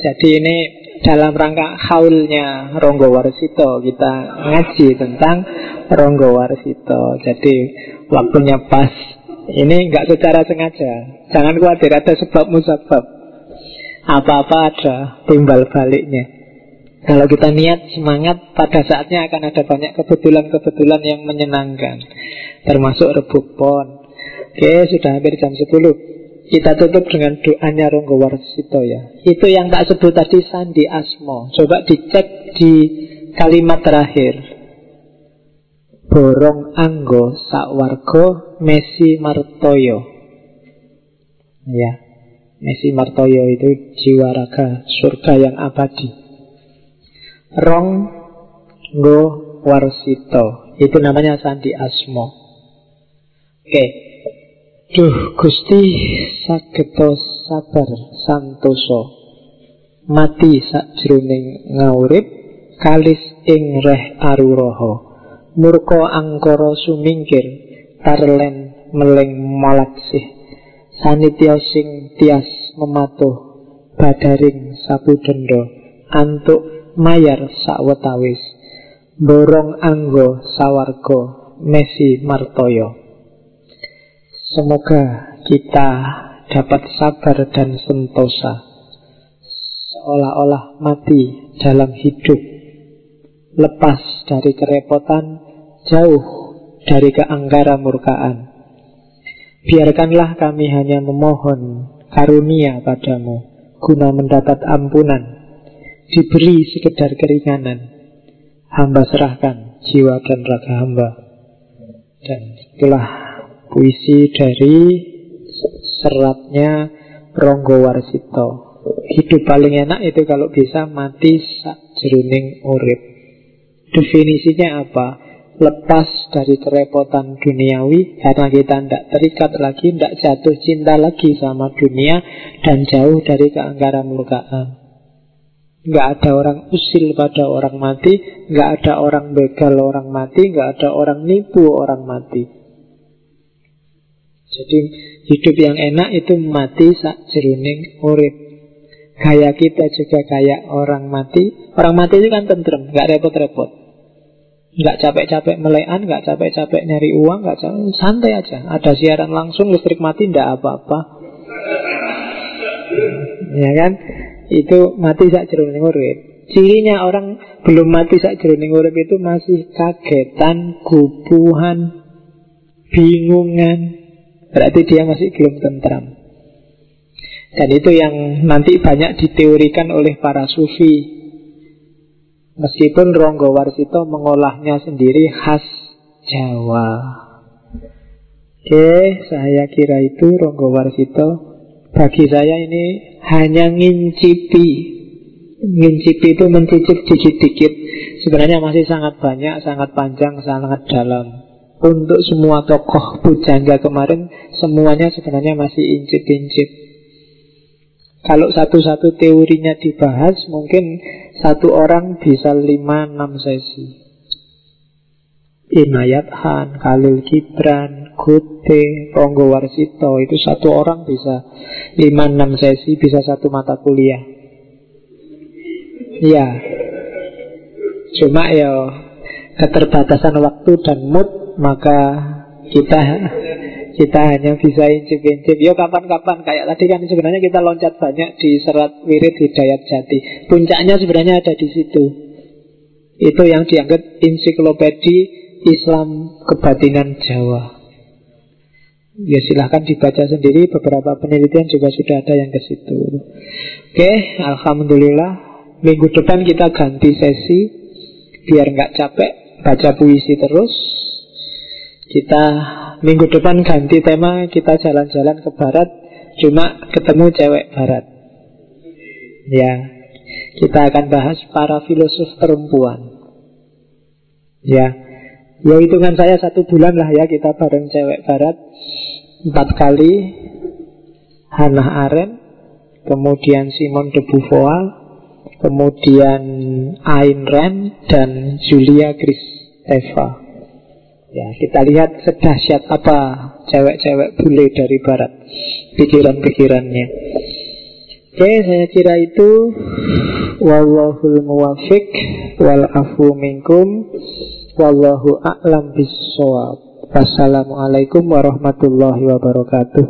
Jadi 0.00 0.28
ini 0.40 0.79
dalam 1.00 1.32
rangka 1.32 1.80
haulnya 1.80 2.76
Ronggo 2.76 3.08
Warsito 3.08 3.80
kita 3.80 4.12
ngaji 4.52 4.88
tentang 5.00 5.36
Ronggo 5.88 6.36
Warsito. 6.36 7.16
Jadi 7.24 7.56
waktunya 8.12 8.60
pas. 8.68 8.92
Ini 9.50 9.90
nggak 9.90 10.06
secara 10.06 10.46
sengaja. 10.46 10.92
Jangan 11.34 11.58
khawatir 11.58 11.90
ada 11.90 12.12
sebab 12.14 12.46
musabab. 12.52 13.04
Apa-apa 14.06 14.56
ada 14.70 14.96
timbal 15.26 15.66
baliknya. 15.66 16.40
Kalau 17.00 17.24
kita 17.24 17.48
niat 17.48 17.96
semangat 17.96 18.52
pada 18.52 18.84
saatnya 18.84 19.24
akan 19.24 19.48
ada 19.48 19.62
banyak 19.64 19.96
kebetulan-kebetulan 19.96 21.00
yang 21.00 21.24
menyenangkan 21.24 21.96
Termasuk 22.68 23.16
rebuk 23.16 23.56
pon 23.56 24.04
Oke 24.52 24.84
sudah 24.84 25.16
hampir 25.16 25.32
jam 25.40 25.48
10 25.56 25.64
Kita 26.50 26.74
tutup 26.74 27.06
dengan 27.06 27.38
doanya 27.38 27.94
Ronggo 27.94 28.18
Warsito 28.18 28.82
ya. 28.82 29.22
Itu 29.22 29.46
yang 29.46 29.70
tak 29.70 29.86
sebut 29.86 30.10
tadi 30.10 30.42
Sandi 30.42 30.82
Asmo. 30.82 31.46
Coba 31.54 31.86
dicek 31.86 32.58
di 32.58 32.72
kalimat 33.38 33.86
terakhir. 33.86 34.58
Borong 36.10 36.74
Anggo 36.74 37.38
Sakwargo 37.38 38.58
Mesi 38.66 39.22
Martoyo. 39.22 40.02
Ya 41.70 41.92
Mesi 42.58 42.90
Martoyo 42.98 43.46
itu 43.46 43.94
jiwa 43.94 44.34
raga 44.34 44.82
surga 44.90 45.38
yang 45.38 45.54
abadi. 45.54 46.10
Rong 47.62 47.88
Go 48.98 49.20
Warsito. 49.62 50.74
Itu 50.82 50.98
namanya 50.98 51.38
Sandi 51.38 51.70
Asmo. 51.78 52.26
Oke 53.62 54.09
Duh 54.90 55.38
Gusti 55.38 55.86
Sageto 56.42 57.14
Sabar 57.46 57.86
Santoso. 58.26 59.22
Mati 60.10 60.58
sakjroning 60.66 61.78
ngaurip 61.78 62.26
Kalis 62.82 63.22
ing 63.46 63.86
reh 63.86 64.18
aruroho 64.18 64.92
Murko 65.54 66.10
angkoro 66.10 66.74
sumingkir 66.74 67.46
Tarlen 68.02 68.90
meleng 68.90 69.38
malaksih 69.62 70.26
Sanitya 70.98 71.54
sing 71.70 72.18
tias 72.18 72.74
mematuh 72.74 73.34
Badaring 73.94 74.74
sapu 74.74 75.14
dendo 75.22 75.70
Antuk 76.10 76.66
mayar 76.98 77.46
sakwetawis 77.62 78.42
borong 79.22 79.78
anggo 79.86 80.42
sawargo 80.58 81.54
mesi 81.62 82.26
martoyo 82.26 82.99
semoga 84.50 85.34
kita 85.46 85.88
dapat 86.50 86.82
sabar 86.98 87.36
dan 87.54 87.78
sentosa. 87.78 88.66
Seolah-olah 89.90 90.82
mati 90.82 91.54
dalam 91.62 91.94
hidup. 91.94 92.40
Lepas 93.54 94.26
dari 94.26 94.54
kerepotan 94.54 95.38
jauh 95.86 96.24
dari 96.86 97.14
keanggara 97.14 97.78
murkaan. 97.78 98.50
Biarkanlah 99.66 100.40
kami 100.40 100.66
hanya 100.72 100.98
memohon 101.04 101.92
karunia 102.10 102.82
padamu 102.82 103.46
guna 103.78 104.10
mendapat 104.10 104.66
ampunan. 104.66 105.38
Diberi 106.10 106.66
sekedar 106.74 107.14
keringanan. 107.14 107.86
Hamba 108.70 109.06
serahkan 109.06 109.82
jiwa 109.86 110.18
dan 110.26 110.40
raga 110.42 110.74
hamba. 110.82 111.08
Dan 112.22 112.40
itulah 112.74 113.29
puisi 113.70 114.34
dari 114.34 114.76
seratnya 116.02 116.90
Ronggo 117.32 117.86
Warsito. 117.86 118.48
Hidup 119.10 119.46
paling 119.46 119.76
enak 119.86 120.00
itu 120.02 120.26
kalau 120.26 120.50
bisa 120.50 120.88
mati 120.90 121.38
sak 121.62 121.78
jeruning 122.00 122.64
urip. 122.66 123.00
Definisinya 123.90 124.86
apa? 124.86 125.08
Lepas 125.60 126.08
dari 126.32 126.56
kerepotan 126.56 127.36
duniawi 127.36 128.16
karena 128.24 128.48
kita 128.48 128.76
tidak 128.80 129.02
terikat 129.12 129.52
lagi, 129.60 129.92
tidak 129.92 130.12
jatuh 130.16 130.56
cinta 130.56 130.94
lagi 130.96 131.36
sama 131.36 131.68
dunia 131.76 132.16
dan 132.64 132.88
jauh 132.88 133.20
dari 133.20 133.52
keanggaran 133.52 134.08
murkaan. 134.08 134.80
Nggak 135.80 136.06
ada 136.16 136.30
orang 136.36 136.58
usil 136.76 137.16
pada 137.16 137.48
orang 137.48 137.80
mati 137.80 138.20
Nggak 138.52 138.68
ada 138.84 139.00
orang 139.00 139.32
begal 139.32 139.80
orang 139.80 140.12
mati 140.12 140.52
Nggak 140.52 140.76
ada 140.76 140.92
orang 140.92 141.24
nipu 141.24 141.64
orang 141.72 142.04
mati 142.04 142.59
Jadi 144.50 144.80
hidup 145.30 145.56
yang 145.62 145.76
enak 145.78 146.10
itu 146.10 146.34
mati 146.42 146.90
sak 146.98 147.30
jeruning 147.30 148.02
urip. 148.02 148.34
Kayak 149.20 149.54
kita 149.60 149.84
juga 149.94 150.20
kayak 150.26 150.66
orang 150.66 151.06
mati. 151.06 151.54
Orang 151.78 151.94
mati 151.94 152.18
itu 152.18 152.28
kan 152.32 152.50
tentrem, 152.50 152.90
nggak 152.90 153.08
repot-repot. 153.14 153.70
Nggak 154.70 154.96
capek-capek 155.02 155.56
melekan, 155.60 156.02
nggak 156.02 156.24
capek-capek 156.24 156.82
nyari 156.88 157.10
uang, 157.14 157.46
nggak 157.46 157.58
capek, 157.62 157.94
santai 158.00 158.32
aja. 158.32 158.58
Ada 158.80 158.96
siaran 158.96 159.30
langsung, 159.30 159.70
listrik 159.70 160.00
mati, 160.02 160.30
ndak 160.30 160.58
apa-apa. 160.58 160.98
Ya 163.54 163.70
kan? 163.76 163.92
Itu 164.50 164.98
mati 164.98 165.30
sak 165.30 165.46
jeruning 165.46 165.84
urip. 165.84 166.16
Cirinya 166.50 167.06
orang 167.06 167.38
belum 167.62 167.86
mati 167.86 168.18
sak 168.18 168.42
jeruning 168.42 168.74
urip 168.74 168.94
itu 168.96 169.20
masih 169.22 169.70
kagetan, 169.70 170.82
gubuhan, 170.82 172.02
bingungan, 172.90 173.99
Berarti 174.50 174.80
dia 174.82 175.06
masih 175.06 175.30
belum 175.30 175.54
tentram. 175.62 176.04
Dan 177.50 177.68
itu 177.74 177.90
yang 177.90 178.46
nanti 178.46 178.78
banyak 178.78 179.18
diteorikan 179.18 179.90
oleh 179.90 180.18
para 180.22 180.46
sufi. 180.46 181.18
Meskipun 182.54 183.14
Ronggo 183.14 183.50
Warsito 183.54 184.06
mengolahnya 184.06 184.78
sendiri 184.82 185.30
khas 185.34 185.64
Jawa. 186.30 186.90
Oke, 188.60 188.92
saya 189.26 189.66
kira 189.70 189.98
itu 190.02 190.30
Ronggo 190.30 190.70
Warsito. 190.70 191.28
Bagi 191.90 192.30
saya 192.30 192.54
ini 192.54 193.18
hanya 193.26 193.66
ngincipi. 193.70 194.68
Ngincipi 195.58 196.38
itu 196.38 196.44
mencicip 196.46 196.98
dikit-dikit. 197.02 197.72
Sebenarnya 198.26 198.62
masih 198.62 198.86
sangat 198.86 199.18
banyak, 199.18 199.62
sangat 199.66 199.90
panjang, 199.96 200.38
sangat 200.44 200.86
dalam 200.86 201.39
untuk 201.80 202.20
semua 202.28 202.68
tokoh 202.68 203.24
pujangga 203.24 203.80
kemarin 203.80 204.28
semuanya 204.60 205.08
sebenarnya 205.08 205.56
masih 205.56 205.80
incip-incip. 205.80 206.68
Kalau 208.20 208.52
satu-satu 208.52 209.16
teorinya 209.16 209.72
dibahas 209.80 210.36
mungkin 210.52 211.00
satu 211.40 211.72
orang 211.72 212.20
bisa 212.20 212.52
lima 212.52 213.08
enam 213.08 213.40
sesi. 213.40 213.96
Inayat 215.70 216.28
Han, 216.28 216.82
Khalil 216.82 217.24
Gibran, 217.24 218.12
Gute, 218.18 219.14
Ronggo 219.16 219.48
Warsito 219.48 220.20
itu 220.20 220.36
satu 220.36 220.68
orang 220.68 221.08
bisa 221.08 221.48
lima 221.96 222.28
enam 222.28 222.60
sesi 222.60 223.00
bisa 223.00 223.24
satu 223.24 223.48
mata 223.48 223.80
kuliah. 223.80 224.20
Ya, 226.20 226.60
cuma 228.20 228.52
ya 228.52 228.68
keterbatasan 229.56 230.36
waktu 230.36 230.72
dan 230.84 231.08
mood 231.08 231.49
maka 231.58 231.98
kita 232.70 233.00
kita 234.00 234.20
hanya 234.32 234.56
bisa 234.56 234.86
incip-incip. 234.86 235.56
Yo 235.60 235.76
kapan-kapan 235.76 236.40
kayak 236.46 236.64
tadi 236.72 236.84
kan 236.88 237.00
sebenarnya 237.04 237.40
kita 237.42 237.58
loncat 237.60 238.00
banyak 238.00 238.38
di 238.38 238.50
serat 238.62 239.04
wirid 239.04 239.34
hidayat 239.36 239.80
jati. 239.84 240.18
Puncaknya 240.48 240.96
sebenarnya 240.96 241.42
ada 241.42 241.52
di 241.52 241.68
situ. 241.68 242.04
Itu 243.20 243.42
yang 243.44 243.68
dianggap 243.68 244.00
ensiklopedi 244.24 245.16
Islam 245.68 246.40
kebatinan 246.48 247.20
Jawa. 247.20 247.80
Ya 249.20 249.36
silahkan 249.44 249.84
dibaca 249.84 250.24
sendiri 250.24 250.72
Beberapa 250.72 251.18
penelitian 251.20 251.68
juga 251.68 251.92
sudah 251.92 252.24
ada 252.24 252.32
yang 252.40 252.48
ke 252.48 252.60
situ 252.64 253.20
Oke, 253.92 254.12
Alhamdulillah 254.40 255.32
Minggu 255.84 256.08
depan 256.08 256.40
kita 256.40 256.72
ganti 256.72 257.12
sesi 257.12 257.60
Biar 258.48 258.72
nggak 258.72 258.96
capek 258.96 259.60
Baca 259.60 259.92
puisi 260.00 260.40
terus 260.40 260.72
kita 262.10 262.44
minggu 263.06 263.30
depan 263.30 263.62
ganti 263.62 264.02
tema 264.02 264.42
Kita 264.50 264.74
jalan-jalan 264.82 265.46
ke 265.46 265.50
barat 265.54 265.88
Cuma 266.42 266.90
ketemu 266.90 267.30
cewek 267.30 267.64
barat. 267.70 268.04
Ya 269.46 269.72
Kita 270.58 270.90
akan 270.90 271.06
bahas 271.06 271.38
para 271.54 271.86
filosof 271.86 272.34
perempuan. 272.42 273.14
Ya 274.66 274.90
Ya 275.62 275.76
hitungan 275.78 276.18
saya 276.18 276.34
satu 276.42 276.66
bulan 276.66 276.98
lah 276.98 277.14
ya 277.14 277.30
Kita 277.30 277.54
bareng 277.54 277.86
cewek 277.86 278.26
barat. 278.26 278.58
Empat 279.46 279.68
kali 279.78 280.12
Hannah 281.46 282.10
Arendt 282.10 282.42
Kemudian 283.06 283.70
Simon 283.70 284.10
de 284.10 284.26
Beauvoir 284.26 284.82
Kemudian 285.62 286.42
Ayn 287.06 287.46
Rand 287.46 287.78
Dan 288.10 288.58
Julia 288.66 289.14
Kristeva 289.14 290.49
Ya, 291.30 291.46
kita 291.54 291.86
lihat 291.86 292.26
sedahsyat 292.26 292.90
apa 292.90 293.18
cewek-cewek 293.70 294.34
bule 294.42 294.66
dari 294.74 294.98
barat 294.98 295.30
pikiran-pikirannya. 295.94 297.06
Oke, 298.34 298.50
saya 298.66 298.86
kira 298.90 299.14
itu 299.14 299.50
wallahul 300.58 301.38
muwafiq 301.46 302.10
wal 302.58 302.82
afu 302.82 303.30
minkum 303.38 304.10
wallahu 304.74 305.38
a'lam 305.38 305.94
bissawab. 305.94 306.82
Wassalamualaikum 307.14 308.26
warahmatullahi 308.26 309.22
wabarakatuh. 309.30 310.04